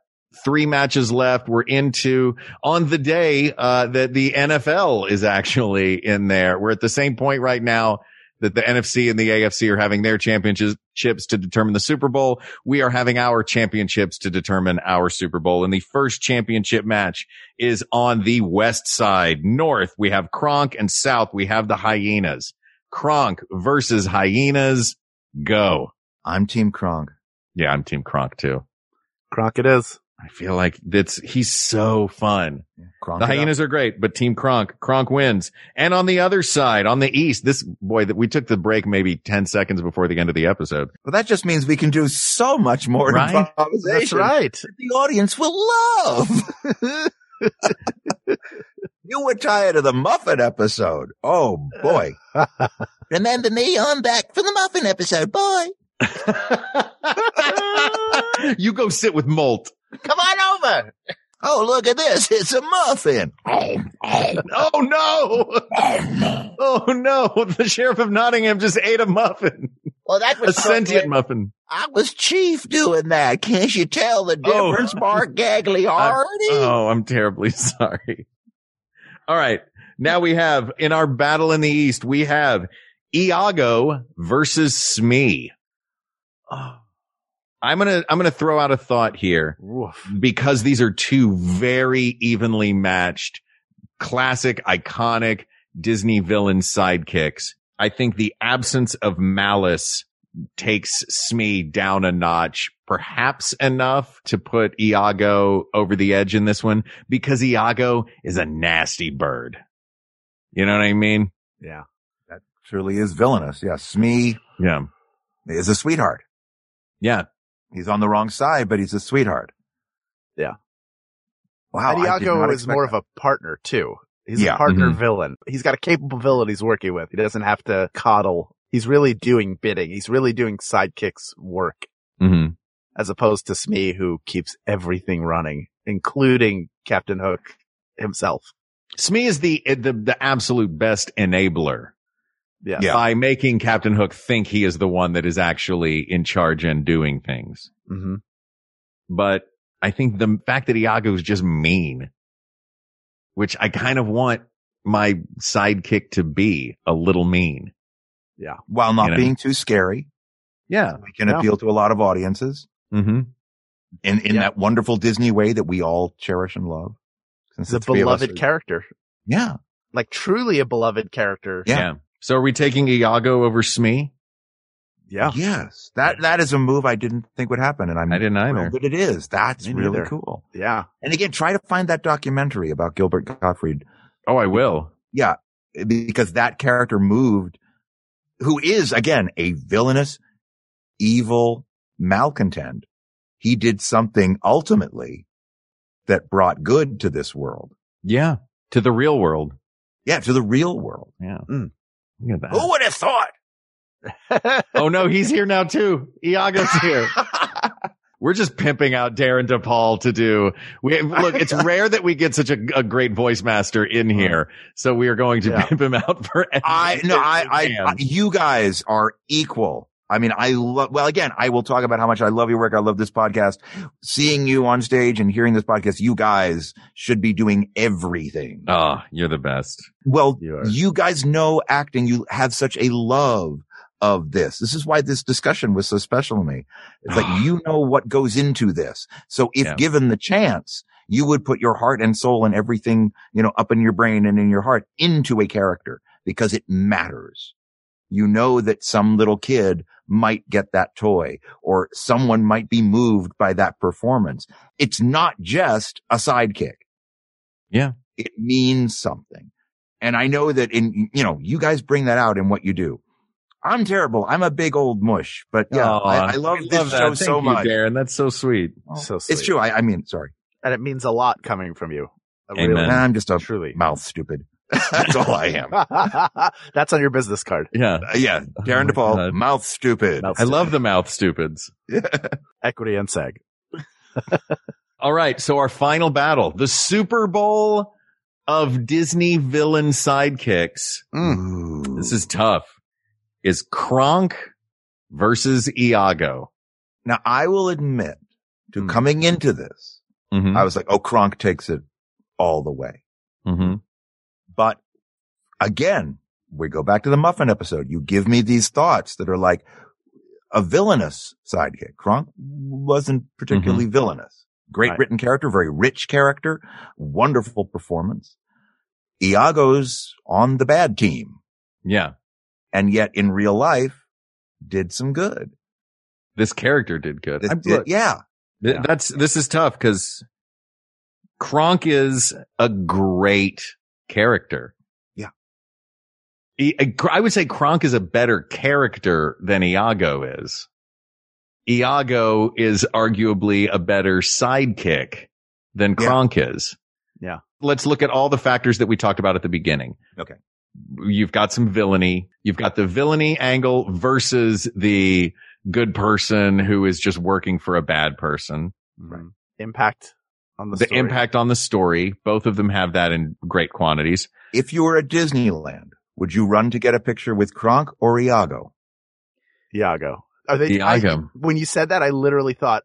three 0.43 0.65
matches 0.65 1.11
left. 1.11 1.49
We're 1.49 1.61
into 1.61 2.35
on 2.63 2.89
the 2.89 2.97
day, 2.97 3.53
uh, 3.57 3.87
that 3.87 4.13
the 4.13 4.31
NFL 4.31 5.09
is 5.09 5.23
actually 5.23 6.05
in 6.05 6.27
there. 6.27 6.59
We're 6.59 6.71
at 6.71 6.81
the 6.81 6.89
same 6.89 7.15
point 7.15 7.41
right 7.41 7.61
now 7.61 7.99
that 8.41 8.55
the 8.55 8.61
NFC 8.61 9.09
and 9.09 9.17
the 9.17 9.29
AFC 9.29 9.69
are 9.69 9.77
having 9.77 10.01
their 10.01 10.17
championships 10.17 11.25
to 11.27 11.37
determine 11.37 11.73
the 11.73 11.79
Super 11.79 12.09
Bowl. 12.09 12.41
We 12.65 12.81
are 12.81 12.89
having 12.89 13.17
our 13.17 13.43
championships 13.43 14.17
to 14.19 14.29
determine 14.29 14.79
our 14.83 15.09
Super 15.09 15.39
Bowl. 15.39 15.63
And 15.63 15.71
the 15.71 15.79
first 15.79 16.21
championship 16.21 16.83
match 16.83 17.27
is 17.57 17.85
on 17.91 18.23
the 18.23 18.41
west 18.41 18.87
side. 18.87 19.45
North, 19.45 19.93
we 19.97 20.09
have 20.09 20.31
Kronk 20.31 20.75
and 20.77 20.91
south, 20.91 21.29
we 21.33 21.45
have 21.45 21.67
the 21.67 21.77
Hyenas. 21.77 22.53
Kronk 22.91 23.41
versus 23.51 24.05
Hyenas. 24.05 24.95
Go. 25.43 25.93
I'm 26.25 26.45
Team 26.45 26.71
Kronk. 26.71 27.09
Yeah, 27.55 27.71
I'm 27.71 27.83
Team 27.83 28.03
Kronk 28.03 28.35
too. 28.37 28.65
Kronk 29.31 29.59
it 29.59 29.65
is. 29.65 29.99
I 30.23 30.27
feel 30.29 30.55
like 30.55 30.77
that's, 30.85 31.17
he's 31.21 31.51
so 31.51 32.07
fun. 32.07 32.63
The 33.05 33.25
hyenas 33.25 33.59
are 33.59 33.67
great, 33.67 33.99
but 33.99 34.13
Team 34.13 34.35
Kronk, 34.35 34.79
Kronk 34.79 35.09
wins. 35.09 35.51
And 35.75 35.93
on 35.93 36.05
the 36.05 36.19
other 36.19 36.43
side, 36.43 36.85
on 36.85 36.99
the 36.99 37.09
east, 37.11 37.43
this 37.43 37.63
boy 37.63 38.05
that 38.05 38.15
we 38.15 38.27
took 38.27 38.45
the 38.47 38.57
break 38.57 38.85
maybe 38.85 39.15
10 39.17 39.47
seconds 39.47 39.81
before 39.81 40.07
the 40.07 40.19
end 40.19 40.29
of 40.29 40.35
the 40.35 40.45
episode. 40.45 40.89
Well, 41.03 41.11
that 41.13 41.25
just 41.25 41.43
means 41.45 41.65
we 41.65 41.77
can 41.77 41.89
do 41.89 42.07
so 42.07 42.57
much 42.59 42.87
more 42.87 43.09
Right? 43.11 43.33
improvisation. 43.47 43.99
That's 43.99 44.13
right. 44.13 44.51
that 44.53 44.75
The 44.77 44.89
audience 44.95 45.39
will 45.39 45.67
love. 46.07 47.09
you 49.03 49.25
were 49.25 49.35
tired 49.35 49.75
of 49.75 49.83
the 49.83 49.93
muffin 49.93 50.39
episode. 50.39 51.09
Oh 51.23 51.69
boy. 51.81 52.13
Remember 53.09 53.49
me? 53.49 53.77
I'm 53.79 54.01
back 54.03 54.33
for 54.35 54.43
the 54.43 54.51
muffin 54.53 54.85
episode, 54.85 55.31
boy. 55.31 55.65
you 58.57 58.73
go 58.73 58.89
sit 58.89 59.13
with 59.13 59.25
Molt. 59.25 59.71
Come 60.03 60.19
on 60.19 60.57
over. 60.65 60.93
Oh, 61.43 61.63
look 61.65 61.87
at 61.87 61.97
this. 61.97 62.29
It's 62.31 62.53
a 62.53 62.61
muffin. 62.61 63.31
Oh 63.47 64.71
no! 64.75 65.59
Oh 66.59 66.85
no! 66.87 67.45
The 67.45 67.67
sheriff 67.67 67.97
of 67.99 68.11
Nottingham 68.11 68.59
just 68.59 68.77
ate 68.81 68.99
a 68.99 69.07
muffin. 69.07 69.71
Well, 70.05 70.19
that 70.19 70.39
was 70.39 70.57
A 70.57 70.61
sentient 70.61 71.07
muffin. 71.07 71.51
I 71.69 71.87
was 71.91 72.13
chief 72.13 72.67
doing 72.69 73.09
that. 73.09 73.41
Can't 73.41 73.73
you 73.73 73.85
tell 73.85 74.25
the 74.25 74.39
Oh. 74.43 74.71
difference, 74.71 74.93
Mark 74.93 75.35
Gagliardi? 75.35 76.25
Oh, 76.51 76.89
I'm 76.89 77.05
terribly 77.05 77.49
sorry. 77.51 78.27
All 79.27 79.35
right. 79.37 79.61
Now 79.97 80.19
we 80.19 80.35
have 80.35 80.71
in 80.77 80.91
our 80.91 81.07
battle 81.07 81.51
in 81.53 81.61
the 81.61 81.69
East, 81.69 82.03
we 82.05 82.25
have 82.25 82.67
Iago 83.15 84.03
versus 84.17 84.75
Smee. 84.77 85.51
Oh. 86.51 86.77
I'm 87.61 87.77
going 87.77 88.01
to, 88.01 88.05
I'm 88.09 88.17
going 88.17 88.29
to 88.31 88.35
throw 88.35 88.59
out 88.59 88.71
a 88.71 88.77
thought 88.77 89.15
here 89.15 89.57
because 90.19 90.63
these 90.63 90.81
are 90.81 90.91
two 90.91 91.35
very 91.37 92.17
evenly 92.19 92.73
matched 92.73 93.41
classic, 93.99 94.63
iconic 94.65 95.45
Disney 95.79 96.19
villain 96.21 96.59
sidekicks. 96.59 97.49
I 97.77 97.89
think 97.89 98.15
the 98.15 98.33
absence 98.41 98.95
of 98.95 99.19
malice 99.19 100.05
takes 100.57 101.03
Smee 101.09 101.61
down 101.61 102.05
a 102.05 102.11
notch, 102.11 102.71
perhaps 102.87 103.53
enough 103.53 104.19
to 104.25 104.37
put 104.37 104.79
Iago 104.79 105.65
over 105.73 105.95
the 105.95 106.13
edge 106.13 106.35
in 106.35 106.45
this 106.45 106.63
one 106.63 106.83
because 107.09 107.43
Iago 107.43 108.05
is 108.23 108.37
a 108.37 108.45
nasty 108.45 109.09
bird. 109.09 109.57
You 110.53 110.65
know 110.65 110.73
what 110.73 110.81
I 110.83 110.93
mean? 110.93 111.31
Yeah. 111.61 111.83
That 112.29 112.41
truly 112.65 112.97
is 112.97 113.13
villainous. 113.13 113.61
Yeah. 113.61 113.75
Smee 113.75 114.37
Yeah. 114.59 114.85
is 115.47 115.67
a 115.69 115.75
sweetheart. 115.75 116.23
Yeah. 116.99 117.23
He's 117.73 117.87
on 117.87 117.99
the 117.99 118.09
wrong 118.09 118.29
side, 118.29 118.67
but 118.69 118.79
he's 118.79 118.93
a 118.93 118.99
sweetheart. 118.99 119.51
Yeah. 120.37 120.55
Wow. 121.73 121.93
and 121.93 122.03
Iago 122.03 122.49
is 122.49 122.67
more 122.67 122.85
that. 122.87 122.95
of 122.95 123.03
a 123.15 123.19
partner 123.19 123.59
too. 123.63 123.95
He's 124.25 124.41
Yeah. 124.41 124.55
a 124.55 124.57
partner 124.57 124.89
Mhm. 124.91 124.95
villain. 124.95 125.35
He's 125.47 125.63
got 125.63 125.73
a 125.73 125.77
capable 125.77 126.17
villain 126.19 126.49
he's 126.49 126.61
working 126.63 126.93
with. 126.93 127.09
He 127.11 127.17
doesn't 127.17 127.41
have 127.43 127.63
to 127.65 127.89
coddle. 127.93 128.55
He's 128.71 128.87
really 128.87 129.13
doing 129.13 129.55
bidding. 129.55 129.89
He's 129.89 130.09
really 130.09 130.33
doing 130.33 130.57
sidekicks 130.57 131.33
work 131.37 131.85
Mm-hmm. 132.21 132.53
as 132.97 133.09
opposed 133.09 133.47
to 133.47 133.55
Smee 133.55 133.93
who 133.93 134.19
keeps 134.25 134.55
everything 134.67 135.23
running, 135.23 135.67
including 135.85 136.69
Captain 136.85 137.19
Hook 137.19 137.41
himself. 137.97 138.43
Smee 138.97 139.25
is 139.25 139.39
the, 139.39 139.63
the, 139.65 139.93
the 139.93 140.17
absolute 140.21 140.77
best 140.77 141.11
enabler 141.17 141.91
Yeah. 142.63 142.79
Yeah. 142.81 142.93
by 142.93 143.13
making 143.15 143.59
Captain 143.59 143.93
Hook 143.95 144.13
think 144.13 144.47
he 144.47 144.63
is 144.63 144.77
the 144.77 144.87
one 144.87 145.13
that 145.13 145.25
is 145.25 145.37
actually 145.37 145.99
in 145.99 146.23
charge 146.23 146.63
and 146.63 146.85
doing 146.85 147.19
things. 147.21 147.71
hmm 147.87 148.15
But 149.09 149.43
I 149.81 149.91
think 149.91 150.19
the 150.19 150.39
fact 150.45 150.67
that 150.67 150.75
Iago 150.75 151.13
is 151.15 151.23
just 151.23 151.41
mean, 151.43 152.11
which 153.33 153.57
I 153.59 153.69
kind 153.69 153.97
of 153.97 154.07
want 154.07 154.41
my 154.85 155.15
sidekick 155.39 156.11
to 156.11 156.23
be 156.23 156.77
a 156.85 156.93
little 156.93 157.25
mean. 157.25 157.73
Yeah. 158.37 158.57
while 158.67 158.93
not 158.93 159.05
you 159.05 159.11
know. 159.11 159.17
being 159.17 159.35
too 159.35 159.53
scary. 159.53 160.07
Yeah. 160.67 160.97
We 161.03 161.11
can 161.11 161.27
Yeah. 161.27 161.37
appeal 161.39 161.57
to 161.57 161.69
a 161.69 161.71
lot 161.73 161.91
of 161.91 161.99
audiences 162.01 162.67
Mm-hmm. 162.93 163.21
in, 164.03 164.19
in 164.19 164.35
Yeah. 164.35 164.41
that 164.41 164.57
wonderful 164.57 164.97
Disney 164.97 165.29
way 165.31 165.53
that 165.53 165.63
we 165.65 165.81
all 165.81 166.13
cherish 166.17 166.55
and 166.55 166.67
love. 166.67 166.95
Since 167.55 167.67
He's 167.69 167.73
the 167.73 167.79
three 167.79 168.01
of 168.01 168.07
us 168.07 168.19
beloved 168.21 168.31
are- 168.37 168.39
character. 168.39 168.85
Yeah. 169.25 169.57
Like 169.93 170.09
truly 170.09 170.59
a 170.59 170.65
beloved 170.65 171.11
character. 171.11 171.63
Yeah. 171.67 171.95
So 172.21 172.35
are 172.35 172.41
we 172.41 172.53
taking 172.53 172.87
Iago 172.87 173.43
over 173.43 173.61
Smee? 173.63 174.13
Yeah. 175.09 175.31
Yes. 175.35 175.91
That, 175.95 176.21
that 176.21 176.39
is 176.39 176.53
a 176.53 176.59
move 176.59 176.85
I 176.85 176.95
didn't 176.95 177.25
think 177.35 177.49
would 177.49 177.59
happen. 177.59 177.89
And 177.89 177.99
I'm 177.99 178.13
I 178.13 178.17
didn't 178.17 178.37
either. 178.37 178.69
But 178.69 178.85
it 178.85 178.93
is. 178.93 179.27
That's 179.27 179.67
Me 179.67 179.73
really 179.73 179.97
neither. 179.97 180.05
cool. 180.05 180.43
Yeah. 180.53 180.85
And 181.01 181.13
again, 181.13 181.31
try 181.31 181.51
to 181.51 181.59
find 181.67 181.89
that 181.89 182.01
documentary 182.01 182.69
about 182.69 182.95
Gilbert 182.95 183.25
Gottfried. 183.25 183.83
Oh, 184.25 184.37
I 184.37 184.45
will. 184.45 184.91
Yeah. 185.11 185.35
Because 185.73 186.33
that 186.33 186.59
character 186.59 186.97
moved, 186.99 187.57
who 188.39 188.59
is 188.59 188.93
again 188.93 189.29
a 189.35 189.51
villainous, 189.53 190.17
evil 190.99 191.65
malcontent. 191.99 192.85
He 193.37 193.55
did 193.55 193.81
something 193.81 194.37
ultimately 194.43 195.25
that 196.05 196.29
brought 196.29 196.63
good 196.63 197.01
to 197.01 197.09
this 197.09 197.35
world. 197.35 197.73
Yeah. 198.03 198.37
To 198.71 198.79
the 198.81 198.91
real 198.91 199.17
world. 199.19 199.53
Yeah. 200.05 200.19
To 200.21 200.31
the 200.31 200.41
real 200.41 200.79
world. 200.79 201.11
Yeah. 201.19 201.39
Mm. 201.49 201.71
Look 202.21 202.35
at 202.35 202.41
that. 202.41 202.51
Who 202.51 202.69
would 202.69 202.81
have 202.81 202.93
thought? 202.93 203.29
oh 204.75 204.89
no, 204.89 205.07
he's 205.07 205.29
here 205.29 205.45
now 205.45 205.63
too. 205.63 206.09
Iago's 206.25 206.71
here. 206.81 207.07
We're 208.19 208.33
just 208.33 208.55
pimping 208.55 208.93
out 208.93 209.15
Darin 209.15 209.47
De 209.47 209.57
Paul 209.59 209.97
to 209.99 210.11
do. 210.11 210.51
We 210.83 211.01
look. 211.01 211.33
It's 211.35 211.53
rare 211.63 211.89
that 211.89 212.03
we 212.03 212.13
get 212.13 212.35
such 212.35 212.51
a, 212.51 212.57
a 212.75 212.83
great 212.83 213.13
voice 213.13 213.41
master 213.41 213.83
in 213.83 214.09
here, 214.11 214.49
so 214.75 214.93
we 214.93 215.07
are 215.07 215.15
going 215.15 215.41
to 215.41 215.49
Yeah. 215.49 215.65
pimp 215.65 215.81
him 215.81 215.95
out 215.95 216.27
for. 216.27 216.45
I 216.63 217.01
no, 217.03 217.17
I, 217.17 217.45
I. 217.49 217.77
I, 217.83 217.95
you 217.97 218.29
guys 218.31 218.83
are 218.85 219.13
equal. 219.27 219.89
I 220.11 220.19
mean, 220.19 220.33
I 220.37 220.51
love, 220.51 220.91
well, 220.91 221.07
again, 221.07 221.31
I 221.37 221.49
will 221.49 221.63
talk 221.63 221.83
about 221.83 221.99
how 221.99 222.05
much 222.07 222.21
I 222.21 222.27
love 222.27 222.49
your 222.49 222.59
work. 222.59 222.73
I 222.73 222.79
love 222.79 222.97
this 222.97 223.09
podcast. 223.09 223.57
Seeing 224.03 224.45
you 224.45 224.65
on 224.67 224.81
stage 224.81 225.19
and 225.19 225.31
hearing 225.31 225.53
this 225.53 225.63
podcast, 225.63 225.99
you 225.99 226.13
guys 226.15 226.73
should 226.93 227.21
be 227.21 227.33
doing 227.33 227.69
everything. 227.75 228.63
Oh, 228.67 229.01
you're 229.11 229.29
the 229.29 229.37
best. 229.37 229.81
Well, 230.05 230.37
You 230.41 230.61
you 230.67 230.93
guys 230.93 231.25
know 231.25 231.61
acting. 231.69 232.07
You 232.07 232.25
have 232.29 232.53
such 232.53 232.77
a 232.77 232.89
love 232.89 233.61
of 234.01 234.31
this. 234.31 234.57
This 234.59 234.73
is 234.73 234.85
why 234.85 235.01
this 235.01 235.23
discussion 235.23 235.73
was 235.73 235.87
so 235.87 235.97
special 235.97 236.37
to 236.37 236.43
me. 236.43 236.65
It's 237.03 237.15
like, 237.15 237.27
you 237.43 237.61
know 237.65 237.79
what 237.79 238.07
goes 238.09 238.35
into 238.35 238.73
this. 238.73 239.07
So 239.29 239.49
if 239.53 239.65
Yeah. 239.65 239.75
given 239.75 240.09
the 240.09 240.17
chance, 240.17 240.83
you 241.07 241.25
would 241.25 241.45
put 241.45 241.59
your 241.59 241.75
heart 241.75 242.01
and 242.01 242.17
soul 242.17 242.45
and 242.45 242.55
everything, 242.55 243.11
you 243.33 243.43
know, 243.43 243.51
up 243.57 243.71
in 243.71 243.79
your 243.79 243.91
brain 243.91 244.25
and 244.25 244.39
in 244.39 244.49
your 244.49 244.61
heart 244.61 244.87
into 244.97 245.39
a 245.39 245.47
character 245.47 246.01
because 246.25 246.53
it 246.53 246.63
matters. 246.67 247.53
You 248.09 248.27
know 248.27 248.59
that 248.59 248.83
some 248.83 249.17
little 249.17 249.37
kid 249.37 249.85
might 250.11 250.47
get 250.49 250.65
that 250.73 250.95
toy 250.95 251.39
or 251.63 251.89
someone 251.93 252.43
might 252.43 252.69
be 252.69 252.81
moved 252.81 253.31
by 253.39 253.53
that 253.53 253.79
performance. 253.79 254.45
It's 254.77 255.01
not 255.01 255.39
just 255.41 256.01
a 256.09 256.17
sidekick. 256.17 256.75
Yeah. 257.69 257.93
It 258.17 258.31
means 258.37 258.97
something. 258.97 259.51
And 260.01 260.15
I 260.15 260.27
know 260.27 260.51
that 260.51 260.71
in, 260.71 261.09
you 261.13 261.23
know, 261.23 261.39
you 261.41 261.57
guys 261.57 261.81
bring 261.81 262.05
that 262.05 262.17
out 262.17 262.37
in 262.37 262.49
what 262.49 262.65
you 262.65 262.73
do. 262.73 263.01
I'm 263.63 263.85
terrible. 263.85 264.25
I'm 264.27 264.41
a 264.41 264.49
big 264.51 264.75
old 264.75 265.01
mush, 265.03 265.45
but 265.51 265.67
yeah, 265.71 265.87
Aw, 265.89 265.99
I, 265.99 266.31
I 266.33 266.35
love 266.37 266.59
this 266.67 266.91
that. 266.91 266.97
show 266.97 267.05
Thank 267.13 267.17
so 267.17 267.35
you, 267.37 267.41
much. 267.43 267.65
Darin. 267.65 267.93
That's 267.93 268.13
so 268.13 268.29
sweet. 268.29 268.71
so 268.95 269.19
sweet. 269.19 269.33
It's 269.35 269.45
true. 269.45 269.59
I, 269.59 269.77
I 269.77 269.81
mean, 269.81 270.05
sorry. 270.05 270.31
and 270.63 270.73
it 270.73 270.79
means 270.79 271.05
a 271.05 271.11
lot 271.11 271.43
coming 271.43 271.75
from 271.75 271.91
you. 271.91 272.07
Amen. 272.51 272.69
real- 272.71 272.79
I'm 272.79 273.13
just 273.13 273.29
a 273.29 273.37
truly. 273.37 273.73
mouth 273.75 273.99
stupid. 273.99 274.45
That's 274.91 275.15
all 275.15 275.33
I 275.33 275.47
am. 275.47 275.69
That's 276.73 276.93
on 276.93 277.01
your 277.01 277.09
business 277.09 277.43
card. 277.43 277.67
Yeah. 277.73 277.95
Uh, 277.95 278.17
yeah. 278.17 278.41
Darin 278.63 278.87
De 278.87 278.93
Paul, 278.93 279.15
God. 279.15 279.33
mouth 279.33 279.63
stupid. 279.65 280.23
Mouth 280.23 280.39
I 280.39 280.43
love 280.43 280.71
the 280.71 280.79
mouth 280.79 281.09
stupids. 281.09 281.71
Equity 282.63 282.95
and 282.95 283.09
SAG. 283.09 283.39
All 284.99 285.13
right. 285.13 285.39
So 285.39 285.57
our 285.57 285.69
final 285.69 286.09
battle, 286.09 286.51
the 286.51 286.67
Super 286.67 287.27
Bowl 287.27 287.93
of 288.47 288.85
Disney 288.85 289.37
villain 289.37 289.89
sidekicks. 289.89 290.97
Ooh. 291.15 291.83
This 291.97 292.11
is 292.11 292.25
tough. 292.25 292.65
Is 293.43 293.63
Kronk 293.63 294.35
versus 295.09 295.69
Iago. 295.77 296.51
Now 297.05 297.19
I 297.25 297.47
will 297.47 297.69
admit 297.69 298.17
to 298.73 298.81
Hmm. 298.81 298.87
coming 298.87 299.23
into 299.23 299.53
this, 299.53 299.99
Mm-hmm. 300.33 300.55
I 300.55 300.63
was 300.63 300.77
like, 300.77 300.85
oh, 300.87 300.97
Kronk 300.99 301.37
takes 301.39 301.69
it 301.69 301.81
all 302.37 302.63
the 302.63 302.71
way. 302.71 303.03
mm-hmm. 303.45 303.75
But 304.61 304.77
again, 305.59 306.19
we 306.55 306.69
go 306.69 306.83
back 306.83 307.01
to 307.03 307.09
the 307.09 307.17
muffin 307.17 307.49
episode. 307.49 307.87
You 307.89 307.99
give 307.99 308.27
me 308.27 308.41
these 308.43 308.69
thoughts 308.69 309.15
that 309.15 309.27
are 309.27 309.37
like 309.39 309.65
a 310.53 310.61
villainous 310.61 311.33
sidekick. 311.51 311.95
Kronk 311.97 312.29
wasn't 312.37 313.23
particularly 313.39 313.85
mm-hmm. 313.85 313.93
villainous. 313.93 314.45
Great 314.71 314.89
Right. 314.91 314.99
written 314.99 315.17
character, 315.17 315.49
very 315.49 315.71
rich 315.71 316.07
character, 316.07 316.61
wonderful 316.95 317.65
performance. 317.65 318.37
Iago's 319.19 320.13
on 320.27 320.57
the 320.57 320.65
bad 320.65 320.95
team 320.95 321.39
Yeah. 321.83 322.11
and 322.71 322.93
yet 322.93 323.09
in 323.15 323.31
real 323.31 323.55
life 323.55 324.05
did 324.65 324.93
some 324.93 325.11
good. 325.11 325.53
This 326.35 326.53
character 326.53 326.99
did 326.99 327.23
good. 327.23 327.41
This 327.41 327.55
did- 327.63 327.87
yeah. 327.87 328.19
th- 328.63 328.77
That's, 328.85 329.07
this 329.07 329.35
is 329.35 329.47
tough 329.47 329.73
because 329.73 330.23
Kronk 331.39 331.87
is 331.87 332.35
a 332.59 332.69
great 332.69 333.63
character. 334.11 334.75
Yeah. 335.15 335.29
I 336.59 336.93
I 337.09 337.19
would 337.19 337.33
say 337.33 337.45
Kronk 337.45 337.83
is 337.83 337.93
a 337.93 337.99
better 337.99 338.41
character 338.41 339.37
than 339.41 339.63
Iago 339.63 340.23
is. 340.23 340.67
Iago 341.69 342.51
is 342.57 342.85
arguably 342.93 343.69
a 343.71 343.79
better 343.79 344.19
sidekick 344.19 345.27
than 345.75 345.95
Yeah. 345.97 346.05
Kronk 346.05 346.37
is. 346.37 346.77
Yeah. 347.19 347.39
Let's 347.61 347.85
look 347.85 348.01
at 348.01 348.09
all 348.09 348.29
the 348.29 348.37
factors 348.37 348.79
that 348.79 348.87
we 348.87 348.97
talked 348.97 349.19
about 349.19 349.35
at 349.35 349.43
the 349.43 349.49
beginning. 349.49 349.95
Okay. 350.19 350.35
You've 351.03 351.31
got 351.31 351.53
some 351.53 351.69
villainy. 351.69 352.29
You've 352.43 352.55
got 352.57 352.75
the 352.75 352.87
villainy 352.87 353.37
angle 353.39 353.91
versus 353.91 354.69
the 354.75 355.33
good 355.69 355.93
person 355.93 356.57
who 356.59 356.85
is 356.85 356.99
just 356.99 357.17
working 357.17 357.59
for 357.59 357.75
a 357.75 357.81
bad 357.81 358.17
person. 358.17 358.73
Right. 358.97 359.23
Impact 359.59 360.15
on 360.61 360.69
the, 360.69 360.77
The 360.77 360.85
story. 360.85 360.99
impact 360.99 361.35
on 361.35 361.47
the 361.47 361.55
story. 361.55 362.13
Both 362.23 362.45
of 362.45 362.55
them 362.55 362.69
have 362.69 362.93
that 362.93 363.11
in 363.11 363.35
great 363.47 363.71
quantities. 363.71 364.29
If 364.53 364.71
you 364.73 364.83
were 364.83 364.97
at 364.97 365.07
Disneyland, 365.07 365.91
would 366.15 366.33
you 366.33 366.45
run 366.45 366.71
to 366.71 366.79
get 366.79 366.93
a 366.95 366.99
picture 366.99 367.33
with 367.35 367.53
Kronk 367.53 367.89
or 367.99 368.19
Iago? 368.19 368.73
Iago. 369.75 370.25
Are 370.47 370.57
they? 370.57 370.79
I- 370.79 370.97
Iago. 370.97 371.29
when 371.33 371.57
you 371.57 371.65
said 371.65 371.89
that, 371.89 372.03
I 372.03 372.09
literally 372.09 372.53
thought, 372.53 372.83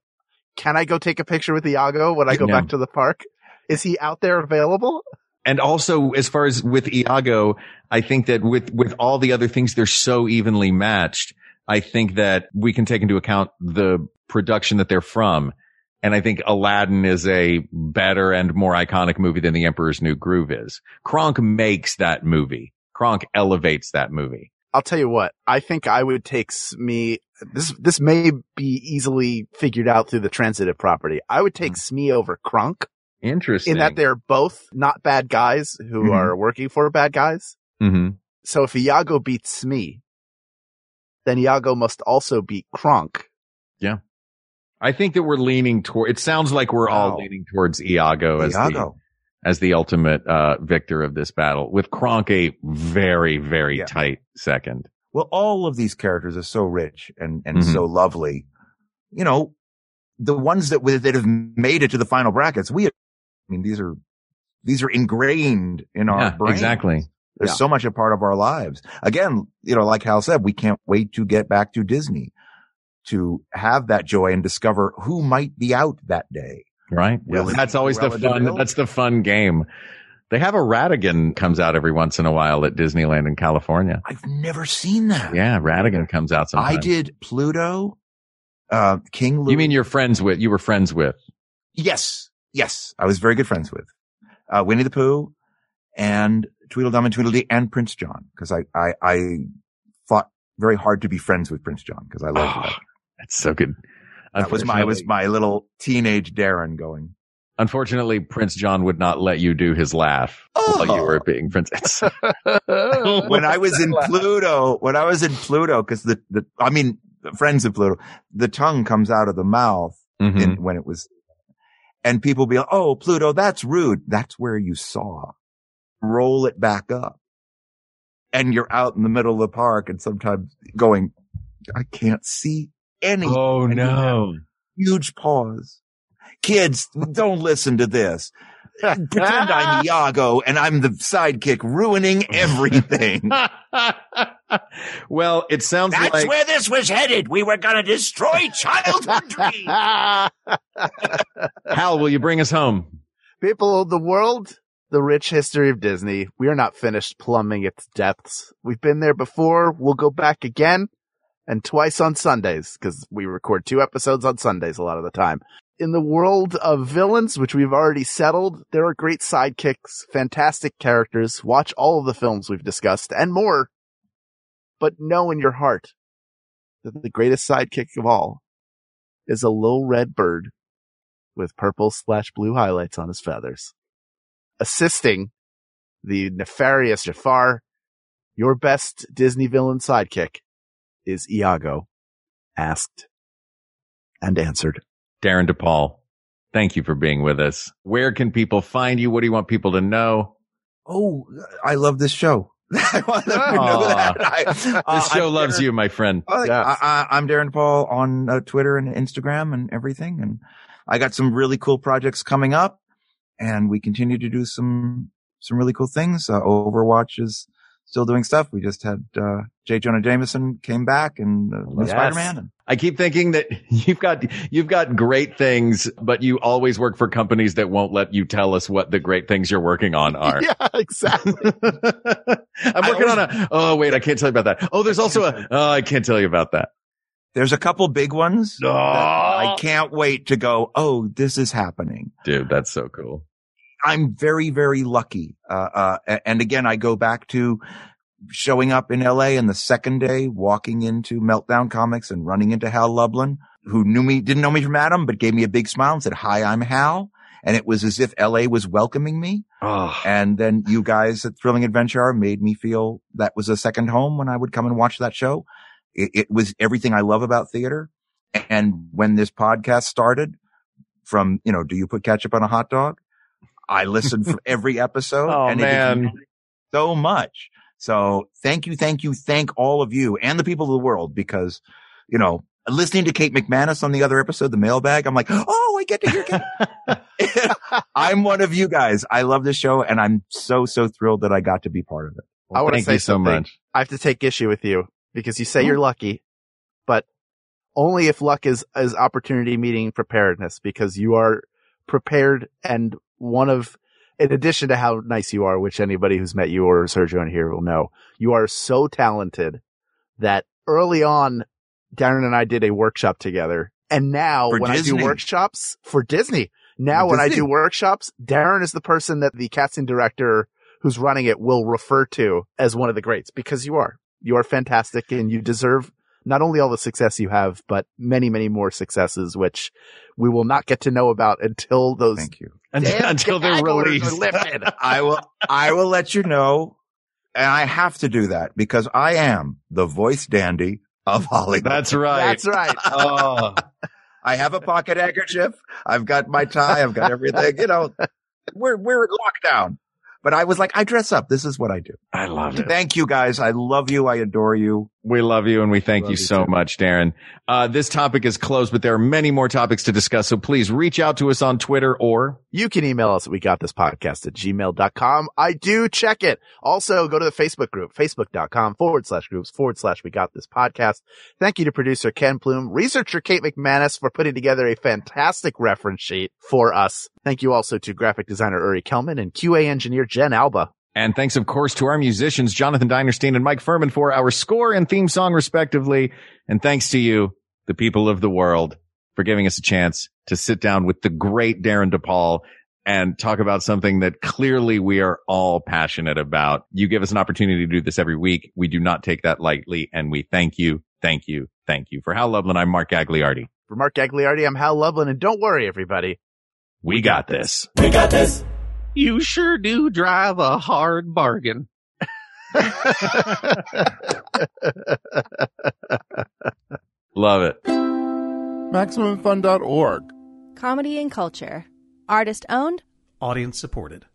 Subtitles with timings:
[0.56, 2.60] "Can I go take a picture with Iago when I go Yeah.
[2.60, 3.20] back to the park?
[3.68, 5.02] Is he out there available?"
[5.44, 7.56] And also, as far as with Iago,
[7.90, 11.34] I think that with, with all the other things, they're so evenly matched.
[11.68, 15.52] I think that we can take into account the production that they're from.
[16.02, 20.14] And I think Aladdin is a better and more iconic movie than The Emperor's New
[20.14, 20.80] Groove is.
[21.04, 22.72] Kronk makes that movie.
[22.94, 24.52] Kronk elevates that movie.
[24.74, 25.32] I'll tell you what.
[25.46, 27.18] I think I would take me,
[27.52, 31.20] This this may be easily figured out through the transitive property.
[31.28, 32.86] I would take Smee over Kronk
[33.22, 33.72] Interesting.
[33.72, 36.14] in that they're both not bad guys who Mhm.
[36.14, 37.56] are working for bad guys.
[37.80, 38.10] hmm
[38.44, 40.02] So if Iago beats Smee,
[41.24, 43.28] then Iago must also beat Kronk.
[44.80, 48.52] I think that we're leaning toward, it sounds like we're all leaning towards Iago as
[48.52, 48.92] the,
[49.44, 53.86] as the ultimate, uh, victor of this battle with Kronk a very, very Yeah.
[53.86, 54.88] tight second.
[55.12, 57.72] Well, all of these characters are so rich and, and Mhm.
[57.72, 58.44] so lovely.
[59.12, 59.54] You know,
[60.18, 62.90] the ones that, that have made it to the final brackets, we, I
[63.48, 63.94] mean, these are,
[64.62, 66.54] these are ingrained in our Yeah, brains.
[66.56, 67.04] exactly.
[67.38, 67.54] They're Yeah.
[67.54, 68.82] so much a part of our lives.
[69.02, 72.32] Again, you know, like Hal said, we can't wait to get back to Disney
[73.06, 76.64] to have that joy and discover who might be out that day.
[76.90, 77.20] Right.
[77.26, 78.44] Will it that's always the fun.
[78.44, 79.64] de That's the fun game.
[80.30, 84.02] They have a Ratigan comes out every once in a while at Disneyland in California.
[84.04, 85.34] I've never seen that.
[85.34, 86.76] Yeah, Ratigan comes out sometimes.
[86.76, 87.96] I did Pluto,
[88.70, 89.52] uh, King Louis.
[89.52, 90.40] You mean you're friends with?
[90.40, 91.14] You were friends with?
[91.74, 92.28] Yes.
[92.52, 92.92] Yes.
[92.98, 93.86] I was very good friends with,
[94.52, 95.32] uh, Winnie the Pooh
[95.96, 98.26] and Tweedledum and Tweedledee and Prince John.
[98.38, 99.36] Cause I, I, I
[100.08, 100.28] fought
[100.58, 102.80] very hard to be friends with Prince John because I loved Oh, that.
[103.18, 103.74] That's so good.
[104.34, 107.14] That was my, was my little teenage Darin going.
[107.58, 111.04] Unfortunately, Prince John would not let you do his laugh while you Oh.
[111.04, 112.00] were being princess.
[112.66, 116.98] when I was in Pluto, when I was in Pluto, cause the, the, I mean,
[117.36, 117.96] friends of Pluto,
[118.34, 120.40] the tongue comes out of the mouth Mhm.
[120.42, 121.08] in, when it was,
[122.04, 124.02] and people be like, Oh, Pluto, that's rude.
[124.06, 125.32] That's where you saw.
[126.02, 127.18] Roll it back up.
[128.34, 131.12] and you're out in the middle of the park and sometimes going,
[131.74, 132.68] I can't see
[133.02, 133.26] any.
[133.26, 134.34] Oh no.
[134.76, 135.80] Huge pause.
[136.42, 138.30] Kids, don't listen to this.
[138.80, 143.30] Pretend I'm Iago and I'm the sidekick ruining everything.
[145.08, 147.28] well, it sounds like That's like where this was headed.
[147.28, 149.66] We were going to destroy childhood dreams.
[151.66, 153.00] Hal, will you bring us home?
[153.40, 154.58] People of the world,
[154.90, 156.28] the rich history of Disney.
[156.38, 158.52] We are not finished plumbing its depths.
[158.62, 159.72] We've been there before.
[159.72, 160.88] We'll go back again
[161.46, 165.10] and twice on Sundays because we record two episodes on Sundays a lot of the
[165.10, 165.40] time.
[165.78, 171.44] In the world of villains, which we've already settled, there are great sidekicks, fantastic characters.
[171.44, 173.68] Watch all of the films we've discussed and more.
[174.80, 175.92] But know in your heart
[176.82, 178.40] that the greatest sidekick of all
[179.26, 180.50] is a little red bird
[181.34, 183.74] with purple slash blue highlights on his feathers.
[184.58, 185.30] Assisting
[186.02, 187.60] the nefarious Jafar,
[188.34, 190.38] your best Disney villain sidekick
[191.06, 191.86] is Iago,
[192.56, 193.06] asked
[194.20, 194.80] and answered.
[195.22, 196.02] Darin De Paul,
[196.52, 197.72] thank you for being with us.
[197.82, 199.10] Where can people find you?
[199.10, 200.36] What do you want people to know?
[200.86, 201.26] Oh,
[201.64, 202.52] I love this show.
[202.74, 204.16] I want them to know that.
[204.20, 204.44] I,
[204.86, 206.22] uh, this show I'm loves Darin- you, my friend.
[206.26, 210.20] Oh, I, I, I'm Darin Paul on uh, Twitter and Instagram and everything.
[210.20, 210.40] And
[210.88, 212.80] I got some really cool projects coming up
[213.38, 215.10] and we continue to do some,
[215.40, 216.28] some really cool things.
[216.28, 217.46] Uh, Overwatch is
[217.86, 218.48] still doing stuff.
[218.52, 219.78] We just had, uh, J.
[219.78, 221.90] Jonah Jameson came back and uh, Yes.
[221.90, 222.38] Spider-Man.
[222.38, 226.96] And I keep thinking that you've got you've got great things, but you always work
[226.96, 230.14] for companies that won't let you tell us what the great things you're working on
[230.28, 230.42] are.
[230.42, 231.32] Yeah, exactly.
[231.62, 233.48] I'm working on a.
[233.50, 234.68] Oh wait, I can't tell you about that.
[234.72, 235.46] Oh, there's also a.
[235.50, 236.70] Oh, I can't tell you about that.
[237.34, 238.56] there's a couple big ones.
[238.60, 240.70] that I can't wait to go.
[240.74, 242.12] Oh, this is happening.
[242.24, 243.24] Dude, that's so cool.
[243.86, 245.36] I'm very, very lucky.
[245.48, 247.60] Uh, uh, and again, I go back to
[248.30, 252.68] showing up in LA and the second day walking into Meltdown Comics and running into
[252.68, 255.68] Hal Lublin, who knew me, didn't know me from Adam, but gave me a big
[255.68, 257.10] smile and said, hi, I'm Hal.
[257.44, 259.44] And it was as if LA was welcoming me.
[259.62, 263.56] Oh, And then you guys at Thrilling Adventure Hour made me feel that was a
[263.56, 265.44] second home when I would come and watch that show.
[265.94, 267.88] It, it was everything I love about theater.
[268.50, 270.34] And when this podcast started
[271.04, 272.98] from, you know, do you put ketchup on a hot dog?
[273.68, 276.02] I listened for every episode Oh, and man.
[276.04, 276.16] meant
[276.72, 277.50] so much.
[277.78, 281.14] So thank you, thank you, thank all of you and the people of the world
[281.14, 281.60] because,
[282.08, 285.76] you know, listening to Kate McManus on the other episode, the mailbag, I'm like, oh,
[285.78, 287.50] I get to hear Kate.
[287.94, 289.04] I'm one of you guys.
[289.10, 292.06] I love this show and I'm so, so thrilled that I got to be part
[292.06, 292.24] of it.
[292.54, 293.58] I want to say so much.
[293.74, 295.68] I have to take issue with you because you say hmm?
[295.68, 296.22] you're lucky,
[296.86, 297.04] but
[297.74, 301.42] only if luck is, is opportunity meeting preparedness because you are
[301.86, 303.76] prepared and one of,
[304.18, 307.30] in addition to how nice you are, which anybody who's met you or Sergio in
[307.30, 309.60] here will know, you are so talented
[310.18, 311.44] that early on,
[311.94, 313.72] Darin and I did a workshop together.
[313.90, 318.12] And now For when I do workshops for Disney, now For when I do workshops,
[318.22, 320.48] Darin is the person that the casting director
[320.80, 323.98] who's running it will refer to as one of the greats because you are.
[324.20, 325.92] You are fantastic and you deserve
[326.26, 329.72] not only all the success you have, but many, many more successes, which
[330.16, 332.52] we will not get to know about until those Thank you.
[332.76, 334.22] Until, until they're released.
[334.82, 336.76] I will, I will let you know.
[337.34, 341.64] And I have to do that because I am the voice dandy of Hollywood.
[341.64, 342.18] That's right.
[342.18, 342.74] That's right.
[342.84, 343.54] Oh,
[344.22, 345.54] I have a pocket handkerchief.
[345.86, 346.82] I've got my tie.
[346.82, 347.56] I've got everything.
[347.58, 347.94] You know,
[348.52, 349.78] we're, we're in lockdown.
[350.22, 351.28] But I was like, I dress up.
[351.28, 351.94] This is what I do.
[352.12, 352.66] I love it.
[352.66, 353.38] Thank you guys.
[353.38, 354.08] I love you.
[354.08, 354.90] I adore you.
[355.08, 357.14] We love you and we thank Love you so much, Darin.
[357.46, 360.26] Uh, this topic is closed, but there are many more topics to discuss.
[360.26, 363.60] So please reach out to us on Twitter or You can email us we got
[363.60, 365.28] this podcast at gmail.com.
[365.36, 366.40] I do check it.
[366.60, 370.48] Also go to the Facebook group, facebook.com forward slash groups forward slash we got this
[370.48, 371.02] podcast.
[371.38, 376.02] Thank you to producer Ken Plume, researcher Kate McManus for putting together a fantastic reference
[376.02, 377.08] sheet for us.
[377.22, 380.72] Thank you also to graphic designer Uri Kelman and QA engineer Jen Alba.
[380.96, 384.72] And thanks, of course, to our musicians, Jonathan Dinerstein and Mike Furman for our score
[384.72, 386.10] and theme song, respectively.
[386.48, 387.36] And thanks to you,
[387.66, 388.78] the people of the world,
[389.14, 392.44] for giving us a chance to sit down with the great Darin De Paul
[392.86, 396.64] and talk about something that clearly we are all passionate about.
[396.72, 398.52] You give us an opportunity to do this every week.
[398.56, 399.90] We do not take that lightly.
[399.92, 402.00] And we thank you, thank you, thank you.
[402.04, 403.48] For Hal Lublin, I'm Mark Gagliardi.
[403.68, 406.20] For Mark Gagliardi, I'm Hal Lublin and don't worry, everybody.
[406.82, 407.68] We got this.
[407.76, 408.42] We got this.
[408.96, 411.68] You sure do drive a hard bargain.
[417.14, 417.62] Love it.
[418.72, 420.02] MaximumFun.org.
[420.56, 421.66] Comedy and culture.
[422.08, 422.84] Artist owned.
[423.20, 424.06] Audience supported.